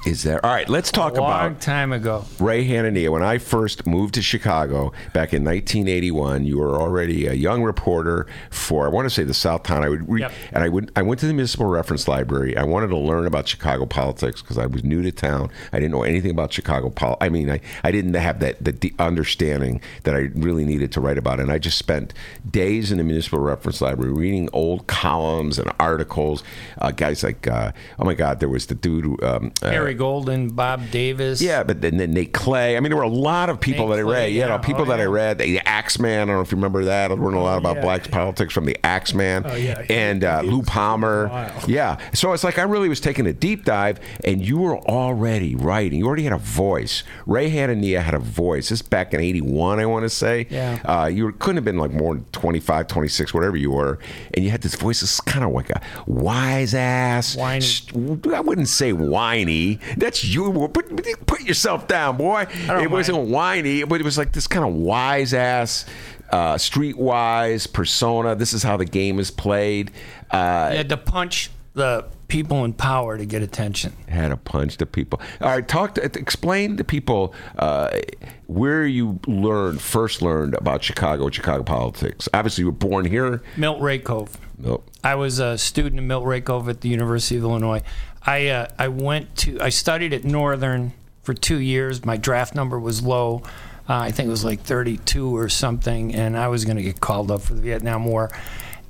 is 0.06 0.24
there? 0.24 0.44
All 0.46 0.52
right, 0.52 0.68
let's 0.70 0.92
talk 0.92 1.14
about. 1.14 1.22
a 1.24 1.28
long 1.28 1.46
about 1.48 1.62
time 1.62 1.92
ago. 1.92 2.26
Ray 2.40 2.66
Hanania, 2.68 3.10
when 3.12 3.24
I 3.24 3.38
first 3.38 3.86
moved 3.86 4.14
to 4.16 4.22
Chicago 4.22 4.92
back 5.14 5.34
in 5.34 5.44
1981, 5.44 6.46
you 6.46 6.58
were 6.58 6.80
already 6.80 7.28
a 7.28 7.34
young 7.34 7.64
reporter 7.64 8.26
for 8.50 8.86
I 8.86 8.90
want 8.90 9.06
to 9.06 9.10
say 9.10 9.24
the 9.24 9.34
South 9.34 9.64
Town. 9.64 9.84
I 9.84 9.90
would 9.90 10.10
read, 10.10 10.22
Yep. 10.22 10.32
and 10.54 10.64
I 10.64 10.70
would 10.70 10.92
I 10.96 11.02
went 11.02 11.20
to 11.22 11.28
the 11.28 11.34
Municipal 11.34 11.66
Reference 11.66 12.08
Library. 12.08 12.56
I 12.56 12.64
wanted 12.64 12.88
to 12.88 12.98
learn 12.98 13.26
about 13.28 13.48
Chicago 13.48 13.86
politics 13.86 14.42
because 14.42 14.58
I 14.58 14.66
was 14.68 14.84
new 14.84 15.02
to 15.02 15.12
town. 15.12 15.50
I 15.74 15.80
didn't 15.80 15.92
know 15.92 16.04
anything 16.04 16.32
about 16.32 16.54
Chicago 16.54 16.90
pol. 16.90 17.18
I 17.20 17.30
mean, 17.30 17.50
I, 17.50 17.60
I 17.84 17.92
didn't 17.92 18.14
have 18.14 18.40
that 18.40 18.64
the, 18.64 18.72
the 18.72 18.94
understanding 19.00 19.82
that 20.04 20.16
I 20.16 20.30
really 20.36 20.66
needed 20.66 20.92
to 20.94 21.02
write 21.02 21.18
about. 21.18 21.40
And 21.40 21.52
I 21.52 21.58
just 21.58 21.78
spent 21.78 22.14
days 22.50 22.92
in 22.92 22.98
the 23.00 23.04
Municipal 23.04 23.40
Reference 23.40 23.82
Library 23.82 24.14
reading 24.14 24.50
old 24.54 24.88
columns 24.88 25.60
and 25.60 25.72
articles. 25.80 26.44
Uh, 26.78 26.92
guys 26.92 27.24
like 27.24 27.48
uh, 27.48 27.72
oh 28.00 28.06
my 28.06 28.14
God, 28.14 28.40
there 28.40 28.50
was 28.50 28.68
the 28.68 28.76
dude 28.76 29.22
um, 29.24 29.52
uh, 29.64 29.70
Harry 29.90 29.98
Golden, 29.98 30.50
Bob 30.50 30.92
Davis. 30.92 31.42
yeah, 31.42 31.64
but 31.64 31.82
then, 31.82 31.98
then 31.98 32.12
Nate 32.14 32.32
Clay. 32.32 32.78
I 32.78 32.80
mean, 32.80 32.92
there 32.92 32.98
were 32.98 33.02
a 33.02 33.08
lot 33.08 33.50
of 33.50 33.60
people 33.60 33.88
Nate 33.88 33.98
that 33.98 34.02
I 34.02 34.04
Clay, 34.04 34.14
read. 34.14 34.34
Yeah, 34.34 34.46
yeah. 34.48 34.56
no, 34.56 34.60
people 34.60 34.84
Oh, 34.84 34.86
that 34.86 35.00
I 35.00 35.06
read. 35.06 35.40
The 35.40 35.60
Axeman. 35.68 36.22
I 36.22 36.26
don't 36.26 36.36
know 36.36 36.42
if 36.42 36.52
you 36.52 36.58
remember 36.58 36.86
that. 36.86 37.12
I 37.12 37.16
learned 37.16 37.36
a 37.36 37.40
lot 37.40 37.58
about 37.58 37.78
yeah. 37.78 37.82
black 37.82 38.12
politics 38.12 38.54
from 38.54 38.66
the 38.66 38.78
Axeman. 38.86 39.44
Oh, 39.48 39.56
yeah. 39.56 39.84
And 39.90 40.24
uh, 40.24 40.42
Lou 40.42 40.62
Palmer. 40.62 41.52
Yeah. 41.68 41.98
So 42.14 42.34
it's 42.34 42.44
like 42.44 42.60
I 42.60 42.64
really 42.64 42.88
was 42.88 43.00
taking 43.02 43.26
a 43.26 43.34
deep 43.34 43.66
dive, 43.66 44.00
and 44.24 44.46
you 44.46 44.60
were 44.60 44.78
already 44.78 45.56
writing. 45.56 46.00
You 46.00 46.06
already 46.08 46.24
had 46.24 46.34
a 46.34 46.38
voice. 46.38 47.04
Ray 47.26 47.50
Hanania 47.50 48.02
had 48.04 48.14
a 48.14 48.20
voice. 48.20 48.70
This 48.70 48.82
is 48.82 48.88
back 48.88 49.14
in 49.16 49.20
81, 49.20 49.80
I 49.80 49.88
want 49.88 50.04
to 50.04 50.10
say. 50.10 50.46
Yeah. 50.52 50.80
Uh, 50.86 51.08
you 51.08 51.32
couldn't 51.34 51.58
have 51.58 51.66
been 51.66 51.78
like 51.78 51.92
more 51.92 52.14
than 52.14 52.26
25, 52.26 52.88
26, 52.88 53.34
whatever 53.34 53.58
you 53.58 53.72
were. 53.72 53.98
And 54.36 54.46
you 54.46 54.52
had 54.52 54.62
this 54.62 54.76
voice 54.76 55.02
that's 55.02 55.20
kind 55.20 55.44
of 55.44 55.52
like 55.52 55.72
a 55.72 55.82
wise 56.06 56.76
ass. 56.76 57.36
Whiny. 57.36 57.66
I 58.34 58.40
wouldn't 58.40 58.68
say 58.68 58.94
whiny. 58.94 59.79
That's 59.98 60.24
you. 60.24 60.52
Put, 60.74 61.26
put 61.28 61.42
yourself 61.42 61.88
down, 61.88 62.18
boy. 62.18 62.48
It 62.52 62.90
wasn't 62.92 63.18
whiny, 63.30 63.84
but 63.84 64.00
it 64.02 64.04
was 64.04 64.18
like 64.18 64.34
this 64.34 64.48
kind 64.48 64.66
of 64.66 64.74
wise 64.74 65.34
ass, 65.34 65.86
uh, 66.32 66.56
streetwise 66.56 67.72
persona. 67.72 68.36
This 68.36 68.54
is 68.54 68.64
how 68.64 68.78
the 68.78 68.86
game 68.86 69.20
is 69.20 69.32
played. 69.32 69.92
Uh, 70.32 70.70
You 70.72 70.78
had 70.78 70.90
to 70.90 70.98
punch 70.98 71.50
the 71.74 72.06
people 72.28 72.64
in 72.66 72.74
power 72.74 73.18
to 73.18 73.26
get 73.26 73.42
attention. 73.42 73.94
had 74.08 74.30
to 74.30 74.38
punch 74.38 74.78
the 74.78 74.86
people. 74.86 75.20
All 75.42 75.50
right, 75.50 75.68
talk 75.68 75.96
to 75.96 76.04
explain 76.04 76.78
to 76.78 76.84
people 76.84 77.34
uh, 77.58 77.90
where 78.48 78.86
you 78.86 79.20
learned 79.28 79.82
first 79.82 80.22
learned 80.22 80.54
about 80.56 80.84
Chicago, 80.84 81.30
Chicago 81.30 81.64
politics. 81.64 82.28
Obviously, 82.34 82.64
you 82.64 82.68
were 82.68 82.72
born 82.72 83.06
here. 83.06 83.42
Milt 83.58 83.80
Rakove. 83.80 84.30
Oh, 84.66 84.84
I 85.04 85.16
was 85.16 85.40
a 85.40 85.58
student 85.58 85.98
at 85.98 86.04
Milt 86.04 86.26
Rakove 86.26 86.68
at 86.70 86.82
the 86.82 86.90
University 86.90 87.38
of 87.38 87.44
Illinois. 87.44 87.82
I 88.26 88.48
uh, 88.48 88.68
I 88.78 88.88
went 88.90 89.36
to 89.38 89.60
I 89.62 89.70
studied 89.70 90.14
at 90.14 90.24
Northern 90.24 90.94
for 91.24 91.34
two 91.34 91.60
years. 91.60 92.06
My 92.06 92.18
draft 92.18 92.56
number 92.56 92.80
was 92.80 93.04
low. 93.04 93.44
Uh, 93.88 93.98
I 93.98 94.12
think 94.12 94.28
it 94.28 94.32
was 94.32 94.46
like 94.46 94.62
32 94.62 95.36
or 95.36 95.50
something, 95.50 96.14
and 96.14 96.38
I 96.38 96.48
was 96.48 96.64
going 96.64 96.78
to 96.78 96.84
get 96.84 97.00
called 97.00 97.32
up 97.32 97.42
for 97.42 97.56
the 97.56 97.62
Vietnam 97.62 98.06
War. 98.06 98.30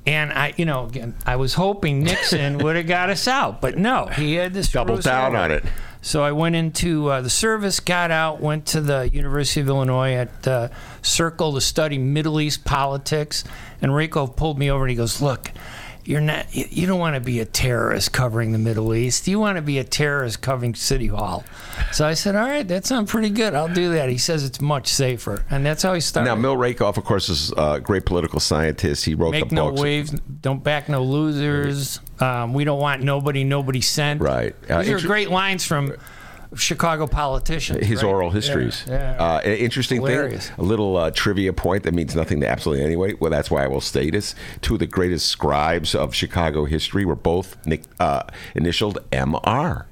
And 0.06 0.32
I, 0.32 0.52
you 0.56 0.64
know, 0.66 0.86
again, 0.86 1.14
I 1.24 1.36
was 1.36 1.54
hoping 1.54 2.02
Nixon 2.02 2.58
would 2.64 2.76
have 2.76 2.86
got 2.86 3.10
us 3.10 3.26
out, 3.26 3.60
but 3.60 3.78
no, 3.78 4.06
he 4.06 4.34
had 4.34 4.52
this 4.52 4.70
Doubled 4.70 5.02
down 5.02 5.36
on 5.36 5.50
it. 5.50 5.64
So 6.02 6.22
I 6.22 6.32
went 6.32 6.56
into 6.56 7.08
uh, 7.10 7.20
the 7.20 7.30
service, 7.30 7.78
got 7.78 8.10
out, 8.10 8.40
went 8.40 8.66
to 8.66 8.80
the 8.80 9.10
University 9.12 9.60
of 9.60 9.68
Illinois 9.68 10.14
at 10.14 10.48
uh, 10.48 10.68
Circle 11.02 11.54
to 11.54 11.60
study 11.60 11.98
Middle 11.98 12.40
East 12.40 12.64
politics. 12.64 13.44
And 13.82 13.94
Rico 13.94 14.26
pulled 14.26 14.58
me 14.58 14.70
over 14.70 14.84
and 14.84 14.90
he 14.90 14.96
goes, 14.96 15.20
"Look, 15.20 15.50
you're 16.10 16.20
not. 16.20 16.52
You 16.54 16.86
don't 16.86 16.98
want 16.98 17.14
to 17.14 17.20
be 17.20 17.38
a 17.40 17.44
terrorist 17.44 18.12
covering 18.12 18.52
the 18.52 18.58
Middle 18.58 18.92
East. 18.94 19.28
You 19.28 19.38
want 19.38 19.56
to 19.56 19.62
be 19.62 19.78
a 19.78 19.84
terrorist 19.84 20.42
covering 20.42 20.74
City 20.74 21.06
Hall." 21.06 21.44
So 21.92 22.06
I 22.06 22.14
said, 22.14 22.34
"All 22.34 22.46
right, 22.46 22.66
that 22.66 22.84
sounds 22.84 23.10
pretty 23.10 23.30
good. 23.30 23.54
I'll 23.54 23.72
do 23.72 23.92
that." 23.94 24.08
He 24.10 24.18
says 24.18 24.44
it's 24.44 24.60
much 24.60 24.88
safer, 24.88 25.44
and 25.50 25.64
that's 25.64 25.82
how 25.82 25.94
he 25.94 26.00
started. 26.00 26.28
Now, 26.28 26.34
Milt 26.34 26.58
Rakove, 26.58 26.96
of 26.96 27.04
course, 27.04 27.28
is 27.28 27.52
a 27.56 27.80
great 27.80 28.04
political 28.04 28.40
scientist. 28.40 29.04
He 29.04 29.14
wrote 29.14 29.30
Make 29.30 29.48
the 29.50 29.54
no 29.54 29.70
books. 29.70 29.80
waves, 29.80 30.10
don't 30.42 30.62
back 30.64 30.88
no 30.88 31.02
losers. 31.04 32.00
Um, 32.18 32.52
we 32.52 32.64
don't 32.64 32.80
want 32.80 33.02
nobody, 33.02 33.44
nobody 33.44 33.80
sent. 33.80 34.20
Right. 34.20 34.54
Uh, 34.68 34.82
These 34.82 35.04
are 35.04 35.06
great 35.06 35.30
lines 35.30 35.64
from 35.64 35.94
Chicago 36.54 37.06
politicians. 37.06 37.86
his 37.86 38.02
right? 38.02 38.08
oral 38.08 38.30
histories. 38.30 38.84
Yeah, 38.88 39.14
yeah. 39.14 39.24
Uh, 39.36 39.40
interesting 39.42 40.00
Hilarious. 40.00 40.48
thing, 40.48 40.56
a 40.58 40.62
little 40.62 40.96
uh, 40.96 41.10
trivia 41.10 41.52
point 41.52 41.84
that 41.84 41.94
means 41.94 42.14
nothing 42.14 42.40
to 42.40 42.48
absolutely 42.48 42.84
anybody. 42.84 43.14
Well, 43.14 43.30
that's 43.30 43.50
why 43.50 43.64
I 43.64 43.68
will 43.68 43.80
state 43.80 44.12
this. 44.12 44.34
Two 44.60 44.74
of 44.74 44.80
the 44.80 44.86
greatest 44.86 45.26
scribes 45.26 45.94
of 45.94 46.14
Chicago 46.14 46.64
history 46.64 47.04
were 47.04 47.16
both 47.16 47.56
uh, 48.00 48.22
initialed 48.54 48.98
M.R. 49.12 49.86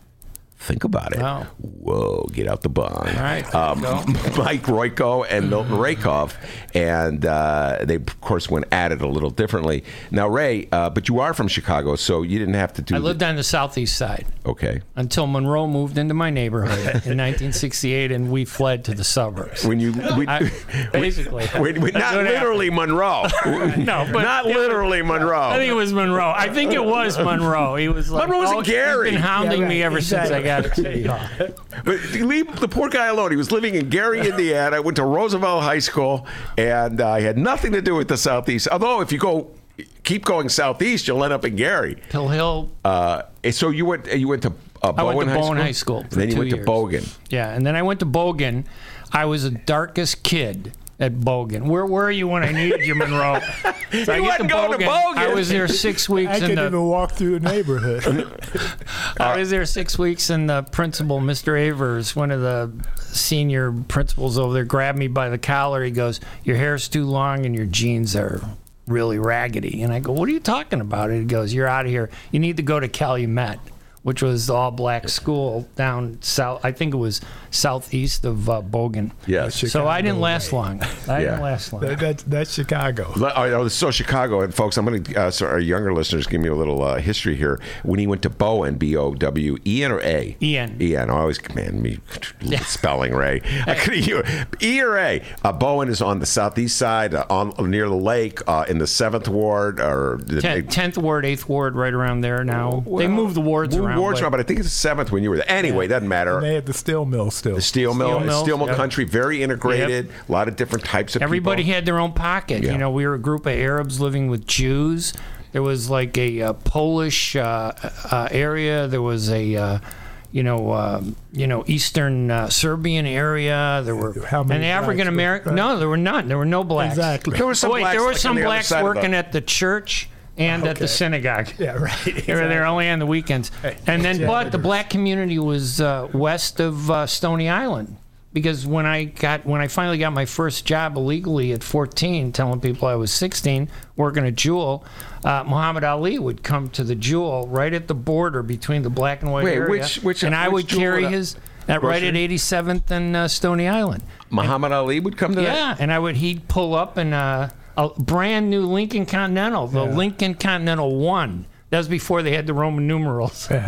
Think 0.60 0.82
about 0.82 1.12
it. 1.14 1.20
Wow. 1.20 1.46
Whoa, 1.58 2.26
get 2.32 2.48
out 2.48 2.62
the 2.62 2.68
bond. 2.68 3.16
All 3.16 3.22
right, 3.22 3.54
Um. 3.54 3.80
Mike 4.36 4.62
Royko 4.64 5.24
and 5.28 5.48
Milton 5.50 5.72
Rakove, 5.76 6.34
and 6.74 7.24
uh, 7.24 7.78
they 7.82 7.94
of 7.94 8.20
course 8.20 8.50
went 8.50 8.66
at 8.72 8.90
it 8.90 9.00
a 9.00 9.06
little 9.06 9.30
differently. 9.30 9.84
Now, 10.10 10.28
Ray, 10.28 10.68
uh, 10.72 10.90
but 10.90 11.08
you 11.08 11.20
are 11.20 11.32
from 11.32 11.46
Chicago, 11.46 11.94
so 11.94 12.22
you 12.22 12.38
didn't 12.40 12.54
have 12.54 12.72
to 12.74 12.82
do. 12.82 12.96
I 12.96 12.98
the- 12.98 13.04
lived 13.04 13.22
on 13.22 13.36
the 13.36 13.44
southeast 13.44 13.96
side 13.96 14.26
okay. 14.44 14.82
until 14.96 15.26
Monroe 15.28 15.66
moved 15.68 15.96
into 15.96 16.12
my 16.12 16.28
neighborhood 16.30 16.78
in 17.06 17.16
1968, 17.16 18.10
and 18.10 18.30
we 18.30 18.44
fled 18.44 18.84
to 18.86 18.94
the 18.94 19.04
suburbs. 19.04 19.64
When 19.64 19.78
you, 19.78 19.92
we, 20.16 20.26
I- 20.26 20.50
basically. 20.92 21.46
when, 21.48 21.80
when- 21.80 21.92
not 21.94 22.00
That's 22.00 22.16
what 22.16 22.24
literally 22.24 22.70
Monroe. 22.70 23.26
No, 23.44 24.08
but 24.12 24.22
not 24.22 24.46
literally 24.46 25.02
Monroe. 25.02 25.40
I 25.40 25.56
think 25.58 25.70
it 25.70 25.74
was 25.74 25.92
Monroe. 25.92 26.32
I 26.34 26.48
think 26.52 26.72
it 26.72 26.84
was 26.84 27.16
Monroe. 27.16 27.76
He 27.76 27.88
was 27.88 28.10
like, 28.10 28.26
Monroe 28.28 28.40
was 28.40 28.50
in 28.50 28.56
oh, 28.58 28.62
Gary. 28.62 29.10
He's 29.10 29.16
been 29.16 29.22
hounding 29.22 29.60
Yeah, 29.60 29.66
right, 29.66 29.68
me 29.68 29.82
ever 29.84 30.00
since 30.00 30.30
I 30.30 30.42
got 30.42 30.47
But 31.84 32.00
leave 32.12 32.58
the 32.60 32.68
poor 32.68 32.88
guy 32.88 33.06
alone. 33.06 33.30
He 33.30 33.36
was 33.36 33.52
living 33.52 33.74
in 33.74 33.88
Gary, 33.88 34.26
Indiana. 34.28 34.76
I 34.76 34.80
went 34.80 34.96
to 34.96 35.04
Roosevelt 35.04 35.62
High 35.62 35.78
School, 35.78 36.26
and 36.56 37.00
uh, 37.00 37.14
had 37.16 37.38
nothing 37.38 37.72
to 37.72 37.82
do 37.82 37.94
with 37.94 38.08
the 38.08 38.16
southeast. 38.16 38.68
Although, 38.68 39.00
if 39.00 39.12
you 39.12 39.18
go, 39.18 39.50
keep 40.02 40.24
going 40.24 40.48
southeast, 40.48 41.06
you'll 41.06 41.22
end 41.22 41.32
up 41.32 41.44
in 41.44 41.56
Gary. 41.56 41.96
Hill 42.10 42.28
Hill. 42.28 42.70
Uh, 42.84 43.22
so 43.50 43.70
you 43.70 43.86
went. 43.86 44.06
You 44.12 44.28
went 44.28 44.42
to 44.42 44.52
uh, 44.82 44.92
I 44.96 45.02
went 45.02 45.28
to 45.28 45.34
High 45.34 45.40
Bowen 45.40 45.44
School? 45.44 45.56
High 45.56 45.72
School 45.72 46.04
then 46.10 46.30
you 46.30 46.38
went 46.38 46.50
years. 46.50 46.64
to 46.64 46.70
Bogan. 46.70 47.16
Yeah, 47.30 47.50
and 47.50 47.66
then 47.66 47.76
I 47.76 47.82
went 47.82 48.00
to 48.00 48.06
Bogan. 48.06 48.64
I 49.12 49.24
was 49.24 49.44
the 49.44 49.50
darkest 49.50 50.22
kid 50.22 50.72
at 51.00 51.14
Bogan. 51.14 51.62
Where 51.68 51.86
were 51.86 52.10
you 52.10 52.26
when 52.28 52.42
I 52.42 52.50
needed 52.52 52.84
you, 52.84 52.94
Monroe? 52.94 53.40
So 54.04 54.12
He 54.12 54.20
wasn't 54.20 54.50
going 54.50 54.78
to 54.78 54.84
Bogan. 54.84 55.16
I 55.16 55.32
was 55.32 55.48
there 55.48 55.66
six 55.66 56.08
weeks 56.10 56.30
I 56.30 56.34
in 56.34 56.40
couldn't 56.40 56.56
the 56.56 56.66
even 56.66 56.84
walk 56.84 57.12
through 57.12 57.38
the 57.38 57.50
neighborhood. 57.50 58.04
I 59.18 59.38
was 59.38 59.48
there 59.48 59.64
six 59.64 59.98
weeks, 59.98 60.28
and 60.28 60.50
the 60.50 60.62
principal, 60.64 61.20
Mr. 61.20 61.58
Avers, 61.58 62.14
one 62.14 62.30
of 62.30 62.42
the 62.42 62.70
senior 62.96 63.72
principals 63.72 64.36
over 64.36 64.52
there, 64.52 64.66
grabbed 64.66 64.98
me 64.98 65.08
by 65.08 65.30
the 65.30 65.38
collar. 65.38 65.82
He 65.82 65.90
goes, 65.90 66.20
"Your 66.44 66.56
hair's 66.56 66.86
too 66.86 67.06
long, 67.06 67.46
and 67.46 67.54
your 67.54 67.64
jeans 67.64 68.14
are 68.14 68.42
really 68.86 69.18
raggedy." 69.18 69.82
And 69.82 69.90
I 69.90 70.00
go, 70.00 70.12
"What 70.12 70.28
are 70.28 70.32
you 70.32 70.40
talking 70.40 70.82
about?" 70.82 71.08
And 71.08 71.20
he 71.20 71.24
goes, 71.24 71.54
"You're 71.54 71.66
out 71.66 71.86
of 71.86 71.90
here. 71.90 72.10
You 72.30 72.40
need 72.40 72.58
to 72.58 72.62
go 72.62 72.78
to 72.78 72.88
Calumet." 72.88 73.58
Which 74.08 74.22
was 74.22 74.46
the 74.46 74.54
all-black 74.54 75.10
school 75.10 75.68
down 75.76 76.16
south. 76.22 76.64
I 76.64 76.72
think 76.72 76.94
it 76.94 76.96
was 76.96 77.20
southeast 77.50 78.24
of 78.24 78.48
uh, 78.48 78.62
Bogan. 78.62 79.10
Yes. 79.26 79.70
So 79.70 79.86
I 79.86 80.00
didn't 80.00 80.20
last 80.20 80.50
long. 80.50 80.82
I 80.82 80.86
Yeah. 81.08 81.18
didn't 81.18 81.40
last 81.42 81.72
long. 81.74 81.82
that, 81.82 81.98
that, 82.00 82.18
that's 82.26 82.54
Chicago. 82.54 83.12
Le- 83.16 83.32
oh, 83.36 83.68
so 83.68 83.90
Chicago, 83.90 84.40
and 84.40 84.54
folks, 84.54 84.78
I'm 84.78 84.86
going 84.86 85.02
to, 85.04 85.14
uh, 85.20 85.30
so 85.30 85.46
our 85.46 85.58
younger 85.58 85.92
listeners, 85.92 86.26
give 86.26 86.40
me 86.40 86.48
a 86.48 86.54
little 86.54 86.82
uh, 86.82 86.96
history 86.98 87.36
here. 87.36 87.60
When 87.82 87.98
he 88.00 88.06
went 88.06 88.22
to 88.22 88.30
Bowen, 88.30 88.76
B 88.76 88.96
O 88.96 89.12
W 89.14 89.58
E 89.66 89.84
N 89.84 89.92
or 89.92 90.00
A? 90.00 90.36
Ian. 90.40 90.80
Ian. 90.80 91.10
I 91.10 91.12
always, 91.18 91.36
command 91.38 91.82
me 91.82 91.98
spelling 92.62 93.14
Ray. 93.14 93.42
I 93.66 93.74
could 93.74 93.94
hear 93.94 94.24
E 94.62 94.80
or 94.80 94.96
A. 94.96 95.22
Uh, 95.44 95.52
Bowen 95.52 95.88
is 95.90 96.00
on 96.00 96.18
the 96.20 96.26
southeast 96.26 96.78
side, 96.78 97.14
uh, 97.14 97.26
on 97.28 97.52
near 97.70 97.88
the 97.90 97.94
lake, 97.94 98.40
uh, 98.46 98.64
in 98.68 98.78
the 98.78 98.86
seventh 98.86 99.28
ward, 99.28 99.80
or 99.80 100.18
the 100.22 100.40
Ten- 100.40 100.66
Tenth 100.66 100.96
ward, 100.96 101.26
eighth 101.26 101.46
ward, 101.46 101.76
right 101.76 101.92
around 101.92 102.22
there 102.22 102.42
now. 102.42 102.82
they 102.86 103.06
moved 103.06 103.34
the 103.34 103.40
wards 103.42 103.76
around. 103.76 103.97
Wards 104.00 104.20
but- 104.20 104.24
around, 104.24 104.30
but 104.32 104.40
I 104.40 104.42
think 104.44 104.60
it's 104.60 104.68
the 104.68 104.74
seventh 104.74 105.10
when 105.12 105.22
you 105.22 105.30
were 105.30 105.36
there. 105.36 105.50
Anyway, 105.50 105.86
doesn't 105.86 106.08
matter. 106.08 106.36
And 106.38 106.46
they 106.46 106.54
had 106.54 106.66
the 106.66 106.72
steel 106.74 107.04
mill 107.04 107.30
still. 107.30 107.54
the 107.56 107.62
steel 107.62 107.94
mill, 107.94 108.08
Steel 108.16 108.20
mills, 108.26 108.42
steel 108.44 108.58
mill 108.58 108.66
yep. 108.68 108.76
country, 108.76 109.04
very 109.04 109.42
integrated. 109.42 110.10
A 110.28 110.32
lot 110.32 110.48
of 110.48 110.56
different 110.56 110.84
types 110.84 111.16
of 111.16 111.22
Everybody 111.22 111.62
people. 111.62 111.74
had 111.74 111.86
their 111.86 111.98
own 111.98 112.12
pocket. 112.12 112.62
Yeah. 112.62 112.72
You 112.72 112.78
know, 112.78 112.90
we 112.90 113.06
were 113.06 113.14
a 113.14 113.18
group 113.18 113.46
of 113.46 113.52
Arabs 113.52 114.00
living 114.00 114.28
with 114.28 114.46
Jews. 114.46 115.12
There 115.52 115.62
was 115.62 115.88
like 115.88 116.16
a, 116.18 116.42
uh 116.42 116.52
Polish 116.52 117.34
uh, 117.36 117.72
uh, 118.10 118.28
area. 118.30 118.86
There 118.86 119.00
was 119.02 119.30
a, 119.30 119.56
uh, 119.56 119.78
you 120.30 120.42
know, 120.42 120.72
um, 120.72 121.16
you 121.32 121.46
know, 121.46 121.64
Eastern 121.66 122.30
uh, 122.30 122.50
Serbian 122.50 123.06
area. 123.06 123.80
There 123.82 123.96
were 123.96 124.12
How 124.26 124.42
many 124.42 124.66
and 124.66 124.72
blacks 124.74 124.82
African 124.84 125.08
American. 125.08 125.52
were- 125.52 125.56
No, 125.56 125.78
there 125.78 125.88
were 125.88 125.96
none. 125.96 126.28
There 126.28 126.36
were 126.36 126.44
no 126.44 126.64
blacks. 126.64 126.92
Exactly. 126.96 127.38
There 127.38 127.46
were 127.46 127.54
some 127.54 127.70
Oh, 127.70 127.74
wait, 127.74 127.80
blacks, 127.80 127.94
there 127.94 128.02
were 128.04 128.08
like, 128.12 128.18
some 128.18 128.36
the 128.36 128.42
blacks 128.42 128.66
side 128.68 128.80
the- 128.80 128.84
working 128.84 129.14
at 129.14 129.32
the 129.32 129.40
church 129.40 130.10
and 130.38 130.66
at 130.66 130.76
the 130.76 130.88
synagogue. 130.88 131.48
Yeah, 131.58 131.72
right. 131.72 132.24
They 132.26 132.32
were 132.34 132.48
there 132.48 132.64
only 132.64 132.88
on 132.88 132.98
the 132.98 133.06
weekends. 133.06 133.50
And 133.86 134.04
then, 134.04 134.24
but 134.26 134.52
the 134.52 134.58
black 134.58 134.90
community 134.90 135.38
was 135.38 135.80
uh, 135.80 136.08
west 136.12 136.60
of 136.60 136.90
uh, 136.90 137.06
Stony 137.06 137.48
Island. 137.48 137.96
Because 138.30 138.66
when 138.66 138.84
I 138.84 139.04
got 139.04 139.46
when 139.46 139.60
I 139.62 139.68
finally 139.68 139.96
got 139.98 140.12
my 140.12 140.26
first 140.26 140.66
job 140.66 140.96
illegally 140.96 141.52
at 141.52 141.64
14, 141.64 142.30
telling 142.32 142.60
people 142.60 142.86
I 142.86 142.94
was 142.94 143.10
16, 143.10 143.70
working 143.96 144.26
at 144.26 144.34
jewel, 144.34 144.84
uh, 145.24 145.44
Muhammad 145.46 145.82
Ali 145.82 146.18
would 146.18 146.42
come 146.42 146.68
to 146.70 146.84
the 146.84 146.94
jewel 146.94 147.48
right 147.48 147.72
at 147.72 147.88
the 147.88 147.94
border 147.94 148.42
between 148.42 148.82
the 148.82 148.90
black 148.90 149.22
and 149.22 149.32
white 149.32 149.44
Wait, 149.44 149.54
area, 149.54 149.68
which- 149.82 150.02
which- 150.02 150.22
and 150.22 150.34
I 150.34 150.46
would 150.46 150.68
jewel 150.68 150.80
carry 150.82 151.02
would 151.04 151.12
his 151.12 151.36
at 151.66 151.82
right 151.82 152.02
at 152.02 152.14
87th 152.14 152.90
and 152.90 153.16
uh, 153.16 153.28
Stony 153.28 153.66
Island. 153.66 154.02
Muhammad 154.30 154.72
Ali 154.72 155.00
would 155.00 155.16
come 155.16 155.34
to 155.34 155.40
that. 155.40 155.54
Yeah, 155.56 155.76
and 155.78 155.90
I 155.90 155.98
would 155.98 156.16
he'd 156.16 156.48
pull 156.48 156.74
up 156.74 156.98
in 156.98 157.14
a, 157.78 157.84
a 157.84 158.00
brand 158.00 158.50
new 158.50 158.66
Lincoln 158.66 159.06
Continental, 159.06 159.66
the 159.66 159.84
Lincoln 159.84 160.34
Continental 160.34 160.96
One. 160.96 161.46
That 161.70 161.78
was 161.78 161.88
before 161.88 162.22
they 162.22 162.34
had 162.34 162.46
the 162.46 162.54
Roman 162.54 162.86
numerals. 162.86 163.48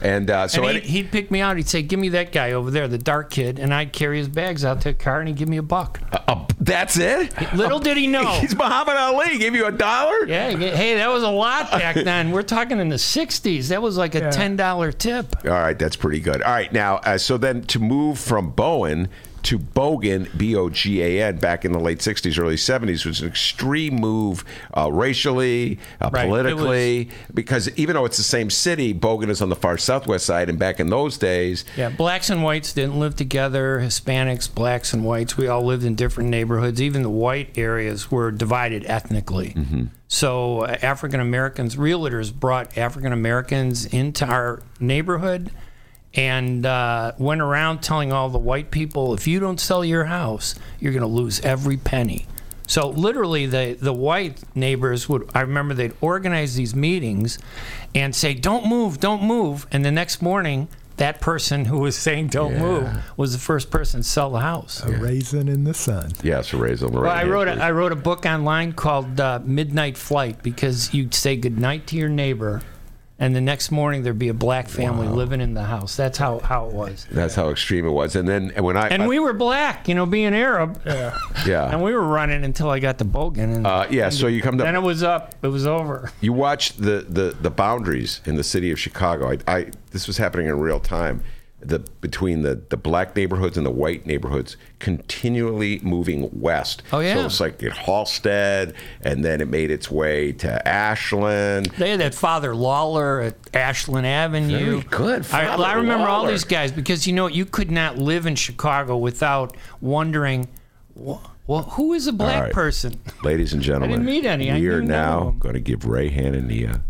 And 0.00 0.30
uh, 0.30 0.48
so 0.48 0.64
and 0.64 0.78
he'd, 0.78 0.84
he'd 0.84 1.12
pick 1.12 1.30
me 1.30 1.40
out. 1.40 1.56
He'd 1.58 1.68
say, 1.68 1.82
"Give 1.82 1.98
me 2.00 2.08
that 2.10 2.32
guy 2.32 2.52
over 2.52 2.70
there, 2.70 2.88
the 2.88 2.96
dark 2.96 3.30
kid," 3.30 3.58
and 3.58 3.74
I'd 3.74 3.92
carry 3.92 4.16
his 4.16 4.28
bags 4.28 4.64
out 4.64 4.80
to 4.82 4.88
the 4.90 4.94
car, 4.94 5.18
and 5.18 5.28
he'd 5.28 5.36
give 5.36 5.48
me 5.50 5.58
a 5.58 5.62
buck. 5.62 6.00
Uh, 6.26 6.46
that's 6.60 6.96
it. 6.96 7.34
Little 7.54 7.78
did 7.78 7.98
he 7.98 8.06
know. 8.06 8.24
He's 8.40 8.56
Muhammad 8.56 8.96
Ali. 8.96 9.36
gave 9.38 9.54
you 9.54 9.66
a 9.66 9.72
dollar. 9.72 10.24
Yeah, 10.26 10.50
hey, 10.56 10.94
that 10.94 11.08
was 11.10 11.22
a 11.24 11.28
lot 11.30 11.70
back 11.72 11.94
then. 12.04 12.30
We're 12.30 12.42
talking 12.42 12.78
in 12.78 12.88
the 12.88 12.96
'60s. 12.96 13.68
That 13.68 13.82
was 13.82 13.98
like 13.98 14.14
a 14.14 14.20
Yeah. 14.20 14.30
ten 14.30 14.56
dollar 14.56 14.92
tip. 14.92 15.36
All 15.44 15.50
right, 15.50 15.78
that's 15.78 15.96
pretty 15.96 16.20
good. 16.20 16.40
All 16.42 16.52
right, 16.52 16.72
now, 16.72 16.96
uh, 16.98 17.18
so 17.18 17.36
then 17.36 17.62
to 17.64 17.78
move 17.78 18.18
from 18.18 18.50
Bowen 18.50 19.08
to 19.44 19.58
Bogan, 19.58 20.28
B 20.36 20.54
O 20.56 20.68
G 20.68 21.02
A 21.02 21.24
N, 21.26 21.36
back 21.38 21.64
in 21.64 21.72
the 21.72 21.78
late 21.78 21.98
60s, 21.98 22.38
early 22.38 22.56
70s, 22.56 23.04
was 23.04 23.20
an 23.20 23.28
extreme 23.28 23.96
move 23.96 24.44
uh, 24.76 24.90
racially, 24.90 25.78
uh, 26.00 26.10
Right, 26.12 26.24
it 26.24 26.28
politically, 26.28 27.10
because 27.34 27.68
even 27.76 27.94
though 27.94 28.04
it's 28.04 28.16
the 28.16 28.22
same 28.22 28.50
city, 28.50 28.94
Bogan 28.94 29.28
is 29.28 29.42
on 29.42 29.48
the 29.48 29.56
far 29.56 29.78
southwest 29.78 30.26
side, 30.26 30.48
and 30.48 30.58
back 30.58 30.80
in 30.80 30.90
those 30.90 31.18
days, 31.18 31.64
Yeah, 31.76 31.88
blacks 31.88 32.30
and 32.30 32.42
whites 32.42 32.72
didn't 32.72 32.98
live 32.98 33.16
together. 33.16 33.80
Hispanics, 33.80 34.52
blacks 34.52 34.92
and 34.92 35.04
whites, 35.04 35.36
we 35.36 35.48
all 35.48 35.64
lived 35.64 35.84
in 35.84 35.94
different 35.94 36.30
neighborhoods. 36.30 36.80
Even 36.80 37.02
the 37.02 37.10
white 37.10 37.56
areas 37.56 38.10
were 38.10 38.30
divided 38.30 38.84
ethnically. 38.86 39.54
So 40.08 40.60
uh, 40.60 40.76
African 40.82 41.20
Americans, 41.20 41.76
realtors 41.76 42.32
brought 42.34 42.76
African 42.76 43.12
Americans 43.12 43.86
into 43.86 44.26
our 44.26 44.62
neighborhood 44.78 45.50
and 46.14 46.66
uh, 46.66 47.12
went 47.18 47.40
around 47.40 47.82
telling 47.82 48.12
all 48.12 48.28
the 48.28 48.38
white 48.38 48.70
people, 48.70 49.14
if 49.14 49.26
you 49.26 49.40
don't 49.40 49.58
sell 49.58 49.84
your 49.84 50.04
house, 50.04 50.54
you're 50.78 50.92
going 50.92 51.00
to 51.00 51.06
lose 51.06 51.40
every 51.40 51.76
penny. 51.76 52.26
So 52.66 52.88
literally, 52.88 53.46
the 53.46 53.76
the 53.78 53.92
white 53.92 54.40
neighbors 54.54 55.08
would. 55.08 55.28
I 55.34 55.40
remember 55.40 55.74
they'd 55.74 55.94
organize 56.00 56.54
these 56.54 56.74
meetings, 56.74 57.38
and 57.94 58.14
say, 58.14 58.34
"Don't 58.34 58.66
move, 58.66 59.00
don't 59.00 59.22
move," 59.22 59.66
and 59.72 59.84
the 59.84 59.90
next 59.92 60.22
morning. 60.22 60.68
That 60.98 61.20
person 61.20 61.64
who 61.64 61.78
was 61.80 61.96
saying 61.96 62.28
"Don't 62.28 62.58
move" 62.58 62.88
was 63.16 63.32
the 63.32 63.38
first 63.38 63.70
person 63.70 64.02
to 64.02 64.08
sell 64.08 64.30
the 64.30 64.40
house. 64.40 64.82
A 64.84 64.92
raisin 64.92 65.48
in 65.48 65.64
the 65.64 65.74
sun. 65.74 66.12
yes, 66.22 66.52
raise 66.54 66.82
on 66.82 66.92
the 66.92 67.00
Well, 67.00 67.10
I 67.10 67.24
wrote 67.24 67.48
a. 67.48 67.52
I 67.60 67.72
wrote 67.72 67.92
a 67.92 67.96
book 67.96 68.24
online 68.24 68.72
called 68.74 69.18
uh, 69.18 69.40
Midnight 69.42 69.96
Flight 69.96 70.42
because 70.42 70.94
you'd 70.94 71.14
say 71.14 71.34
goodnight 71.34 71.86
to 71.88 71.96
your 71.96 72.10
neighbor, 72.10 72.62
and 73.22 73.36
the 73.36 73.40
next 73.40 73.70
morning 73.70 74.02
there'd 74.02 74.18
be 74.18 74.30
a 74.30 74.34
black 74.34 74.68
family 74.68 75.06
living 75.06 75.40
in 75.40 75.54
the 75.54 75.62
house. 75.62 75.94
That's 75.94 76.18
how, 76.18 76.40
how 76.40 76.66
it 76.66 76.72
was. 76.72 77.06
That's 77.08 77.36
how 77.36 77.50
extreme 77.50 77.86
it 77.86 77.90
was. 77.90 78.16
And 78.16 78.28
then 78.28 78.50
when 78.56 78.76
I, 78.76 78.88
And 78.88 79.06
we 79.06 79.20
were 79.20 79.32
black, 79.32 79.86
you 79.88 79.94
know, 79.94 80.06
being 80.06 80.34
Arab, 80.34 80.82
yeah, 80.84 81.16
yeah. 81.46 81.68
and 81.70 81.84
we 81.84 81.92
were 81.92 82.02
running 82.02 82.44
until 82.44 82.68
I 82.68 82.80
got 82.80 82.98
to 82.98 83.04
Bogan, 83.04 83.54
and 83.54 83.66
uh, 83.66 83.86
yeah. 83.90 84.08
So 84.08 84.26
you 84.26 84.42
come 84.42 84.58
to 84.58 84.64
then 84.64 84.74
it 84.74 84.82
was 84.82 85.04
up. 85.04 85.36
It 85.40 85.48
was 85.48 85.68
over. 85.68 86.10
you 86.20 86.32
watched 86.32 86.82
the, 86.82 87.06
the, 87.08 87.36
the 87.40 87.50
boundaries 87.50 88.20
in 88.24 88.34
the 88.34 88.44
city 88.44 88.72
of 88.72 88.80
Chicago. 88.80 89.30
I, 89.30 89.38
I 89.46 89.66
this 89.92 90.08
was 90.08 90.16
happening 90.16 90.48
in 90.48 90.58
real 90.58 90.80
time. 90.80 91.22
The 91.64 91.78
between 92.00 92.42
the, 92.42 92.60
the 92.70 92.76
black 92.76 93.14
neighborhoods 93.14 93.56
and 93.56 93.64
the 93.64 93.70
white 93.70 94.06
neighborhoods 94.06 94.56
continually 94.78 95.78
moving 95.82 96.28
west. 96.32 96.82
Oh, 96.92 97.00
yeah. 97.00 97.14
So 97.14 97.26
it's 97.26 97.40
like 97.40 97.62
at 97.62 97.72
Halsted, 97.72 98.74
and 99.02 99.24
then 99.24 99.40
it 99.40 99.48
made 99.48 99.70
its 99.70 99.90
way 99.90 100.32
to 100.32 100.68
Ashland. 100.68 101.66
They 101.78 101.90
had 101.90 102.00
that 102.00 102.14
Father 102.14 102.52
Lawlor 102.54 103.22
at 103.26 103.36
Ashland 103.54 104.06
Avenue. 104.06 104.80
Very 104.80 104.82
good, 104.82 105.20
I, 105.20 105.46
Father 105.46 105.64
I 105.64 105.74
remember 105.74 106.08
all 106.08 106.26
these 106.26 106.44
guys 106.44 106.72
because 106.72 107.06
you 107.06 107.12
know 107.12 107.26
you 107.28 107.46
could 107.46 107.70
not 107.70 107.98
live 107.98 108.26
in 108.26 108.34
Chicago 108.34 108.96
without 108.96 109.56
wondering, 109.80 110.48
well, 110.94 111.32
well 111.46 111.62
who 111.62 111.92
is 111.92 112.06
a 112.06 112.12
black 112.12 112.44
right. 112.44 112.52
person? 112.52 113.00
Ladies 113.22 113.52
and 113.52 113.62
gentlemen, 113.62 113.90
I 113.90 113.92
didn't 113.94 114.06
meet 114.06 114.24
any. 114.26 114.50
I 114.50 114.58
we 114.58 114.68
are 114.68 114.80
knew 114.80 114.88
none 114.88 115.18
of 115.18 115.24
now 115.24 115.30
going 115.38 115.54
to 115.54 115.60
give 115.60 115.86
Ray 115.86 116.10
Hanania 116.10 116.82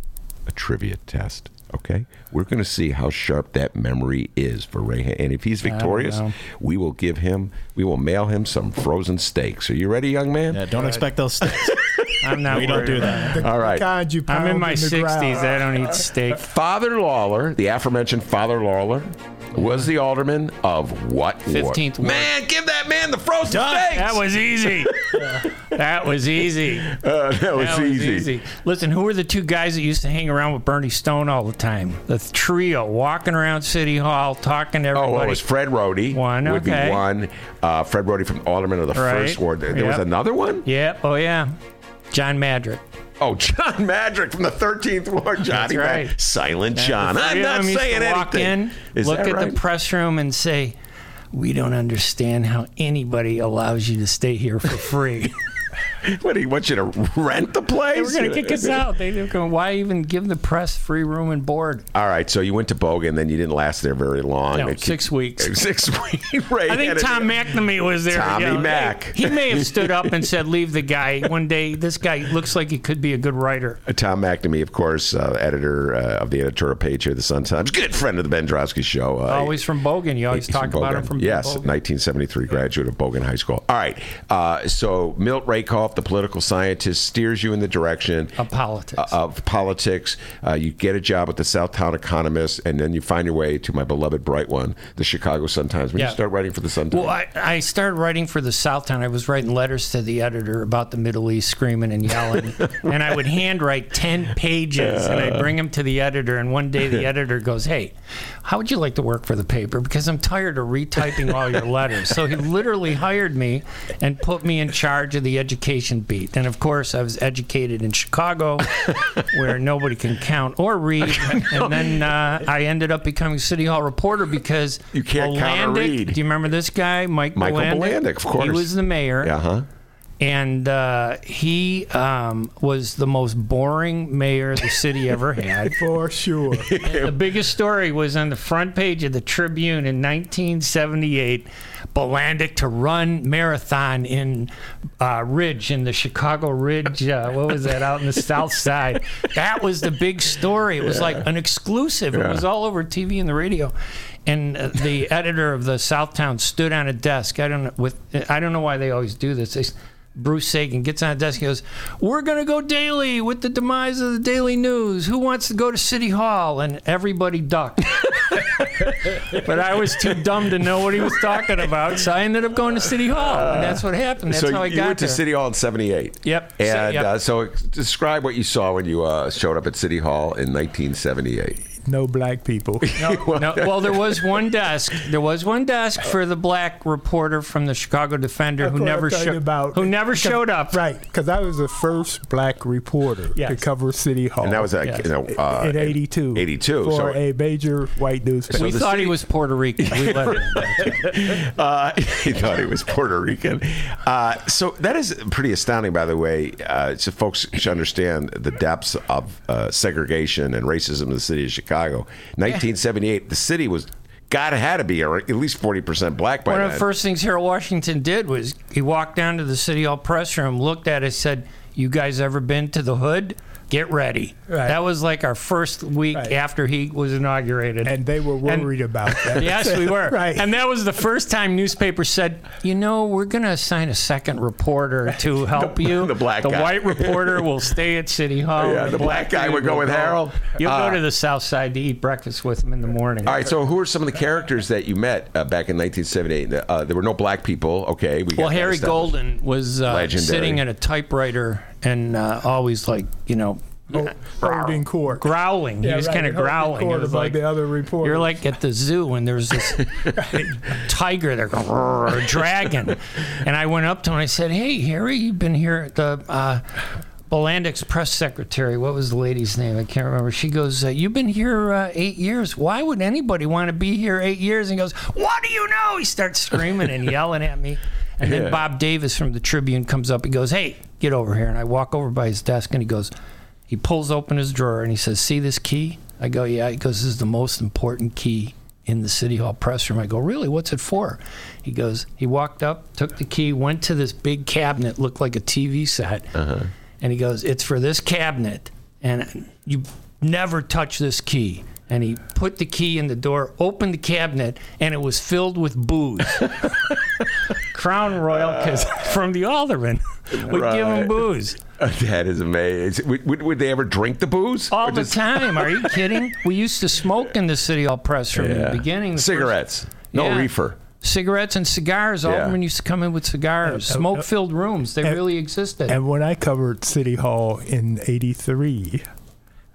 a 0.46 0.52
trivia 0.52 0.96
test. 1.06 1.50
Okay, 1.74 2.04
we're 2.30 2.44
going 2.44 2.58
to 2.58 2.64
see 2.68 2.90
how 2.90 3.08
sharp 3.08 3.52
that 3.54 3.74
memory 3.74 4.30
is 4.36 4.64
for 4.64 4.82
Ray. 4.82 5.16
And 5.18 5.32
if 5.32 5.44
he's 5.44 5.62
victorious, 5.62 6.20
we 6.60 6.76
will 6.76 6.92
give 6.92 7.18
him, 7.18 7.50
we 7.74 7.82
will 7.82 7.96
mail 7.96 8.26
him 8.26 8.44
some 8.44 8.70
frozen 8.72 9.16
steaks. 9.18 9.70
Are 9.70 9.74
you 9.74 9.88
ready, 9.88 10.10
young 10.10 10.32
man? 10.32 10.54
Yeah, 10.54 10.66
don't 10.66 10.86
expect 10.86 11.16
those 11.16 11.34
sticks. 11.34 11.70
I'm 12.24 12.42
not. 12.42 12.58
we 12.58 12.66
don't 12.66 12.84
do 12.84 12.98
about 12.98 13.34
that. 13.34 13.44
All 13.46 13.58
right. 13.58 13.80
Kind 13.80 14.12
you 14.12 14.24
I'm 14.28 14.46
in 14.46 14.58
my 14.60 14.74
the 14.74 14.86
60s. 14.86 15.00
ground. 15.00 15.24
I 15.38 15.58
don't 15.58 15.88
eat 15.88 15.94
steak. 15.94 16.38
Father 16.38 16.90
Lawlor, 17.00 17.54
the 17.56 17.66
aforementioned 17.68 18.22
Father 18.22 18.60
Lawlor, 18.60 19.02
Was 19.56 19.86
the 19.86 19.98
alderman 19.98 20.50
of 20.64 21.12
what 21.12 21.36
ward? 21.46 21.56
15th 21.74 21.98
ward. 21.98 22.08
Man, 22.08 22.44
give 22.48 22.66
that 22.66 22.88
man 22.88 23.10
the 23.10 23.18
frozen 23.18 23.52
Done. 23.54 23.76
steaks. 23.76 23.96
That 23.96 24.14
was 24.14 24.36
easy. 24.36 24.84
that 25.70 26.06
was 26.06 26.28
easy. 26.28 26.78
Uh, 26.80 27.32
that 27.32 27.56
was 27.56 27.66
That 27.68 27.82
easy. 27.86 28.40
Listen, 28.64 28.90
who 28.90 29.02
were 29.02 29.14
the 29.14 29.24
two 29.24 29.42
guys 29.42 29.74
that 29.74 29.82
used 29.82 30.02
to 30.02 30.08
hang 30.08 30.28
around 30.30 30.52
with 30.54 30.64
Bernie 30.64 30.88
Stone 30.90 31.28
all 31.28 31.44
the 31.44 31.52
time? 31.52 31.94
The 32.06 32.18
trio 32.32 32.86
walking 32.86 33.34
around 33.34 33.62
City 33.62 33.98
Hall, 33.98 34.34
talking 34.34 34.82
to 34.84 34.88
Oh, 34.90 34.92
everybody. 34.92 35.12
well, 35.12 35.22
it 35.22 35.28
was 35.28 35.40
Fred 35.40 35.70
Roti. 35.70 36.14
One, 36.14 36.44
would 36.50 36.62
okay. 36.68 36.86
be 36.86 36.90
one. 36.90 37.28
Uh, 37.62 37.82
Fred 37.84 38.06
Roti 38.06 38.24
from 38.24 38.46
Alderman 38.46 38.78
of 38.78 38.88
the 38.88 38.94
Right. 38.94 39.12
First 39.12 39.38
Ward. 39.38 39.60
There, 39.60 39.72
there 39.72 39.86
was 39.86 39.98
another 39.98 40.32
one. 40.34 40.62
Yep. 40.66 41.00
Oh 41.04 41.14
yeah. 41.14 41.48
John 42.12 42.38
Madrzyk. 42.38 42.78
Oh, 43.22 43.34
John 43.36 43.74
Madrzyk 43.86 44.32
from 44.32 44.42
the 44.42 44.50
13th 44.50 45.08
Ward. 45.08 45.44
Johnny 45.44 45.76
right. 45.76 46.20
Silent 46.20 46.76
John. 46.76 47.16
I'm 47.16 47.40
not 47.40 47.62
saying 47.62 48.00
to 48.00 48.06
anything. 48.06 48.12
walk 48.12 48.34
in, 48.34 48.70
Is 48.96 49.06
look 49.06 49.20
at 49.20 49.32
right? 49.32 49.50
the 49.52 49.56
press 49.56 49.92
room, 49.92 50.18
and 50.18 50.34
say, 50.34 50.74
"We 51.32 51.52
don't 51.52 51.72
understand 51.72 52.46
how 52.46 52.66
anybody 52.76 53.38
allows 53.38 53.88
you 53.88 53.96
to 53.98 54.06
stay 54.08 54.34
here 54.36 54.58
for 54.58 54.68
free." 54.68 55.32
What, 56.22 56.34
do 56.34 56.40
you 56.40 56.48
want 56.48 56.68
you 56.70 56.76
to 56.76 56.84
rent 57.16 57.54
the 57.54 57.62
place? 57.62 57.94
they 57.96 58.02
were 58.02 58.10
going 58.10 58.30
to 58.30 58.42
kick 58.42 58.50
us 58.52 58.66
out. 58.66 58.98
They 58.98 59.12
were 59.12 59.26
going, 59.26 59.50
"Why 59.50 59.74
even 59.74 60.02
give 60.02 60.26
the 60.28 60.36
press 60.36 60.76
free 60.76 61.04
room 61.04 61.30
and 61.30 61.44
board?" 61.44 61.84
All 61.94 62.06
right, 62.08 62.28
so 62.28 62.40
you 62.40 62.54
went 62.54 62.68
to 62.68 62.74
Bogan, 62.74 63.14
then 63.16 63.28
you 63.28 63.36
didn't 63.36 63.54
last 63.54 63.82
there 63.82 63.94
very 63.94 64.22
long. 64.22 64.58
No, 64.58 64.74
six 64.74 65.10
weeks. 65.10 65.44
Six 65.62 65.88
weeks. 65.90 66.22
Right. 66.50 66.70
I 66.70 66.76
think 66.76 66.92
it- 66.96 67.00
Tom 67.00 67.24
McNamee 67.28 67.84
was 67.84 68.04
there. 68.04 68.18
Tommy 68.18 68.46
you 68.46 68.52
know, 68.54 68.60
Mac. 68.60 69.04
He 69.14 69.26
may 69.26 69.50
have 69.50 69.66
stood 69.66 69.90
up 69.90 70.06
and 70.06 70.24
said, 70.24 70.46
"Leave 70.48 70.72
the 70.72 70.82
guy." 70.82 71.20
One 71.28 71.46
day, 71.48 71.74
this 71.74 71.98
guy 71.98 72.18
looks 72.32 72.56
like 72.56 72.70
he 72.70 72.78
could 72.78 73.00
be 73.00 73.12
a 73.12 73.18
good 73.18 73.34
writer. 73.34 73.78
Uh, 73.86 73.92
Tom 73.92 74.22
McNamee, 74.22 74.62
of 74.62 74.72
course, 74.72 75.14
uh, 75.14 75.36
editor 75.40 75.94
uh, 75.94 76.16
of 76.18 76.30
the 76.30 76.40
editorial 76.40 76.76
page 76.76 77.04
here, 77.04 77.12
at 77.12 77.16
the 77.16 77.22
Sun 77.22 77.44
Times, 77.44 77.70
good 77.70 77.94
friend 77.94 78.18
of 78.18 78.24
the 78.24 78.28
Ben 78.30 78.46
Joravsky 78.46 78.82
Show. 78.82 79.18
Uh, 79.20 79.26
Always 79.28 79.62
from 79.62 79.80
Bogan. 79.82 80.18
You 80.18 80.28
always 80.28 80.46
talk 80.46 80.74
about 80.74 80.94
him 80.94 81.02
from 81.04 81.18
Bogan. 81.20 81.24
yes, 81.24 81.46
Bogan. 81.48 81.66
1973 81.66 82.46
graduate 82.46 82.88
of 82.88 82.96
Bogan 82.98 83.22
High 83.22 83.36
School. 83.36 83.62
All 83.68 83.76
right, 83.76 83.98
uh, 84.30 84.66
so 84.66 85.14
Milt 85.18 85.46
Rakove, 85.46 85.91
the 85.94 86.02
political 86.02 86.40
scientist, 86.40 87.04
steers 87.04 87.42
you 87.42 87.52
in 87.52 87.60
the 87.60 87.68
direction 87.68 88.28
Of 88.38 88.50
politics. 88.50 89.12
uh, 89.12 89.16
of 89.24 89.44
politics. 89.44 90.16
Uh, 90.46 90.54
you 90.54 90.70
get 90.72 90.96
a 90.96 91.00
job 91.00 91.28
at 91.28 91.36
the 91.36 91.42
Southtown 91.42 91.94
Economist, 91.94 92.60
and 92.64 92.78
then 92.80 92.92
you 92.92 93.00
find 93.00 93.26
your 93.26 93.34
way 93.34 93.58
to 93.58 93.72
my 93.72 93.84
beloved 93.84 94.24
bright 94.24 94.48
one, 94.48 94.74
the 94.96 95.04
Chicago 95.04 95.46
Sun 95.46 95.68
Times. 95.68 95.92
When 95.92 96.00
Yeah. 96.00 96.08
you 96.08 96.12
start 96.14 96.30
writing 96.30 96.52
for 96.52 96.60
the 96.60 96.70
Sun 96.70 96.90
Times, 96.90 97.00
Well, 97.04 97.10
I, 97.10 97.26
I 97.34 97.60
started 97.60 97.96
writing 97.96 98.26
for 98.26 98.40
the 98.40 98.50
Southtown. 98.50 99.00
I 99.00 99.08
was 99.08 99.28
writing 99.28 99.52
letters 99.54 99.90
to 99.92 100.02
the 100.02 100.22
editor 100.22 100.62
about 100.62 100.90
the 100.90 100.96
Middle 100.96 101.30
East, 101.30 101.48
screaming 101.50 101.92
and 101.92 102.04
yelling. 102.04 102.52
and 102.82 103.02
I 103.02 103.14
would 103.14 103.26
handwrite 103.26 103.92
10 103.92 104.34
pages 104.36 105.06
and 105.06 105.20
I'd 105.20 105.38
bring 105.38 105.56
them 105.56 105.70
to 105.70 105.82
the 105.82 106.00
editor. 106.00 106.38
And 106.38 106.52
one 106.52 106.70
day 106.70 106.88
the 106.88 107.04
editor 107.12 107.40
goes, 107.40 107.64
Hey, 107.64 107.92
how 108.42 108.58
would 108.58 108.70
you 108.70 108.76
like 108.78 108.94
to 108.96 109.02
work 109.02 109.24
for 109.26 109.36
the 109.36 109.44
paper? 109.44 109.80
Because 109.80 110.08
I'm 110.08 110.18
tired 110.18 110.58
of 110.58 110.66
retyping 110.68 111.32
all 111.32 111.48
your 111.50 111.62
letters. 111.66 112.08
So 112.08 112.26
he 112.26 112.36
literally 112.36 112.94
hired 112.94 113.34
me 113.36 113.62
and 114.00 114.18
put 114.20 114.44
me 114.44 114.60
in 114.60 114.70
charge 114.70 115.14
of 115.14 115.24
the 115.24 115.38
education 115.38 115.81
beat. 115.90 116.36
And 116.36 116.46
of 116.46 116.60
course, 116.60 116.94
I 116.94 117.02
was 117.02 117.20
educated 117.20 117.82
in 117.82 117.92
Chicago, 117.92 118.58
where 119.36 119.58
nobody 119.58 119.96
can 119.96 120.16
count 120.16 120.58
or 120.58 120.78
read. 120.78 121.10
And 121.52 121.72
then 121.72 122.02
uh, 122.02 122.44
I 122.46 122.64
ended 122.64 122.90
up 122.90 123.04
becoming 123.04 123.38
City 123.38 123.64
Hall 123.66 123.82
reporter 123.82 124.26
because 124.26 124.78
You 124.92 125.02
can't 125.02 125.36
count 125.38 125.70
or 125.76 125.80
read. 125.80 126.14
Do 126.14 126.20
you 126.20 126.24
remember 126.24 126.48
this 126.48 126.70
guy, 126.70 127.06
Mike 127.06 127.36
Michael? 127.36 127.58
Bilandic, 127.60 128.16
of 128.18 128.24
course. 128.24 128.44
He 128.44 128.50
was 128.50 128.74
the 128.74 128.82
mayor. 128.82 129.24
yeah, 129.26 129.40
huh? 129.40 129.62
And 130.20 130.68
uh, 130.68 131.16
he 131.24 131.86
um, 131.88 132.52
was 132.60 132.94
the 132.94 133.08
most 133.08 133.34
boring 133.34 134.16
mayor 134.16 134.54
the 134.54 134.68
city 134.68 135.10
ever 135.10 135.32
had. 135.34 135.74
For 135.74 136.08
sure. 136.10 136.54
And 136.70 137.08
the 137.08 137.12
biggest 137.16 137.50
story 137.50 137.90
was 137.90 138.14
on 138.14 138.30
the 138.30 138.36
front 138.36 138.76
page 138.76 139.02
of 139.02 139.12
the 139.12 139.20
Tribune 139.20 139.84
in 139.84 139.96
1978. 140.00 141.46
Bilandic 141.94 142.56
to 142.56 142.68
run 142.68 143.28
marathon 143.28 144.04
in 144.04 144.50
uh, 145.00 145.24
Ridge 145.26 145.70
in 145.70 145.84
the 145.84 145.92
Chicago 145.92 146.50
Ridge. 146.50 147.06
Uh, 147.08 147.30
what 147.32 147.48
was 147.48 147.64
that 147.64 147.82
out 147.82 148.00
in 148.00 148.06
the 148.06 148.12
South 148.12 148.52
Side? 148.52 149.02
That 149.34 149.62
was 149.62 149.80
the 149.80 149.90
big 149.90 150.22
story. 150.22 150.78
It 150.78 150.84
was 150.84 151.00
like 151.00 151.26
an 151.26 151.36
exclusive. 151.36 152.14
It 152.14 152.28
was 152.28 152.44
all 152.44 152.64
over 152.64 152.84
TV 152.84 153.20
and 153.20 153.28
the 153.28 153.34
radio. 153.34 153.72
And 154.26 154.56
uh, 154.56 154.68
the 154.68 155.10
editor 155.10 155.52
of 155.52 155.64
the 155.64 155.74
Southtown 155.74 156.38
stood 156.40 156.72
on 156.72 156.86
a 156.86 156.92
desk. 156.92 157.40
I 157.40 157.48
don't 157.48 157.64
know 157.64 157.72
with. 157.76 157.98
I 158.30 158.38
don't 158.38 158.52
know 158.52 158.60
why 158.60 158.76
they 158.76 158.92
always 158.92 159.14
do 159.14 159.34
this. 159.34 159.54
They, 159.54 159.64
Bruce 160.14 160.46
Sagan 160.46 160.82
gets 160.82 161.02
on 161.02 161.10
a 161.10 161.14
desk. 161.14 161.40
He 161.40 161.46
goes, 161.46 161.62
"We're 162.00 162.22
going 162.22 162.38
to 162.38 162.44
go 162.44 162.60
daily 162.60 163.20
with 163.20 163.40
the 163.40 163.48
demise 163.48 164.00
of 164.00 164.12
the 164.12 164.18
Daily 164.18 164.56
News. 164.56 165.06
Who 165.06 165.18
wants 165.18 165.48
to 165.48 165.54
go 165.54 165.70
to 165.70 165.78
City 165.78 166.10
Hall?" 166.10 166.60
And 166.60 166.80
everybody 166.86 167.40
ducked. 167.40 167.80
but 169.46 169.58
I 169.58 169.74
was 169.74 169.96
too 169.96 170.14
dumb 170.14 170.50
to 170.50 170.58
know 170.58 170.80
what 170.80 170.94
he 170.94 171.00
was 171.00 171.14
talking 171.20 171.60
about, 171.60 171.98
so 171.98 172.12
I 172.12 172.22
ended 172.22 172.44
up 172.44 172.54
going 172.54 172.74
to 172.74 172.80
City 172.80 173.08
Hall, 173.08 173.54
and 173.54 173.62
that's 173.62 173.82
what 173.82 173.94
happened. 173.94 174.32
That's 174.32 174.40
so 174.40 174.52
how 174.52 174.62
I 174.62 174.66
you 174.66 174.76
got 174.76 174.86
went 174.88 174.98
to. 175.00 175.08
City 175.08 175.32
Hall 175.32 175.46
in 175.46 175.54
'78. 175.54 176.18
Yep. 176.24 176.52
And 176.58 176.68
So- 176.68 176.88
yep. 176.90 177.04
Uh, 177.04 177.18
so 177.18 177.46
describe 177.70 178.24
what 178.24 178.34
you 178.34 178.42
saw 178.42 178.72
when 178.74 178.84
you 178.84 179.04
uh, 179.04 179.30
showed 179.30 179.56
up 179.56 179.66
at 179.66 179.76
City 179.76 179.98
Hall 179.98 180.34
in 180.34 180.52
1978. 180.52 181.71
No 181.86 182.06
black 182.06 182.44
people. 182.44 182.80
No, 183.00 183.14
no, 183.38 183.54
well, 183.56 183.80
there 183.80 183.92
was 183.92 184.22
one 184.22 184.50
desk. 184.50 184.92
There 185.08 185.20
was 185.20 185.44
one 185.44 185.64
desk 185.64 186.00
for 186.04 186.24
the 186.26 186.36
black 186.36 186.84
reporter 186.86 187.42
from 187.42 187.66
the 187.66 187.74
Chicago 187.74 188.16
Defender 188.16 188.64
That's 188.64 188.78
who 188.78 188.84
never 188.84 189.10
talking 189.10 189.24
showed 189.26 189.36
about. 189.36 189.74
who 189.74 189.84
never 189.86 190.14
showed 190.14 190.50
up. 190.50 190.74
Right, 190.74 191.00
because 191.00 191.28
I 191.28 191.40
was 191.40 191.56
the 191.56 191.68
first 191.68 192.28
black 192.28 192.64
reporter 192.64 193.28
to 193.34 193.56
cover 193.56 193.90
City 193.92 194.28
Hall. 194.28 194.44
And 194.44 194.52
that 194.52 194.62
was, 194.62 194.74
uh, 194.74 194.82
Yes. 194.82 195.00
you 195.04 195.10
know, 195.10 195.24
uh, 195.38 195.66
in 195.68 195.76
'82. 195.76 196.34
82. 196.38 196.84
for 196.84 196.92
So- 196.92 197.14
a 197.14 197.32
major 197.32 197.86
white 197.98 198.24
newspaper. 198.24 198.62
we 198.64 198.70
the 198.70 198.78
thought 198.78 198.92
city- 198.92 199.02
he 199.04 199.08
was 199.08 199.24
Puerto 199.24 199.56
Rican. 199.56 199.88
We 199.90 200.12
let 200.12 200.36
him. 200.36 201.52
Uh, 201.58 201.92
he 202.22 202.32
thought 202.32 202.58
he 202.58 202.66
was 202.66 202.82
Puerto 202.84 203.20
Rican. 203.20 203.60
Uh, 204.06 204.36
so 204.46 204.70
that 204.80 204.96
is 204.96 205.14
pretty 205.30 205.52
astounding, 205.52 205.92
by 205.92 206.04
the 206.04 206.16
way. 206.16 206.52
Uh, 206.66 206.94
so 206.96 207.10
folks 207.10 207.46
should 207.54 207.70
understand 207.70 208.30
the 208.30 208.50
depths 208.52 208.94
of 209.08 209.40
uh, 209.48 209.70
segregation 209.70 210.54
and 210.54 210.66
racism 210.66 211.04
in 211.04 211.10
the 211.10 211.20
city 211.20 211.44
of 211.46 211.50
Chicago. 211.52 211.71
1978, 212.36 213.28
the 213.28 213.34
city 213.36 213.68
was 213.68 213.86
God 214.30 214.52
had 214.54 214.78
to 214.78 214.84
be 214.84 215.02
or 215.04 215.18
at 215.18 215.28
least 215.30 215.58
40 215.58 215.80
percent 215.82 216.16
black 216.16 216.44
by 216.44 216.52
One 216.52 216.60
then. 216.60 216.66
of 216.68 216.72
the 216.74 216.78
first 216.78 217.02
things 217.02 217.22
Harold 217.22 217.44
Washington 217.44 218.00
did 218.02 218.26
was 218.26 218.54
he 218.72 218.80
walked 218.80 219.16
down 219.16 219.36
to 219.38 219.44
the 219.44 219.56
City 219.56 219.84
Hall 219.84 219.98
press 219.98 220.36
room, 220.38 220.58
looked 220.60 220.88
at 220.88 221.02
it, 221.02 221.10
said, 221.12 221.46
"You 221.74 221.88
guys 221.88 222.20
ever 222.20 222.40
been 222.40 222.68
to 222.70 222.82
the 222.82 222.96
Hood? 222.96 223.36
Get 223.72 223.90
ready." 223.90 224.34
Right. 224.48 224.68
That 224.68 224.82
was 224.84 225.02
like 225.02 225.24
our 225.24 225.34
first 225.34 225.82
week 225.82 226.16
Right. 226.16 226.32
after 226.32 226.66
he 226.66 226.90
was 226.92 227.12
inaugurated. 227.12 227.88
and 227.88 228.04
they 228.06 228.20
were 228.20 228.34
And- 228.34 228.62
worried 228.62 228.80
about 228.82 229.14
that. 229.24 229.42
Yes, 229.52 229.74
we 229.76 229.86
were. 229.88 230.08
right. 230.12 230.36
And 230.38 230.52
that 230.54 230.68
was 230.68 230.84
the 230.84 230.92
first 230.92 231.30
time 231.30 231.56
newspapers 231.56 232.08
said, 232.10 232.38
you 232.62 232.74
know, 232.74 233.06
we're 233.06 233.24
going 233.24 233.42
to 233.42 233.50
assign 233.50 233.88
a 233.88 233.94
second 233.94 234.40
reporter 234.40 235.14
to 235.20 235.46
help 235.56 235.80
you. 235.80 236.06
the 236.06 236.14
black 236.14 236.42
The 236.42 236.50
guy. 236.50 236.62
white 236.62 236.84
reporter 236.84 237.42
will 237.42 237.60
stay 237.60 237.96
at 237.96 238.08
City 238.08 238.40
Hall. 238.40 238.72
Yeah, 238.72 238.84
and 238.84 238.92
the 238.94 238.98
black 238.98 239.30
guy 239.30 239.44
dude 239.46 239.54
would 239.54 239.64
go 239.64 239.72
will 239.72 239.78
with 239.80 239.88
Harold. 239.88 240.32
You'll 240.58 240.70
Uh, 240.70 240.90
go 240.90 240.96
to 240.96 241.00
the 241.02 241.10
South 241.10 241.42
Side 241.42 241.74
to 241.74 241.80
eat 241.80 242.00
breakfast 242.00 242.44
with 242.44 242.62
him 242.62 242.72
in 242.72 242.80
the 242.82 242.88
morning. 242.88 243.26
All 243.26 243.34
right, 243.34 243.48
so 243.48 243.64
who 243.64 243.78
are 243.80 243.86
some 243.86 244.02
of 244.02 244.06
the 244.06 244.16
characters 244.18 244.68
that 244.68 244.84
you 244.84 244.94
met 244.96 245.28
uh, 245.34 245.44
back 245.44 245.68
in 245.70 245.76
1978? 245.78 246.52
Uh, 246.68 246.84
there 246.84 246.94
were 246.94 247.02
no 247.02 247.14
black 247.14 247.42
people. 247.42 247.84
Okay, 247.88 248.22
we 248.22 248.34
Well, 248.36 248.48
that 248.50 248.54
Harry. 248.54 248.76
Golden 248.78 249.40
was 249.42 249.80
uh, 249.80 250.06
sitting 250.08 250.60
at 250.60 250.68
a 250.68 250.74
typewriter 250.74 251.62
and 251.84 252.16
uh, 252.16 252.40
always 252.44 252.88
like, 252.88 253.06
you 253.26 253.36
know, 253.36 253.58
holding 254.40 254.84
court. 254.84 255.20
growling. 255.20 255.82
he 255.82 255.88
Yeah, 255.90 255.96
was 255.96 256.06
right, 256.06 256.14
kind 256.14 256.26
of 256.26 256.34
growling. 256.34 256.86
court 256.88 256.98
It 257.00 257.02
was 257.02 257.12
like 257.14 257.32
the 257.34 257.46
other 257.46 257.66
reporters. 257.66 258.08
You're 258.08 258.18
like 258.18 258.46
at 258.46 258.60
the 258.60 258.72
zoo 258.72 259.12
and 259.14 259.28
there's 259.28 259.50
this 259.50 259.74
tiger 260.88 261.36
there, 261.36 261.54
or 261.68 262.20
dragon. 262.26 262.96
And 263.44 263.56
I 263.56 263.66
went 263.66 263.86
up 263.86 264.02
to 264.04 264.10
him 264.10 264.14
and 264.14 264.22
I 264.22 264.26
said, 264.26 264.50
Hey, 264.50 264.80
Harry, 264.80 265.16
you've 265.16 265.38
been 265.38 265.54
here 265.54 265.76
at 265.86 265.94
the. 265.94 266.24
Uh, 266.28 266.60
Bilandic's 267.30 267.82
press 267.82 268.10
secretary, 268.10 268.76
what 268.76 268.92
was 268.92 269.08
the 269.08 269.16
lady's 269.16 269.56
name? 269.56 269.78
I 269.78 269.84
can't 269.84 270.04
remember. 270.04 270.30
She 270.30 270.50
goes, 270.50 270.84
uh, 270.84 270.88
You've 270.88 271.14
been 271.14 271.28
here 271.28 271.72
uh, 271.72 271.90
eight 271.94 272.16
years. 272.16 272.58
Why 272.58 272.82
would 272.82 273.00
anybody 273.00 273.46
want 273.46 273.68
to 273.68 273.72
be 273.72 273.96
here 273.96 274.20
eight 274.20 274.36
years? 274.36 274.68
And 274.68 274.78
he 274.78 274.82
goes, 274.82 274.92
What 274.92 275.42
do 275.42 275.48
you 275.48 275.66
know? 275.68 275.96
He 275.96 276.04
starts 276.04 276.38
screaming 276.40 276.90
and 276.90 277.10
yelling 277.10 277.42
at 277.42 277.58
me. 277.58 277.78
And 278.20 278.30
Yeah. 278.30 278.38
then 278.40 278.50
Bob 278.50 278.78
Davis 278.78 279.16
from 279.16 279.32
the 279.32 279.40
Tribune 279.40 279.86
comes 279.86 280.10
up. 280.10 280.26
He 280.26 280.30
goes, 280.30 280.50
Hey, 280.50 280.76
get 281.02 281.12
over 281.12 281.34
here. 281.34 281.48
And 281.48 281.58
I 281.58 281.64
walk 281.64 281.94
over 281.94 282.10
by 282.10 282.28
his 282.28 282.40
desk 282.40 282.72
and 282.72 282.80
he 282.80 282.86
goes, 282.86 283.10
He 283.66 283.76
pulls 283.76 284.10
open 284.10 284.38
his 284.38 284.52
drawer 284.52 284.82
and 284.82 284.90
he 284.90 284.96
says, 284.96 285.20
See 285.20 285.40
this 285.40 285.58
key? 285.58 285.98
I 286.20 286.28
go, 286.28 286.44
Yeah. 286.44 286.70
He 286.70 286.76
goes, 286.76 287.02
This 287.02 287.08
is 287.08 287.18
the 287.18 287.26
most 287.26 287.60
important 287.60 288.14
key 288.14 288.54
in 288.86 289.02
the 289.02 289.08
City 289.08 289.36
Hall 289.36 289.52
press 289.52 289.90
room. 289.90 289.98
I 289.98 290.06
go, 290.06 290.18
Really? 290.18 290.48
What's 290.48 290.72
it 290.72 290.80
for? 290.80 291.18
He 291.62 291.72
goes, 291.72 292.06
He 292.16 292.26
walked 292.26 292.62
up, 292.62 292.96
took 292.96 293.18
the 293.18 293.24
key, 293.24 293.52
went 293.52 293.82
to 293.82 293.94
this 293.94 294.12
big 294.12 294.46
cabinet, 294.46 294.98
looked 294.98 295.20
like 295.20 295.36
a 295.36 295.40
TV 295.40 295.86
set. 295.86 296.24
Uh-huh. 296.34 296.64
And 297.02 297.12
he 297.12 297.18
goes, 297.18 297.44
It's 297.44 297.64
for 297.64 297.80
this 297.80 298.00
cabinet. 298.00 298.70
And 299.02 299.50
you 299.66 299.82
never 300.20 300.62
touch 300.62 301.00
this 301.00 301.20
key. 301.20 301.64
And 301.92 302.02
he 302.02 302.16
put 302.34 302.56
the 302.56 302.64
key 302.64 302.98
in 302.98 303.06
the 303.08 303.14
door, 303.16 303.52
opened 303.58 303.92
the 303.92 303.98
cabinet, 303.98 304.58
and 304.80 304.94
it 304.94 305.00
was 305.00 305.20
filled 305.20 305.58
with 305.58 305.76
booze. 305.76 306.24
Crown 307.74 308.14
Royal, 308.14 308.52
because 308.58 308.84
from 309.12 309.32
the 309.32 309.44
alderman 309.44 310.00
would 310.32 310.62
give 310.72 310.86
him 310.86 311.00
Right. 311.00 311.08
booze 311.08 311.56
That 311.78 312.26
is 312.26 312.40
amazing. 312.40 313.08
Would, 313.08 313.26
would, 313.26 313.42
would 313.42 313.58
they 313.58 313.70
ever 313.70 313.84
drink 313.84 314.20
the 314.20 314.26
booze? 314.26 314.70
all 314.70 314.88
Or 314.88 314.92
the 314.92 315.02
just- 315.02 315.12
time. 315.14 315.58
Are 315.58 315.68
you 315.68 315.82
kidding? 315.94 316.32
We 316.44 316.54
used 316.54 316.80
to 316.80 316.88
smoke 316.88 317.36
in 317.36 317.46
the 317.46 317.56
city 317.56 317.84
hall 317.84 317.98
press 317.98 318.36
room 318.36 318.50
in 318.50 318.58
Yeah. 318.60 318.70
the 318.70 318.78
beginning. 318.78 319.12
the 319.12 319.16
first- 319.18 319.26
Cigarettes. 319.26 319.86
No 320.12 320.24
Yeah. 320.26 320.38
reefer. 320.38 320.76
Cigarettes 321.00 321.56
and 321.56 321.66
cigars. 321.66 322.22
Yeah. 322.22 322.30
Aldermen 322.30 322.62
used 322.62 322.76
to 322.76 322.82
come 322.84 323.02
in 323.02 323.12
with 323.12 323.26
cigars. 323.26 323.86
Smoke 323.88 324.22
filled 324.24 324.52
rooms. 324.52 324.94
They 324.94 325.02
and- 325.02 325.12
really 325.14 325.36
existed. 325.36 325.90
And 325.90 326.08
when 326.08 326.22
I 326.22 326.34
covered 326.36 326.84
City 326.84 327.16
Hall 327.16 327.58
in 327.58 327.98
'83, 328.06 329.02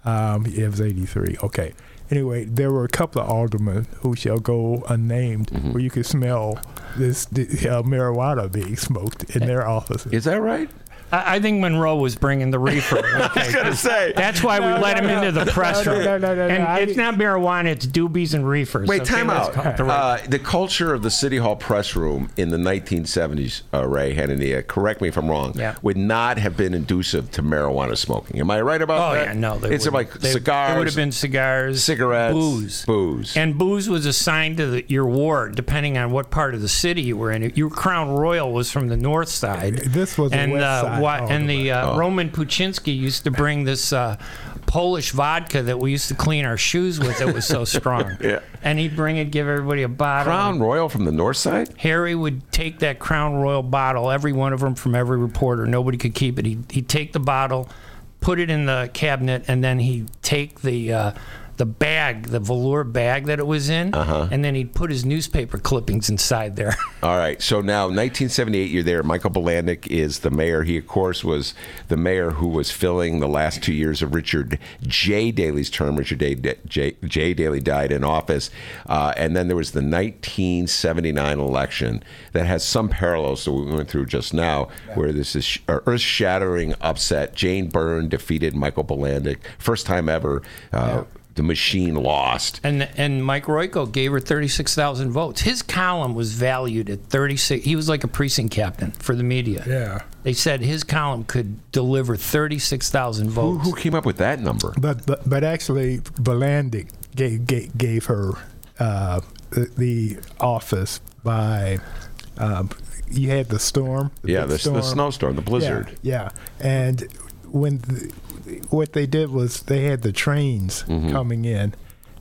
um, 0.05 0.45
it 0.45 0.65
was 0.69 0.79
'83. 0.79 1.35
Okay. 1.43 1.73
Anyway, 2.09 2.45
there 2.45 2.71
were 2.71 2.85
a 2.85 2.89
couple 2.89 3.21
of 3.21 3.29
aldermen 3.29 3.85
who 4.01 4.15
shall 4.15 4.39
go 4.39 4.83
unnamed, 4.87 5.47
Mm-hmm. 5.51 5.71
where 5.73 5.81
you 5.83 5.89
could 5.89 6.05
smell 6.05 6.59
this 6.97 7.25
uh, 7.27 7.81
marijuana 7.83 8.51
being 8.51 8.75
smoked 8.77 9.23
in 9.35 9.45
their 9.45 9.67
offices. 9.67 10.11
Is 10.13 10.23
that 10.25 10.41
right? 10.41 10.69
I, 11.11 11.35
I 11.35 11.39
think 11.39 11.59
Monroe 11.61 11.95
was 11.95 12.15
bringing 12.15 12.51
the 12.51 12.59
reefer. 12.59 12.97
Okay, 13.27 13.51
gonna 13.53 13.75
say. 13.75 14.13
That's 14.15 14.41
why 14.43 14.59
we 14.59 14.65
No, 14.67 14.79
let 14.79 15.01
no, 15.03 15.09
him 15.09 15.21
no. 15.21 15.27
into 15.27 15.45
the 15.45 15.51
press 15.51 15.85
No, 15.85 15.93
room. 15.93 16.03
no, 16.03 16.17
no, 16.17 16.35
no, 16.35 16.47
no, 16.47 16.53
and 16.53 16.63
I- 16.63 16.79
it's 16.79 16.95
not 16.97 17.15
marijuana; 17.15 17.65
it's 17.67 17.85
doobies 17.85 18.33
and 18.33 18.47
reefers. 18.47 18.87
Wait, 18.87 19.01
okay? 19.01 19.09
time 19.13 19.27
Let's 19.27 19.47
out. 19.49 19.53
call 19.53 19.65
it 19.71 19.77
the 19.77 19.83
right- 19.83 20.21
Uh, 20.23 20.27
the 20.27 20.39
culture 20.39 20.93
of 20.93 21.01
the 21.03 21.11
City 21.11 21.37
Hall 21.37 21.55
press 21.55 21.95
room 21.95 22.29
in 22.37 22.49
the 22.49 22.57
1970s, 22.57 23.63
uh, 23.73 23.87
Ray 23.87 24.15
Hanania, 24.15 24.65
correct 24.65 25.01
me 25.01 25.07
if 25.07 25.17
I'm 25.17 25.29
wrong, 25.29 25.53
Yeah. 25.55 25.75
would 25.81 25.97
not 25.97 26.37
have 26.37 26.55
been 26.57 26.73
inducive 26.73 27.31
to 27.31 27.43
marijuana 27.43 27.97
smoking. 27.97 28.39
Am 28.39 28.49
I 28.51 28.61
right 28.61 28.81
about 28.81 29.11
that? 29.13 29.21
Oh 29.21 29.25
that? 29.25 29.33
yeah, 29.35 29.39
no. 29.39 29.57
They 29.59 29.73
It's 29.75 29.85
wouldn't. 29.85 29.93
like 29.93 30.21
They- 30.21 30.31
cigars. 30.31 30.75
It 30.75 30.77
would 30.79 30.87
have 30.87 30.95
been 30.95 31.11
cigars, 31.11 31.83
cigarettes, 31.83 32.33
booze, 32.33 32.85
booze. 32.85 33.37
and 33.37 33.57
booze 33.57 33.89
was 33.89 34.05
assigned 34.05 34.57
to 34.57 34.67
the, 34.67 34.85
your 34.87 35.05
ward 35.05 35.55
depending 35.55 35.97
on 35.97 36.11
what 36.11 36.29
part 36.31 36.53
of 36.53 36.61
the 36.61 36.67
city 36.69 37.01
you 37.01 37.17
were 37.17 37.31
in. 37.31 37.51
Your 37.55 37.69
Crown 37.69 38.09
Royal 38.09 38.51
was 38.51 38.71
from 38.71 38.87
the 38.87 38.97
north 38.97 39.29
side. 39.29 39.77
This 39.77 40.17
was 40.17 40.31
a 40.31 40.35
and 40.35 40.51
west 40.53 40.63
uh, 40.63 40.96
side 40.97 41.21
wa- 41.21 41.27
and 41.29 41.49
the 41.49 41.71
uh, 41.71 41.91
Oh. 41.93 41.97
Roman 41.97 42.29
Pucinski 42.29 42.95
used 42.97 43.23
to 43.23 43.31
bring 43.31 43.63
this 43.63 43.93
uh, 43.93 44.17
Polish 44.65 45.11
vodka 45.11 45.61
that 45.63 45.79
we 45.79 45.91
used 45.91 46.09
to 46.09 46.15
clean 46.15 46.43
our 46.45 46.57
shoes 46.57 46.99
with. 46.99 47.21
It 47.21 47.33
was 47.33 47.45
so 47.47 47.63
strong. 47.65 48.17
Yeah. 48.21 48.39
And 48.63 48.77
he'd 48.79 48.95
bring 48.97 49.15
it, 49.17 49.31
give 49.31 49.47
everybody 49.47 49.83
a 49.83 49.87
bottle. 49.87 50.31
Crown 50.33 50.59
Royal 50.59 50.89
from 50.89 51.05
the 51.05 51.11
north 51.11 51.37
side? 51.37 51.69
Harry 51.77 52.15
would 52.15 52.51
take 52.51 52.79
that 52.79 52.99
Crown 52.99 53.35
Royal 53.35 53.63
bottle, 53.63 54.11
every 54.11 54.33
one 54.33 54.51
of 54.51 54.59
them 54.59 54.75
from 54.75 54.93
every 54.95 55.17
reporter. 55.17 55.65
Nobody 55.65 55.97
could 55.97 56.13
keep 56.15 56.37
it. 56.37 56.45
He'd, 56.45 56.69
he'd 56.71 56.89
take 56.89 57.13
the 57.13 57.19
bottle, 57.19 57.69
put 58.19 58.39
it 58.39 58.49
in 58.49 58.65
the 58.65 58.89
cabinet, 58.93 59.45
and 59.47 59.63
then 59.63 59.79
he'd 59.79 60.09
take 60.21 60.61
the 60.61 60.91
uh, 60.91 61.11
the 61.57 61.65
bag, 61.65 62.27
the 62.27 62.39
velour 62.39 62.83
bag 62.83 63.25
that 63.25 63.39
it 63.39 63.47
was 63.47 63.69
in, 63.69 63.93
Uh-huh. 63.93 64.27
and 64.31 64.45
then 64.45 64.53
he'd 64.55 64.73
put 64.75 64.89
his 64.91 65.03
newspaper 65.03 65.57
clippings 65.57 66.09
inside 66.09 66.55
there. 66.55 66.75
All 67.03 67.17
right. 67.17 67.41
So 67.41 67.61
now, 67.61 67.85
1978, 67.85 68.69
you're 68.71 68.83
there. 68.83 69.01
Michael 69.03 69.29
Bilandic 69.31 69.87
is 69.87 70.19
the 70.19 70.29
mayor. 70.31 70.63
He, 70.63 70.77
of 70.77 70.87
course, 70.87 71.23
was 71.23 71.53
the 71.87 71.97
mayor 71.97 72.31
who 72.31 72.47
was 72.47 72.71
filling 72.71 73.19
the 73.19 73.27
last 73.27 73.61
two 73.63 73.73
years 73.73 74.01
of 74.01 74.13
Richard 74.13 74.59
J. 74.83 75.31
Daley's 75.31 75.69
term. 75.69 75.95
Richard 75.95 76.19
J. 76.19 76.35
J. 76.67 76.95
J. 77.03 77.33
Daley 77.33 77.59
died 77.59 77.91
in 77.91 78.03
office. 78.03 78.49
Uh, 78.85 79.13
and 79.17 79.35
then 79.35 79.47
there 79.47 79.57
was 79.57 79.71
the 79.71 79.81
1979 79.81 81.39
election 81.39 82.03
that 82.33 82.45
has 82.45 82.63
some 82.63 82.89
parallels 82.89 83.43
to 83.43 83.51
what 83.51 83.65
we 83.65 83.71
went 83.73 83.89
through 83.89 84.05
just 84.05 84.33
now, 84.33 84.67
where 84.95 85.11
this 85.11 85.35
is 85.35 85.43
sh- 85.45 85.59
earth 85.67 86.01
shattering 86.01 86.73
upset. 86.81 87.33
Jane 87.35 87.69
Byrne 87.69 88.09
defeated 88.09 88.55
Michael 88.55 88.83
Bilandic. 88.83 89.39
First 89.57 89.85
time 89.85 90.09
ever. 90.09 90.41
Uh, 90.71 91.03
The 91.37 91.43
machine 91.43 91.93
lost. 91.95 92.59
And 92.63 92.89
and 92.97 93.23
Mike 93.23 93.45
Royko 93.45 93.91
gave 93.91 94.11
her 94.11 94.19
36,000 94.19 95.11
votes. 95.11 95.41
His 95.41 95.61
column 95.61 96.15
was 96.15 96.33
valued 96.33 96.89
at 96.89 97.03
36. 97.05 97.63
He 97.63 97.75
was 97.75 97.87
like 97.87 98.03
a 98.03 98.07
precinct 98.07 98.51
captain 98.51 98.91
for 98.91 99.15
the 99.15 99.23
media. 99.23 99.63
Yeah. 99.67 100.01
They 100.23 100.33
said 100.33 100.61
his 100.61 100.83
column 100.83 101.23
could 101.23 101.71
deliver 101.71 102.15
36,000 102.15 103.29
votes. 103.29 103.63
who 103.63 103.75
came 103.75 103.93
up 103.93 104.03
with 104.05 104.17
that 104.17 104.39
number? 104.39 104.73
But 104.79 105.05
but 105.05 105.29
but 105.29 105.43
actually, 105.43 106.01
Bilandic 106.19 106.87
gave 107.15 107.45
gave, 107.45 107.77
gave 107.77 108.05
her 108.05 108.33
uh, 108.79 109.21
the, 109.51 109.71
the 109.77 110.17
office 110.39 110.99
by. 111.23 111.77
Um, 112.39 112.69
you 113.09 113.29
had 113.29 113.47
the 113.47 113.59
storm. 113.59 114.11
Yeah, 114.23 114.45
big 114.45 114.59
the, 114.59 114.71
the 114.71 114.81
snowstorm, 114.81 115.35
the 115.35 115.41
blizzard. 115.41 115.97
Yeah, 116.01 116.29
yeah. 116.59 116.67
and 116.67 117.07
when 117.51 117.79
the, 117.79 118.13
what 118.69 118.93
they 118.93 119.05
did 119.05 119.29
was 119.31 119.61
they 119.63 119.83
had 119.83 120.01
the 120.01 120.11
trains 120.11 120.83
Mm-hmm. 120.83 121.11
coming 121.11 121.45
in, 121.45 121.73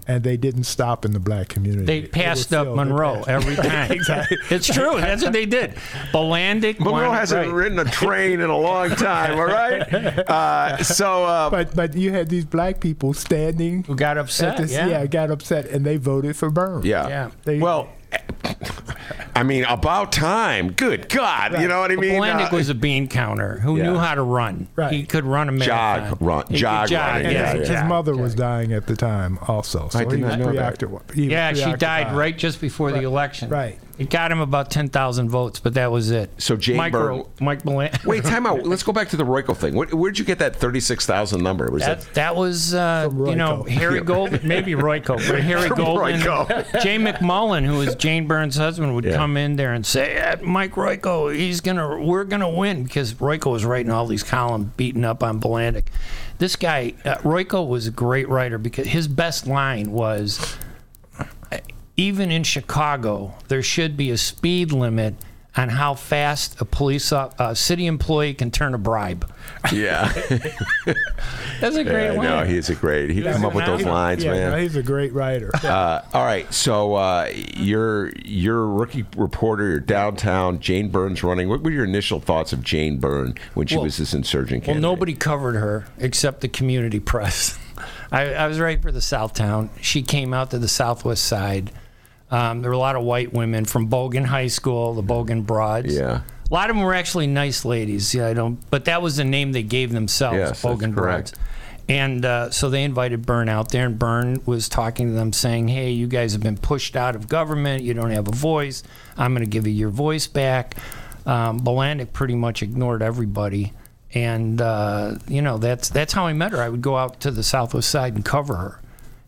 and 0.08 0.22
they 0.22 0.36
didn't 0.36 0.64
stop 0.64 1.04
in 1.04 1.12
the 1.12 1.18
black 1.18 1.48
community. 1.48 1.84
They 1.84 2.02
passed 2.06 2.54
up 2.54 2.66
filled. 2.66 2.76
Monroe 2.76 3.16
passed- 3.24 3.28
every 3.28 3.56
time. 3.56 3.90
Exactly. 3.92 4.36
It's 4.50 4.66
true. 4.72 5.00
That's 5.00 5.22
what 5.24 5.32
they 5.32 5.46
did. 5.46 5.74
Bilandic. 6.12 6.78
Monroe 6.78 7.08
wanted- 7.08 7.18
hasn't 7.18 7.46
right. 7.46 7.52
ridden 7.52 7.78
a 7.80 7.84
train 7.84 8.40
in 8.40 8.48
a 8.48 8.56
long 8.56 8.90
time, 8.90 9.38
all 9.38 9.46
right? 9.46 9.82
Uh, 10.28 10.76
so, 10.82 11.24
uh, 11.24 11.50
But 11.50 11.74
but 11.74 11.94
you 11.94 12.12
had 12.12 12.28
these 12.28 12.44
black 12.44 12.80
people 12.80 13.14
standing. 13.14 13.82
Who 13.84 13.94
got 13.96 14.16
upset? 14.18 14.56
this, 14.58 14.72
yeah. 14.72 15.06
got 15.06 15.30
upset, 15.30 15.66
and 15.66 15.84
they 15.84 15.96
voted 15.96 16.36
for 16.36 16.50
Byrne. 16.50 16.84
yeah. 16.84 17.08
Yeah. 17.08 17.30
They- 17.44 17.58
well, 17.58 17.88
I 19.34 19.42
mean, 19.42 19.64
about 19.64 20.12
time. 20.12 20.72
Good 20.72 21.10
God. 21.10 21.60
You 21.60 21.68
know 21.68 21.80
what 21.80 21.90
I 21.92 21.96
mean? 21.96 22.14
Bilandic 22.14 22.52
Uh, 22.52 22.56
was 22.56 22.70
a 22.70 22.74
bean 22.74 23.06
counter 23.06 23.60
who 23.60 23.76
Yeah. 23.76 23.84
knew 23.84 23.98
how 23.98 24.14
to 24.14 24.22
run. 24.22 24.68
Right. 24.74 24.90
He 24.92 25.04
could 25.04 25.24
run 25.24 25.50
a 25.50 25.52
marathon. 25.52 26.08
Jog, 26.10 26.22
run- 26.22 26.44
He 26.48 26.54
could 26.54 26.56
jog 26.60 26.90
running, 26.90 27.26
And 27.26 27.34
Yeah, 27.34 27.52
his, 27.54 27.68
yeah. 27.68 27.80
his 27.82 27.88
mother 27.88 28.16
was 28.16 28.34
dying 28.34 28.72
at 28.72 28.86
the 28.86 28.96
time, 28.96 29.38
also. 29.46 29.88
So 29.90 29.98
I 29.98 30.04
did 30.04 30.12
he 30.14 30.20
not 30.22 30.38
know 30.38 30.52
that. 30.52 30.78
preoccupied- 30.78 31.16
Yeah, 31.16 31.52
she 31.52 31.72
died 31.74 32.16
right 32.16 32.36
just 32.36 32.62
before 32.62 32.92
the 32.92 33.02
election. 33.02 33.50
Right. 33.50 33.78
It 33.98 34.10
got 34.10 34.30
him 34.30 34.40
about 34.40 34.70
10,000 34.70 35.30
votes, 35.30 35.58
but 35.58 35.72
that 35.74 35.90
was 35.90 36.10
it. 36.10 36.28
So 36.36 36.54
Jane 36.54 36.76
Mike, 36.76 36.92
Byrne- 36.92 37.24
Mike 37.40 37.62
Bilandic. 37.64 38.02
Wait, 38.04 38.24
time 38.24 38.46
out. 38.46 38.64
Let's 38.66 38.82
go 38.82 38.92
back 38.92 39.08
to 39.08 39.16
the 39.16 39.24
Royko 39.24 39.56
thing. 39.56 39.74
Where, 39.74 39.86
where'd 39.88 40.18
you 40.18 40.24
get 40.26 40.38
that 40.40 40.54
36,000 40.56 41.42
number? 41.42 41.70
Was 41.70 41.82
That, 41.82 42.00
that? 42.02 42.14
that 42.14 42.36
was, 42.36 42.74
uh, 42.74 43.08
you 43.10 43.36
know, 43.36 43.62
Harry 43.62 44.02
Gold, 44.02 44.44
maybe 44.44 44.72
Royko, 44.72 45.16
but 45.30 45.40
Harry 45.42 45.68
From 45.68 45.78
Goldman, 45.78 46.20
Royko. 46.20 46.46
Jay 46.82 46.98
McMullen, 46.98 47.64
who 47.64 47.78
was 47.78 47.94
Jane 47.94 48.26
Byrne's 48.26 48.56
husband, 48.56 48.94
would 48.94 49.04
Yeah. 49.04 49.16
come 49.16 49.38
in 49.38 49.56
there 49.56 49.72
and 49.72 49.86
say, 49.86 50.12
"Eh, 50.16 50.36
"Mike 50.42 50.72
Royko, 50.72 51.34
he's 51.34 51.62
gonna, 51.62 51.98
we're 52.04 52.24
gonna 52.24 52.50
win," 52.50 52.84
because 52.84 53.14
Royko 53.14 53.50
was 53.52 53.64
writing 53.64 53.90
all 53.90 54.06
these 54.06 54.22
columns, 54.22 54.70
beating 54.76 55.04
up 55.06 55.22
on 55.22 55.38
Bilandic. 55.38 55.90
This 56.36 56.54
guy, 56.54 56.92
uh, 57.06 57.14
Royko, 57.22 57.66
was 57.66 57.86
a 57.86 57.90
great 57.90 58.28
writer 58.28 58.58
because 58.58 58.88
his 58.88 59.08
best 59.08 59.46
line 59.46 59.90
was, 59.90 60.38
"Even 61.96 62.30
in 62.30 62.42
Chicago, 62.42 63.34
there 63.48 63.62
should 63.62 63.96
be 63.96 64.10
a 64.10 64.16
speed 64.16 64.72
limit." 64.72 65.14
On 65.58 65.70
how 65.70 65.94
fast 65.94 66.60
a 66.60 66.66
police 66.66 67.10
uh, 67.12 67.32
uh, 67.38 67.54
city 67.54 67.86
employee 67.86 68.34
can 68.34 68.50
turn 68.50 68.74
a 68.74 68.78
bribe. 68.78 69.26
Yeah. 69.72 70.12
That's 71.60 71.76
a 71.76 71.82
great 71.82 72.08
yeah, 72.08 72.12
line. 72.12 72.22
no, 72.24 72.44
he's 72.44 72.68
a 72.68 72.74
great. 72.74 73.08
He 73.08 73.22
come 73.22 73.42
up 73.42 73.54
with 73.54 73.64
those 73.64 73.82
lines, 73.82 74.22
yeah, 74.22 74.32
man. 74.32 74.50
no, 74.50 74.58
he's 74.58 74.76
a 74.76 74.82
great 74.82 75.14
writer. 75.14 75.50
Uh, 75.64 76.02
all 76.12 76.24
right, 76.26 76.52
so 76.52 76.94
uh, 76.96 77.30
you're 77.34 78.12
you're 78.22 78.64
a 78.64 78.66
rookie 78.66 79.06
reporter. 79.16 79.66
You're 79.68 79.80
downtown. 79.80 80.60
Jane 80.60 80.90
Byrne's 80.90 81.24
running. 81.24 81.48
What 81.48 81.62
were 81.62 81.70
your 81.70 81.84
initial 81.84 82.20
thoughts 82.20 82.52
of 82.52 82.62
Jane 82.62 82.98
Byrne 82.98 83.34
when 83.54 83.66
she 83.66 83.76
Well- 83.76 83.84
was 83.84 83.96
this 83.96 84.12
insurgent 84.12 84.66
Well, 84.66 84.76
nobody 84.76 85.14
covered 85.14 85.54
her 85.54 85.86
except 85.96 86.42
the 86.42 86.48
community 86.48 87.00
press. 87.00 87.58
I, 88.12 88.34
I 88.34 88.46
was 88.46 88.60
right 88.60 88.82
for 88.82 88.92
the 88.92 89.00
Southtown. 89.00 89.70
She 89.80 90.02
came 90.02 90.34
out 90.34 90.50
to 90.50 90.58
the 90.58 90.68
Southwest 90.68 91.24
side. 91.24 91.70
Um, 92.30 92.62
there 92.62 92.70
were 92.70 92.74
a 92.74 92.78
lot 92.78 92.96
of 92.96 93.02
white 93.04 93.32
women 93.32 93.64
from 93.64 93.88
Bogan 93.88 94.24
High 94.26 94.48
School, 94.48 94.94
the 94.94 95.02
Bogan 95.02 95.46
Broads. 95.46 95.94
Yeah. 95.94 96.22
A 96.50 96.54
lot 96.54 96.70
of 96.70 96.76
them 96.76 96.84
were 96.84 96.94
actually 96.94 97.26
nice 97.26 97.64
ladies. 97.64 98.14
Yeah, 98.14 98.26
I 98.28 98.34
don't. 98.34 98.58
But 98.70 98.84
that 98.86 99.02
was 99.02 99.16
the 99.16 99.24
name 99.24 99.52
they 99.52 99.62
gave 99.62 99.92
themselves, 99.92 100.36
Yes, 100.36 100.62
Bogan. 100.62 100.94
Broads. 100.94 101.32
And 101.88 102.24
uh, 102.24 102.50
so 102.50 102.68
they 102.68 102.82
invited 102.82 103.24
Byrne 103.24 103.48
out 103.48 103.70
there, 103.70 103.86
and 103.86 103.96
Byrne 103.96 104.42
was 104.44 104.68
talking 104.68 105.08
to 105.08 105.12
them, 105.12 105.32
saying, 105.32 105.68
"Hey, 105.68 105.90
you 105.92 106.08
guys 106.08 106.32
have 106.32 106.42
been 106.42 106.56
pushed 106.56 106.96
out 106.96 107.14
of 107.14 107.28
government. 107.28 107.84
You 107.84 107.94
don't 107.94 108.10
have 108.10 108.26
a 108.26 108.34
voice. 108.34 108.82
I'm 109.16 109.32
going 109.34 109.44
to 109.44 109.50
give 109.50 109.66
you 109.68 109.72
your 109.72 109.90
voice 109.90 110.26
back." 110.26 110.76
Um, 111.26 111.58
Bilandic 111.58 112.12
pretty 112.12 112.34
much 112.34 112.60
ignored 112.62 113.02
everybody, 113.02 113.72
and 114.14 114.60
uh, 114.60 115.14
you 115.28 115.42
know 115.42 115.58
that's 115.58 115.88
that's 115.88 116.12
how 116.12 116.26
I 116.26 116.32
met 116.32 116.50
her. 116.52 116.60
I 116.60 116.68
would 116.68 116.82
go 116.82 116.96
out 116.96 117.20
to 117.20 117.30
the 117.30 117.44
Southwest 117.44 117.88
Side 117.88 118.14
and 118.16 118.24
cover 118.24 118.56
her, 118.56 118.80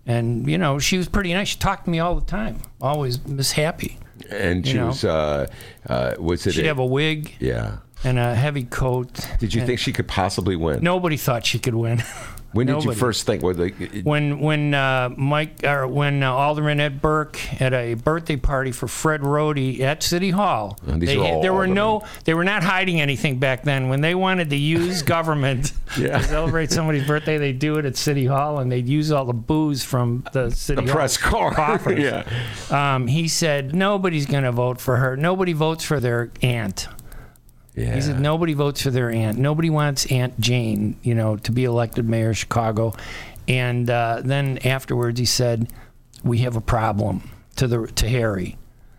and 0.08 0.48
you 0.50 0.58
know 0.58 0.80
she 0.80 0.98
was 0.98 1.08
pretty 1.08 1.32
nice. 1.32 1.48
She 1.48 1.58
talked 1.58 1.84
to 1.84 1.90
me 1.90 2.00
all 2.00 2.16
the 2.16 2.26
time, 2.26 2.60
always 2.80 3.24
Miss 3.26 3.52
Happy. 3.52 3.98
and 4.30 4.66
she 4.66 4.74
know. 4.74 4.88
was 4.88 5.04
uh, 5.04 5.46
uh, 5.88 6.14
was 6.18 6.44
it? 6.46 6.54
She'd 6.54 6.64
have 6.64 6.80
a 6.80 6.86
wig 6.86 7.34
yeah. 7.38 7.76
and 8.02 8.18
a 8.18 8.34
heavy 8.34 8.64
coat. 8.64 9.28
Did 9.38 9.54
you 9.54 9.60
and 9.60 9.68
think 9.68 9.78
she 9.78 9.92
could 9.92 10.08
possibly 10.08 10.56
win? 10.56 10.82
nobody 10.82 11.16
thought 11.16 11.46
she 11.46 11.60
could 11.60 11.76
win? 11.76 12.02
When 12.52 12.66
did 12.66 12.82
you 12.82 12.92
first 12.92 13.26
think? 13.26 13.42
Well, 13.42 13.52
the, 13.54 13.70
when 14.04 14.40
when 14.40 14.72
uh, 14.72 15.10
Mike 15.16 15.62
or 15.64 15.86
when 15.86 16.22
uh, 16.22 16.32
Alderman 16.32 16.80
Ed 16.80 17.02
Burke 17.02 17.60
at 17.60 17.74
a 17.74 17.94
birthday 17.94 18.36
party 18.36 18.72
for 18.72 18.88
Fred 18.88 19.22
Roti 19.24 19.84
at 19.84 20.02
City 20.02 20.30
Hall. 20.30 20.78
They, 20.82 21.16
are 21.16 21.24
all 21.24 21.42
there 21.42 21.52
were 21.52 21.66
no 21.66 22.04
they 22.24 22.32
were 22.32 22.44
not 22.44 22.62
hiding 22.62 23.00
anything 23.02 23.38
back 23.38 23.64
then. 23.64 23.90
When 23.90 24.00
they 24.00 24.14
wanted 24.14 24.48
to 24.50 24.56
use 24.56 25.02
government 25.16 25.72
Yeah. 25.98 26.18
to 26.18 26.24
celebrate 26.24 26.70
somebody's 26.70 27.06
birthday, 27.06 27.36
they'd 27.36 27.58
do 27.58 27.76
it 27.76 27.84
at 27.84 27.96
City 27.96 28.24
Hall 28.24 28.58
and 28.60 28.72
they'd 28.72 28.88
use 28.88 29.12
all 29.12 29.26
the 29.26 29.32
booze 29.34 29.84
from 29.84 30.24
the 30.32 30.50
City 30.50 30.86
the 30.86 30.90
press 30.92 31.18
car. 31.18 31.52
coffers. 31.54 31.98
yeah. 31.98 32.24
Um, 32.70 33.06
he 33.08 33.28
said 33.28 33.74
nobody's 33.74 34.24
going 34.26 34.44
to 34.44 34.52
vote 34.52 34.80
for 34.80 34.96
her. 34.96 35.16
Nobody 35.18 35.52
votes 35.52 35.84
for 35.84 36.00
their 36.00 36.30
aunt. 36.40 36.88
Yeah. 37.78 37.94
He 37.94 38.00
said 38.00 38.20
nobody 38.20 38.54
votes 38.54 38.82
for 38.82 38.90
their 38.90 39.10
aunt. 39.10 39.38
Nobody 39.38 39.70
wants 39.70 40.10
Aunt 40.10 40.38
Jane, 40.40 40.96
you 41.02 41.14
know, 41.14 41.36
to 41.36 41.52
be 41.52 41.64
elected 41.64 42.08
mayor 42.08 42.30
of 42.30 42.38
Chicago. 42.38 42.94
And 43.46 43.88
uh, 43.88 44.20
then 44.24 44.58
afterwards, 44.58 45.18
he 45.18 45.26
said, 45.26 45.72
"We 46.22 46.38
have 46.38 46.56
a 46.56 46.60
problem." 46.60 47.30
To 47.56 47.66
the 47.66 47.86
to 47.86 48.08
Harry. 48.08 48.56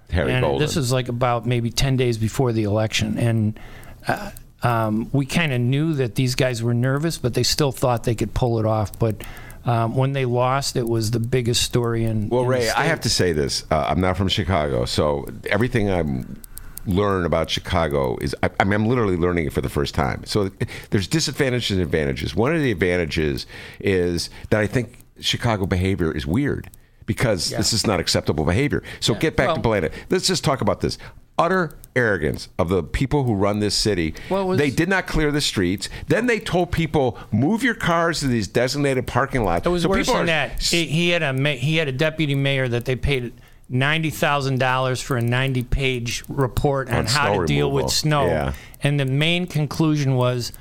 Harry 0.10 0.34
and 0.34 0.44
Bolden. 0.44 0.60
this 0.60 0.76
is 0.76 0.92
like 0.92 1.08
about 1.08 1.46
maybe 1.46 1.70
ten 1.70 1.98
days 1.98 2.18
before 2.18 2.52
the 2.52 2.64
election, 2.64 3.18
and 3.18 3.60
uh, 4.08 4.32
um, 4.64 5.10
we 5.14 5.26
kind 5.26 5.54
of 5.54 5.62
knew 5.62 5.94
that 5.94 6.16
these 6.16 6.36
guys 6.36 6.62
were 6.64 6.74
nervous, 6.74 7.18
but 7.18 7.34
they 7.34 7.44
still 7.44 7.72
thought 7.72 8.04
they 8.04 8.16
could 8.16 8.34
pull 8.34 8.60
it 8.60 8.66
off. 8.66 8.98
But 8.98 9.24
um, 9.66 9.96
when 9.96 10.14
they 10.14 10.26
lost, 10.26 10.76
it 10.76 10.88
was 10.88 11.12
the 11.12 11.20
biggest 11.20 11.62
story 11.64 12.04
in. 12.06 12.30
Well, 12.30 12.44
in 12.44 12.48
Ray, 12.48 12.70
I 12.70 12.86
have 12.86 13.02
to 13.02 13.10
say 13.10 13.34
this. 13.34 13.66
Uh, 13.70 13.86
I'm 13.88 14.02
not 14.02 14.18
from 14.18 14.28
Chicago, 14.28 14.86
so 14.86 15.26
everything 15.46 15.90
I'm 15.90 16.42
learn 16.90 17.26
about 17.26 17.50
Chicago 17.50 18.18
is 18.22 18.36
I, 18.44 18.50
I 18.60 18.64
mean 18.64 18.74
I'm 18.74 18.86
literally 18.88 19.18
learning 19.18 19.46
it 19.48 19.54
for 19.54 19.62
the 19.62 19.70
first 19.70 19.96
time. 19.96 20.24
So 20.26 20.50
there's 20.90 21.08
disadvantages 21.08 21.72
and 21.72 21.82
advantages. 21.82 22.36
One 22.36 22.56
of 22.56 22.62
the 22.62 22.72
advantages 22.72 23.46
is 23.80 24.30
that 24.50 24.60
I 24.60 24.68
think 24.68 25.00
Chicago 25.20 25.66
behavior 25.66 26.16
is 26.16 26.26
weird 26.26 26.70
because 27.06 27.50
this 27.50 27.74
is 27.74 27.88
not 27.88 28.00
acceptable 28.00 28.46
behavior. 28.46 28.84
So 29.00 29.16
get 29.16 29.36
back 29.36 29.48
to 29.48 29.54
Well- 29.54 29.62
Blanda. 29.62 29.92
Let's 30.10 30.28
just 30.28 30.44
talk 30.44 30.62
about 30.62 30.82
this. 30.82 30.98
Utter 31.40 31.76
arrogance 31.96 32.50
of 32.60 32.68
the 32.70 32.84
people 32.84 33.24
who 33.24 33.34
run 33.34 33.60
this 33.62 33.74
city. 33.74 34.14
Was- 34.30 34.58
they 34.58 34.70
did 34.70 34.90
not 34.90 35.08
clear 35.08 35.32
the 35.32 35.42
streets. 35.42 35.90
Then 36.08 36.28
they 36.28 36.40
told 36.40 36.72
people 36.72 37.18
move 37.32 37.64
your 37.64 37.74
cars 37.76 38.20
to 38.20 38.28
these 38.28 38.48
designated 38.48 39.08
parking 39.08 39.44
lots. 39.44 39.66
It 39.66 39.70
was 39.70 39.84
so 39.84 39.90
worse 39.90 40.00
people 40.06 40.16
than 40.16 40.24
are 40.24 40.26
that. 40.26 40.62
He 40.62 41.10
had 41.10 41.24
a 41.24 41.34
he 41.56 41.78
had 41.78 41.88
a 41.88 41.94
deputy 41.94 42.36
mayor 42.36 42.68
that 42.68 42.86
they 42.86 42.96
paid 42.96 43.34
ninety 43.70 44.10
thousand 44.10 44.60
dollars 44.60 45.00
for 45.02 45.18
a 45.18 45.22
ninety 45.22 45.64
page 45.64 46.24
report 46.28 46.90
on, 46.90 46.96
On 46.96 47.06
how 47.06 47.34
snow 47.34 47.42
to 47.42 47.46
deal 47.48 47.68
removal. 47.68 47.86
with 47.86 47.94
snow. 47.94 48.26
Yeah. 48.28 48.54
And 48.84 49.00
the 49.00 49.06
main 49.06 49.46
conclusion 49.48 50.16
was 50.16 50.52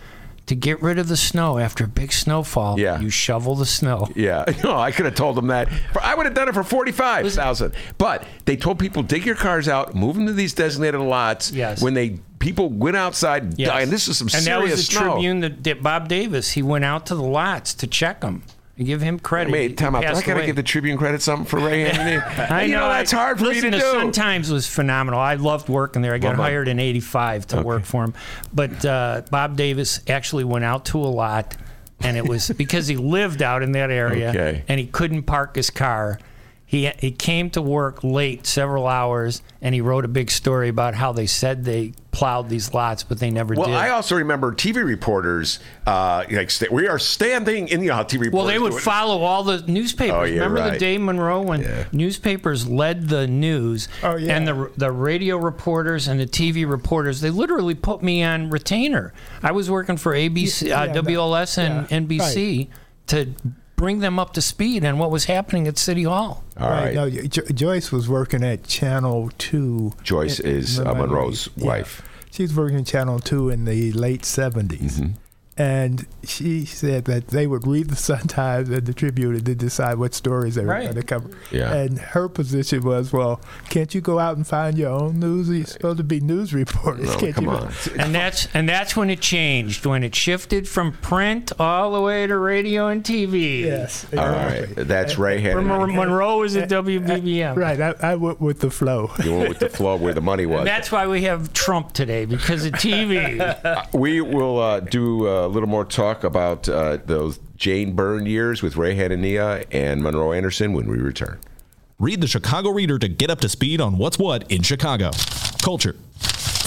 to 0.47 0.55
get 0.55 0.81
rid 0.83 0.99
of 0.99 1.09
the 1.09 1.17
snow 1.17 1.59
after 1.59 1.85
a 1.85 1.89
big 1.89 2.11
snowfall. 2.11 2.81
Yeah. 2.81 2.99
You 3.01 3.11
shovel 3.11 3.55
the 3.55 3.67
snow. 3.67 4.09
Yeah, 4.17 4.45
no, 4.65 4.77
I 4.77 4.93
could 4.93 5.05
have 5.05 5.15
told 5.15 5.37
them 5.37 5.49
that. 5.49 5.69
I 6.03 6.15
would 6.15 6.25
have 6.27 6.35
done 6.35 6.49
it 6.49 6.55
for 6.55 6.63
forty-five 6.65 7.31
thousand. 7.33 7.75
But 7.99 8.25
they 8.47 8.57
told 8.57 8.79
people 8.79 9.03
dig 9.03 9.25
your 9.27 9.35
cars 9.35 9.69
out, 9.69 9.95
move 9.95 10.17
them 10.17 10.27
to 10.27 10.33
these 10.33 10.55
designated 10.55 11.01
lots. 11.01 11.51
Yes. 11.53 11.83
When 11.83 11.95
they 11.95 12.19
people 12.39 12.69
went 12.71 12.97
outside, 12.97 13.43
and 13.43 13.59
Yes. 13.59 13.83
and 13.83 13.91
this 13.91 14.09
is 14.09 14.17
some 14.19 14.27
and 14.27 14.43
serious 14.43 14.47
that 14.47 14.61
was 14.63 14.87
the 14.87 14.93
snow. 14.95 15.13
Tribune 15.13 15.41
that, 15.41 15.65
that 15.65 15.83
Bob 15.83 16.09
Davis. 16.09 16.53
He 16.53 16.63
went 16.63 16.85
out 16.85 17.05
to 17.07 17.15
the 17.15 17.23
lots 17.23 17.75
to 17.75 17.87
check 17.87 18.21
them. 18.23 18.43
You 18.79 18.85
give 18.85 19.01
him 19.03 19.19
credit. 19.19 19.53
He 19.55 19.75
time 19.75 19.97
out. 19.97 20.05
I 20.05 20.13
gotta 20.13 20.33
away. 20.35 20.47
give 20.47 20.55
the 20.57 20.63
Tribune 20.63 20.97
credit 20.99 21.21
something 21.21 21.45
for 21.47 21.59
Ray 21.59 21.85
Anthony. 21.91 22.17
I 22.49 22.63
you 22.63 22.75
know, 22.75 22.83
know 22.83 22.89
that's 22.89 23.13
I- 23.13 23.17
hard 23.17 23.39
for 23.41 23.47
listen, 23.47 23.65
me 23.65 23.71
to 23.73 23.77
the 23.77 23.83
do. 23.83 23.91
Sun 23.91 24.13
Times 24.13 24.53
was 24.53 24.69
phenomenal. 24.69 25.19
I 25.19 25.35
loved 25.35 25.69
working 25.69 26.01
there. 26.01 26.15
I 26.15 26.19
got 26.19 26.37
Well, 26.39 26.45
hired 26.47 26.69
in 26.69 26.79
'85 26.79 27.49
to 27.49 27.63
work 27.63 27.85
for 27.85 28.05
him, 28.05 28.15
but 28.55 28.85
uh, 28.85 29.23
Bob 29.33 29.57
Davis 29.57 30.01
actually 30.09 30.45
went 30.45 30.65
out 30.65 30.85
to 30.87 30.99
a 31.01 31.11
lot, 31.11 31.57
and 32.01 32.17
it 32.17 32.25
was 32.29 32.51
because 32.57 32.87
he 32.87 32.97
lived 32.97 33.43
out 33.43 33.65
in 33.65 33.73
that 33.73 33.91
area, 33.91 34.31
Okay. 34.31 34.65
and 34.69 34.79
he 34.79 34.87
couldn't 34.87 35.25
park 35.25 35.57
his 35.57 35.71
car. 35.71 36.21
He 36.71 36.91
he 36.99 37.13
came 37.13 37.49
to 37.51 37.63
work 37.63 38.05
late, 38.05 38.47
several 38.47 38.87
hours, 38.87 39.41
and 39.63 39.75
he 39.75 39.81
wrote 39.81 40.05
a 40.05 40.09
big 40.09 40.31
story 40.31 40.69
about 40.69 40.95
how 40.95 41.13
they 41.13 41.25
said 41.27 41.65
they 41.65 41.95
plowed 42.11 42.51
these 42.51 42.75
lots, 42.75 43.03
but 43.03 43.19
they 43.21 43.31
never 43.31 43.55
Well, 43.55 43.69
did. 43.69 43.75
I 43.75 43.89
also 43.89 44.17
remember 44.17 44.53
TV 44.53 44.85
reporters 44.85 45.61
uh, 45.87 46.25
like 46.31 46.51
sta- 46.51 46.69
we 46.71 46.87
are 46.87 46.99
standing 46.99 47.69
in 47.69 47.81
the 47.81 47.87
how 47.89 48.03
TV 48.03 48.27
reporters. 48.27 48.33
Well, 48.35 48.45
they 48.47 48.59
would 48.59 48.75
follow 48.83 49.23
all 49.23 49.45
the 49.45 49.63
newspapers. 49.67 50.15
Oh, 50.15 50.25
yeah, 50.25 50.43
Remember 50.43 50.71
the 50.71 50.79
day 50.79 50.99
Monroe 50.99 51.41
when 51.41 51.87
newspapers 51.91 52.69
led 52.69 53.09
the 53.09 53.27
news, 53.27 53.89
Oh, 54.03 54.17
yeah. 54.17 54.37
and 54.37 54.47
the 54.47 54.71
the 54.77 54.93
radio 54.93 55.39
reporters 55.39 56.07
and 56.07 56.21
the 56.21 56.27
TV 56.27 56.69
reporters. 56.69 57.23
They 57.23 57.31
literally 57.31 57.77
put 57.77 58.03
me 58.03 58.23
on 58.23 58.51
retainer. 58.51 59.15
I 59.43 59.53
was 59.53 59.71
working 59.71 59.97
for 59.97 60.13
ABC, 60.13 60.69
Yeah, 60.69 60.83
uh, 60.83 60.85
yeah, 60.85 60.93
WLS, 60.93 61.57
and 61.57 61.91
yeah, 61.91 61.99
NBC 62.19 62.69
to 63.07 63.33
bring 63.79 64.01
them 64.01 64.19
up 64.19 64.35
to 64.35 64.43
speed 64.43 64.85
on 64.85 64.99
what 64.99 65.11
was 65.11 65.25
happening 65.25 65.67
at 65.67 65.79
City 65.79 66.03
Hall. 66.03 66.45
All 66.61 66.69
right. 66.69 66.95
No, 66.95 67.09
Jo- 67.09 67.45
Joyce 67.55 67.91
was 67.91 68.09
working 68.09 68.45
at 68.45 68.65
Channel 68.65 69.31
Two. 69.39 69.95
Joyce 70.03 70.41
is, 70.41 70.79
uh, 70.81 70.93
Monroe's 70.93 71.49
wife. 71.57 72.03
She's 72.31 72.55
working 72.55 72.81
at 72.81 72.87
Channel 72.87 73.21
Two 73.21 73.49
in 73.49 73.65
the 73.65 73.93
late 73.93 74.23
70s 74.23 74.99
Mm-hmm. 75.01 75.13
And 75.59 76.07
she 76.23 76.65
said 76.65 77.07
that 77.07 77.29
they 77.29 77.47
would 77.49 77.67
read 77.67 77.89
the 77.91 77.97
Sun 77.97 78.29
Times 78.29 78.69
and 78.69 78.87
the 78.87 78.95
Tribune 78.95 79.35
and 79.35 79.45
then 79.45 79.57
decide 79.57 79.99
what 79.99 80.15
stories 80.15 80.55
they 80.55 80.63
were 80.63 80.69
Right. 80.69 80.85
going 80.85 80.95
to 80.95 81.03
cover. 81.03 81.31
Yeah. 81.51 81.73
And 81.75 81.99
her 81.99 82.29
position 82.29 82.83
was, 82.85 83.13
well, 83.13 83.41
can't 83.69 83.93
you 83.93 84.01
go 84.01 84.21
out 84.21 84.37
and 84.37 84.47
find 84.47 84.79
your 84.79 84.91
own 84.91 85.19
news? 85.19 85.49
You're 85.51 85.67
supposed 85.67 85.99
to 85.99 86.05
be 86.05 86.21
news 86.21 86.55
reporters. 86.55 87.07
No, 87.09 87.17
can't 87.19 87.35
come 87.35 87.45
you? 87.47 87.51
on. 87.51 87.73
And 87.99 88.15
that's 88.15 88.47
and 88.55 88.69
that's 88.69 88.95
when 88.97 89.11
it 89.11 89.21
changed. 89.21 89.85
When 89.85 90.05
it 90.05 90.15
shifted 90.15 90.69
from 90.69 90.93
print 90.93 91.51
all 91.59 91.93
the 91.93 92.01
way 92.01 92.27
to 92.27 92.37
radio 92.39 92.87
and 92.87 93.03
TV. 93.03 93.63
Yes. 93.63 94.07
All 94.17 94.29
right, 94.29 94.67
that's 94.77 95.19
right. 95.19 95.43
When 95.55 95.67
Monroe 95.67 96.39
was 96.39 96.57
at 96.57 96.69
WBBM. 96.69 97.57
Right. 97.57 97.81
I, 97.81 97.95
I 98.01 98.15
went 98.15 98.41
with 98.41 98.61
the 98.61 98.71
flow. 98.71 99.11
You 99.25 99.37
went 99.37 99.49
with 99.49 99.59
the 99.59 99.69
flow 99.69 99.97
where 99.97 100.15
the 100.15 100.21
money 100.21 100.47
was. 100.47 100.65
That's 100.65 100.93
why 100.93 101.07
we 101.09 101.23
have 101.23 101.53
Trump 101.53 101.93
today 101.93 102.25
because 102.27 102.65
of 102.65 102.73
TV. 102.75 103.39
We 103.95 104.21
will 104.21 104.59
uh, 104.61 104.81
do 104.81 105.27
a 105.49 105.51
little 105.51 105.69
more 105.69 105.85
talk 105.85 106.25
about 106.25 106.69
uh, 106.69 106.99
those 107.05 107.41
Jane 107.57 107.95
Byrne 107.95 108.27
years 108.27 108.63
with 108.63 108.77
Ray 108.77 108.95
Hanania 108.95 109.65
and 109.73 110.03
Monroe 110.03 110.33
Anderson 110.33 110.73
when 110.75 110.89
we 110.89 110.99
return. 110.99 111.39
Read 111.99 112.21
the 112.21 112.29
Chicago 112.29 112.71
Reader 112.71 112.99
to 113.01 113.09
get 113.09 113.31
up 113.31 113.41
to 113.41 113.49
speed 113.49 113.81
on 113.81 113.99
what's 113.99 114.19
what 114.19 114.49
in 114.53 114.63
Chicago. 114.63 115.11
Culture, 115.63 115.97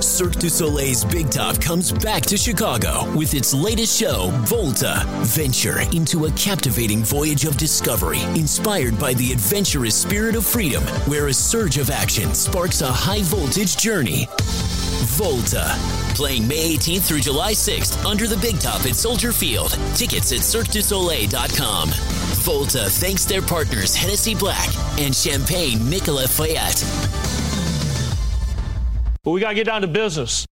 Cirque 0.00 0.36
du 0.36 0.48
Soleil's 0.48 1.04
Big 1.04 1.30
Top 1.30 1.60
comes 1.60 1.92
back 1.92 2.22
to 2.22 2.36
Chicago 2.36 3.10
with 3.16 3.34
its 3.34 3.54
latest 3.54 3.98
show, 3.98 4.30
Volta. 4.44 5.02
Venture 5.22 5.80
into 5.92 6.26
a 6.26 6.30
captivating 6.32 7.02
voyage 7.02 7.44
of 7.44 7.56
discovery 7.56 8.20
inspired 8.34 8.98
by 8.98 9.14
the 9.14 9.32
adventurous 9.32 9.94
spirit 9.94 10.36
of 10.36 10.44
freedom, 10.44 10.82
where 11.06 11.28
a 11.28 11.32
surge 11.32 11.78
of 11.78 11.90
action 11.90 12.34
sparks 12.34 12.80
a 12.80 12.86
high 12.86 13.22
voltage 13.22 13.76
journey. 13.76 14.28
Volta. 15.16 15.74
Playing 16.14 16.46
May 16.46 16.76
18th 16.76 17.02
through 17.02 17.20
July 17.20 17.52
6th 17.52 18.04
under 18.04 18.26
the 18.26 18.36
Big 18.36 18.58
Top 18.60 18.84
at 18.86 18.96
Soldier 18.96 19.32
Field. 19.32 19.70
Tickets 19.94 20.32
at 20.32 20.40
CirqueDuSoleil.com. 20.40 21.88
Volta 22.42 22.90
thanks 22.90 23.24
their 23.24 23.42
partners 23.42 23.94
Hennessy 23.94 24.34
Black 24.34 24.68
and 24.98 25.14
Champagne 25.14 25.88
Nicolas 25.88 26.36
Feuillatte. 26.38 27.53
But 29.24 29.30
we 29.30 29.40
got 29.40 29.48
to 29.48 29.54
get 29.54 29.64
down 29.64 29.80
to 29.80 29.88
business. 29.88 30.46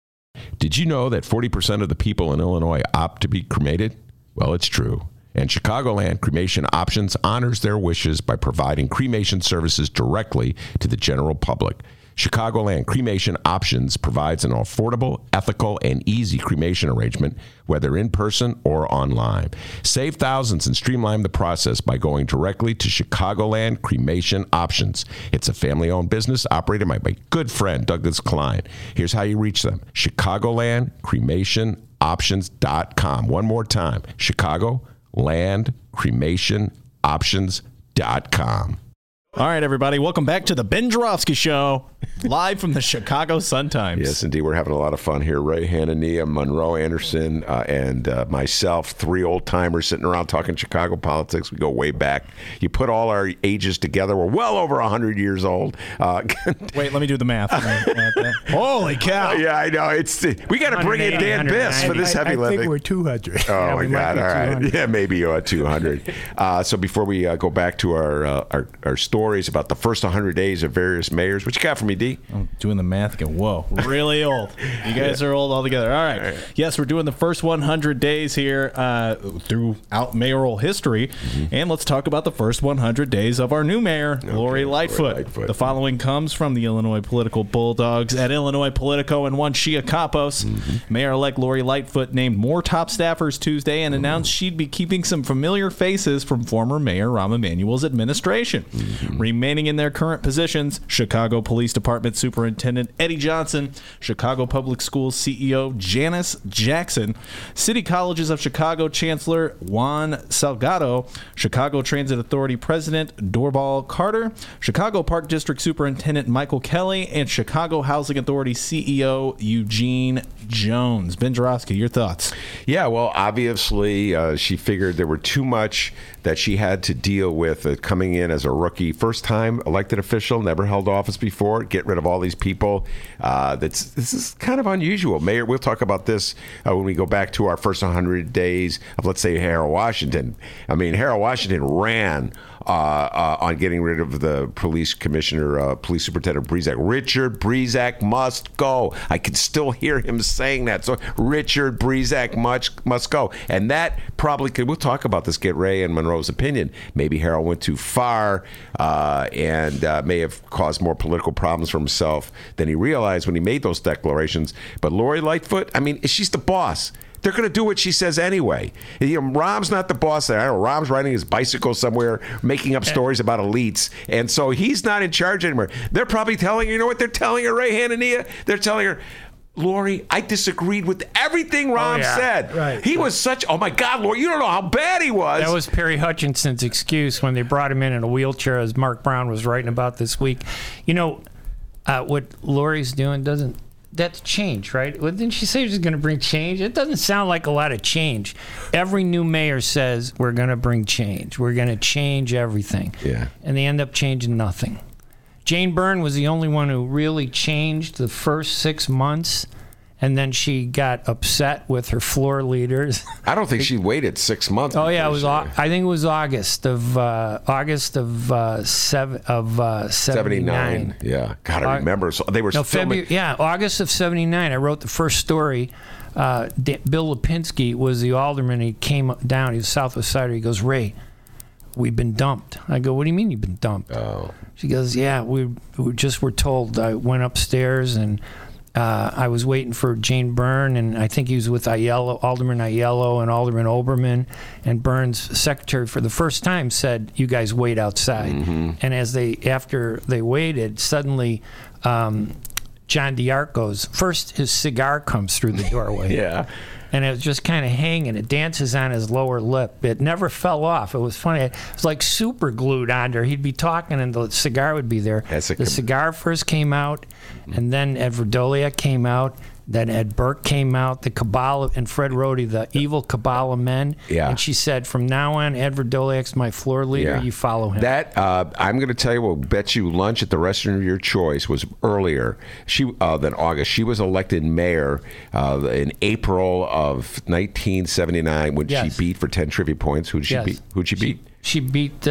Did 0.58 0.78
you 0.78 0.86
know 0.86 1.10
that 1.10 1.24
40% 1.24 1.82
of 1.82 1.90
the 1.90 1.96
people 1.96 2.34
in 2.34 2.40
Illinois 2.40 2.82
opt 2.94 3.22
to 3.24 3.28
be 3.28 3.44
cremated? 3.44 3.98
Well, 4.34 4.54
it's 4.54 4.68
true. 4.68 5.10
And 5.36 5.50
Chicagoland 5.50 6.22
Cremation 6.22 6.66
Options 6.72 7.18
honors 7.24 7.62
their 7.62 7.78
wishes 7.78 8.22
by 8.22 8.38
providing 8.38 8.88
cremation 8.88 9.42
services 9.42 9.90
directly 9.90 10.56
to 10.80 10.88
the 10.88 10.98
general 10.98 11.36
public. 11.36 11.82
Chicagoland 12.16 12.86
Cremation 12.86 13.38
Options 13.46 13.98
provides 13.98 14.44
an 14.46 14.52
affordable, 14.52 15.22
ethical, 15.34 15.80
and 15.84 16.08
easy 16.08 16.38
cremation 16.38 16.90
arrangement, 16.90 17.38
whether 17.66 17.98
in 17.98 18.10
person 18.10 18.60
or 18.64 18.92
online. 18.94 19.50
Save 19.84 20.16
thousands 20.16 20.68
and 20.68 20.76
streamline 20.76 21.24
the 21.24 21.30
process 21.30 21.82
by 21.82 21.98
going 21.98 22.26
directly 22.26 22.76
to 22.76 22.88
Chicagoland 22.88 23.82
Cremation 23.82 24.46
Options. 24.54 25.06
It's 25.32 25.50
a 25.50 25.54
family 25.54 25.90
owned 25.90 26.10
business 26.10 26.46
operated 26.52 26.88
by 26.88 27.00
my 27.04 27.16
good 27.30 27.52
friend 27.52 27.86
Douglas 27.86 28.20
Klein. 28.20 28.62
Here's 28.96 29.14
how 29.14 29.24
you 29.24 29.38
reach 29.38 29.64
them 29.64 29.82
Chicagoland 29.94 30.92
Cremation 31.02 31.88
Options.com. 32.02 33.28
One 33.28 33.46
more 33.46 33.64
time 33.64 34.04
Chicago 34.18 34.82
Land 35.14 35.74
Cremation 35.92 36.72
Options.com. 37.04 38.78
All 39.38 39.48
right, 39.48 39.64
everybody, 39.64 39.98
welcome 39.98 40.26
back 40.26 40.46
to 40.48 40.56
the 40.56 40.64
Ben 40.66 40.90
Joravsky 40.90 41.34
Show, 41.36 41.86
live 42.26 42.60
from 42.60 42.74
the 42.74 42.82
Chicago 42.82 43.40
Sun 43.40 43.70
Times. 43.70 44.02
Yes, 44.06 44.24
indeed. 44.24 44.42
We're 44.42 44.56
having 44.56 44.74
a 44.74 44.78
lot 44.78 44.92
of 44.94 45.00
fun 45.00 45.22
here. 45.22 45.40
Ray 45.42 45.66
Hanania, 45.66 46.28
Monroe 46.28 46.76
Anderson, 46.76 47.46
uh, 47.46 47.64
and 47.66 48.10
uh, 48.10 48.26
myself, 48.28 48.92
three 48.92 49.24
old 49.24 49.46
timers 49.46 49.88
sitting 49.88 50.04
around 50.06 50.26
talking 50.28 50.56
Chicago 50.58 50.98
politics. 50.98 51.50
We 51.50 51.58
go 51.60 51.70
way 51.70 51.92
back. 51.92 52.26
You 52.60 52.68
put 52.68 52.90
all 52.90 53.08
our 53.08 53.32
ages 53.42 53.78
together, 53.78 54.18
we're 54.18 54.26
well 54.26 54.58
over 54.58 54.76
100 54.82 55.18
years 55.18 55.46
old. 55.46 55.78
Uh, 55.98 56.24
Wait, 56.76 56.92
let 56.92 57.00
me 57.00 57.08
do 57.08 57.16
the 57.16 57.24
math. 57.24 57.52
Holy 58.50 58.98
cow. 58.98 59.32
yeah, 59.32 59.56
I 59.56 59.70
know. 59.70 59.88
It's 59.92 60.22
We 60.50 60.60
got 60.60 60.72
to 60.72 60.84
bring 60.86 61.00
in 61.00 61.18
Dan 61.22 61.48
Biss 61.48 61.88
for 61.88 61.94
this 61.94 62.14
I, 62.18 62.26
heavy 62.26 62.32
I 62.32 62.36
lifting. 62.36 62.60
think 62.60 62.70
we're 62.70 62.80
200. 62.80 63.46
Oh 63.48 63.54
Yeah, 63.68 63.76
my 63.76 63.80
we 63.80 63.88
God! 63.88 64.18
All 64.18 64.24
right, 64.26 64.46
200. 64.48 64.74
yeah, 64.74 64.86
maybe 64.88 65.18
you're 65.20 65.38
at 65.38 65.46
200. 65.46 66.14
uh, 66.38 66.64
so 66.64 66.76
before 66.76 67.06
we 67.06 67.26
uh, 67.26 67.38
go 67.38 67.50
back 67.50 67.78
to 67.78 67.94
our, 67.94 68.26
uh, 68.26 68.46
our 68.52 68.68
our 68.84 68.98
stories 69.22 69.48
about 69.48 69.70
the 69.70 69.76
first 69.76 70.04
100 70.04 70.36
days 70.36 70.64
of 70.64 70.72
various 70.72 71.12
mayors, 71.12 71.46
what 71.46 71.56
you 71.56 71.62
got 71.62 71.78
for 71.78 71.86
me, 71.86 71.94
D? 71.94 72.18
I'm 72.34 72.50
doing 72.58 72.78
the 72.78 72.82
math 72.84 73.14
again. 73.14 73.38
Whoa, 73.38 73.68
really 73.86 74.24
old. 74.24 74.50
You 74.88 74.96
guys 74.96 75.22
are 75.22 75.32
old 75.32 75.52
altogether. 75.52 75.94
All 75.94 76.04
right. 76.04 76.36
Yes, 76.56 76.80
we're 76.80 76.86
doing 76.86 77.06
the 77.06 77.12
first 77.12 77.44
100 77.44 78.00
days 78.00 78.34
here 78.34 78.72
uh, 78.74 79.14
throughout 79.42 80.16
mayoral 80.16 80.58
history, 80.58 81.10
Mm-hmm. 81.12 81.54
and 81.54 81.70
let's 81.70 81.86
talk 81.86 82.08
about 82.08 82.24
the 82.26 82.32
first 82.32 82.64
100 82.64 83.10
days 83.12 83.38
of 83.40 83.54
our 83.54 83.64
new 83.64 83.80
mayor, 83.80 84.20
Lori 84.24 84.66
Lightfoot. 84.66 85.16
Lightfoot. 85.18 85.48
The 85.48 85.54
following 85.54 85.98
comes 86.00 86.34
from 86.34 86.56
the 86.56 86.66
Illinois 86.66 87.02
Political 87.02 87.44
Bulldogs 87.46 88.16
at 88.16 88.32
Illinois 88.32 88.72
Politico 88.72 89.26
and 89.26 89.38
one 89.38 89.54
Shia 89.54 89.82
Kapos. 89.84 90.44
Mm-hmm. 90.46 90.94
Mayor-elect 90.94 91.38
Lori 91.38 91.62
Lightfoot 91.62 92.12
named 92.14 92.38
more 92.38 92.62
top 92.64 92.90
staffers 92.90 93.40
Tuesday 93.40 93.84
and 93.84 93.94
announced 93.94 94.32
she'd 94.32 94.58
be 94.58 94.66
keeping 94.68 95.04
some 95.04 95.22
familiar 95.22 95.70
faces 95.70 96.24
from 96.24 96.44
former 96.44 96.80
Mayor 96.80 97.08
Rahm 97.10 97.36
Emanuel's 97.36 97.86
administration, 97.86 98.66
Mm-hmm. 98.72 99.11
Mm-hmm. 99.12 99.22
remaining 99.22 99.68
in 99.68 99.76
their 99.76 99.92
current 99.92 100.24
positions. 100.24 100.80
Chicago 100.88 101.42
Police 101.42 101.74
Department 101.74 102.16
Superintendent 102.16 102.92
Eddie 103.00 103.18
Johnson, 103.18 103.74
Chicago 104.00 104.46
Public 104.46 104.82
Schools 104.82 105.16
CEO 105.16 105.76
Janice 105.78 106.38
Jackson, 106.48 107.16
City 107.54 107.84
Colleges 107.84 108.30
of 108.30 108.40
Chicago 108.40 108.88
Chancellor 108.88 109.56
Juan 109.60 110.14
Salgado, 110.30 111.10
Chicago 111.36 111.82
Transit 111.82 112.20
Authority 112.20 112.56
President 112.56 113.16
Dorval 113.32 113.88
Carter, 113.88 114.32
Chicago 114.60 115.04
Park 115.04 115.28
District 115.28 115.60
Superintendent 115.60 116.28
Michael 116.28 116.60
Kelly, 116.60 117.08
and 117.10 117.30
Chicago 117.30 117.82
Housing 117.82 118.18
Authority 118.18 118.54
CEO 118.54 119.36
Eugene 119.40 120.22
Jones. 120.52 121.16
Ben 121.16 121.34
Joravsky, 121.34 121.76
your 121.76 121.88
thoughts? 121.88 122.34
Yeah, 122.66 122.88
well, 122.88 123.12
obviously, 123.16 124.14
uh, 124.14 124.36
she 124.36 124.58
figured 124.58 124.98
there 124.98 125.08
were 125.08 125.18
too 125.18 125.46
much 125.46 125.94
that 126.24 126.38
she 126.38 126.58
had 126.58 126.84
to 126.84 126.94
deal 126.94 127.36
with 127.36 127.66
uh, 127.66 127.76
coming 127.78 128.14
in 128.14 128.30
as 128.30 128.46
a 128.46 128.52
rookie, 128.52 128.92
first 128.92 129.24
time 129.24 129.62
elected 129.66 129.98
official, 129.98 130.42
never 130.42 130.66
held 130.66 130.88
office 130.88 131.18
before. 131.18 131.64
Get 131.64 131.86
rid 131.86 131.98
of 131.98 132.06
all 132.06 132.20
these 132.20 132.36
people. 132.36 132.86
Uh, 133.20 133.56
that's 133.56 133.86
this 133.92 134.14
is 134.14 134.36
kind 134.36 134.60
of 134.60 134.68
unusual. 134.68 135.20
Mayor, 135.20 135.46
we'll 135.46 135.58
talk 135.58 135.82
about 135.82 136.06
this 136.06 136.36
uh, 136.68 136.76
when 136.76 136.86
we 136.86 136.94
go 136.94 137.06
back 137.06 137.32
to 137.34 137.46
our 137.46 137.58
first 137.58 137.82
100 137.82 138.32
days 138.32 138.80
of, 138.98 139.06
let's 139.06 139.22
say, 139.22 139.38
Harold 139.38 139.72
Washington. 139.72 140.36
I 140.70 140.76
mean, 140.76 140.94
Harold 140.94 141.22
Washington 141.22 141.64
ran. 141.64 142.34
Uh, 142.68 143.10
uh, 143.12 143.38
on 143.42 143.58
getting 143.58 143.82
rid 143.82 144.00
of 144.00 144.20
the 144.20 144.52
police 144.56 144.94
commissioner, 144.94 145.60
uh, 145.60 145.76
police 145.76 146.06
superintendent 146.06 146.48
Brzeczek. 146.48 146.76
Richard 146.78 147.40
Brzeczek 147.40 148.02
must 148.02 148.56
go. 148.58 148.94
I 149.10 149.18
can 149.18 149.34
still 149.34 149.72
hear 149.72 150.00
him 150.00 150.22
saying 150.22 150.66
that. 150.66 150.86
So 150.86 150.98
Richard 151.18 151.80
Brzeczek 151.80 152.38
must 152.38 152.86
must 152.86 153.10
go, 153.10 153.32
and 153.50 153.72
that 153.72 154.00
probably 154.18 154.52
could. 154.52 154.68
We'll 154.68 154.76
talk 154.76 155.06
about 155.06 155.26
this. 155.26 155.38
Get 155.38 155.56
Ray 155.56 155.84
and 155.84 155.94
Monroe's 155.94 156.30
opinion. 156.30 156.72
Maybe 156.94 157.18
Harold 157.18 157.48
went 157.48 157.62
too 157.62 157.78
far 157.78 158.44
and 158.80 159.82
may 160.06 160.20
have 160.20 160.48
caused 160.50 160.82
more 160.82 160.96
political 160.96 161.32
problems 161.32 161.70
for 161.70 161.80
himself 161.80 162.32
than 162.58 162.68
he 162.68 162.76
realized 162.76 163.26
when 163.26 163.36
he 163.36 163.42
made 163.42 163.64
those 163.64 163.80
declarations. 163.80 164.54
But 164.82 164.92
Lori 164.92 165.22
Lightfoot, 165.22 165.72
I 165.74 165.80
mean, 165.80 166.02
she's 166.04 166.30
the 166.30 166.38
boss. 166.38 166.92
They're 167.22 167.32
going 167.32 167.44
to 167.44 167.50
do 167.50 167.64
what 167.64 167.80
she 167.80 167.92
says 167.92 168.18
anyway. 168.18 168.72
You 169.00 169.22
know, 169.22 169.40
Rahm's 169.40 169.70
not 169.70 169.88
the 169.88 169.94
boss 169.94 170.28
there. 170.28 170.40
I 170.40 170.46
know 170.46 170.60
Rahm's 170.60 170.90
riding 170.90 171.12
his 171.12 171.24
bicycle 171.24 171.74
somewhere, 171.74 172.22
making 172.42 172.76
up 172.76 172.86
stories 172.86 173.20
about 173.20 173.40
elites, 173.40 173.90
and 174.10 174.30
so 174.30 174.50
he's 174.50 174.84
not 174.84 175.04
in 175.04 175.12
charge 175.12 175.46
anymore. 175.46 175.70
They're 175.92 176.06
probably 176.06 176.36
telling 176.36 176.68
her, 176.68 176.74
you 176.74 176.80
know 176.80 176.86
what? 176.88 177.00
They're 177.00 177.08
telling 177.08 177.46
her, 177.46 177.54
Ray 177.54 177.72
Hanania. 177.72 178.28
They're 178.46 178.58
telling 178.58 178.86
her. 178.86 179.00
Lori, 179.58 180.06
I 180.10 180.22
disagreed 180.22 180.86
with 180.86 181.04
everything 181.14 181.72
Rahm 181.72 182.00
yeah. 182.00 182.16
said. 182.16 182.56
Right. 182.56 182.84
He 182.86 182.98
was 182.98 183.20
such. 183.20 183.44
Oh 183.50 183.58
my 183.58 183.70
God, 183.70 184.00
Lori, 184.00 184.22
you 184.22 184.30
don't 184.30 184.40
know 184.40 184.48
how 184.48 184.62
bad 184.62 185.02
he 185.02 185.12
was. 185.12 185.44
That 185.44 185.54
was 185.54 185.68
Perry 185.68 185.98
Hutchinson's 185.98 186.64
excuse 186.64 187.22
when 187.22 187.34
they 187.34 187.42
brought 187.42 187.70
him 187.70 187.84
in 187.84 187.92
in 187.92 188.02
a 188.02 188.08
wheelchair, 188.08 188.60
as 188.60 188.78
Mark 188.78 189.04
Brown 189.04 189.30
was 189.30 189.46
writing 189.46 189.68
about 189.68 189.98
this 189.98 190.22
week. 190.22 190.40
You 190.86 190.94
know, 190.94 191.22
uh, 191.86 192.04
what 192.06 192.24
Lori's 192.42 192.94
doing 192.94 193.24
doesn't. 193.24 193.58
That's 193.94 194.22
change, 194.22 194.74
right? 194.74 195.00
Well, 195.00 195.12
didn't 195.12 195.34
she 195.34 195.46
say 195.46 195.68
she's 195.68 195.80
going 195.80 195.92
to 195.92 196.00
bring 196.00 196.20
change? 196.20 196.62
It 196.62 196.74
doesn't 196.74 196.98
sound 196.98 197.28
like 197.28 197.46
a 197.46 197.52
lot 197.52 197.74
of 197.74 197.82
change. 197.82 198.36
Every 198.74 199.04
new 199.04 199.24
mayor 199.24 199.60
says 199.60 200.14
we're 200.18 200.32
going 200.32 200.50
to 200.50 200.56
bring 200.56 200.86
change. 200.86 201.38
We're 201.38 201.54
going 201.54 201.68
to 201.68 201.76
change 201.76 202.34
everything. 202.34 202.96
Yeah. 203.04 203.28
And 203.44 203.58
they 203.58 203.66
end 203.66 203.82
up 203.82 203.94
changing 203.94 204.38
nothing. 204.38 204.80
Jane 205.44 205.74
Byrne 205.74 206.02
was 206.02 206.16
the 206.16 206.28
only 206.28 206.48
one 206.48 206.70
who 206.70 206.86
really 206.86 207.28
changed 207.28 207.98
the 207.98 208.08
first 208.08 208.60
six 208.60 208.88
months, 208.88 209.46
and 210.02 210.18
then 210.18 210.32
she 210.32 210.66
got 210.66 211.08
upset 211.08 211.68
with 211.70 211.90
her 211.90 212.00
floor 212.00 212.42
leaders. 212.44 213.06
I 213.26 213.36
don't 213.36 213.48
think 213.48 213.62
she 213.62 213.78
waited 213.78 214.18
six 214.18 214.50
months. 214.50 214.76
Oh 214.76 214.88
yeah, 214.88 215.08
it 215.08 215.12
was. 215.12 215.22
she- 215.22 215.28
I 215.28 215.68
think 215.70 215.84
it 215.84 215.88
was 215.88 216.04
August 216.06 216.66
of 216.66 216.98
uh, 216.98 217.40
August 217.48 217.98
of 217.98 218.32
uh, 218.32 218.64
seven 218.64 219.22
of 219.28 219.60
uh, 219.60 219.90
79. 219.90 220.96
Yeah. 221.02 221.36
God, 221.44 221.64
I 221.64 221.76
remember. 221.78 222.12
So 222.12 222.24
they 222.32 222.42
were 222.42 222.52
No, 222.54 222.64
filming. 222.64 223.04
February. 223.04 223.14
Yeah, 223.14 223.36
August 223.40 223.80
of 223.80 223.90
seventy 223.90 224.26
nine. 224.26 224.52
I 224.52 224.56
wrote 224.58 224.82
the 224.82 224.88
first 224.88 225.18
story. 225.20 225.70
Uh, 226.16 226.50
Bill 226.90 227.16
Lipinski 227.16 227.74
was 227.74 228.02
the 228.02 228.12
alderman. 228.14 228.60
He 228.60 228.74
came 228.74 229.14
down. 229.26 229.54
He 229.54 229.58
was 229.58 229.70
Southwest 229.70 230.12
Sider. 230.12 230.34
He 230.34 230.42
goes, 230.42 230.62
Ray, 230.62 230.94
we've 231.78 231.96
been 231.96 232.14
dumped. 232.14 232.58
I 232.68 232.80
go, 232.80 232.94
What 232.94 233.06
do 233.06 233.10
you 233.10 233.14
mean 233.14 233.32
you've 233.32 233.40
been 233.40 233.56
dumped? 233.62 233.92
Oh. 233.96 234.34
She 234.56 234.68
goes, 234.68 234.94
Yeah, 234.96 235.22
we, 235.24 235.50
we 235.78 235.94
just 235.94 236.22
were 236.22 236.32
told. 236.32 236.78
I 236.80 236.96
went 236.96 237.24
upstairs 237.24 237.96
and 237.96 238.20
uh, 238.74 239.12
I 239.14 239.28
was 239.28 239.46
waiting 239.46 239.74
for 239.74 239.96
Jane 239.96 240.32
Byrne, 240.32 240.78
and 240.78 240.98
I 240.98 241.08
think 241.08 241.28
he 241.28 241.36
was 241.36 241.50
with 241.50 241.66
Aiello, 241.66 242.24
Alderman 242.24 242.60
Aiello 242.60 243.22
and 243.22 243.30
Alderman 243.30 243.66
Oberman. 243.66 244.28
And 244.64 244.82
Byrne's 244.82 245.20
secretary, 245.38 245.88
for 245.88 246.00
the 246.00 246.10
first 246.10 246.44
time, 246.44 246.70
said, 246.70 247.12
"You 247.16 247.28
guys 247.28 247.54
wait 247.54 247.78
outside." 247.78 248.32
Mm-hmm. 248.32 248.72
And 248.82 248.94
as 248.94 249.14
they 249.14 249.38
after 249.46 250.02
they 250.08 250.22
waited, 250.22 250.80
suddenly. 250.80 251.42
Um, 251.84 252.36
John 252.88 253.16
D'Arco's 253.16 253.86
first 253.86 254.36
his 254.36 254.52
cigar 254.52 255.00
comes 255.00 255.40
through 255.40 255.54
the 255.54 255.64
doorway 255.70 256.14
Yeah. 256.16 256.46
And 256.94 257.06
it 257.06 257.10
was 257.10 257.22
just 257.22 257.44
kind 257.44 257.66
of 257.66 257.72
hanging. 257.72 258.16
It 258.18 258.28
dances 258.28 258.76
on 258.76 258.92
his 258.92 259.10
lower 259.10 259.40
lip. 259.40 259.84
It 259.86 260.02
never 260.02 260.30
fell 260.30 260.66
off. 260.66 260.94
It 260.94 261.00
was 261.00 261.16
funny. 261.16 261.42
It 261.42 261.56
was 261.74 261.86
like 261.86 262.02
super 262.02 262.52
glued 262.52 262.92
on 262.92 263.12
there. 263.12 263.24
He'd 263.24 263.42
be 263.42 263.54
talking, 263.54 264.00
and 264.02 264.14
the 264.14 264.30
cigar 264.30 264.74
would 264.74 264.90
be 264.90 265.00
there. 265.00 265.24
The 265.58 265.66
com- 265.66 265.72
cigar 265.74 266.12
first 266.14 266.48
came 266.48 266.74
out, 266.74 267.06
and 267.54 267.72
then 267.72 267.96
Ed 267.98 268.14
Vrdolyak 268.14 268.76
came 268.76 269.06
out. 269.06 269.38
Then 269.72 269.90
Ed 269.90 270.16
Burke 270.16 270.44
came 270.44 270.76
out, 270.76 271.02
the 271.04 271.10
Kabbalah, 271.10 271.72
and 271.76 271.90
Fred 271.90 272.14
Roti, 272.14 272.46
the 272.46 272.68
evil 272.74 273.02
Kabbalah 273.02 273.58
men. 273.58 273.96
Yeah. 274.10 274.30
And 274.30 274.40
she 274.40 274.54
said, 274.54 274.86
from 274.86 275.06
now 275.06 275.34
on, 275.34 275.56
Ed 275.56 275.76
Vrdolyak's 275.76 276.36
my 276.36 276.52
floor 276.52 276.86
leader. 276.86 277.12
Yeah. 277.12 277.22
You 277.22 277.32
follow 277.32 277.70
him. 277.70 277.82
That 277.82 278.18
uh, 278.18 278.46
I'm 278.58 278.78
going 278.78 278.90
to 278.90 278.94
tell 278.94 279.14
you. 279.14 279.22
We'll 279.22 279.36
bet 279.36 279.76
you 279.76 279.90
lunch 279.90 280.22
at 280.24 280.30
the 280.30 280.38
restaurant 280.38 280.78
of 280.80 280.84
your 280.84 280.98
choice 280.98 281.48
was 281.48 281.66
earlier. 281.84 282.38
She 282.66 282.92
uh, 283.00 283.18
than 283.18 283.34
August. 283.34 283.72
She 283.72 283.84
was 283.84 284.00
elected 284.00 284.44
mayor 284.44 285.02
uh, 285.34 285.68
in 285.72 285.94
April 286.02 286.68
of 286.70 287.22
1979 287.28 288.56
when 288.56 288.68
Yes. 288.70 288.94
she 288.96 289.00
beat 289.00 289.18
for 289.18 289.28
10 289.28 289.50
trivia 289.50 289.76
points. 289.76 290.10
Who'd 290.10 290.26
she 290.26 290.36
Yes. 290.36 290.46
beat? 290.46 290.62
Who'd 290.74 290.88
she 290.88 290.96
beat? 290.96 291.28
she 291.42 291.60
beat 291.60 292.08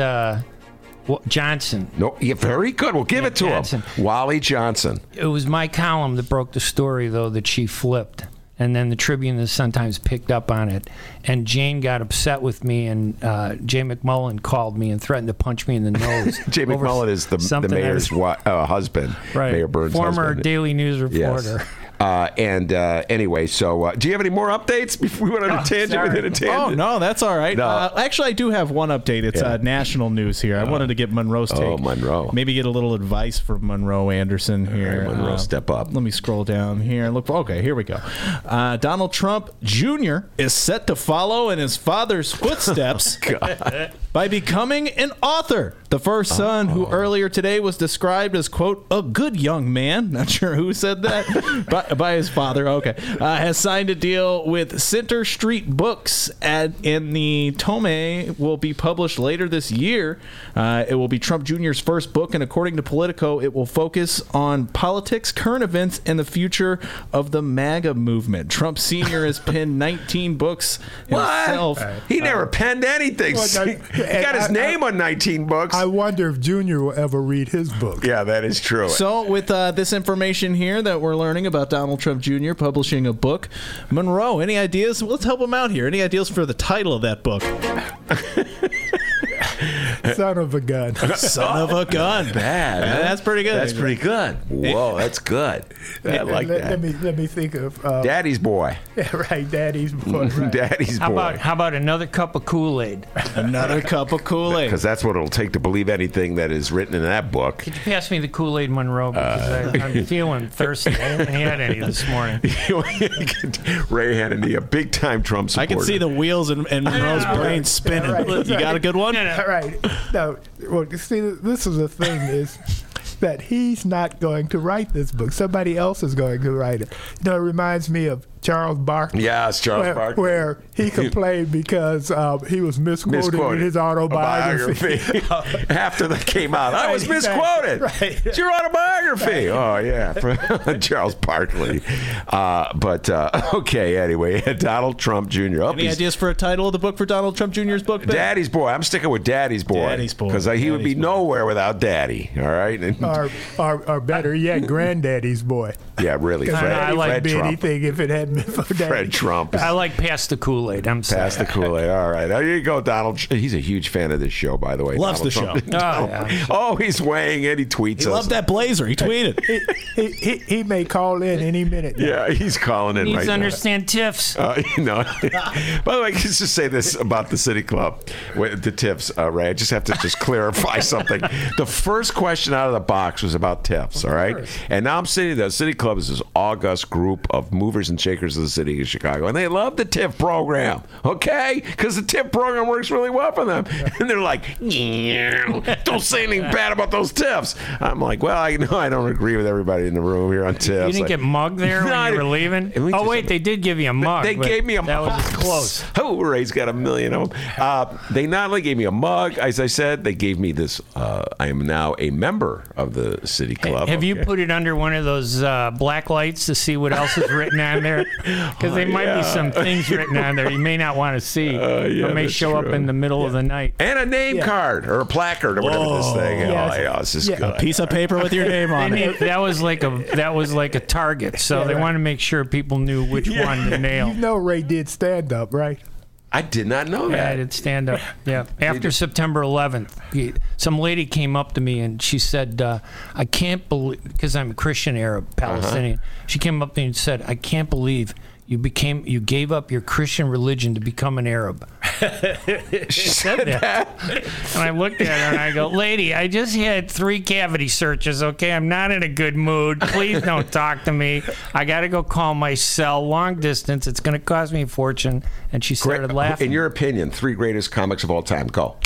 Wa- 1.10 1.20
Johnson. 1.28 1.90
No, 1.98 2.16
yeah, 2.20 2.34
very 2.34 2.72
good. 2.72 2.94
We'll 2.94 3.04
give 3.04 3.22
Yeah, 3.22 3.28
it 3.28 3.36
to 3.36 3.44
Johnson. 3.48 3.82
him. 3.82 4.04
Wally 4.04 4.40
Johnson. 4.40 4.98
It 5.14 5.26
was 5.26 5.46
my 5.46 5.68
column 5.68 6.16
that 6.16 6.28
broke 6.28 6.52
the 6.52 6.60
story, 6.60 7.08
though, 7.08 7.28
that 7.30 7.46
she 7.46 7.66
flipped. 7.66 8.24
And 8.58 8.76
then 8.76 8.90
the 8.90 8.96
Tribune 8.96 9.36
and 9.36 9.42
the 9.44 9.48
Sun 9.48 9.72
Times 9.72 9.98
picked 9.98 10.30
up 10.30 10.50
on 10.50 10.68
it. 10.68 10.88
And 11.24 11.46
Jane 11.46 11.80
got 11.80 12.02
upset 12.02 12.42
with 12.42 12.62
me, 12.62 12.88
and 12.88 13.16
uh, 13.24 13.54
Jay 13.64 13.80
McMullen 13.80 14.42
called 14.42 14.76
me 14.76 14.90
and 14.90 15.00
threatened 15.00 15.28
to 15.28 15.34
punch 15.34 15.66
me 15.66 15.76
in 15.76 15.84
the 15.84 15.92
nose. 15.92 16.38
Jay 16.50 16.66
McMullen 16.66 17.08
is 17.08 17.24
the, 17.26 17.38
the 17.38 17.68
mayor's 17.70 18.10
was- 18.10 18.18
wa- 18.18 18.36
uh, 18.44 18.66
husband, 18.66 19.16
right. 19.34 19.52
Mayor 19.52 19.66
Byrne's 19.66 19.94
Former 19.94 20.24
husband. 20.26 20.42
Daily 20.44 20.74
News 20.74 21.10
Yes. 21.10 21.64
Uh, 22.00 22.30
and 22.38 22.72
uh, 22.72 23.02
anyway, 23.10 23.46
so 23.46 23.82
uh, 23.84 23.92
do 23.94 24.08
you 24.08 24.14
have 24.14 24.22
any 24.22 24.30
more 24.30 24.48
updates 24.48 24.98
before 25.00 25.26
we 25.28 25.32
went 25.32 25.44
on 25.44 25.50
a 25.50 25.60
Oh, 25.60 25.64
tangent 25.64 25.90
sorry. 25.92 26.08
within 26.08 26.24
a 26.24 26.30
tangent? 26.30 26.58
Oh 26.58 26.70
no, 26.74 26.98
that's 26.98 27.22
all 27.22 27.36
right. 27.36 27.56
No. 27.58 27.66
Uh, 27.66 27.92
actually, 27.98 28.28
I 28.28 28.32
do 28.32 28.50
have 28.50 28.70
one 28.70 28.88
update. 28.88 29.22
It's 29.24 29.42
Yeah. 29.42 29.52
uh, 29.52 29.56
national 29.58 30.08
news 30.08 30.40
here. 30.40 30.56
I 30.58 30.64
wanted 30.64 30.86
to 30.88 30.94
get 30.94 31.12
Monroe's 31.12 31.50
take. 31.50 31.60
Oh, 31.60 31.76
Monroe. 31.76 32.30
Maybe 32.32 32.54
get 32.54 32.64
a 32.64 32.70
little 32.70 32.94
advice 32.94 33.38
from 33.38 33.66
Monroe 33.66 34.08
Anderson 34.10 34.66
here. 34.66 35.00
right, 35.06 35.14
Monroe, 35.16 35.34
Uh, 35.34 35.36
step 35.36 35.68
up. 35.70 35.88
Let 35.92 36.02
me 36.02 36.10
scroll 36.10 36.44
down 36.44 36.80
here 36.80 37.04
and 37.04 37.12
look. 37.14 37.26
For, 37.26 37.36
okay, 37.38 37.60
here 37.60 37.74
we 37.74 37.84
go. 37.84 38.00
Uh, 38.46 38.76
Donald 38.78 39.12
Trump 39.12 39.50
Jr. 39.62 40.20
is 40.38 40.54
set 40.54 40.86
to 40.86 40.96
follow 40.96 41.50
in 41.50 41.58
his 41.58 41.76
father's 41.76 42.32
footsteps 42.32 43.18
by 44.12 44.28
becoming 44.28 44.88
an 44.88 45.12
author. 45.22 45.76
The 45.90 45.98
first 45.98 46.36
son, 46.36 46.68
who 46.68 46.86
earlier 46.86 47.28
today 47.28 47.58
was 47.58 47.76
described 47.76 48.36
as, 48.36 48.48
quote, 48.48 48.86
a 48.92 49.02
good 49.02 49.40
young 49.40 49.72
man, 49.72 50.12
not 50.12 50.30
sure 50.30 50.54
who 50.54 50.72
said 50.72 51.02
that, 51.02 51.66
by, 51.68 51.94
by 51.94 52.12
his 52.12 52.28
father, 52.28 52.68
okay, 52.68 52.94
uh, 53.20 53.36
has 53.36 53.56
signed 53.56 53.90
a 53.90 53.96
deal 53.96 54.46
with 54.46 54.80
Center 54.80 55.24
Street 55.24 55.68
Books, 55.68 56.30
and, 56.40 56.74
and 56.84 57.14
the 57.14 57.52
Tome 57.58 58.36
will 58.38 58.56
be 58.56 58.72
published 58.72 59.18
later 59.18 59.48
this 59.48 59.72
year. 59.72 60.20
Uh, 60.54 60.84
it 60.88 60.94
will 60.94 61.08
be 61.08 61.18
Trump 61.18 61.42
Jr.'s 61.42 61.80
first 61.80 62.12
book, 62.12 62.34
and 62.34 62.42
according 62.42 62.76
to 62.76 62.84
Politico, 62.84 63.40
it 63.40 63.52
will 63.52 63.66
focus 63.66 64.22
on 64.32 64.68
politics, 64.68 65.32
current 65.32 65.64
events, 65.64 66.00
and 66.06 66.20
the 66.20 66.24
future 66.24 66.78
of 67.12 67.32
the 67.32 67.42
MAGA 67.42 67.94
movement. 67.94 68.48
Trump 68.48 68.78
Sr. 68.78 69.26
has 69.26 69.40
penned 69.40 69.76
19 69.76 70.36
books 70.36 70.78
himself. 71.08 71.80
What? 71.80 72.02
He 72.08 72.20
never 72.20 72.46
penned 72.46 72.84
anything. 72.84 73.34
Well, 73.34 73.76
he 74.04 74.22
got 74.22 74.34
his 74.34 74.48
I- 74.48 74.52
name 74.52 74.82
on 74.82 74.96
19 74.96 75.46
books. 75.46 75.74
I 75.74 75.84
wonder 75.84 76.28
if 76.30 76.40
Junior 76.40 76.82
will 76.82 76.92
ever 76.92 77.20
read 77.22 77.48
his 77.48 77.72
book. 77.72 78.04
yeah, 78.04 78.24
that 78.24 78.44
is 78.44 78.60
true. 78.60 78.88
So, 78.88 79.22
with 79.28 79.50
uh, 79.50 79.72
this 79.72 79.92
information 79.92 80.54
here 80.54 80.82
that 80.82 81.00
we're 81.00 81.16
learning 81.16 81.46
about 81.46 81.70
Donald 81.70 82.00
Trump 82.00 82.20
Jr. 82.22 82.54
publishing 82.54 83.06
a 83.06 83.12
book, 83.12 83.48
Monroe, 83.90 84.40
any 84.40 84.56
ideas? 84.58 85.02
Let's 85.02 85.24
help 85.24 85.40
him 85.40 85.54
out 85.54 85.70
here. 85.70 85.86
Any 85.86 86.02
ideas 86.02 86.28
for 86.28 86.44
the 86.46 86.54
title 86.54 86.92
of 86.94 87.02
that 87.02 87.22
book? 87.22 87.42
Son 90.14 90.38
of 90.38 90.54
a 90.54 90.60
gun. 90.60 90.94
Son 91.16 91.62
of 91.62 91.72
a 91.72 91.84
gun. 91.84 92.32
Bad. 92.32 92.82
Yeah, 92.82 92.94
huh? 92.94 93.02
that's 93.02 93.20
pretty 93.20 93.42
good. 93.42 93.54
That's 93.54 93.72
pretty 93.72 94.00
good. 94.00 94.36
Whoa, 94.48 94.96
that's 94.96 95.18
good. 95.18 95.64
I 96.04 96.22
like 96.22 96.48
let, 96.48 96.62
that. 96.62 96.70
Let 96.70 96.80
me 96.80 96.92
let 97.00 97.18
me 97.18 97.26
think 97.26 97.54
of 97.54 97.84
uh, 97.84 98.02
Daddy's 98.02 98.38
boy. 98.38 98.76
right, 99.30 99.50
Daddy's 99.50 99.92
boy. 99.92 100.28
Right. 100.28 100.52
Daddy's 100.52 100.98
How 100.98 101.08
boy. 101.08 101.12
about 101.12 101.38
how 101.38 101.52
about 101.52 101.74
another 101.74 102.06
cup 102.06 102.34
of 102.34 102.44
Kool 102.44 102.80
Aid? 102.80 103.06
Another 103.34 103.80
cup 103.80 104.12
of 104.12 104.24
Kool 104.24 104.58
Aid. 104.58 104.68
Because 104.68 104.82
that's 104.82 105.04
what 105.04 105.16
it'll 105.16 105.28
take 105.28 105.52
to 105.52 105.60
believe 105.60 105.88
anything 105.88 106.36
that 106.36 106.50
is 106.50 106.72
written 106.72 106.94
in 106.94 107.02
that 107.02 107.30
book. 107.30 107.58
Could 107.58 107.74
you 107.74 107.82
pass 107.82 108.10
me 108.10 108.18
the 108.18 108.28
Kool 108.28 108.58
Aid, 108.58 108.70
Monroe? 108.70 109.12
Because 109.12 109.74
I, 109.74 109.86
I'm 109.86 110.04
feeling 110.04 110.48
thirsty. 110.48 110.90
I 110.90 110.94
haven't 110.94 111.28
had 111.28 111.60
any 111.60 111.80
this 111.80 112.06
morning. 112.08 112.40
Ray 112.42 114.14
Hanania, 114.14 114.68
big 114.68 114.92
time 114.92 115.22
Trump 115.22 115.50
supporter. 115.50 115.72
I 115.72 115.74
can 115.74 115.84
see 115.84 115.98
the 115.98 116.08
wheels 116.08 116.50
in, 116.50 116.66
in 116.68 116.84
Monroe's 116.84 117.24
brain 117.24 117.64
spinning. 117.64 118.10
right. 118.10 118.26
You 118.46 118.58
got 118.58 118.76
a 118.76 118.80
good 118.80 118.96
one? 118.96 119.16
All 119.16 119.46
right. 119.50 119.78
No, 120.12 120.38
well, 120.68 120.84
you 120.84 120.98
see, 120.98 121.20
this 121.20 121.66
is 121.66 121.76
the 121.76 121.88
thing 121.88 122.20
is 122.22 122.58
that 123.20 123.42
he's 123.42 123.84
not 123.84 124.20
going 124.20 124.48
to 124.48 124.58
write 124.58 124.92
this 124.92 125.12
book. 125.12 125.32
Somebody 125.32 125.76
else 125.76 126.02
is 126.02 126.14
going 126.14 126.40
to 126.42 126.52
write 126.52 126.82
it. 126.82 126.92
You 127.18 127.30
know, 127.30 127.36
it 127.36 127.40
reminds 127.40 127.90
me 127.90 128.06
of 128.06 128.26
Charles 128.42 128.78
Barkley. 128.78 129.22
Yes, 129.24 129.60
Charles 129.60 129.84
where, 129.84 129.94
Barkley. 129.94 130.22
Where 130.22 130.62
he 130.74 130.90
complained 130.90 131.52
because 131.52 132.10
um, 132.10 132.44
he 132.46 132.60
was 132.60 132.78
misquoted, 132.78 133.32
Misquoted. 133.32 133.58
in 133.58 133.64
his 133.66 133.76
autobiography. 133.76 134.94
After 135.70 136.08
that 136.08 136.24
came 136.26 136.54
out, 136.54 136.74
I 136.74 136.92
was 136.92 137.08
misquoted. 137.08 137.80
Right. 137.90 138.20
It's 138.26 138.36
your 138.38 138.52
autobiography. 138.52 139.48
Oh 139.48 139.76
yeah, 139.78 140.74
Charles 140.80 141.14
Barkley. 141.14 141.80
Uh, 142.28 142.72
but 142.76 143.08
uh, 143.10 143.30
okay, 143.54 143.96
anyway, 143.98 144.40
Donald 144.54 144.98
Trump 144.98 145.28
Jr. 145.28 145.62
Oh, 145.62 145.72
Any 145.72 145.88
ideas 145.88 146.14
for 146.14 146.28
a 146.30 146.34
title 146.34 146.66
of 146.66 146.72
the 146.72 146.78
book 146.78 146.96
for 146.96 147.06
Donald 147.06 147.36
Trump 147.36 147.52
Jr.'s 147.52 147.82
book? 147.82 148.06
Ben? 148.06 148.14
Daddy's 148.14 148.48
boy. 148.48 148.68
I'm 148.68 148.82
sticking 148.82 149.10
with 149.10 149.24
Daddy's 149.24 149.64
boy. 149.64 149.74
Daddy's 149.86 150.14
boy. 150.14 150.26
Because 150.26 150.44
he 150.46 150.70
would 150.70 150.84
be 150.84 150.94
boy. 150.94 151.00
nowhere 151.00 151.46
without 151.46 151.80
Daddy. 151.80 152.30
All 152.36 152.42
right. 152.44 152.80
And- 152.80 153.02
or, 153.04 153.30
or, 153.58 153.88
or 153.88 154.00
better 154.00 154.34
yet, 154.34 154.66
Granddaddy's 154.66 155.42
boy. 155.42 155.72
yeah, 156.00 156.16
really. 156.20 156.46
Because 156.46 156.60
Fred, 156.60 156.68
Daddy 156.70 156.96
like 156.96 157.10
Fred 157.10 157.22
would 157.24 157.30
Trump. 157.32 157.46
anything 157.46 157.82
if 157.84 158.00
it 158.00 158.10
hadn't 158.10 158.29
been 158.34 158.42
for 158.44 158.74
Daddy. 158.74 158.88
Fred 158.88 159.12
Trump. 159.12 159.54
I 159.54 159.70
like 159.70 159.94
pass 159.94 160.26
the 160.26 160.36
Kool 160.36 160.70
Aid. 160.72 160.86
I'm 160.86 161.02
sorry. 161.02 161.22
Pass 161.22 161.36
the 161.36 161.44
Kool 161.46 161.78
Aid. 161.78 161.88
All 161.90 162.10
right. 162.10 162.26
There 162.26 162.42
you 162.56 162.62
go, 162.62 162.80
Donald. 162.80 163.18
He's 163.18 163.54
a 163.54 163.58
huge 163.60 163.88
fan 163.88 164.10
of 164.12 164.20
this 164.20 164.32
show, 164.32 164.56
by 164.56 164.76
the 164.76 164.84
way. 164.84 164.96
Loves 164.96 165.20
Donald 165.20 165.58
the 165.62 165.70
Trump. 165.70 165.72
show. 165.72 165.78
Oh, 166.00 166.06
yeah. 166.06 166.46
Oh, 166.50 166.76
he's 166.76 167.00
weighing 167.00 167.44
in. 167.44 167.58
He 167.58 167.64
tweets 167.66 168.00
He 168.00 168.06
us. 168.06 168.12
loved 168.12 168.30
that 168.30 168.46
blazer. 168.46 168.86
He 168.86 168.94
tweeted. 168.96 169.44
he, 169.96 170.02
he, 170.02 170.12
he, 170.12 170.36
he 170.56 170.62
may 170.62 170.84
call 170.84 171.22
in 171.22 171.40
any 171.40 171.64
minute. 171.64 171.96
now. 171.98 172.04
Yeah, 172.04 172.30
he's 172.30 172.56
calling 172.58 172.96
in 172.96 173.04
Needs 173.04 173.16
right 173.16 173.22
to 173.22 173.28
now. 173.28 173.34
understand 173.34 173.86
TIFs. 173.86 174.38
Uh, 174.38 174.62
you 174.76 174.84
know. 174.84 175.02
By 175.84 175.96
the 175.96 176.02
way, 176.02 176.12
let's 176.12 176.38
just 176.38 176.54
say 176.54 176.68
this 176.68 176.94
about 176.94 177.30
the 177.30 177.38
City 177.38 177.62
Club, 177.62 178.02
with 178.36 178.62
the 178.62 178.72
TIFs, 178.72 179.10
uh, 179.18 179.30
Ray. 179.30 179.48
I 179.50 179.52
just 179.52 179.70
have 179.70 179.84
to 179.84 179.92
just 180.00 180.18
clarify 180.20 180.78
something. 180.80 181.20
The 181.56 181.66
first 181.66 182.14
question 182.14 182.54
out 182.54 182.66
of 182.68 182.72
the 182.74 182.80
box 182.80 183.22
was 183.22 183.34
about 183.34 183.64
TIFs, 183.64 184.04
all 184.08 184.14
right? 184.14 184.36
And 184.68 184.84
now 184.84 184.98
I'm 184.98 185.06
sitting 185.06 185.36
there. 185.36 185.46
The 185.48 185.52
City 185.52 185.74
Club 185.74 185.98
is 185.98 186.08
this 186.08 186.22
august 186.36 186.90
group 186.90 187.26
of 187.30 187.52
movers 187.52 187.88
and 187.90 188.00
shakers 188.00 188.19
of 188.22 188.42
the 188.42 188.48
city 188.48 188.80
of 188.80 188.88
Chicago, 188.88 189.26
and 189.26 189.36
they 189.36 189.48
love 189.48 189.76
the 189.76 189.84
TIF 189.84 190.18
program, 190.18 190.82
okay? 191.04 191.62
Because 191.64 191.96
the 191.96 192.02
TIF 192.02 192.30
program 192.32 192.66
works 192.68 192.90
really 192.90 193.10
well 193.10 193.32
for 193.32 193.44
them. 193.44 193.64
And 193.98 194.08
they're 194.08 194.20
like, 194.20 194.42
"Yeah, 194.60 195.76
don't 195.84 196.00
say 196.02 196.24
anything 196.24 196.42
bad 196.52 196.72
about 196.72 196.90
those 196.90 197.12
TIFs. 197.12 197.56
I'm 197.80 198.00
like, 198.00 198.22
well, 198.22 198.36
I 198.40 198.56
know 198.56 198.76
I 198.76 198.88
don't 198.88 199.10
agree 199.10 199.36
with 199.36 199.46
everybody 199.46 199.86
in 199.86 199.94
the 199.94 200.00
room 200.00 200.30
here 200.32 200.44
on 200.44 200.54
TIFs. 200.54 200.86
You 200.86 200.92
didn't 200.92 201.00
Like- 201.00 201.08
get 201.08 201.20
mugged 201.20 201.58
there 201.58 201.84
No, 201.84 201.90
when 201.90 202.12
you 202.12 202.18
were 202.18 202.24
leaving? 202.24 202.72
Oh, 202.94 203.08
wait, 203.08 203.28
they 203.28 203.38
did 203.38 203.62
give 203.62 203.78
you 203.80 203.90
a 203.90 203.94
mug. 203.94 204.24
They 204.24 204.34
gave 204.34 204.64
me 204.64 204.76
a 204.76 204.82
That 204.82 205.00
mug. 205.02 205.08
was 205.16 205.26
close. 205.36 205.84
Oh, 206.00 206.20
Ray's 206.22 206.50
got 206.50 206.68
a 206.68 206.72
million 206.72 207.12
of 207.14 207.30
them. 207.30 207.38
Uh, 207.58 207.96
they 208.10 208.26
not 208.26 208.46
only 208.46 208.62
gave 208.62 208.76
me 208.78 208.84
a 208.84 208.90
mug, 208.90 209.36
as 209.38 209.60
I 209.60 209.66
said, 209.66 210.02
they 210.02 210.14
gave 210.14 210.38
me 210.38 210.52
this. 210.52 210.80
Uh, 210.96 211.24
I 211.38 211.48
am 211.48 211.66
now 211.66 211.94
a 211.98 212.10
member 212.10 212.64
of 212.76 212.94
the 212.94 213.24
city 213.26 213.54
club. 213.54 213.88
Have 213.88 214.02
you 214.02 214.16
put 214.16 214.38
it 214.38 214.50
under 214.50 214.74
one 214.74 214.94
of 214.94 215.04
those 215.04 215.42
uh, 215.42 215.70
black 215.72 216.08
lights 216.10 216.46
to 216.46 216.54
see 216.54 216.76
what 216.76 216.92
else 216.92 217.16
is 217.18 217.30
written 217.30 217.60
on 217.60 217.82
there? 217.82 218.04
Because 218.60 218.74
there 218.74 218.86
might 218.86 219.16
be 219.16 219.22
some 219.22 219.50
things 219.50 219.88
written 219.90 220.16
on 220.16 220.36
there 220.36 220.50
you 220.50 220.58
may 220.58 220.76
not 220.76 220.94
want 220.96 221.16
to 221.16 221.20
see. 221.20 221.58
Uh, 221.70 221.84
yeah, 221.86 222.06
or 222.06 222.14
may 222.14 222.22
that's 222.22 222.34
show 222.34 222.56
up 222.56 222.66
in 222.66 222.86
the 222.86 222.92
middle 222.92 223.24
of 223.24 223.32
the 223.32 223.42
night. 223.42 223.74
and 223.78 223.98
a 223.98 224.06
name 224.06 224.40
card 224.40 224.86
or 224.86 225.00
a 225.00 225.06
placard 225.06 225.58
or 225.58 225.62
whatever 225.62 225.96
this 225.96 226.12
thing. 226.12 226.40
Yes. 226.40 226.74
Oh, 226.76 226.80
yeah, 226.82 226.98
this 226.98 227.14
is 227.14 227.28
Yeah. 227.28 227.38
good. 227.38 227.58
Piece 227.58 227.78
of 227.78 227.88
paper 227.90 228.18
with 228.18 228.32
your 228.32 228.48
name 228.48 228.72
on 228.72 228.92
it. 228.96 229.18
that 229.20 229.38
was 229.40 229.60
like 229.62 229.82
a 229.82 229.90
that 230.14 230.34
was 230.34 230.52
like 230.52 230.74
a 230.74 230.80
target, 230.80 231.38
so 231.38 231.64
they 231.64 231.74
right. 231.74 231.80
want 231.80 231.94
to 231.94 231.98
make 231.98 232.20
sure 232.20 232.44
people 232.44 232.78
knew 232.78 233.04
which 233.04 233.28
one 233.28 233.70
to 233.70 233.78
nail. 233.78 234.08
You 234.08 234.14
know 234.14 234.36
Ray 234.36 234.62
did 234.62 234.88
stand 234.88 235.32
up, 235.32 235.52
right? 235.54 235.78
I 236.32 236.42
did 236.42 236.66
not 236.68 236.86
know 236.88 237.08
Yeah, 237.10 237.28
I 237.30 237.36
did 237.36 237.52
stand 237.52 237.88
up. 237.90 238.00
Yeah. 238.24 238.46
After 238.60 238.90
September 238.90 239.42
11th, 239.42 239.96
some 240.56 240.78
lady 240.78 241.04
came 241.06 241.34
up 241.34 241.52
to 241.54 241.60
me 241.60 241.80
and 241.80 242.00
she 242.00 242.18
said, 242.18 242.62
uh, 242.62 242.78
"I 243.14 243.24
can't 243.24 243.68
believe 243.68 244.02
because 244.04 244.36
I'm 244.36 244.50
a 244.52 244.54
Christian 244.54 244.96
Arab 244.96 245.34
Palestinian." 245.36 246.00
She 246.26 246.38
came 246.38 246.62
up 246.62 246.74
to 246.74 246.80
me 246.80 246.86
and 246.86 246.96
said, 246.96 247.22
"I 247.26 247.34
can't 247.34 247.68
believe." 247.68 248.14
You 248.50 248.58
became 248.58 249.04
you 249.06 249.20
gave 249.20 249.52
up 249.52 249.70
your 249.70 249.80
Christian 249.80 250.26
religion 250.26 250.74
to 250.74 250.80
become 250.80 251.18
an 251.18 251.26
Arab. 251.28 251.68
She 252.90 253.08
said 253.08 253.46
that. 253.46 253.88
And 254.54 254.62
I 254.62 254.70
looked 254.70 255.00
at 255.02 255.06
her 255.06 255.12
and 255.32 255.38
I 255.38 255.52
go, 255.52 255.68
Lady, 255.68 256.14
I 256.14 256.26
just 256.26 256.56
had 256.56 256.90
three 256.90 257.20
cavity 257.20 257.68
searches, 257.68 258.22
okay? 258.22 258.52
I'm 258.52 258.68
not 258.68 258.90
in 258.90 259.02
a 259.02 259.08
good 259.08 259.36
mood. 259.36 259.80
Please 259.80 260.20
don't 260.22 260.50
talk 260.50 260.82
to 260.84 260.92
me. 260.92 261.22
I 261.54 261.64
got 261.64 261.82
to 261.82 261.88
go 261.88 262.02
call 262.02 262.34
my 262.34 262.54
cell 262.54 263.06
long 263.06 263.38
distance. 263.38 263.86
It's 263.86 264.00
going 264.00 264.14
to 264.14 264.24
cost 264.24 264.52
me 264.52 264.62
a 264.62 264.66
fortune. 264.66 265.22
And 265.52 265.62
she 265.62 265.74
started 265.74 266.08
Great- 266.08 266.16
laughing. 266.16 266.46
In 266.46 266.52
your 266.52 266.66
opinion, 266.66 267.10
three 267.10 267.34
greatest 267.34 267.70
comics 267.70 268.02
of 268.02 268.10
all 268.10 268.22
time. 268.22 268.46
Go. 268.48 268.76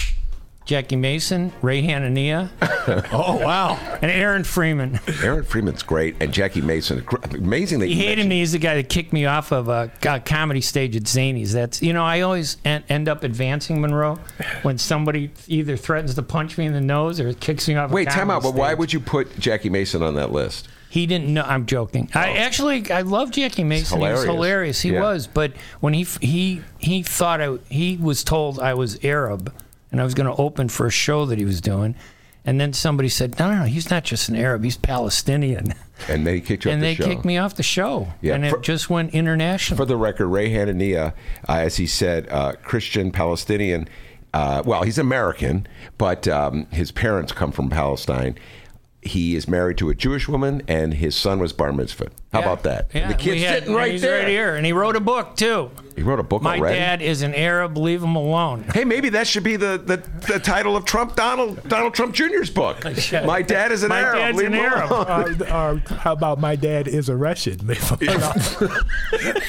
Jackie 0.65 0.97
Mason, 0.97 1.53
Ray 1.61 1.83
Hanania, 1.83 2.49
Oh, 3.13 3.37
wow. 3.37 3.79
and 4.01 4.11
Aaron 4.11 4.45
Freeman. 4.45 4.99
Aaron 5.23 5.45
Freeman's 5.45 5.83
great, 5.83 6.17
and 6.21 6.33
Jackie 6.33 6.63
Mason. 6.63 7.05
Amazing 7.33 7.81
that 7.81 7.87
He 7.89 7.97
hated 7.97 8.09
mentioned- 8.11 8.29
me. 8.31 8.39
He's 8.39 8.53
the 8.53 8.59
guy 8.59 8.75
that 8.77 8.89
kicked 8.89 9.13
me 9.13 9.27
off 9.27 9.53
of 9.53 9.69
a, 9.69 9.91
a 10.09 10.21
comedy 10.21 10.63
stage 10.63 10.97
at 10.97 11.03
Zanies. 11.03 11.53
That's 11.53 11.83
you 11.83 11.93
know 11.93 12.03
I 12.05 12.23
always 12.23 12.57
en- 12.65 12.83
end 12.89 13.09
up 13.11 13.25
advancing 13.25 13.81
Monroe 13.81 14.19
when 14.63 14.79
somebody 14.79 15.31
either 15.49 15.77
threatens 15.77 16.15
to 16.15 16.23
punch 16.23 16.57
me 16.57 16.65
in 16.65 16.73
the 16.73 16.81
nose 16.81 17.21
or 17.21 17.33
kicks 17.35 17.69
me 17.69 17.75
off. 17.77 17.91
Wait, 17.91 18.09
a 18.09 18.11
time 18.11 18.31
out. 18.31 18.43
But 18.43 18.55
why 18.55 18.73
would 18.73 18.93
you 18.93 19.01
put 19.01 19.39
Jackie 19.39 19.69
Mason 19.71 20.03
on 20.03 20.15
that 20.15 20.33
list? 20.33 20.69
He 20.89 21.07
didn't 21.07 21.35
know. 21.35 21.43
I'm 21.43 21.67
joking. 21.67 22.09
I 22.15 22.31
oh. 22.31 22.35
actually 22.37 22.91
I 22.91 23.03
love 23.03 23.33
Jackie 23.33 23.65
Mason. 23.65 23.99
He 23.99 24.03
was 24.07 24.23
hilarious. 24.23 24.25
hilarious. 24.35 24.81
He 24.81 24.93
Yeah. 24.93 25.03
was. 25.03 25.27
But 25.27 25.53
when 25.81 25.93
he 25.93 26.05
he 26.21 26.63
he 26.79 27.03
thought 27.03 27.41
I 27.43 27.57
he 27.69 27.97
was 27.97 28.23
told 28.25 28.61
I 28.61 28.75
was 28.75 28.99
Arab, 29.05 29.53
and 29.95 30.01
I 30.01 30.05
was 30.05 30.15
going 30.15 30.27
to 30.27 30.35
open 30.43 30.69
for 30.69 30.87
a 30.87 30.91
show 30.91 31.25
that 31.27 31.39
he 31.39 31.45
was 31.45 31.61
doing, 31.61 31.95
and 32.45 32.61
then 32.61 32.73
somebody 32.73 33.09
said, 33.09 33.39
no, 33.39 33.49
no, 33.49 33.61
no, 33.61 33.65
he's 33.67 33.91
not 33.91 34.03
just 34.03 34.29
an 34.29 34.35
Arab. 34.35 34.65
He's 34.65 34.77
Palestinian, 34.77 35.73
And 36.09 36.27
they 36.27 36.41
kicked 36.41 36.65
you 36.65 36.71
and 36.73 36.81
off 36.81 36.83
they 36.83 36.95
the 36.97 37.03
show. 37.05 37.09
kicked 37.09 37.25
me 37.25 37.39
off 37.39 37.55
the 37.55 37.63
show. 37.63 38.09
Yeah, 38.21 38.35
and 38.35 38.51
for- 38.51 38.57
it 38.57 38.63
just 38.63 38.91
went 38.91 39.15
international. 39.15 39.77
For 39.77 39.85
the 39.85 39.97
record, 39.97 40.27
Ray 40.27 40.51
Hanania, 40.51 41.13
uh, 41.49 41.53
as 41.53 41.77
he 41.77 41.87
said, 41.87 42.29
uh, 42.29 42.55
Christian 42.65 43.13
Palestinian. 43.13 43.89
Uh, 44.33 44.65
well, 44.67 44.83
he's 44.83 44.99
American, 44.99 45.65
but 45.97 46.27
um, 46.27 46.67
his 46.73 46.91
parents 46.91 47.31
come 47.31 47.53
from 47.53 47.71
Palestine. 47.71 48.37
He 49.01 49.37
is 49.37 49.47
married 49.47 49.79
to 49.79 49.91
a 49.91 49.95
Jewish 49.95 50.27
woman, 50.29 50.61
and 50.67 50.95
his 50.95 51.15
son 51.15 51.39
was 51.39 51.53
bar 51.53 51.73
mitzvah. 51.73 52.09
How 52.33 52.41
Yeah. 52.41 52.45
about 52.47 52.63
that? 52.65 52.91
Yeah, 52.93 53.07
the 53.07 53.15
kid's 53.15 53.45
had- 53.45 53.61
sitting 53.61 53.75
right 53.77 53.93
he's 53.93 54.03
there. 54.03 54.19
right 54.19 54.29
here, 54.29 54.57
and 54.57 54.67
he 54.67 54.73
wrote 54.73 54.97
a 54.97 55.01
book 55.01 55.37
too. 55.37 55.71
He 55.97 56.03
wrote 56.03 56.19
a 56.19 56.25
book 56.25 56.43
My 56.43 56.59
already. 56.59 56.77
dad 56.79 57.03
is 57.03 57.23
an 57.23 57.35
Arab. 57.35 57.79
Leave 57.79 58.03
him 58.03 58.17
alone. 58.17 58.65
Hey, 58.75 58.85
maybe 58.85 59.11
that 59.11 59.29
should 59.29 59.45
be 59.45 59.55
the, 59.57 59.79
the, 59.79 59.97
the 60.33 60.41
title 60.41 60.77
of 60.77 60.85
Trump 60.85 61.15
Donald 61.15 61.63
Donald 61.69 61.95
Trump 61.95 62.15
Jr.'s 62.15 62.51
book. 62.51 62.83
My 63.25 63.43
dad 63.43 63.71
is 63.71 63.85
an 63.85 63.91
My 63.91 64.01
Arab. 64.01 64.19
dad's 64.19 64.37
Leave 64.39 64.47
an 64.49 64.55
him 64.55 64.65
Arab. 64.65 64.91
alone. 64.91 65.43
or, 65.43 65.55
or 65.55 65.79
how 65.99 66.13
about 66.13 66.41
my 66.41 66.57
dad 66.57 66.89
is 66.89 67.09
a 67.09 67.17
Russian? 67.17 67.59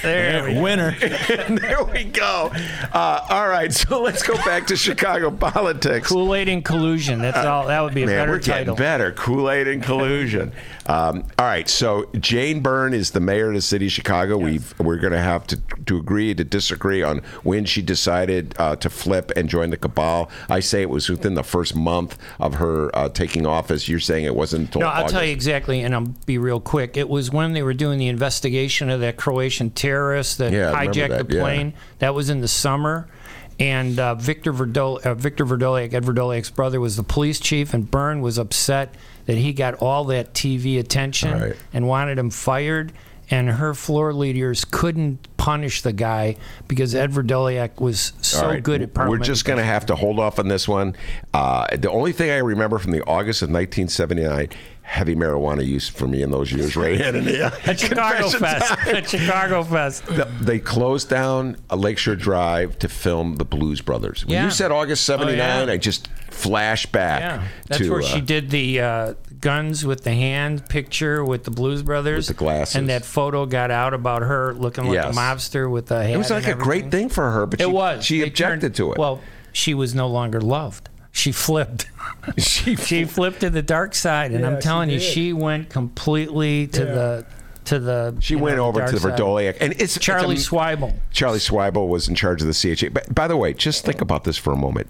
There 0.02 0.44
we 0.44 0.54
go. 0.54 0.62
Winner. 0.62 0.92
there 1.00 1.84
we 1.84 2.04
go. 2.06 2.52
Uh, 2.94 3.26
all 3.30 3.48
right, 3.48 3.74
so 3.74 4.02
let's 4.02 4.24
go 4.24 4.36
back 4.46 4.68
to 4.68 4.76
Chicago 4.76 5.32
politics. 5.32 6.08
Kool 6.08 6.34
Aid 6.36 6.48
and 6.50 6.64
collusion. 6.64 7.22
That's 7.22 7.38
uh, 7.38 7.52
all. 7.52 7.68
That 7.68 7.82
would 7.82 7.94
be 7.94 8.04
a 8.04 8.06
Man, 8.06 8.16
better 8.18 8.32
we're 8.34 8.38
getting 8.40 8.54
title. 8.66 8.76
better. 8.76 9.12
Kool 9.14 9.50
Aid 9.50 9.68
and 9.68 9.84
collusion. 9.84 10.52
Um, 10.88 11.24
all 11.40 11.46
right, 11.46 11.68
so 11.68 12.08
Jane 12.20 12.60
Byrne 12.60 12.94
is 12.94 13.12
the 13.12 13.20
mayor 13.20 13.50
of 13.50 13.56
the 13.56 13.62
city 13.62 13.88
of 13.88 13.92
Chicago. 13.92 14.38
We've 14.38 14.78
we're 14.80 14.98
going 14.98 15.14
to 15.14 15.20
have 15.20 15.48
to 15.48 15.60
to 15.88 15.98
agree 15.98 16.36
to 16.36 16.44
disagree 16.44 17.02
on 17.02 17.20
when 17.44 17.66
she 17.66 17.82
decided 17.82 18.54
uh, 18.60 18.76
to 18.78 18.90
flip 18.90 19.32
and 19.36 19.50
join 19.50 19.72
the 19.72 19.78
cabal. 19.78 20.30
I 20.48 20.60
say 20.60 20.82
it 20.82 20.90
was 20.90 21.10
within 21.10 21.34
the 21.34 21.44
first 21.44 21.76
month 21.76 22.20
of 22.40 22.56
her 22.56 22.96
uh, 22.96 23.10
taking 23.10 23.48
office. 23.48 23.90
You're 23.90 24.00
saying 24.00 24.26
it 24.26 24.36
wasn't 24.36 24.68
until 24.68 24.82
No, 24.82 24.88
I'll 24.88 25.10
tell 25.10 25.24
you 25.24 25.32
exactly, 25.32 25.82
and 25.82 25.96
I'll 25.96 26.14
be 26.26 26.38
real 26.38 26.60
quick. 26.60 26.98
It 26.98 27.10
was 27.10 27.32
when 27.32 27.54
they 27.54 27.64
were 27.64 27.74
doing 27.74 27.98
the 27.98 28.08
investigation 28.08 28.92
of 28.92 29.00
that 29.00 29.18
Croatian 29.18 29.72
terrorist 29.72 30.38
that 30.38 30.54
Yeah, 30.54 30.72
hijacked 30.72 31.10
that, 31.10 31.30
the 31.30 31.36
yeah. 31.36 31.42
plane. 31.42 31.74
That 31.98 32.14
was 32.14 32.30
in 32.30 32.42
the 32.42 32.48
summer. 32.48 33.08
And 33.58 33.98
uh, 34.00 34.16
Victor 34.16 34.52
Verdol, 34.52 35.00
uh, 35.06 35.14
Victor 35.16 35.46
Vrdolyak, 35.46 35.94
Ed 35.94 36.04
Vrdolyak's 36.04 36.50
brother, 36.50 36.80
was 36.82 36.98
the 36.98 37.04
police 37.04 37.40
chief, 37.40 37.74
and 37.74 37.90
Byrne 37.90 38.20
was 38.20 38.38
upset 38.38 38.94
that 39.26 39.38
he 39.38 39.54
got 39.54 39.76
all 39.76 40.06
that 40.06 40.34
TV 40.34 40.80
attention 40.80 41.40
Right. 41.40 41.56
and 41.74 41.88
wanted 41.88 42.18
him 42.18 42.30
fired. 42.30 42.92
And 43.32 43.50
her 43.50 43.74
floor 43.74 44.14
leaders 44.14 44.66
couldn't 44.66 45.28
punish 45.38 45.82
the 45.82 45.94
guy 45.94 46.36
because 46.68 46.94
Ed 46.94 47.12
Vrdolyak 47.12 47.80
was 47.82 48.14
so 48.22 48.50
right, 48.50 48.62
good 48.62 48.84
at 48.84 48.96
We're 48.96 49.18
just 49.18 49.46
going 49.46 49.58
to 49.58 49.66
have 49.66 49.88
to 49.88 49.96
hold 49.96 50.20
off 50.20 50.38
on 50.38 50.48
this 50.48 50.68
one. 50.68 50.96
Uh, 51.34 51.66
the 51.76 51.90
only 51.90 52.12
thing 52.12 52.30
I 52.30 52.38
remember 52.38 52.78
from 52.78 52.92
the 52.92 53.02
August 53.02 53.42
of 53.42 53.50
1979, 53.50 54.50
heavy 54.86 55.16
marijuana 55.16 55.66
use 55.66 55.90
for 55.90 56.08
me 56.08 56.22
in 56.22 56.30
those 56.32 56.52
years, 56.52 56.76
right? 56.78 57.02
And, 57.02 57.26
yeah, 57.30 57.54
at 57.66 57.80
Chicago 57.80 58.30
confession 58.30 58.40
Fest. 58.40 58.74
time. 58.86 58.96
At 58.96 59.10
Chicago 59.10 59.64
Fest. 59.64 60.06
The- 60.06 60.28
They 60.40 60.60
closed 60.60 61.10
down 61.10 61.58
a 61.70 61.76
Lakeshore 61.76 62.16
Drive 62.16 62.78
to 62.80 62.88
film 62.88 63.36
the 63.38 63.46
Blues 63.46 63.82
Brothers. 63.82 64.26
When 64.26 64.34
Yeah. 64.34 64.46
you 64.46 64.52
said 64.52 64.72
August 64.72 65.04
79, 65.06 65.40
Oh, 65.40 65.66
yeah. 65.66 65.72
I 65.74 65.78
just 65.78 66.08
flashed 66.30 66.92
back 66.92 67.22
Yeah, 67.22 67.48
that's 67.68 67.82
to 67.82 67.90
where 67.90 68.02
uh, 68.02 68.06
she 68.06 68.22
did 68.22 68.52
the 68.52 68.80
uh, 68.80 69.14
guns 69.42 69.86
with 69.86 70.04
the 70.04 70.14
hand 70.14 70.68
picture 70.70 71.26
with 71.26 71.44
the 71.46 71.52
Blues 71.52 71.82
Brothers, 71.82 72.28
With 72.30 72.38
the 72.38 72.44
glasses. 72.44 72.76
and 72.76 72.88
that 72.90 73.04
photo 73.06 73.46
got 73.46 73.72
out 73.72 73.94
about 73.94 74.22
her 74.22 74.54
looking 74.54 74.86
like 74.86 74.94
Yes. 74.94 75.16
a 75.16 75.20
mobster 75.20 75.70
with 75.70 75.90
a 75.92 76.04
hat. 76.04 76.12
It 76.12 76.18
was 76.18 76.30
like 76.30 76.44
and 76.48 76.54
a 76.60 76.64
great 76.64 76.92
thing 76.92 77.10
for 77.10 77.32
her, 77.32 77.46
but 77.46 77.60
It 77.60 77.66
she, 77.66 77.72
was. 77.72 78.06
she 78.06 78.20
They 78.22 78.28
objected 78.28 78.62
turned- 78.62 78.76
to 78.76 78.92
it. 78.94 78.98
Well, 79.00 79.20
she 79.52 79.74
was 79.74 79.96
no 79.96 80.08
longer 80.08 80.40
loved. 80.42 80.90
She 81.16 81.32
flipped. 81.32 81.88
she, 82.38 82.76
she 82.90 83.06
flipped 83.06 83.40
to 83.40 83.50
the 83.50 83.62
dark 83.62 83.96
side, 83.96 84.32
and 84.32 84.42
Yeah, 84.42 84.48
I'm 84.48 84.58
she 84.58 84.62
telling 84.62 84.90
you, 84.90 85.00
she 85.00 85.32
went 85.32 85.70
completely 85.70 86.68
to 86.68 86.84
Yeah. 86.84 86.94
the 86.94 87.26
to 87.66 87.80
the. 87.80 88.18
she 88.20 88.36
went 88.36 88.58
know, 88.58 88.68
over 88.68 88.80
dark 88.80 88.90
to 88.92 88.98
the 88.98 89.02
side. 89.02 89.18
Vrdolyak, 89.18 89.58
and 89.62 89.74
it's 89.80 89.98
Charlie 89.98 90.36
it's 90.36 90.46
a, 90.48 90.52
Swibel. 90.52 90.94
Charlie 91.12 91.40
Swibel 91.40 91.88
was 91.88 92.10
in 92.10 92.16
charge 92.16 92.42
of 92.42 92.48
the 92.48 92.76
CHA. 92.76 92.90
But 92.90 93.16
by 93.16 93.30
the 93.30 93.38
way, 93.38 93.54
just 93.54 93.86
think 93.86 94.02
about 94.02 94.26
this 94.26 94.38
for 94.38 94.52
a 94.52 94.58
moment. 94.58 94.88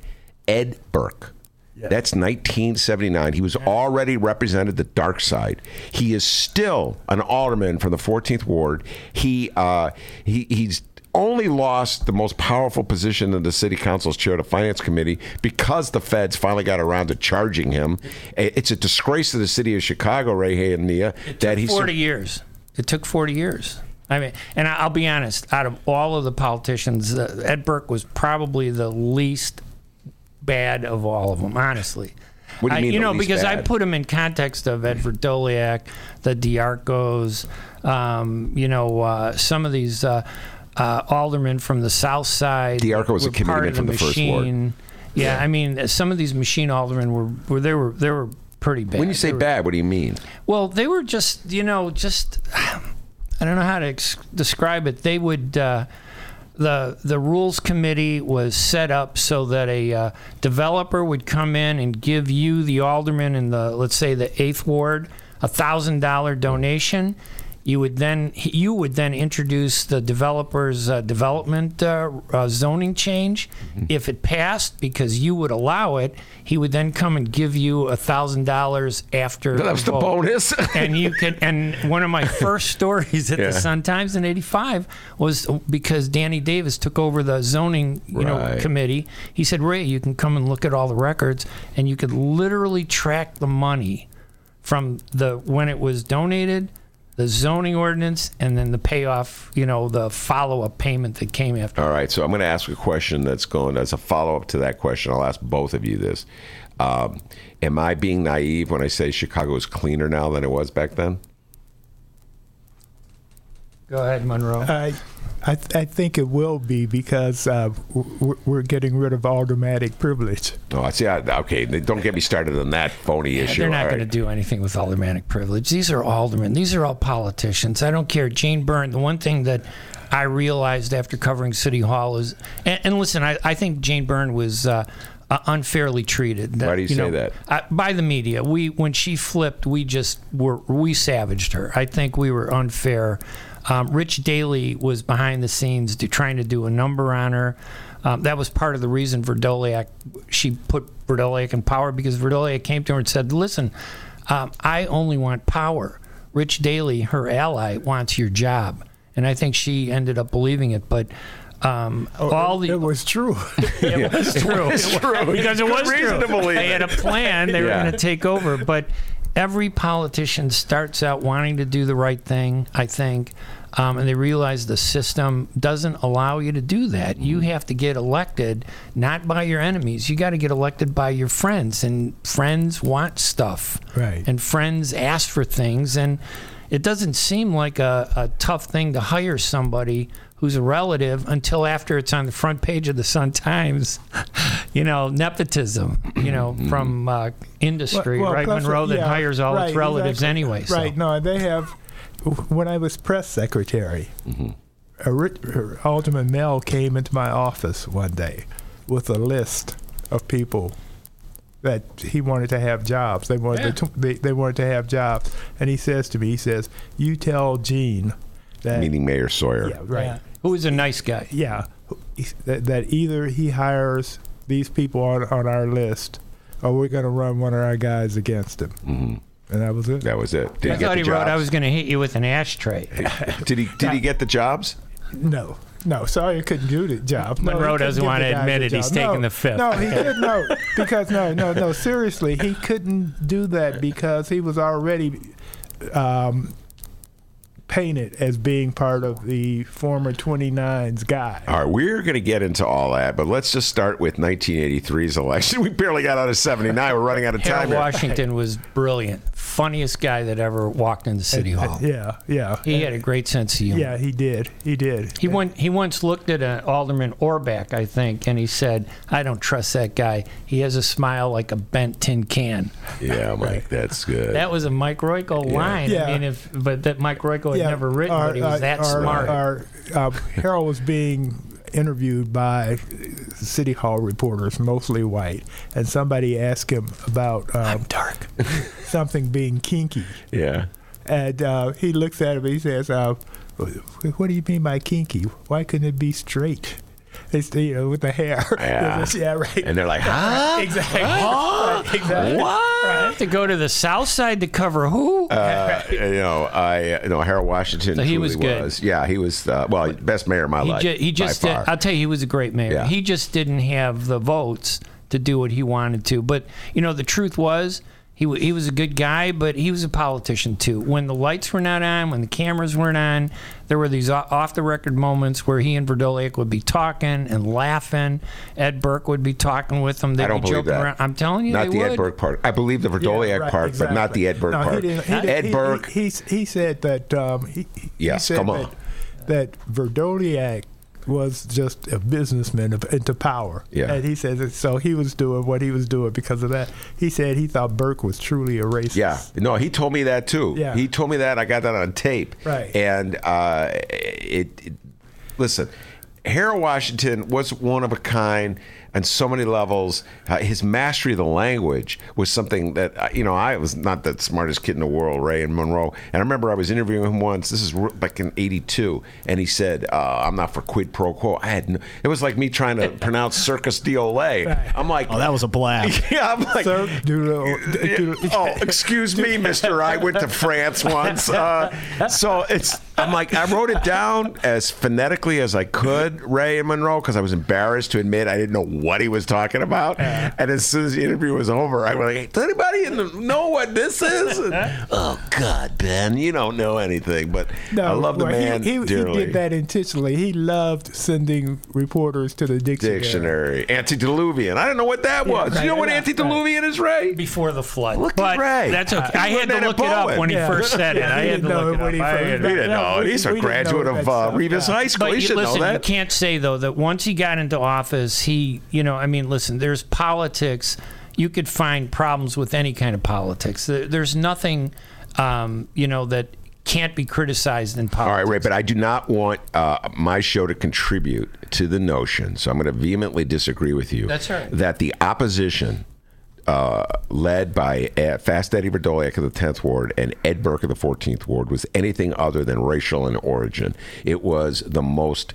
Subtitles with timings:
[0.47, 1.31] Ed Burke.
[1.77, 3.33] That's 1979.
[3.33, 5.61] He was already represented the dark side.
[5.91, 8.83] He is still an alderman from the 14th ward.
[9.13, 9.91] He uh,
[10.23, 10.81] he he's
[11.15, 15.17] only lost the most powerful position in the city council's chair of the finance committee
[15.41, 17.97] because the feds finally got around to charging him.
[18.37, 22.41] It's a disgrace to the city of Chicago, Ray Hanania, that he's 40 years.
[22.75, 23.79] It took 40 years.
[24.09, 27.89] I mean, and I'll be honest, out of all of the politicians, uh, Ed Burke
[27.89, 29.61] was probably the least
[30.43, 32.13] bad of all of them, honestly.
[32.59, 34.99] What do you I- You the know, because I put him in context of Ed
[34.99, 35.81] Vrdolyak,
[36.21, 37.47] the D'Arcos,
[37.83, 40.23] um, you know, uh, some of these uh,
[40.77, 42.79] uh, aldermen from the South Side.
[42.79, 44.41] D'Arco was a committeeman from the first ward.
[44.41, 44.73] machine.
[45.13, 48.29] Yeah, I mean, some of these machine aldermen were, were they were they were
[48.59, 48.99] pretty bad.
[48.99, 50.15] when you say were- bad, what do you mean?
[50.45, 52.81] well, they were just, you know, just I
[53.45, 55.03] don't know how to ex- describe it.
[55.03, 55.85] They would uh,
[56.55, 60.11] the the rules committee was set up so that a uh,
[60.41, 64.65] developer would come in and give you the alderman in the let's say the eighth
[64.67, 65.07] ward
[65.41, 67.15] a thousand dollar donation.
[67.67, 73.49] You would then you would then introduce the developer's uh, development uh, uh, zoning change.
[73.89, 76.13] If it passed, because you would allow it,
[76.43, 79.57] he would then come and give you a thousand dollars after.
[79.57, 80.53] That was the bonus.
[80.75, 81.39] and you can.
[81.41, 83.47] And one of my first stories at Yeah.
[83.47, 84.87] the Sun Times in '85
[85.17, 89.07] was because Danny Davis took over the zoning, you know, committee.
[89.33, 92.11] He said, "Ray, you can come and look at all the records, and you could
[92.11, 94.07] literally track the money
[94.61, 96.69] from the when it was donated."
[97.15, 101.81] The zoning ordinance, and then the payoff, you know, the follow-up payment that came after.
[101.81, 104.47] All right, so I'm going to ask a question that's going as a follow up
[104.47, 105.13] to that question.
[105.13, 106.25] I'll ask both of you this.
[106.77, 107.21] Um,
[107.61, 110.95] am I being naive when I say Chicago is cleaner now than it was back
[110.95, 111.19] then?
[113.87, 114.61] Go ahead, Monroe.
[114.61, 114.93] I,
[115.43, 119.99] I, th- I think it will be because uh, we're, we're getting rid of aldermanic
[119.99, 120.53] privilege.
[120.71, 121.05] Oh, I see.
[121.05, 123.61] I, okay, don't get me started on that phony issue.
[123.61, 125.69] They're not All going to do anything with aldermanic privilege.
[125.69, 126.53] These are aldermen.
[126.53, 127.83] These are all politicians.
[127.83, 128.27] I don't care.
[128.29, 129.63] Jane Byrne, the one thing that
[130.11, 132.35] I realized after covering City Hall is,
[132.65, 134.85] and, and listen, I, I think Jane Byrne was uh,
[135.29, 136.61] uh, unfairly treated.
[136.61, 137.33] Why do you say that?
[137.47, 138.43] Uh, by the media.
[138.43, 141.71] We when she flipped, we just were we savaged her.
[141.75, 143.19] I think we were unfair.
[143.67, 147.55] Um, Rich Daley was behind the scenes to, trying to do a number on her.
[148.03, 149.87] Um, that was part of the reason Vrdolyak,
[150.29, 153.71] she put Vrdolyak in power because Vrdolyak came to her and said, listen,
[154.29, 155.99] um, I only want power.
[156.33, 158.85] Rich Daley, her ally, wants your job.
[159.15, 160.87] And I think she ended up believing it.
[160.89, 161.07] But
[161.61, 163.35] um, all the It was true.
[163.81, 164.67] it was true.
[164.67, 165.31] was true.
[165.31, 166.21] because it was reason true.
[166.21, 167.47] to believe they had a plan.
[167.51, 167.77] They Yeah.
[167.77, 168.57] were going to take over.
[168.57, 168.85] But
[169.35, 172.67] every politician starts out wanting to do the right thing.
[172.73, 173.33] I think.
[173.77, 177.17] Um, and they realize the system doesn't allow you to do that.
[177.17, 178.63] You have to get elected
[178.95, 180.09] not by your enemies.
[180.09, 184.23] You got to get elected by your friends, and friends want stuff, Right.
[184.27, 186.19] and friends ask for things, and
[186.69, 190.07] it doesn't seem like a, a tough thing to hire somebody
[190.37, 193.99] who's a relative until after it's on the front page of the Sun Times.
[194.75, 196.01] you know, nepotism.
[196.17, 196.69] You know, mm-hmm.
[196.69, 197.31] from uh,
[197.61, 198.45] industry, Well, well, right?
[198.45, 200.29] plus, Monroe that yeah, hires all right, its relatives exactly.
[200.29, 200.63] anyway.
[200.65, 200.75] So.
[200.75, 200.95] Right.
[200.95, 201.69] No, they have.
[202.49, 204.49] When I was press secretary, mm-hmm.
[205.05, 208.45] a ri- er, Alderman Mell came into my office one day
[208.87, 209.77] with a list
[210.11, 210.73] of people
[211.61, 213.27] that he wanted to have jobs.
[213.27, 216.37] They wanted to, they, they wanted to have jobs, and he says to me, he
[216.37, 218.13] says, "You tell Gene
[218.65, 219.69] that Meaning Mayor Sawyer.
[219.69, 220.19] yeah, right, Yeah.
[220.43, 221.27] Who was a nice guy.
[221.31, 221.65] yeah,
[222.45, 226.19] that, that either he hires these people on on our list,
[226.61, 229.19] or we're going to run one of our guys against him." Mhm.
[229.49, 230.01] And that was it.
[230.03, 230.59] That was it.
[230.61, 232.15] Did I he get thought the he wrote, "I was going to hit you with
[232.15, 232.87] an ashtray."
[233.45, 233.69] Did he?
[233.77, 234.75] Did he get the jobs?
[235.13, 237.37] No, no, sorry, I couldn't do the job.
[237.39, 238.71] No, Monroe he couldn't doesn't want to guys admit it.
[238.71, 238.93] He's job.
[238.95, 239.57] taking No, the fifth.
[239.57, 241.71] No, he did no, because no, no, no.
[241.73, 245.19] Seriously, he couldn't do that because he was already
[245.93, 246.53] um,
[247.67, 251.41] painted as being part of the former 29's guy.
[251.47, 255.17] All right, we're going to get into all that, but let's just start with 1983's
[255.17, 255.61] election.
[255.65, 256.93] We barely got out of 79.
[256.93, 257.67] We're running out of Harold time.
[257.69, 257.77] here.
[257.79, 261.79] Washington was brilliant, funniest guy that ever walked into City Hall.
[261.81, 263.79] Yeah, yeah, He had a great sense of humor.
[263.79, 263.97] yeah.
[263.97, 264.49] He did.
[264.63, 265.17] He did.
[265.17, 265.57] He went.
[265.57, 269.73] He once looked at an Alderman Orbeck, I think, and he said, "I don't trust
[269.73, 270.25] that guy.
[270.45, 272.69] He has a smile like a bent tin can."
[273.01, 274.35] Yeah, Mike, that's good.
[274.35, 275.89] That was a Mike Royko line.
[275.89, 276.05] Yeah.
[276.05, 278.59] I mean, if but that Mike Royko had never written, our- but he was our-
[278.59, 279.29] that our- smart.
[279.29, 281.35] Our, uh, Harold was being
[281.73, 282.77] interviewed by
[283.35, 285.43] city hall reporters, mostly white,
[285.75, 288.27] and somebody asked him about um, dark.
[288.85, 290.65] something being kinky, yeah.
[291.05, 292.45] and uh, he looks at him.
[292.45, 293.15] and He says, uh,
[293.57, 295.23] "What do you mean by kinky?
[295.47, 296.77] Why couldn't it be straight?"
[297.35, 298.43] It's you know with the hair.
[298.59, 299.05] Yeah.
[299.15, 299.57] yeah, right.
[299.57, 300.59] And they're like, huh?
[300.61, 301.01] exactly.
[301.03, 301.51] Huh?
[301.85, 302.37] Right, exactly.
[302.37, 303.17] What?
[303.17, 305.27] to go to the South Side to cover who?
[305.29, 307.95] Uh, you know, I you know Harold Washington.
[307.95, 308.63] So he truly was good.
[308.63, 308.81] was.
[308.81, 309.47] Yeah, he was.
[309.47, 310.81] Uh, well, best mayor of my he, life.
[310.81, 311.63] ju- he just by did, far.
[311.67, 312.71] I'll tell you he was a great mayor.
[312.71, 312.87] Yeah.
[312.87, 314.79] He just didn't have the votes
[315.09, 316.21] to do what he wanted to.
[316.21, 317.81] But you know the truth was
[318.17, 320.79] he he was a good guy, but he was a politician too.
[320.79, 323.29] When the lights were not on, when the cameras weren't on,
[323.67, 327.45] there were these off the record moments where he and Vrdolyak would be talking and
[327.45, 328.21] laughing.
[328.55, 330.15] Ed Burke would be talking with them.
[330.15, 330.81] They'd I don't be believe that.
[330.81, 330.95] around.
[330.99, 331.91] I'm telling you, not they the would.
[331.91, 332.39] Ed Burke part.
[332.45, 334.81] I believe the Vrdolyak right, part, but not the Ed Burke No, he part.
[334.81, 335.85] didn't- he didn't- Ed he- Burke.
[335.87, 337.13] He, he, he said that.
[337.13, 338.71] Um, he, he Yes, said come that, on.
[339.27, 340.63] That Vrdolyak
[341.07, 343.63] was just a businessman of- into power.
[343.71, 343.93] Yeah.
[343.93, 346.71] And he says, so he was doing what he was doing because of that.
[346.97, 348.95] He said he thought Burke was truly a racist.
[348.95, 350.55] Yeah, no, he told me that too.
[350.57, 350.75] Yeah.
[350.75, 351.37] He told me that.
[351.37, 352.35] I got that on tape.
[352.43, 352.75] Right.
[352.75, 354.73] And uh, it, it.
[355.37, 355.69] Listen,
[356.25, 358.59] Harold Washington was one of a kind
[358.95, 360.03] on so many levels.
[360.27, 364.03] Uh, his mastery of the language was something that uh, you know I was not
[364.03, 365.93] the smartest kid in the world, Ray and Monroe.
[366.13, 367.49] And I remember I was interviewing him once.
[367.49, 371.13] This is r- back in '82, and he said, uh, "I'm not for quid pro
[371.13, 374.45] quo." I had no, it was like me trying to pronounce Circus de Olay.
[374.75, 376.01] I'm like, Oh, that was a blast.
[376.11, 377.25] yeah, I'm like, Sir, do,
[377.71, 379.83] do, oh, excuse me, Mister.
[379.83, 382.79] I went to France once, uh, so it's.
[382.97, 387.17] I'm like, I wrote it down as phonetically as I could, Ray and Monroe, because
[387.17, 389.99] I was embarrassed to admit I didn't know what he was talking about.
[389.99, 392.97] And as soon as the interview was over, I was like, hey, does anybody in
[392.97, 394.37] the, know what this is?
[394.39, 394.53] And,
[394.91, 397.47] oh God, Ben, you don't know anything, but
[397.77, 399.25] I love the well, he- man he, he, dearly.
[399.25, 400.15] did that intentionally.
[400.15, 402.99] He loved sending reporters to the dictionary.
[402.99, 404.57] Dictionary, antediluvian.
[404.57, 405.55] I didn't know what that was.
[405.55, 407.13] right, you know what right, antediluvian is, Ray?
[407.15, 407.97] before the flood.
[407.97, 408.69] Look at but Ray.
[408.71, 409.03] That's okay.
[409.03, 410.19] Uh, I had to look it up poet.
[410.19, 411.03] when he first said it.
[411.15, 411.91] I had to look it up.
[411.93, 413.05] he first- He didn't No, know.
[413.05, 414.67] He's a graduate of that uh, Revis.
[414.67, 415.07] High School.
[415.07, 418.21] He you, should listen, know you can't say though that once he got into office,
[418.21, 420.75] he, you know, I mean, listen, there's politics.
[421.15, 423.65] You could find problems with any kind of politics.
[423.67, 424.73] There's nothing,
[425.17, 426.27] um, you know, that
[426.65, 428.17] can't be criticized in All politics.
[428.17, 432.35] right, Ray, but I do not want uh, my show to contribute to the notion,
[432.35, 434.07] so I'm going to vehemently disagree with you.
[434.07, 434.49] That's right.
[434.51, 435.85] That the opposition,
[436.47, 440.69] uh, led by uh, Fast Eddie Vrdolyak of the 10th Ward and Ed Burke of
[440.69, 443.75] the 14th Ward, was anything other than racial in origin.
[444.03, 445.33] It was the most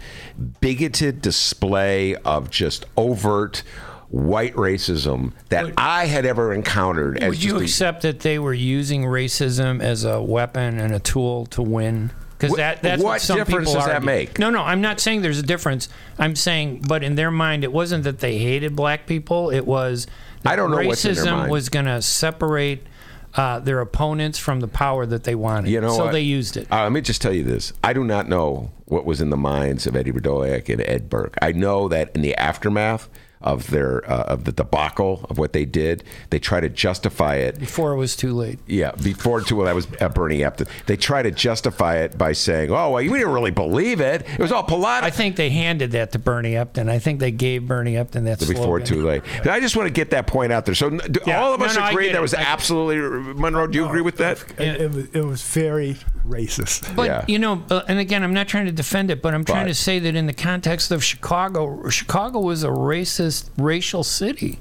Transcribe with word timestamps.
bigoted 0.61 1.21
display 1.21 2.15
of 2.17 2.51
just 2.51 2.87
overt 2.97 3.63
white 4.09 4.55
racism 4.55 5.33
that 5.51 5.73
I 5.77 6.07
had 6.07 6.27
ever 6.27 6.53
encountered. 6.53 7.19
as 7.19 7.31
Would 7.31 7.43
you 7.43 7.59
a- 7.59 7.63
accept 7.63 8.03
that 8.03 8.21
they 8.21 8.39
were 8.39 8.55
using 8.55 9.05
racism 9.05 9.81
as 9.81 10.05
a 10.05 10.21
weapon 10.21 10.81
and 10.81 10.95
a 10.95 10.99
tool 10.99 11.47
to 11.47 11.63
win? 11.63 12.11
Because 12.37 12.57
that, 12.57 12.83
that's 12.83 13.03
what 13.03 13.11
what 13.11 13.21
some 13.21 13.37
difference 13.37 13.69
people 13.69 13.83
does 13.83 13.91
that 13.91 14.03
make? 14.03 14.39
No, 14.39 14.49
no, 14.49 14.63
I'm 14.63 14.81
not 14.81 14.99
saying 14.99 15.21
there's 15.21 15.39
a 15.39 15.43
difference. 15.43 15.91
I'm 16.19 16.35
saying, 16.35 16.85
but 16.89 17.05
in 17.05 17.15
their 17.15 17.31
mind, 17.31 17.65
it 17.65 17.73
wasn't 17.73 18.05
that 18.05 18.21
they 18.21 18.39
hated 18.39 18.75
black 18.75 19.07
people. 19.07 19.51
It 19.51 19.67
was 19.67 20.07
I 20.45 20.57
don't 20.57 20.71
know 20.71 20.83
what's 20.87 21.05
in 21.05 21.15
their 21.15 21.25
racism 21.25 21.51
was 21.51 21.69
going 21.69 21.87
to 21.87 22.01
separate 22.03 22.83
uh, 23.35 23.61
their 23.61 23.81
opponents 23.81 24.39
from 24.39 24.61
the 24.61 24.69
power 24.69 25.07
that 25.07 25.25
they 25.25 25.35
wanted. 25.35 25.71
You 25.71 25.81
know 25.81 25.97
so 25.97 26.11
they 26.11 26.21
used 26.23 26.57
it. 26.57 26.67
Uh, 26.71 26.85
let 26.85 26.93
me 26.93 27.01
just 27.01 27.23
tell 27.23 27.33
you 27.33 27.45
this. 27.45 27.73
I 27.85 27.93
do 27.93 28.05
not 28.05 28.29
know 28.29 28.71
what 28.87 29.05
was 29.05 29.21
in 29.21 29.31
the 29.31 29.37
minds 29.37 29.87
of 29.87 29.95
Eddie 29.95 30.13
Vrdolyak 30.13 30.69
and 30.69 30.83
Ed 30.83 31.09
Burke. 31.09 31.37
I 31.41 31.53
know 31.53 31.89
that 31.89 32.11
in 32.15 32.23
the 32.23 32.35
aftermath 32.37 33.09
of 33.41 33.71
their 33.71 34.09
uh, 34.11 34.23
of 34.25 34.45
the 34.45 34.53
debacle 34.53 35.27
of 35.31 35.39
what 35.39 35.53
they 35.53 35.65
did. 35.65 36.05
They 36.31 36.39
try 36.39 36.61
to 36.61 36.69
justify 36.69 37.37
it 37.37 37.59
before 37.59 37.93
it 37.93 37.97
was 37.97 38.15
too 38.17 38.33
late. 38.35 38.59
Yeah, 38.67 38.93
before 38.93 39.41
too 39.41 39.57
well, 39.57 39.67
that 39.67 39.75
was 39.75 39.87
uh, 40.01 40.09
Bernie 40.11 40.41
Epton. 40.41 40.69
They 40.87 40.97
try 40.97 41.23
to 41.23 41.31
justify 41.31 41.97
it 41.99 42.19
by 42.19 42.33
saying, 42.33 42.71
"Oh, 42.71 42.91
well, 42.91 42.93
we 42.95 43.09
didn't 43.09 43.33
really 43.33 43.51
believe 43.51 44.01
it. 44.01 44.27
It 44.29 44.39
was 44.39 44.53
all 44.53 44.63
political." 44.63 45.07
I 45.07 45.11
think 45.11 45.37
they 45.37 45.51
handed 45.51 45.93
that 45.93 46.13
to 46.13 46.19
Bernie 46.19 46.53
Epton. 46.53 46.89
I 46.91 46.99
think 46.99 47.21
they 47.21 47.31
gave 47.31 47.67
Bernie 47.67 47.95
Epton 47.95 48.25
that 48.25 48.41
before 48.41 48.81
slogan. 48.81 48.87
too 48.87 49.03
late. 49.07 49.23
I 49.47 49.61
just 49.61 49.77
want 49.77 49.87
to 49.87 49.93
get 49.93 50.11
that 50.11 50.27
point 50.27 50.53
out 50.53 50.67
there. 50.67 50.75
So 50.75 50.91
do 50.91 51.21
Yeah. 51.27 51.41
all 51.43 51.55
of 51.55 51.63
us 51.63 51.77
no, 51.77 51.83
I 51.83 51.91
agree 51.91 52.09
that 52.09 52.17
it. 52.17 52.21
was 52.21 52.35
I 52.35 52.43
absolutely 52.43 52.99
Monroe. 53.35 53.67
Do 53.67 53.79
you 53.79 53.87
agree 53.87 54.03
with 54.03 54.17
that? 54.19 54.43
It, 54.61 54.81
it 54.83 54.91
was, 54.93 55.07
it 55.15 55.25
was 55.25 55.43
very 55.43 55.97
racist. 56.27 56.95
But 56.95 57.29
you 57.29 57.39
know, 57.39 57.63
uh, 57.71 57.83
and 57.89 57.99
again, 57.99 58.23
I'm 58.23 58.35
not 58.35 58.49
trying 58.49 58.67
to 58.67 58.73
defend 58.73 59.11
it, 59.11 59.23
but 59.23 59.33
I'm 59.35 59.45
trying 59.45 59.65
But- 59.65 59.69
to 59.69 59.75
say 59.75 59.99
that 60.01 60.15
in 60.15 60.27
the 60.27 60.33
context 60.35 60.91
of 60.91 61.03
Chicago, 61.03 61.89
Chicago 61.89 62.41
was 62.41 62.65
a 62.65 62.69
racist, 62.69 63.30
racial 63.59 64.05
city. 64.05 64.59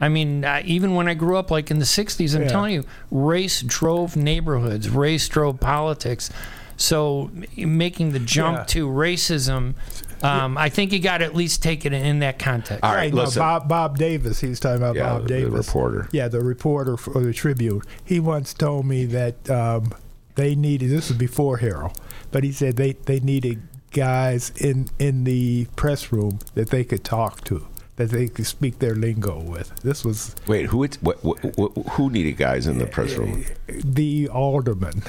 I 0.00 0.08
mean, 0.08 0.44
uh, 0.44 0.62
even 0.64 0.94
when 0.94 1.08
I 1.08 1.14
grew 1.14 1.36
up, 1.36 1.50
like 1.50 1.70
in 1.70 1.78
the 1.78 1.84
'60s, 1.84 2.34
I'm 2.34 2.42
Yeah. 2.42 2.48
telling 2.48 2.72
you, 2.74 2.84
race 3.10 3.60
drove 3.62 4.16
neighborhoods, 4.16 4.88
race 4.88 5.28
drove 5.28 5.60
politics. 5.60 6.30
So 6.76 7.30
m- 7.58 7.76
making 7.76 8.12
the 8.12 8.18
jump 8.20 8.56
Yeah. 8.58 8.64
to 8.64 8.88
racism, 8.88 9.74
um, 10.22 10.56
I 10.56 10.70
think 10.70 10.92
you 10.92 10.98
got 11.00 11.18
to 11.18 11.26
at 11.26 11.34
least 11.36 11.62
take 11.62 11.84
it 11.84 11.92
in 11.92 12.20
that 12.20 12.38
context. 12.38 12.82
All 12.82 12.94
right, 12.94 13.12
no, 13.12 13.24
listen. 13.24 13.40
Bob, 13.40 13.68
Bob 13.68 13.98
Davis. 13.98 14.40
He 14.40 14.48
was 14.48 14.58
talking 14.58 14.78
about 14.78 14.96
Yeah, 14.96 15.18
Bob 15.18 15.28
the- 15.28 15.42
the 15.44 15.50
reporter. 15.50 16.08
Yeah, 16.12 16.28
the 16.28 16.40
reporter 16.40 16.96
for 16.96 17.20
the 17.22 17.34
Tribune. 17.34 17.82
He 18.02 18.18
once 18.20 18.54
told 18.54 18.86
me 18.86 19.04
that 19.04 19.50
um, 19.50 19.92
they 20.36 20.54
needed. 20.54 20.88
This 20.90 21.10
was 21.10 21.18
before 21.18 21.58
Harold, 21.58 22.00
but 22.32 22.42
he 22.44 22.52
said 22.52 22.76
they 22.76 22.94
they 23.04 23.20
needed 23.20 23.60
guys 23.92 24.50
in 24.56 24.88
in 24.98 25.24
the 25.24 25.66
press 25.76 26.10
room 26.10 26.38
that 26.54 26.70
they 26.70 26.84
could 26.84 27.04
talk 27.04 27.44
to, 27.44 27.66
that 28.00 28.10
they 28.10 28.28
could 28.28 28.46
speak 28.46 28.78
their 28.78 28.94
lingo 28.94 29.40
with. 29.40 29.74
This 29.82 30.04
was 30.04 30.34
Wait, 30.46 30.66
who 30.66 30.82
it, 30.84 30.96
what, 31.02 31.22
what, 31.22 31.38
what, 31.58 31.72
who 31.92 32.10
needed 32.10 32.36
guys 32.36 32.66
in 32.66 32.78
the 32.78 32.86
press 32.86 33.14
room? 33.14 33.44
the 33.68 34.28
alderman. 34.28 35.02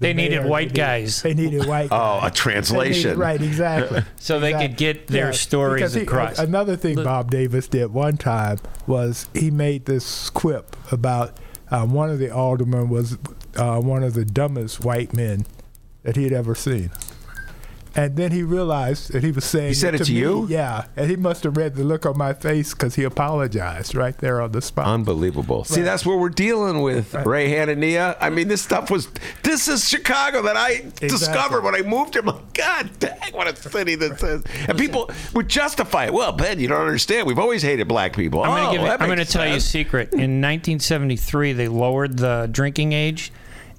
The 0.00 0.08
They 0.08 0.12
needed 0.12 0.44
white 0.46 0.70
they 0.70 0.74
guys. 0.74 1.22
They 1.22 1.34
needed 1.34 1.66
white. 1.66 1.88
Oh, 1.90 2.20
guys. 2.20 2.20
a 2.20 2.20
They 2.20 2.26
needed- 2.28 2.34
translation. 2.36 3.18
right? 3.18 3.40
Exactly. 3.40 4.02
So 4.16 4.40
they 4.40 4.52
could 4.52 4.76
get 4.76 5.06
their 5.06 5.32
stories 5.32 5.94
he- 5.94 6.02
across. 6.02 6.38
another 6.38 6.76
thing 6.76 6.96
Bob 6.96 7.30
Davis 7.30 7.68
did 7.68 7.92
one 7.92 8.16
time 8.16 8.58
was 8.86 9.28
he 9.34 9.50
made 9.50 9.86
this 9.86 10.30
quip 10.30 10.76
about 10.92 11.38
um, 11.70 11.92
one 11.92 12.10
of 12.10 12.18
the 12.18 12.30
aldermen 12.30 12.88
was 12.88 13.16
uh, 13.56 13.80
one 13.80 14.02
of 14.02 14.14
the 14.14 14.24
dumbest 14.24 14.84
white 14.84 15.14
men 15.14 15.46
that 16.02 16.16
he 16.16 16.24
had 16.24 16.32
ever 16.32 16.54
seen. 16.54 16.90
And 17.96 18.16
then 18.16 18.32
he 18.32 18.42
realized 18.42 19.12
that 19.12 19.22
he 19.22 19.30
was 19.30 19.44
saying. 19.44 19.68
He 19.68 19.74
said 19.74 19.94
it 19.94 20.04
to 20.04 20.12
me. 20.12 20.18
you? 20.18 20.46
Yeah, 20.48 20.86
and 20.96 21.08
he 21.08 21.16
must 21.16 21.44
have 21.44 21.56
read 21.56 21.76
the 21.76 21.84
look 21.84 22.04
on 22.04 22.18
my 22.18 22.34
face 22.34 22.74
because 22.74 22.96
he 22.96 23.04
apologized 23.04 23.94
right 23.94 24.16
there 24.18 24.40
on 24.40 24.52
the 24.52 24.60
spot. 24.60 24.86
Unbelievable. 24.86 25.64
See, 25.64 25.82
that's 25.82 26.04
what 26.04 26.18
we're 26.18 26.28
dealing 26.28 26.82
with, 26.82 27.14
Ray 27.14 27.50
Hanania. 27.50 28.16
I 28.20 28.30
mean, 28.30 28.48
this 28.48 28.62
stuff 28.62 28.90
was. 28.90 29.08
This 29.42 29.68
is 29.68 29.88
Chicago 29.88 30.42
that 30.42 30.56
I 30.56 30.90
discovered 30.96 31.62
when 31.62 31.74
I 31.74 31.82
moved 31.82 32.14
here. 32.14 32.22
I'm 32.26 32.34
like, 32.34 32.54
God 32.54 32.90
dang, 32.98 33.32
what 33.32 33.46
a 33.46 33.54
city 33.54 33.94
this 33.94 34.22
is. 34.22 34.42
And 34.66 34.76
people 34.76 35.10
would 35.34 35.48
justify 35.48 36.06
it. 36.06 36.12
Well, 36.12 36.32
Ben, 36.32 36.58
you 36.58 36.66
don't 36.66 36.80
understand. 36.80 37.26
We've 37.26 37.38
always 37.38 37.62
hated 37.62 37.86
black 37.86 38.16
people. 38.16 38.42
I'm 38.42 38.50
oh, 38.50 38.54
going 38.54 38.66
to 38.66 38.78
give. 38.78 38.86
that 38.86 39.00
I'm 39.00 39.08
going 39.08 39.18
to 39.18 39.24
tell 39.24 39.46
you 39.46 39.56
a 39.56 39.60
secret. 39.60 40.12
In 40.12 40.18
1973, 40.42 41.52
they 41.52 41.68
lowered 41.68 42.16
the 42.16 42.48
drinking 42.50 42.92
age, 42.92 43.32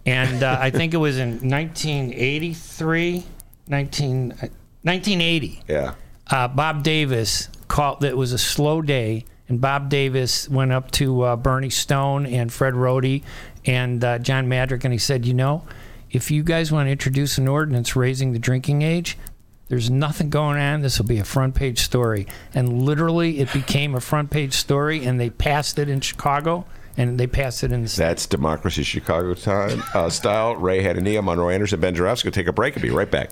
and 0.05 0.41
uh, 0.41 0.57
I 0.59 0.69
think 0.69 0.93
it 0.93 0.97
was 0.97 1.17
in 1.17 1.49
1983, 1.49 3.25
19, 3.67 4.31
uh, 4.31 4.47
1980. 4.83 5.61
Yeah. 5.67 5.93
Uh, 6.27 6.47
Bob 6.47 6.83
Davis 6.83 7.49
called. 7.67 8.03
It 8.03 8.17
was 8.17 8.31
a 8.31 8.37
slow 8.37 8.81
day, 8.81 9.25
and 9.47 9.61
Bob 9.61 9.89
Davis 9.89 10.49
went 10.49 10.71
up 10.71 10.91
to 10.91 11.21
uh, 11.21 11.35
Bernie 11.35 11.69
Stone 11.69 12.25
and 12.25 12.51
Fred 12.51 12.75
Roti 12.75 13.23
and 13.65 14.03
uh, 14.03 14.19
John 14.19 14.47
Madrzyk, 14.47 14.83
and 14.83 14.93
he 14.93 14.97
said, 14.97 15.25
"You 15.25 15.33
know, 15.33 15.63
if 16.11 16.31
you 16.31 16.43
guys 16.43 16.71
want 16.71 16.87
to 16.87 16.91
introduce 16.91 17.37
an 17.37 17.47
ordinance 17.47 17.95
raising 17.95 18.33
the 18.33 18.39
drinking 18.39 18.81
age." 18.81 19.17
There's 19.67 19.89
nothing 19.89 20.29
going 20.29 20.59
on. 20.59 20.81
This 20.81 20.99
will 20.99 21.07
be 21.07 21.17
a 21.17 21.23
front 21.23 21.55
page 21.55 21.79
story. 21.79 22.27
And 22.53 22.83
literally, 22.83 23.39
it 23.39 23.51
became 23.51 23.95
a 23.95 23.99
front 23.99 24.29
page 24.29 24.53
story, 24.53 25.03
and 25.03 25.19
they 25.19 25.31
passed 25.31 25.79
it 25.79 25.89
in 25.89 26.01
Chicago, 26.01 26.67
and 26.97 27.19
they 27.19 27.25
passed 27.25 27.63
it 27.63 27.71
in 27.71 27.83
the 27.83 27.89
That's 27.89 28.27
Democracy 28.27 28.83
Chicago 28.83 29.33
time 29.33 29.83
uh, 29.95 30.11
style. 30.11 30.55
Ray 30.55 30.83
Hanania, 30.83 31.23
Monroe 31.23 31.49
Anderson, 31.49 31.79
Ben 31.79 31.95
Joravsky. 31.95 32.29
Take 32.29 32.45
a 32.45 32.53
break 32.53 32.75
and 32.75 32.83
be 32.83 32.91
right 32.91 33.09
back. 33.09 33.31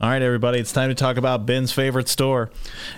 All 0.00 0.10
right, 0.10 0.20
everybody, 0.20 0.58
it's 0.58 0.72
time 0.72 0.88
to 0.88 0.94
talk 0.94 1.16
about 1.16 1.46
Ben's 1.46 1.70
favorite 1.70 2.08
store. 2.08 2.50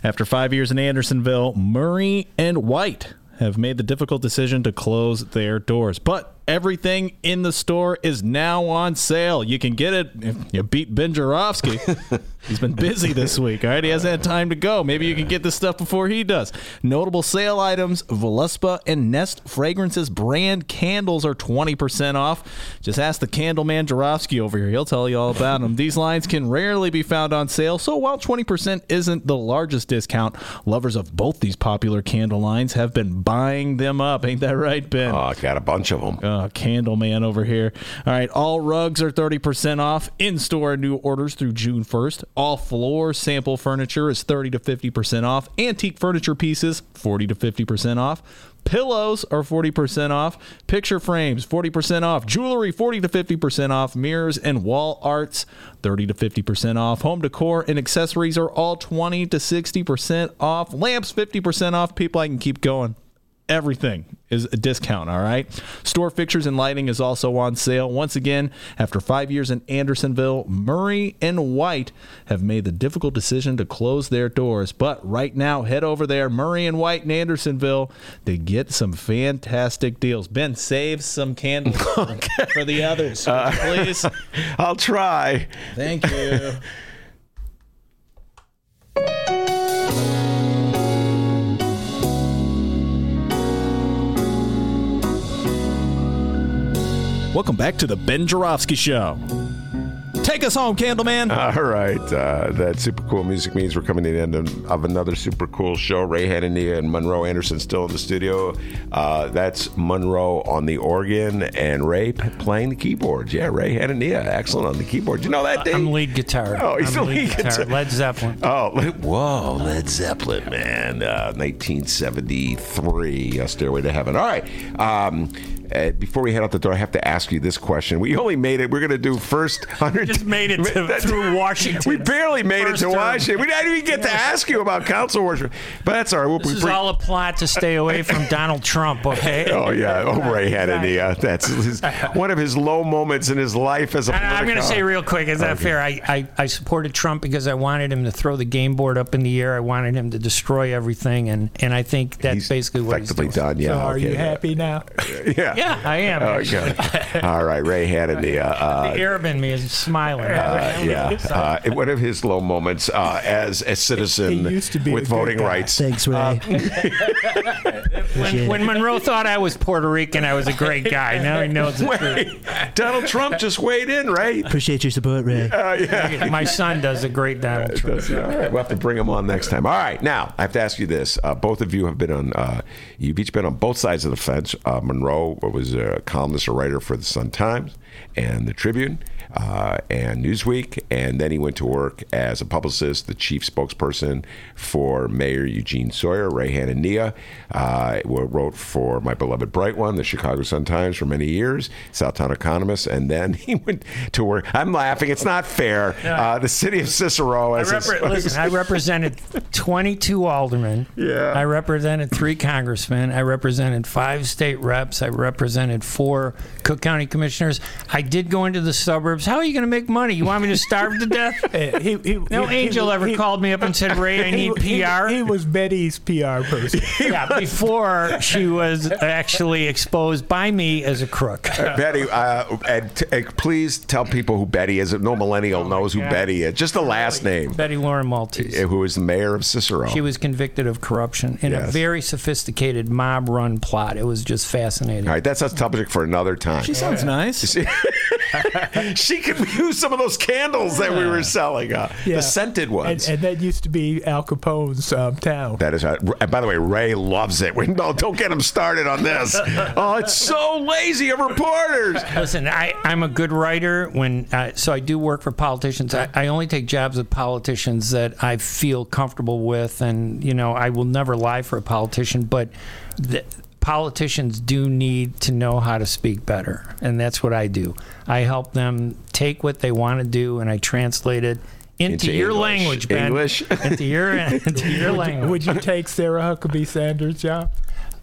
After 0.02 0.24
five 0.24 0.54
years 0.54 0.70
in 0.70 0.78
Andersonville, 0.78 1.52
Murray 1.52 2.26
and 2.38 2.58
White 2.64 3.12
have 3.38 3.58
made 3.58 3.76
the 3.76 3.82
difficult 3.82 4.22
decision 4.22 4.62
to 4.62 4.72
close 4.72 5.26
their 5.26 5.58
doors. 5.58 5.98
But 5.98 6.34
everything 6.48 7.18
in 7.22 7.42
the 7.42 7.52
store 7.52 7.98
is 8.02 8.22
now 8.22 8.64
on 8.64 8.94
sale. 8.94 9.44
You 9.44 9.58
can 9.58 9.74
get 9.74 9.92
it 9.92 10.10
if 10.20 10.36
you 10.52 10.62
beat 10.62 10.94
Ben 10.94 11.12
Joravsky. 11.12 11.78
He's 12.48 12.58
been 12.60 12.72
busy 12.74 13.12
this 13.12 13.38
week, 13.38 13.64
all 13.64 13.70
right? 13.70 13.82
He 13.82 13.90
hasn't 13.90 14.10
had 14.10 14.22
time 14.22 14.50
to 14.50 14.54
go. 14.56 14.84
Maybe 14.84 15.06
you 15.06 15.14
can 15.14 15.26
get 15.26 15.42
this 15.42 15.54
stuff 15.54 15.76
before 15.78 16.08
he 16.08 16.22
does. 16.24 16.52
Notable 16.82 17.22
sale 17.22 17.58
items 17.58 18.02
Voluspa 18.04 18.80
and 18.86 19.10
Nest 19.10 19.48
Fragrances 19.48 20.10
brand 20.10 20.68
candles 20.68 21.24
are 21.24 21.34
20% 21.34 22.14
off. 22.14 22.78
Just 22.80 22.98
ask 22.98 23.20
the 23.20 23.26
candle 23.26 23.64
man 23.64 23.86
Joravsky 23.86 24.40
over 24.40 24.58
here. 24.58 24.68
He'll 24.68 24.84
tell 24.84 25.08
you 25.08 25.18
all 25.18 25.30
about 25.30 25.60
them. 25.60 25.76
These 25.76 25.96
lines 25.96 26.26
can 26.26 26.48
rarely 26.48 26.90
be 26.90 27.02
found 27.02 27.32
on 27.32 27.48
sale, 27.48 27.78
so 27.78 27.96
while 27.96 28.18
20% 28.18 28.82
isn't 28.88 29.26
the 29.26 29.36
largest 29.36 29.88
discount, 29.88 30.36
lovers 30.64 30.96
of 30.96 31.16
both 31.16 31.40
these 31.40 31.56
popular 31.56 32.02
candle 32.02 32.40
lines 32.40 32.74
have 32.74 32.94
been 32.94 33.22
buying 33.22 33.76
them 33.76 34.00
up. 34.00 34.24
Ain't 34.24 34.40
that 34.40 34.56
right, 34.56 34.88
Ben? 34.88 35.14
Oh, 35.14 35.18
I 35.18 35.34
got 35.34 35.56
a 35.56 35.60
bunch 35.60 35.90
of 35.92 36.00
them. 36.00 36.18
Uh, 36.22 36.48
candle 36.50 36.96
man 36.96 37.24
over 37.24 37.44
here. 37.44 37.72
All 38.06 38.12
right, 38.12 38.30
all 38.30 38.60
rugs 38.60 39.02
are 39.02 39.10
30% 39.10 39.80
off 39.80 40.10
in 40.18 40.38
store 40.38 40.76
new 40.76 40.96
orders 40.96 41.34
through 41.34 41.52
June 41.52 41.84
1st. 41.84 42.24
All 42.36 42.58
floor 42.58 43.14
sample 43.14 43.56
furniture 43.56 44.10
is 44.10 44.22
30 44.22 44.50
to 44.50 44.58
50% 44.58 45.24
off. 45.24 45.48
Antique 45.58 45.98
furniture 45.98 46.34
pieces, 46.34 46.82
40 46.94 47.28
to 47.28 47.34
50% 47.34 47.96
off. 47.96 48.22
Pillows 48.64 49.24
are 49.30 49.42
40% 49.42 50.10
off. 50.10 50.36
Picture 50.66 51.00
frames, 51.00 51.46
40% 51.46 52.02
off. 52.02 52.26
Jewelry, 52.26 52.72
40 52.72 53.00
to 53.00 53.08
50% 53.08 53.70
off. 53.70 53.96
Mirrors 53.96 54.36
and 54.36 54.64
wall 54.64 54.98
arts, 55.02 55.46
30 55.82 56.08
to 56.08 56.14
50% 56.14 56.76
off. 56.76 57.02
Home 57.02 57.22
decor 57.22 57.64
and 57.66 57.78
accessories 57.78 58.36
are 58.36 58.50
all 58.50 58.76
20 58.76 59.26
to 59.26 59.38
60% 59.38 60.34
off. 60.38 60.74
Lamps, 60.74 61.12
50% 61.12 61.72
off. 61.72 61.94
People, 61.94 62.20
I 62.20 62.28
can 62.28 62.38
keep 62.38 62.60
going 62.60 62.96
everything 63.48 64.16
is 64.28 64.44
a 64.46 64.56
discount 64.56 65.08
all 65.08 65.20
right? 65.20 65.46
Store 65.84 66.10
fixtures 66.10 66.46
and 66.46 66.56
lighting 66.56 66.88
is 66.88 67.00
also 67.00 67.36
on 67.36 67.54
sale. 67.54 67.90
Once 67.90 68.16
again 68.16 68.50
after 68.78 69.00
five 69.00 69.30
years 69.30 69.50
in 69.50 69.62
andersonville 69.68 70.44
murray 70.48 71.16
and 71.20 71.54
white 71.54 71.92
have 72.26 72.42
made 72.42 72.64
the 72.64 72.72
difficult 72.72 73.14
decision 73.14 73.56
to 73.56 73.64
close 73.64 74.08
their 74.08 74.28
doors. 74.28 74.72
But 74.72 75.06
right 75.08 75.34
now 75.34 75.62
head 75.62 75.84
over 75.84 76.06
there 76.06 76.28
murray 76.28 76.66
and 76.66 76.78
white 76.78 77.04
in 77.04 77.10
andersonville 77.10 77.90
to 78.24 78.36
get 78.36 78.72
some 78.72 78.92
fantastic 78.92 80.00
deals. 80.00 80.26
Ben 80.28 80.54
save 80.56 81.04
some 81.04 81.34
candles 81.34 81.76
for 82.52 82.64
the 82.64 82.82
others 82.82 83.26
you 83.26 83.32
please. 83.60 84.04
I'll 84.58 84.76
try. 84.76 85.46
thank 85.74 86.04
you 86.10 86.52
Welcome 97.36 97.56
back 97.56 97.76
to 97.76 97.86
the 97.86 97.96
Ben 97.96 98.26
Joravsky 98.26 98.76
Show. 98.76 99.18
Take 100.24 100.42
us 100.42 100.54
home, 100.54 100.74
Candleman. 100.74 101.30
All 101.30 101.62
right. 101.64 102.00
Uh, 102.00 102.50
that 102.52 102.80
super 102.80 103.02
cool 103.10 103.24
music 103.24 103.54
means 103.54 103.76
we're 103.76 103.82
coming 103.82 104.04
to 104.04 104.10
the 104.10 104.18
end 104.20 104.34
of, 104.34 104.70
of 104.70 104.86
another 104.86 105.14
super 105.14 105.46
cool 105.46 105.76
show. 105.76 106.00
Ray 106.00 106.26
Hanania 106.26 106.78
and 106.78 106.90
Monroe 106.90 107.26
Anderson 107.26 107.60
still 107.60 107.84
in 107.84 107.92
the 107.92 107.98
studio. 107.98 108.54
Uh, 108.90 109.28
that's 109.28 109.68
Monroe 109.76 110.40
on 110.46 110.64
the 110.64 110.78
organ 110.78 111.42
and 111.42 111.86
Ray 111.86 112.12
p- 112.12 112.30
playing 112.38 112.70
the 112.70 112.76
keyboards. 112.76 113.34
Yeah, 113.34 113.50
Ray 113.52 113.76
Hanania, 113.76 114.24
excellent 114.24 114.68
on 114.68 114.78
the 114.78 114.84
keyboard. 114.84 115.22
You 115.22 115.28
know 115.28 115.42
that, 115.42 115.66
Dave? 115.66 115.74
I'm 115.74 115.92
lead 115.92 116.14
guitar. 116.14 116.56
Oh, 116.58 116.78
he's 116.78 116.96
I'm 116.96 117.04
the 117.04 117.10
lead 117.12 117.36
guitar. 117.36 117.66
Led 117.66 117.90
Zeppelin. 117.90 118.38
Oh, 118.42 118.70
le- 118.74 118.92
whoa, 119.02 119.56
Led 119.56 119.90
Zeppelin, 119.90 120.48
man. 120.48 121.02
Uh, 121.02 121.34
1973, 121.36 123.40
uh, 123.40 123.46
Stairway 123.46 123.82
to 123.82 123.92
Heaven. 123.92 124.16
All 124.16 124.26
right. 124.26 124.48
Um, 124.80 125.30
uh, 125.74 125.90
before 125.92 126.22
we 126.22 126.32
head 126.32 126.42
out 126.42 126.50
the 126.52 126.58
door, 126.58 126.72
I 126.72 126.76
have 126.76 126.92
to 126.92 127.08
ask 127.08 127.32
you 127.32 127.40
this 127.40 127.58
question. 127.58 128.00
We 128.00 128.16
only 128.16 128.36
made 128.36 128.60
it. 128.60 128.70
We're 128.70 128.80
going 128.80 128.90
to 128.90 128.98
do 128.98 129.16
first 129.18 129.64
hundred. 129.70 130.06
Just 130.08 130.24
made 130.24 130.50
it 130.50 130.58
to, 130.62 130.86
through 131.00 131.36
Washington. 131.36 131.82
We 131.90 131.96
barely 131.98 132.42
made 132.42 132.66
First 132.66 132.82
it 132.82 132.86
to 132.86 132.92
term. 132.92 133.00
Washington. 133.00 133.40
We 133.40 133.46
didn't 133.46 133.72
even 133.72 133.84
get 133.84 134.02
to 134.02 134.10
ask 134.10 134.48
you 134.48 134.60
about 134.60 134.86
council 134.86 135.24
worship, 135.24 135.52
but 135.84 135.92
that's 135.92 136.12
all 136.12 136.20
right. 136.20 136.26
We'll, 136.26 136.38
This 136.38 136.48
we 136.48 136.54
is 136.54 136.62
bring- 136.62 136.74
all 136.74 136.88
a 136.88 136.94
plot 136.94 137.36
to 137.38 137.46
stay 137.46 137.76
away 137.76 138.02
from 138.02 138.26
Donald 138.30 138.62
Trump, 138.62 139.06
okay? 139.06 139.50
Oh 139.50 139.70
yeah, 139.70 140.02
oh 140.06 140.30
Ray 140.32 140.50
Hanania. 140.50 141.18
That's 141.20 141.46
his, 141.46 141.80
one 142.14 142.30
of 142.30 142.38
his 142.38 142.56
low 142.56 142.84
moments 142.84 143.28
in 143.30 143.38
his 143.38 143.54
life 143.56 143.94
as 143.94 144.08
a. 144.08 144.14
I- 144.14 144.36
I'm 144.38 144.44
going 144.44 144.56
to 144.56 144.62
say 144.62 144.82
real 144.82 145.02
quick, 145.02 145.28
is 145.28 145.40
that 145.40 145.52
Okay. 145.52 145.62
fair? 145.64 145.80
I, 145.80 146.00
I, 146.06 146.28
I 146.38 146.46
supported 146.46 146.94
Trump 146.94 147.22
because 147.22 147.46
I 147.48 147.54
wanted 147.54 147.92
him 147.92 148.04
to 148.04 148.10
throw 148.10 148.36
the 148.36 148.44
game 148.44 148.74
board 148.76 148.98
up 148.98 149.14
in 149.14 149.22
the 149.22 149.40
air. 149.40 149.56
I 149.56 149.60
wanted 149.60 149.94
him 149.94 150.10
to 150.10 150.18
destroy 150.18 150.74
everything, 150.74 151.28
and, 151.28 151.50
and 151.60 151.72
I 151.74 151.82
think 151.82 152.18
that's 152.18 152.48
basically 152.48 152.82
what 152.82 153.00
he's 153.00 153.10
doing. 153.14 153.30
done. 153.30 153.58
Yeah. 153.58 153.68
so 153.68 153.78
are 153.78 153.94
okay. 153.96 154.10
you 154.10 154.16
happy 154.16 154.54
now? 154.54 154.84
Yeah. 155.36 155.54
Yeah, 155.66 155.80
I 155.84 155.96
am. 155.96 156.22
Okay. 156.22 157.20
All 157.22 157.42
right, 157.42 157.64
Ray 157.66 157.88
Hanania. 157.88 158.54
Uh, 158.60 158.92
the 158.92 159.00
Arab 159.00 159.24
in 159.24 159.40
me 159.40 159.52
is 159.52 159.72
smiling. 159.72 160.26
Uh, 160.26 160.82
yeah, 160.84 161.18
uh, 161.30 161.70
one 161.72 161.88
of 161.88 161.98
his 161.98 162.26
low 162.26 162.40
moments 162.40 162.90
uh, 162.90 163.22
as 163.24 163.62
a 163.62 163.74
citizen 163.74 164.44
used 164.44 164.72
to 164.72 164.78
be 164.78 164.92
with 164.92 165.04
good 165.04 165.08
voting 165.08 165.38
rights. 165.38 165.78
Thanks, 165.78 166.06
Ray. 166.06 166.40
when, 168.16 168.48
when 168.48 168.66
Monroe 168.66 168.98
thought 168.98 169.26
I 169.26 169.38
was 169.38 169.56
Puerto 169.56 169.88
Rican, 169.88 170.24
I 170.24 170.34
was 170.34 170.46
a 170.46 170.52
great 170.52 170.90
guy. 170.90 171.18
Now 171.22 171.40
he 171.40 171.48
knows 171.48 171.78
the 171.78 171.86
truth. 171.86 172.74
Donald 172.74 173.06
Trump 173.06 173.38
just 173.38 173.58
weighed 173.58 173.88
in, 173.88 174.10
right? 174.10 174.44
Appreciate 174.44 174.84
your 174.84 174.90
support, 174.90 175.24
Ray. 175.24 175.48
Uh, 175.48 175.72
yeah. 175.74 176.28
My 176.28 176.44
son 176.44 176.82
does 176.82 177.02
a 177.02 177.08
great 177.08 177.40
Donald 177.40 177.76
Trump. 177.76 178.02
All 178.10 178.16
right, 178.16 178.52
we'll 178.52 178.62
have 178.62 178.68
to 178.68 178.76
bring 178.76 178.98
him 178.98 179.08
on 179.08 179.26
next 179.26 179.48
time. 179.48 179.64
All 179.64 179.72
right, 179.72 180.02
now 180.02 180.34
I 180.36 180.42
have 180.42 180.52
to 180.52 180.60
ask 180.60 180.78
you 180.78 180.86
this: 180.86 181.18
uh, 181.24 181.34
both 181.34 181.62
of 181.62 181.72
you 181.72 181.86
have 181.86 181.96
been 181.96 182.12
on, 182.12 182.32
uh, 182.34 182.60
you've 182.98 183.18
each 183.18 183.32
been 183.32 183.46
on 183.46 183.54
both 183.54 183.78
sides 183.78 184.04
of 184.04 184.10
the 184.10 184.16
fence. 184.16 184.54
Uh, 184.66 184.80
Monroe 184.82 185.38
was 185.52 185.74
a 185.74 186.00
columnist, 186.06 186.48
a 186.48 186.52
writer 186.52 186.80
for 186.80 186.96
the 186.96 187.04
Sun 187.04 187.30
Times 187.30 187.76
and 188.14 188.46
the 188.46 188.52
Tribune 188.52 188.98
uh, 189.34 189.78
and 189.90 190.24
Newsweek, 190.24 190.82
and 190.90 191.20
then 191.20 191.30
he 191.30 191.38
went 191.38 191.56
to 191.56 191.66
work 191.66 192.02
as 192.12 192.40
a 192.40 192.44
publicist, 192.44 193.06
the 193.06 193.14
chief 193.14 193.44
spokesperson 193.44 194.24
for 194.54 195.08
Mayor 195.08 195.44
Eugene 195.44 195.90
Sawyer. 195.90 196.28
Ray 196.28 196.52
Hanania 196.52 197.14
uh, 197.52 198.00
wrote 198.04 198.54
for 198.54 199.00
my 199.00 199.14
beloved 199.14 199.52
Bright 199.52 199.76
One, 199.76 199.96
the 199.96 200.04
Chicago 200.04 200.42
Sun 200.42 200.64
Times, 200.64 200.96
for 200.96 201.06
many 201.06 201.26
years, 201.26 201.70
Southtown 201.92 202.30
Economist, 202.30 202.86
and 202.86 203.10
then 203.10 203.32
he 203.46 203.56
went 203.56 203.84
to 204.12 204.24
work. 204.24 204.46
I'm 204.54 204.72
laughing; 204.72 205.10
it's 205.10 205.24
not 205.24 205.46
fair. 205.46 205.94
Uh, 206.04 206.38
the 206.38 206.48
city 206.48 206.80
of 206.80 206.88
Cicero, 206.88 207.54
I 207.54 207.60
as 207.60 207.70
his 207.70 207.86
repre- 207.86 208.08
listen, 208.08 208.40
I 208.40 208.48
represented 208.48 209.20
22 209.52 210.24
aldermen. 210.26 210.86
Yeah. 210.96 211.32
I 211.34 211.44
represented 211.44 212.10
three 212.10 212.36
congressmen. 212.36 213.10
I 213.10 213.20
represented 213.22 213.86
five 213.86 214.28
state 214.28 214.58
reps. 214.60 215.02
I 215.02 215.08
represented 215.08 215.84
four 215.84 216.34
Cook 216.62 216.80
County 216.80 217.06
commissioners. 217.06 217.60
I 217.92 218.02
did 218.02 218.30
go 218.30 218.44
into 218.44 218.60
the 218.60 218.72
suburbs. 218.72 219.15
How 219.24 219.36
are 219.36 219.44
you 219.44 219.52
going 219.52 219.62
to 219.62 219.66
make 219.68 219.88
money? 219.88 220.14
You 220.14 220.24
want 220.24 220.42
me 220.42 220.48
to 220.48 220.56
starve 220.56 220.98
to 221.00 221.06
death? 221.06 221.34
He, 221.86 221.96
he, 221.98 222.14
No 222.30 222.46
he- 222.46 222.56
angel 222.56 222.86
he- 222.88 222.92
ever 222.92 223.06
he- 223.06 223.16
called 223.16 223.40
me 223.42 223.52
up 223.52 223.62
and 223.62 223.74
said, 223.74 223.96
Ray, 223.96 224.24
I 224.26 224.30
need 224.36 224.58
he- 224.58 224.82
PR. 224.82 225.06
He, 225.08 225.22
was 225.22 225.44
Betty's 225.44 225.98
PR 225.98 226.42
person. 226.42 226.80
yeah, 227.00 227.38
before 227.38 228.20
she 228.20 228.46
was 228.46 228.90
actually 228.92 229.66
exposed 229.66 230.28
by 230.28 230.50
me 230.50 230.84
as 230.84 231.02
a 231.02 231.06
crook. 231.06 231.48
Uh, 231.58 231.76
Betty, 231.76 232.02
uh, 232.10 232.56
and 232.68 232.94
t- 232.94 233.06
uh, 233.12 233.30
please 233.36 233.78
tell 233.78 234.04
people 234.04 234.36
who 234.38 234.46
Betty 234.46 234.80
is. 234.80 234.92
No 234.92 235.14
millennial 235.16 235.64
knows 235.64 235.92
who 235.92 236.00
God. 236.00 236.10
Betty 236.10 236.42
is. 236.42 236.54
Just 236.54 236.74
the 236.74 236.82
last 236.82 237.24
name. 237.24 237.52
Betty 237.52 237.76
Loren 237.76 238.06
Maltese. 238.06 238.58
Uh, 238.58 238.66
Who 238.66 238.82
is 238.84 238.94
the 238.96 239.00
mayor 239.00 239.34
of 239.34 239.44
Cicero? 239.44 239.88
She 239.88 240.00
was 240.00 240.16
convicted 240.16 240.66
of 240.66 240.80
corruption 240.80 241.38
in 241.42 241.52
a 241.54 241.66
very 241.66 242.00
sophisticated 242.02 242.88
mob 242.88 243.28
run 243.28 243.58
plot. 243.58 243.96
It 243.96 244.04
was 244.04 244.24
just 244.24 244.46
fascinating. 244.46 245.06
All 245.08 245.14
right, 245.14 245.24
that's 245.24 245.42
a 245.42 245.48
topic 245.48 245.88
for 245.90 246.02
another 246.04 246.34
time. 246.36 246.64
She 246.64 246.74
sounds 246.74 247.04
nice. 247.04 247.44
she 248.94 249.05
could 249.22 249.38
use 249.54 249.78
some 249.78 249.92
of 249.92 249.98
those 249.98 250.16
candles 250.16 250.78
that 250.78 250.90
we 250.92 251.06
were 251.06 251.22
selling, 251.22 251.72
uh, 251.72 251.92
Yeah. 252.04 252.16
the 252.16 252.22
scented 252.22 252.68
ones. 252.70 253.08
and 253.08 253.20
that 253.22 253.40
used 253.40 253.62
to 253.62 253.68
be 253.68 254.04
Al 254.04 254.22
Capone's 254.22 254.92
um, 254.92 255.16
town. 255.16 255.56
that 255.56 255.74
is, 255.74 255.84
uh, 255.84 255.96
and 256.20 256.30
by 256.30 256.40
the 256.40 256.46
way, 256.46 256.56
Ray 256.56 256.94
loves 256.94 257.42
it. 257.42 257.54
We, 257.56 257.66
no, 257.68 257.92
don't 257.92 258.18
get 258.18 258.30
him 258.30 258.40
started 258.40 258.86
on 258.86 259.02
this. 259.02 259.34
Oh, 259.78 259.96
it's 259.96 260.12
so 260.14 260.58
lazy 260.58 261.10
of 261.10 261.18
reporters. 261.20 262.02
Listen, 262.14 262.46
I, 262.48 262.74
I'm 262.84 263.02
a 263.02 263.08
good 263.08 263.32
writer. 263.32 263.88
When 263.90 264.26
uh, 264.32 264.52
so 264.54 264.72
I 264.72 264.80
do 264.80 264.98
work 264.98 265.22
for 265.22 265.32
politicians. 265.32 265.94
I, 265.94 266.08
I 266.14 266.26
only 266.28 266.46
take 266.46 266.66
jobs 266.66 266.96
with 266.96 267.08
politicians 267.10 267.90
that 267.90 268.22
I 268.22 268.36
feel 268.36 268.84
comfortable 268.84 269.44
with, 269.46 269.80
and 269.80 270.22
you 270.24 270.34
know 270.34 270.52
I 270.52 270.70
will 270.70 270.84
never 270.84 271.16
lie 271.16 271.42
for 271.42 271.56
a 271.58 271.62
politician. 271.62 272.24
But 272.24 272.48
the, 272.96 273.24
politicians 273.66 274.38
do 274.38 274.68
need 274.70 275.18
to 275.20 275.32
know 275.32 275.58
how 275.58 275.76
to 275.76 275.84
speak 275.84 276.24
better, 276.24 276.64
and 276.80 277.00
that's 277.00 277.20
what 277.20 277.32
I 277.32 277.48
do. 277.48 277.74
I 278.06 278.20
help 278.20 278.52
them 278.52 278.96
take 279.12 279.42
what 279.42 279.58
they 279.58 279.72
want 279.72 279.98
to 279.98 280.06
do, 280.06 280.38
and 280.38 280.48
I 280.48 280.58
translate 280.58 281.24
it 281.24 281.38
into, 281.76 281.94
Into 282.06 282.12
your 282.12 282.30
English. 282.30 282.42
language, 282.42 282.88
Ben. 282.88 283.06
English? 283.08 283.42
into 283.50 283.84
your 283.84 284.16
into 284.46 284.70
your 284.70 284.92
language. 284.92 285.28
Would 285.30 285.46
you 285.46 285.60
take 285.60 285.88
Sarah 285.88 286.22
Huckabee 286.22 286.64
Sanders' 286.64 287.20
job? 287.20 287.50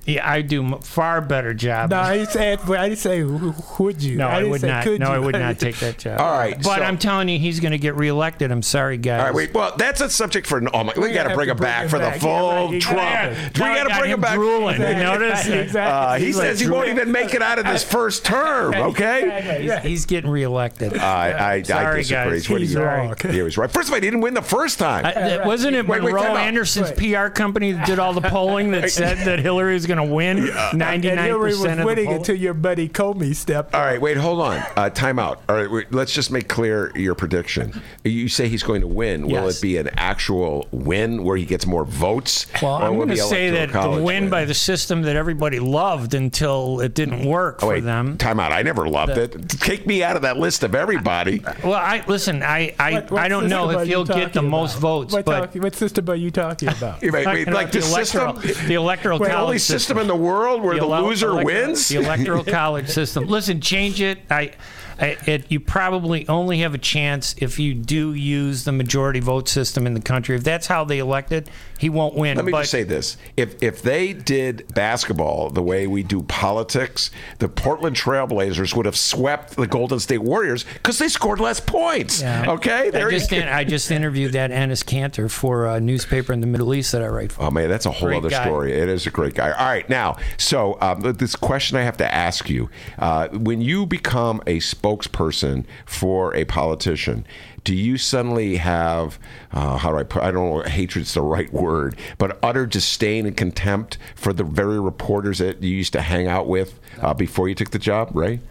Yeah, 0.06 0.30
I 0.30 0.42
do 0.42 0.78
far 0.80 1.22
better 1.22 1.54
job. 1.54 1.92
No, 1.92 1.98
I 1.98 2.26
said, 2.26 2.60
I 2.70 2.90
didn't 2.90 3.00
say 3.00 3.24
would 3.24 4.04
you. 4.04 4.18
No, 4.18 4.28
I, 4.28 4.36
didn't 4.40 4.52
would 4.52 4.62
say 4.62 4.68
not. 4.68 4.84
could 4.84 5.00
No, 5.00 5.08
you. 5.08 5.14
I 5.14 5.20
would 5.20 5.34
not 5.36 5.60
take 5.60 5.78
that 5.78 5.98
job. 5.98 6.20
All 6.20 6.32
right, 6.38 6.56
but 6.58 6.78
so- 6.78 6.84
I'm 6.84 6.98
telling 6.98 7.30
you, 7.30 7.40
he's 7.40 7.60
going 7.62 7.72
to 7.72 7.78
get 7.78 7.96
reelected. 7.96 8.52
I'm 8.52 8.62
sorry, 8.64 8.98
guys. 8.98 9.20
All 9.20 9.26
right, 9.28 9.34
wait. 9.34 9.54
Well, 9.54 9.74
that's 9.78 10.02
a 10.02 10.10
subject 10.10 10.46
for. 10.46 10.62
Oh 10.76 10.84
my, 10.84 10.94
we 10.98 11.04
We 11.04 11.14
got 11.14 11.30
to 11.30 11.36
bring 11.36 11.48
him 11.50 11.56
bring 11.58 11.70
back 11.70 11.90
for 11.90 12.00
the 12.00 12.06
back. 12.06 12.16
Yeah, 12.16 12.20
full 12.22 12.72
right, 12.72 12.82
Trump. 12.82 12.98
gotta- 13.00 13.52
We 13.54 13.60
got 13.60 13.84
to 13.88 13.90
bring 14.00 14.04
him 14.12 14.14
him 14.16 14.22
back. 14.22 14.36
drooling. 14.36 14.82
You 14.82 14.94
notice? 14.96 15.48
Exactly. 15.48 15.80
Uh, 15.80 16.16
he 16.20 16.26
He's 16.26 16.36
says 16.38 16.60
he 16.60 16.66
like, 16.68 16.76
won't 16.76 16.90
even 16.90 17.12
make 17.12 17.34
it 17.34 17.42
out 17.42 17.60
of 17.60 17.66
this 17.66 17.84
first 17.84 18.26
term. 18.26 18.74
Okay. 18.94 19.62
He's, 19.62 19.78
he's 19.84 20.06
getting 20.06 20.30
reelected. 20.30 20.98
I, 20.98 21.30
I, 21.32 21.54
I 21.54 21.60
disagree. 21.62 22.04
guys. 22.04 22.50
What 22.50 22.62
He's 22.62 22.76
wrong. 22.76 23.16
He 23.30 23.42
was 23.42 23.58
right. 23.58 23.72
First 23.72 23.88
of 23.88 23.94
all, 23.94 23.96
he 23.96 24.02
didn't 24.02 24.20
win 24.22 24.34
the 24.34 24.42
first 24.42 24.80
time. 24.80 25.06
I- 25.06 25.46
wasn't 25.48 25.76
it 25.76 25.88
Wait, 25.88 26.04
wait, 26.04 26.14
Monroe. 26.14 26.36
Anderson's 26.36 26.92
PR 26.92 27.28
company 27.28 27.72
that 27.72 27.86
did 27.88 28.00
all 28.00 28.14
the 28.14 28.22
polling 28.22 28.72
that 28.72 28.92
said 28.92 29.20
that 29.26 29.40
Hillary 29.40 29.74
was 29.74 29.86
going 29.86 29.93
to 29.98 30.14
win 30.14 30.38
And 30.40 30.50
99% 30.82 31.24
Hillary 31.26 31.38
was 31.52 31.64
of 31.66 31.78
the 31.78 31.86
winning 31.86 32.06
polls? 32.06 32.18
until 32.20 32.36
your 32.36 32.54
buddy 32.54 32.90
Comey 32.90 33.36
stepped 33.36 33.74
All 33.74 33.82
up. 33.82 33.86
right, 33.88 34.02
wait, 34.02 34.18
hold 34.18 34.42
on. 34.42 34.62
Uh, 34.76 34.90
time 34.90 35.20
out. 35.20 35.42
All 35.50 35.56
right, 35.56 35.70
wait, 35.70 35.92
let's 35.94 36.14
just 36.14 36.32
make 36.32 36.48
clear 36.48 36.92
your 36.98 37.16
prediction. 37.16 37.82
You 38.04 38.28
say 38.30 38.48
he's 38.48 38.64
going 38.64 38.82
to 38.82 38.88
win. 38.88 39.24
Will 39.28 39.46
Yes. 39.46 39.60
it 39.60 39.62
be 39.62 39.78
an 39.78 39.90
actual 39.98 40.68
win 40.72 41.24
where 41.24 41.38
he 41.38 41.46
gets 41.46 41.66
more 41.66 41.86
votes? 41.86 42.48
Well, 42.62 42.74
or 42.76 42.82
I'm 42.84 42.90
will 42.92 43.06
going 43.06 43.10
to 43.10 43.14
be 43.16 43.20
say 43.22 43.48
electoral 43.48 43.60
that 43.60 43.68
the 43.68 43.74
college 43.74 44.04
win 44.04 44.30
by 44.30 44.46
the 44.46 44.54
system 44.54 45.02
that 45.04 45.16
everybody 45.16 45.60
loved 45.60 46.14
until 46.14 46.80
it 46.82 46.94
didn't 46.94 47.26
work 47.26 47.56
Oh, 47.58 47.68
for 47.68 47.74
wait, 47.74 47.84
them. 47.84 48.18
time 48.18 48.40
out. 48.40 48.52
I 48.52 48.62
never 48.62 48.88
loved 48.88 49.18
it. 49.18 49.50
Take 49.50 49.86
me 49.88 50.04
out 50.04 50.16
of 50.16 50.22
that 50.24 50.38
list 50.38 50.64
of 50.64 50.76
everybody. 50.76 51.42
Well, 51.64 51.74
I 51.74 52.04
listen. 52.08 52.44
I 52.44 52.74
I, 52.80 52.94
What- 52.94 53.12
what 53.12 53.22
I 53.22 53.28
don't 53.28 53.48
know 53.50 53.66
system 53.68 53.80
are 53.80 53.82
if 53.84 53.88
you 53.88 53.94
he'll 53.96 54.06
get 54.06 54.16
the 54.34 54.40
talking 54.40 54.50
most 54.50 54.72
about? 54.78 54.82
votes, 54.82 55.14
What, 55.14 55.26
but 55.26 55.54
talk- 55.54 55.64
what 55.64 55.76
system 55.76 56.10
are 56.10 56.16
you 56.16 56.32
talking 56.32 56.70
about? 56.70 57.02
Wait, 57.02 57.12
wait, 57.12 57.24
Talking 57.24 57.46
like 57.54 57.64
about 57.70 57.72
the, 57.74 57.80
the 57.80 57.86
electoral- 57.88 58.42
system, 58.42 58.68
the 58.68 58.74
electoral 58.76 59.20
the 59.20 59.26
college 59.26 59.44
only 59.44 59.58
system 59.60 59.83
system. 59.88 60.00
in 60.00 60.08
the 60.08 60.16
world 60.16 60.62
where 60.62 60.76
the, 60.76 60.82
ele- 60.82 61.04
loser 61.04 61.44
wins. 61.44 61.88
The 61.90 61.98
electoral 61.98 62.44
college 62.44 62.90
system. 62.90 63.28
Listen, 63.28 63.62
change 63.62 64.02
it. 64.02 64.20
I, 64.30 64.52
I 65.00 65.18
it, 65.26 65.52
you 65.52 65.60
probably 65.60 66.28
only 66.28 66.60
have 66.60 66.74
a 66.74 66.78
chance 66.78 67.36
if 67.38 67.60
you 67.60 67.74
do 67.74 68.14
use 68.14 68.64
the 68.64 68.72
majority 68.72 69.20
vote 69.20 69.48
system 69.50 69.88
in 69.88 69.94
the 69.94 70.02
country. 70.02 70.36
If 70.36 70.44
that's 70.44 70.68
how 70.68 70.84
they 70.84 71.00
elected, 71.00 71.50
he 71.80 71.90
won't 71.90 72.16
win. 72.16 72.38
Let 72.38 72.46
me 72.46 72.52
but 72.52 72.62
just 72.62 72.72
say 72.72 72.84
this: 72.84 73.18
if 73.38 73.62
if 73.62 73.82
they 73.82 74.14
did 74.14 74.74
basketball 74.74 75.50
the 75.50 75.62
way 75.64 75.88
we 75.88 76.04
do 76.04 76.24
politics, 76.24 77.12
the 77.40 77.50
Portland 77.50 77.96
Trailblazers 77.96 78.76
would 78.76 78.86
have 78.86 78.98
swept 78.98 79.56
the 79.56 79.68
Golden 79.68 80.00
State 80.00 80.20
Warriors 80.20 80.66
because 80.74 80.98
they 81.00 81.08
scored 81.08 81.40
less 81.40 81.60
points. 81.60 82.22
Yeah. 82.22 82.52
Okay, 82.52 82.88
I 82.88 82.92
there 82.92 83.12
you 83.12 83.20
just, 83.20 83.32
go. 83.32 83.38
in- 83.38 83.48
I 83.48 83.64
just 83.64 83.92
interviewed 83.92 84.34
that 84.34 84.52
Enes 84.52 84.84
Kanter 84.84 85.30
for 85.30 85.68
a 85.68 85.80
newspaper 85.80 86.34
in 86.34 86.42
the 86.42 86.48
Middle 86.48 86.74
East 86.74 86.92
that 86.92 87.02
I 87.02 87.08
write 87.08 87.32
for. 87.32 87.44
Oh 87.44 87.52
man, 87.52 87.70
that's 87.70 87.86
a 87.86 87.92
whole 87.92 88.10
Great 88.10 88.18
other 88.18 88.30
guy. 88.30 88.44
story. 88.46 88.74
It 88.74 88.90
is 88.90 89.08
a 89.08 89.12
great 89.12 89.34
guy. 89.34 89.52
All 89.52 89.66
right, 89.66 89.88
now, 89.90 90.18
so 90.38 90.78
um, 90.82 91.02
this 91.02 91.36
question 91.36 91.78
I 91.78 91.82
have 91.82 91.98
to 91.98 92.14
ask 92.14 92.50
you: 92.50 92.70
uh, 92.98 93.28
when 93.30 93.62
you 93.62 93.86
become 93.86 94.42
a 94.48 94.60
spokesperson 94.84 95.66
for 95.86 96.36
a 96.36 96.46
politician, 96.46 97.26
do 97.64 97.74
you 97.74 97.98
suddenly 97.98 98.58
have 98.58 99.18
uh, 99.52 99.78
how 99.78 99.92
do 99.92 99.98
I 99.98 100.04
put? 100.04 100.24
I 100.24 100.32
don't 100.32 100.58
know. 100.58 100.70
Hatred's 100.70 101.14
the 101.14 101.22
right 101.22 101.52
word, 101.54 101.96
but 102.18 102.38
utter 102.44 102.66
disdain 102.66 103.26
and 103.26 103.36
contempt 103.36 103.98
for 104.16 104.34
the 104.34 104.44
very 104.44 104.80
reporters 104.80 105.38
that 105.40 105.64
you 105.64 105.76
used 105.76 105.94
to 105.94 106.02
hang 106.02 106.28
out 106.28 106.48
with 106.48 106.80
uh, 107.02 107.14
before 107.14 107.48
you 107.48 107.56
took 107.56 107.72
the 107.72 107.80
job, 107.80 108.10
right? 108.14 108.42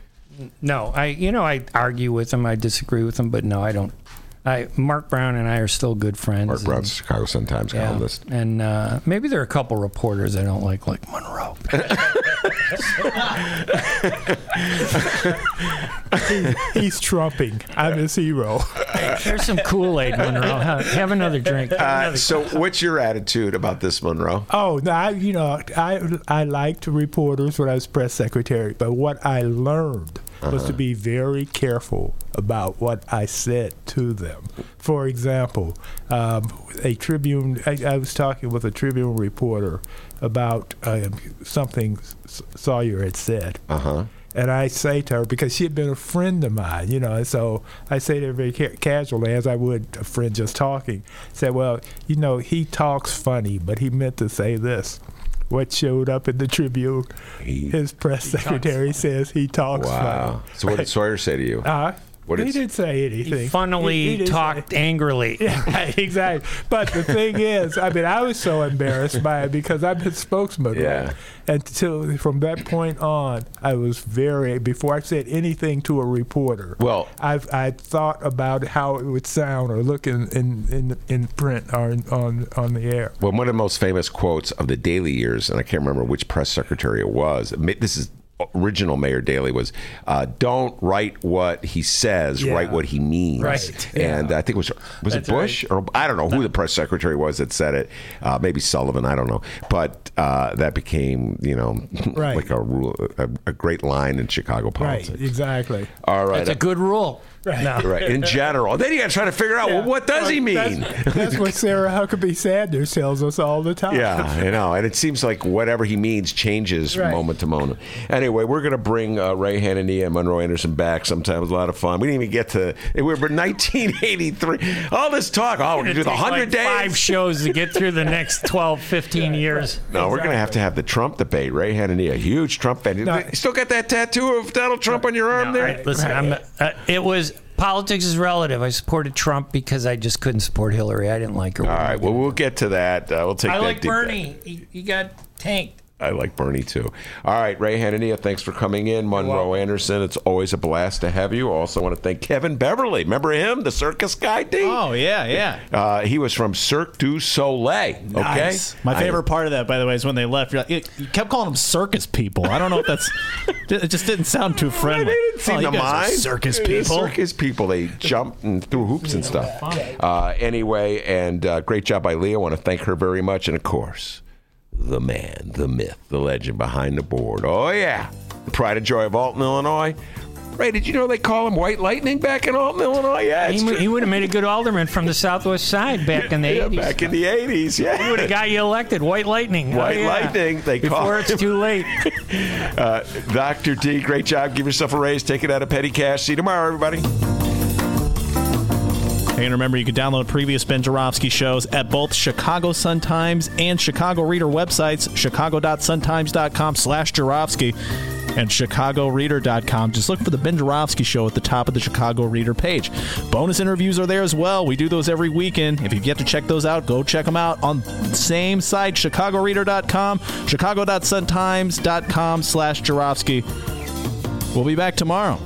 No, 0.62 0.92
I 0.94 1.06
you 1.06 1.30
know 1.30 1.44
I 1.44 1.64
argue 1.74 2.12
with 2.12 2.30
them, 2.30 2.46
I 2.46 2.56
disagree 2.56 3.02
with 3.02 3.16
them, 3.16 3.28
but 3.28 3.44
no, 3.44 3.62
I 3.62 3.72
don't. 3.72 3.92
I 4.44 4.66
Mark 4.76 5.08
Brown 5.08 5.36
and 5.36 5.48
I 5.48 5.58
are 5.58 5.68
still 5.68 5.94
good 5.94 6.18
friends. 6.18 6.48
Mark 6.48 6.64
Brown's 6.64 6.92
Chicago 6.94 7.24
Sun 7.26 7.46
Times 7.46 7.72
yeah, 7.72 7.86
columnist. 7.86 8.24
and 8.28 8.60
uh, 8.60 8.98
maybe 9.06 9.28
there 9.28 9.38
are 9.40 9.44
a 9.44 9.46
couple 9.46 9.76
reporters 9.76 10.34
I 10.36 10.42
don't 10.42 10.62
like, 10.64 10.86
like 10.88 11.08
Monroe. 11.10 11.56
He's 16.74 17.00
trumping. 17.00 17.60
I'm 17.76 17.98
his 17.98 18.14
hero. 18.14 18.60
There's 19.24 19.44
some 19.44 19.58
Kool 19.58 20.00
Aid, 20.00 20.16
Monroe. 20.18 20.58
Have, 20.58 20.86
have 20.92 21.10
another 21.10 21.40
drink. 21.40 21.70
Have 21.72 21.80
Uh, 21.80 22.00
another- 22.02 22.16
so, 22.16 22.42
what's 22.58 22.82
your 22.82 22.98
attitude 22.98 23.54
about 23.54 23.80
this, 23.80 24.02
Monroe? 24.02 24.46
Oh, 24.50 24.80
no, 24.82 24.90
I, 24.90 25.10
you 25.10 25.32
know, 25.32 25.60
I 25.76 26.00
I 26.28 26.44
liked 26.44 26.86
reporters 26.86 27.58
when 27.58 27.68
I 27.68 27.74
was 27.74 27.86
press 27.86 28.12
secretary, 28.12 28.74
but 28.76 28.92
what 28.92 29.24
I 29.24 29.42
learned 29.42 30.20
was 30.50 30.64
to 30.64 30.72
be 30.72 30.94
very 30.94 31.46
careful 31.46 32.14
about 32.34 32.80
what 32.80 33.04
I 33.12 33.26
said 33.26 33.74
to 33.86 34.12
them. 34.12 34.44
For 34.78 35.06
example, 35.06 35.76
um, 36.10 36.44
a 36.82 36.94
Tribune. 36.94 37.60
I, 37.66 37.78
I 37.86 37.98
was 37.98 38.14
talking 38.14 38.48
with 38.48 38.64
a 38.64 38.70
Tribune 38.70 39.16
reporter 39.16 39.80
about 40.20 40.74
um, 40.82 41.14
something 41.44 41.98
S- 41.98 42.42
Sawyer 42.56 43.02
had 43.04 43.16
said. 43.16 43.60
Uh 43.68 43.78
huh. 43.78 44.04
And 44.34 44.50
I 44.50 44.68
say 44.68 45.02
to 45.02 45.14
her, 45.16 45.24
because 45.26 45.54
she 45.54 45.64
had 45.64 45.74
been 45.74 45.90
a 45.90 45.94
friend 45.94 46.42
of 46.42 46.52
mine, 46.52 46.90
you 46.90 46.98
know, 46.98 47.16
and 47.16 47.26
so 47.26 47.62
I 47.90 47.98
say 47.98 48.18
to 48.18 48.28
her 48.28 48.32
very 48.32 48.50
ca- 48.50 48.76
casually, 48.80 49.30
as 49.34 49.46
I 49.46 49.56
would 49.56 49.94
a 50.00 50.04
friend 50.04 50.34
just 50.34 50.56
talking, 50.56 51.02
say, 51.34 51.50
well, 51.50 51.80
you 52.06 52.16
know, 52.16 52.38
he 52.38 52.64
talks 52.64 53.12
funny, 53.12 53.58
but 53.58 53.80
he 53.80 53.90
meant 53.90 54.16
to 54.16 54.30
say 54.30 54.56
this. 54.56 55.00
What 55.52 55.70
showed 55.70 56.08
up 56.08 56.28
in 56.28 56.38
the 56.38 56.46
Tribune, 56.48 57.04
his 57.40 57.92
press 57.92 58.24
secretary 58.24 58.94
says 58.94 59.32
he 59.32 59.46
talks 59.46 59.86
Wow. 59.86 60.40
funny. 60.44 60.54
So, 60.58 60.68
what 60.68 60.78
did 60.78 60.88
Sawyer 60.88 61.18
say 61.18 61.36
to 61.36 61.46
you? 61.46 61.60
Uh, 61.60 61.92
What 62.26 62.38
he 62.38 62.44
did- 62.46 62.52
didn't 62.54 62.72
say 62.72 63.06
anything. 63.06 63.38
he 63.40 63.48
funnily 63.48 64.02
He- 64.10 64.16
he 64.18 64.24
talked 64.24 64.72
angrily. 64.72 65.36
Yeah, 65.40 65.92
exactly. 65.96 66.48
But 66.70 66.92
the 66.92 67.02
thing 67.02 67.38
is, 67.40 67.76
I 67.76 67.90
mean, 67.90 68.04
I 68.04 68.20
was 68.22 68.38
so 68.38 68.62
embarrassed 68.62 69.22
by 69.22 69.42
it 69.42 69.52
because 69.52 69.82
I'm 69.82 69.98
his 70.00 70.18
spokesman. 70.18 70.74
Yeah. 70.74 71.12
And 71.48 71.64
till 71.64 72.16
from 72.18 72.38
that 72.40 72.64
point 72.64 73.00
on, 73.00 73.42
I 73.60 73.74
was 73.74 73.98
very 73.98 74.58
before 74.60 74.94
I 74.94 75.00
said 75.00 75.26
anything 75.28 75.82
to 75.82 76.00
a 76.00 76.04
reporter. 76.06 76.76
Well- 76.78 77.08
I've 77.18 77.52
I 77.52 77.72
thought 77.72 78.24
about 78.24 78.68
how 78.68 78.96
it 78.96 79.04
would 79.04 79.26
sound 79.26 79.72
or 79.72 79.82
look 79.82 80.06
in 80.06 80.28
in, 80.28 80.66
in, 80.70 80.96
in 81.08 81.26
print 81.26 81.72
or 81.74 81.90
in, 81.90 82.04
on 82.10 82.46
on 82.56 82.74
the 82.74 82.82
air. 82.84 83.12
Well, 83.20 83.32
one 83.32 83.40
of 83.40 83.46
the 83.48 83.52
most 83.54 83.78
famous 83.78 84.08
quotes 84.08 84.52
of 84.52 84.68
the 84.68 84.76
Daley 84.76 85.12
years, 85.12 85.50
and 85.50 85.58
I 85.58 85.64
can't 85.64 85.82
remember 85.82 86.04
which 86.04 86.28
press 86.28 86.48
secretary 86.50 87.00
it 87.00 87.08
was. 87.10 87.52
This 87.58 87.96
is 87.96 88.10
original 88.54 88.96
Mayor 88.96 89.20
Daley 89.20 89.52
was, 89.52 89.72
uh, 90.06 90.26
"Don't 90.38 90.76
write 90.82 91.22
what 91.24 91.64
he 91.64 91.82
says, 91.82 92.42
Yeah. 92.42 92.54
write 92.54 92.70
what 92.70 92.86
he 92.86 92.98
means." 92.98 93.42
Right. 93.42 93.94
And 93.96 94.32
I 94.32 94.42
think 94.42 94.56
it 94.56 94.56
was 94.56 94.70
was 95.02 95.14
That's 95.14 95.28
it 95.28 95.32
Bush 95.32 95.64
or 95.70 95.84
I 95.94 96.06
don't 96.08 96.16
know 96.16 96.28
who 96.30 96.42
the 96.42 96.50
press 96.50 96.72
secretary 96.72 97.16
was 97.16 97.38
that 97.38 97.52
said 97.52 97.74
it. 97.74 97.90
Uh, 98.22 98.38
maybe 98.40 98.60
Sullivan, 98.60 99.04
I 99.04 99.14
don't 99.14 99.28
know. 99.28 99.42
But 99.70 100.10
uh, 100.16 100.54
that 100.56 100.74
became 100.74 101.38
you 101.42 101.56
know 101.56 101.80
Right. 102.14 102.36
like 102.36 102.50
a 102.50 102.60
rule, 102.60 102.94
a, 103.18 103.28
a 103.46 103.52
great 103.52 103.82
line 103.82 104.18
in 104.18 104.28
Chicago 104.28 104.66
Right. 104.66 104.74
politics. 104.74 105.20
Exactly. 105.20 105.86
All 106.04 106.26
right. 106.26 106.38
That's 106.38 106.50
a 106.50 106.54
good 106.54 106.78
rule. 106.78 107.22
Right. 107.44 107.62
No. 107.64 107.80
Right. 107.80 108.02
In 108.04 108.22
general, 108.22 108.76
then 108.78 108.92
you 108.92 108.98
got 109.00 109.08
to 109.10 109.14
try 109.14 109.24
to 109.24 109.32
figure 109.32 109.56
out 109.56 109.68
well, 109.70 109.82
what 109.84 110.06
does 110.06 110.28
he 110.28 110.38
mean. 110.40 110.80
That's, 110.80 111.14
that's 111.14 111.38
what 111.38 111.54
Sarah 111.62 111.90
Huckabee 111.90 112.36
Sanders 112.36 112.92
tells 112.92 113.22
us 113.22 113.38
all 113.38 113.62
the 113.62 113.74
time. 113.74 113.96
Yeah, 113.96 114.22
I 114.22 114.50
know. 114.50 114.74
And 114.74 114.86
it 114.86 114.94
seems 114.94 115.24
like 115.24 115.44
whatever 115.44 115.84
he 115.84 115.96
means 115.96 116.32
changes 116.32 116.96
Right. 116.96 117.10
moment 117.10 117.40
to 117.40 117.46
moment. 117.46 117.80
Anyway, 118.10 118.44
we're 118.44 118.60
going 118.60 118.72
to 118.72 118.78
bring 118.78 119.18
uh, 119.18 119.34
Ray 119.34 119.60
Hanania 119.60 120.04
and 120.06 120.14
Monroe 120.14 120.40
Anderson 120.40 120.74
back 120.74 121.04
sometime. 121.06 121.38
It 121.38 121.40
was 121.40 121.50
a 121.50 121.54
lot 121.54 121.68
of 121.68 121.76
fun. 121.76 121.98
We 122.00 122.06
didn't 122.08 122.22
even 122.22 122.32
get 122.32 122.48
to, 122.50 122.74
we 122.94 123.02
were 123.02 123.16
1983. 123.16 124.58
All 124.92 125.10
this 125.10 125.30
talk, 125.30 125.60
oh, 125.60 125.76
we're 125.78 125.84
going 125.84 125.86
to 125.86 125.94
do 125.94 126.04
the 126.04 126.10
100 126.10 126.38
like 126.40 126.50
days. 126.50 126.64
Five 126.66 126.96
shows 126.96 127.42
to 127.44 127.52
get 127.52 127.72
through 127.72 127.92
the 127.92 128.04
next 128.04 128.44
12, 128.46 128.80
15 128.80 129.34
years. 129.34 129.80
no, 129.92 130.08
we're 130.08 130.18
going 130.18 130.30
to 130.30 130.36
have 130.36 130.50
to 130.52 130.58
have 130.58 130.74
the 130.74 130.82
Trump 130.82 131.18
debate. 131.18 131.52
Ray 131.52 131.74
Hanania, 131.74 132.12
a 132.12 132.16
huge 132.16 132.58
Trump 132.58 132.82
fan. 132.82 133.02
No. 133.04 133.18
You 133.18 133.24
still 133.32 133.52
got 133.52 133.68
that 133.70 133.88
tattoo 133.88 134.36
of 134.36 134.52
Donald 134.52 134.80
Trump 134.82 135.04
on 135.04 135.14
your 135.14 135.30
arm 135.30 135.48
No, 135.48 135.52
there? 135.54 135.78
I- 135.78 135.82
listen, 135.82 136.10
I'm, 136.10 136.34
uh, 136.60 136.70
it 136.86 137.02
was 137.02 137.31
politics 137.62 138.04
is 138.04 138.18
relative. 138.18 138.60
I 138.60 138.70
supported 138.70 139.14
Trump 139.14 139.52
because 139.52 139.86
I 139.86 139.94
just 139.94 140.20
couldn't 140.20 140.40
support 140.40 140.74
Hillary. 140.74 141.08
I 141.10 141.18
didn't 141.18 141.36
like 141.36 141.58
her. 141.58 141.64
All 141.64 141.70
right, 141.70 142.00
well, 142.00 142.12
we'll 142.12 142.32
get 142.32 142.56
to 142.56 142.70
that. 142.70 143.12
Uh, 143.12 143.22
we'll 143.24 143.36
take 143.36 143.52
I 143.52 143.58
that 143.58 143.62
like. 143.62 143.82
Bernie. 143.82 144.36
He, 144.44 144.66
he 144.70 144.82
got 144.82 145.12
tanked. 145.38 145.81
I 146.02 146.10
like 146.10 146.36
Bernie 146.36 146.62
too. 146.62 146.92
All 147.24 147.40
right, 147.40 147.58
Ray 147.60 147.78
Hanania, 147.78 148.18
thanks 148.18 148.42
for 148.42 148.52
coming 148.52 148.88
in. 148.88 149.08
Monroe 149.08 149.54
Anderson, 149.54 150.02
it's 150.02 150.16
always 150.18 150.52
a 150.52 150.56
blast 150.56 151.00
to 151.02 151.10
have 151.10 151.32
you. 151.32 151.50
Also, 151.50 151.80
want 151.80 151.94
to 151.94 152.00
thank 152.00 152.20
Kevin 152.20 152.56
Beverly. 152.56 153.04
Remember 153.04 153.30
him, 153.32 153.62
the 153.62 153.70
circus 153.70 154.14
guy? 154.14 154.42
D? 154.42 154.58
Oh 154.62 154.92
yeah, 154.92 155.24
yeah. 155.26 155.60
Uh, 155.72 156.00
he 156.00 156.18
was 156.18 156.32
from 156.32 156.54
Cirque 156.54 156.98
du 156.98 157.20
Soleil. 157.20 157.96
Okay, 157.96 158.20
Nice. 158.20 158.76
My 158.84 158.94
I- 158.94 159.00
favorite 159.00 159.24
part 159.24 159.46
of 159.46 159.52
that, 159.52 159.66
by 159.66 159.78
the 159.78 159.86
way, 159.86 159.94
is 159.94 160.04
when 160.04 160.14
they 160.14 160.26
left. 160.26 160.52
Like, 160.52 160.68
you 160.68 161.06
kept 161.12 161.30
calling 161.30 161.46
them 161.46 161.56
circus 161.56 162.06
people. 162.06 162.46
I 162.46 162.58
don't 162.58 162.70
know 162.70 162.80
if 162.80 162.86
that's. 162.86 163.10
it 163.68 163.88
just 163.88 164.06
didn't 164.06 164.24
sound 164.24 164.58
too 164.58 164.70
friendly. 164.70 165.04
They 165.06 165.12
didn't 165.12 165.40
seem 165.40 165.56
oh, 165.58 165.70
to 165.70 165.78
mind. 165.78 166.12
circus 166.12 166.58
people. 166.58 166.98
Circus 166.98 167.32
people. 167.32 167.66
They 167.66 167.88
jumped 167.98 168.42
and 168.42 168.64
threw 168.64 168.86
hoops 168.86 169.14
and 169.14 169.24
stuff. 169.24 169.62
Uh, 169.62 170.34
anyway, 170.38 171.02
and 171.02 171.44
uh, 171.46 171.60
great 171.60 171.84
job 171.84 172.02
by 172.02 172.14
Leah. 172.14 172.34
I 172.34 172.38
want 172.38 172.56
to 172.56 172.60
thank 172.60 172.82
her 172.82 172.96
very 172.96 173.22
much. 173.22 173.48
And 173.48 173.56
of 173.56 173.62
course, 173.62 174.22
the 174.72 175.00
man, 175.00 175.50
the 175.54 175.68
myth, 175.68 175.98
the 176.08 176.18
legend 176.18 176.58
behind 176.58 176.98
the 176.98 177.02
board. 177.02 177.44
Oh 177.44 177.70
yeah, 177.70 178.10
the 178.44 178.50
pride 178.50 178.76
and 178.76 178.86
joy 178.86 179.04
of 179.06 179.14
Alton, 179.14 179.40
Illinois. 179.42 179.94
Ray, 180.56 180.70
did 180.70 180.86
you 180.86 180.92
know 180.92 181.06
they 181.06 181.16
call 181.16 181.46
him 181.46 181.56
White 181.56 181.80
Lightning 181.80 182.18
back 182.18 182.46
in 182.46 182.54
Alton, 182.54 182.82
Illinois? 182.82 183.20
Yeah, 183.22 183.50
He, 183.50 183.74
he 183.78 183.88
would 183.88 184.02
have 184.02 184.10
made 184.10 184.22
a 184.22 184.28
good 184.28 184.44
alderman 184.44 184.86
from 184.86 185.06
the 185.06 185.14
Southwest 185.14 185.66
Side 185.66 186.06
back 186.06 186.30
in 186.30 186.42
the 186.42 186.52
Yeah, 186.54 186.68
80s. 186.68 186.76
back 186.76 187.00
in 187.02 187.10
the 187.10 187.22
80s. 187.24 187.78
yeah. 187.78 187.96
He 188.04 188.10
would 188.10 188.20
have 188.20 188.28
got 188.28 188.50
you 188.50 188.60
elected. 188.60 189.00
White 189.00 189.24
Lightning. 189.24 189.72
Oh, 189.72 189.78
White 189.78 190.00
yeah. 190.00 190.06
Lightning, 190.08 190.60
they 190.60 190.78
call 190.78 190.90
Before 191.00 191.18
it's 191.20 191.34
too 191.36 191.56
late. 191.56 191.86
Uh, 192.78 193.02
Dr. 193.32 193.74
D, 193.74 194.00
great 194.02 194.24
job. 194.26 194.54
Give 194.54 194.66
yourself 194.66 194.92
a 194.92 194.98
raise. 194.98 195.22
Take 195.22 195.42
it 195.44 195.50
out 195.50 195.62
of 195.62 195.68
petty 195.70 195.90
cash. 195.90 196.22
See 196.24 196.32
you 196.32 196.36
tomorrow, 196.36 196.66
everybody. 196.66 196.98
And 199.38 199.50
remember, 199.52 199.78
you 199.78 199.84
can 199.84 199.94
download 199.94 200.28
previous 200.28 200.62
Ben 200.62 200.82
Joravsky 200.82 201.30
shows 201.30 201.66
at 201.66 201.90
both 201.90 202.12
Chicago 202.14 202.72
Sun-Times 202.72 203.50
and 203.58 203.80
Chicago 203.80 204.22
Reader 204.22 204.46
websites, 204.46 205.14
chicago.suntimes.com 205.16 206.76
slash 206.76 207.12
Joravsky 207.12 207.74
and 208.36 208.48
chicagoreader.com. 208.48 209.92
Just 209.92 210.08
look 210.08 210.18
for 210.20 210.30
the 210.30 210.38
Ben 210.38 210.56
Joravsky 210.56 211.04
show 211.04 211.26
at 211.26 211.34
the 211.34 211.40
top 211.40 211.68
of 211.68 211.74
the 211.74 211.80
Chicago 211.80 212.24
Reader 212.24 212.54
page. 212.54 212.90
Bonus 213.30 213.60
interviews 213.60 213.98
are 213.98 214.06
there 214.06 214.22
as 214.22 214.34
well. 214.34 214.66
We 214.66 214.76
do 214.76 214.88
those 214.88 215.08
every 215.08 215.28
weekend. 215.28 215.80
If 215.80 215.92
you've 215.92 216.06
yet 216.06 216.18
to 216.18 216.24
check 216.24 216.46
those 216.46 216.66
out, 216.66 216.86
go 216.86 217.02
check 217.02 217.24
them 217.24 217.36
out 217.36 217.62
on 217.62 217.80
the 217.80 218.14
same 218.14 218.60
site, 218.60 218.94
chicagoreader.com, 218.94 220.20
chicago.suntimes.com 220.46 222.42
slash 222.42 222.82
Joravsky. 222.82 223.42
We'll 224.54 224.64
be 224.64 224.74
back 224.74 224.96
tomorrow. 224.96 225.38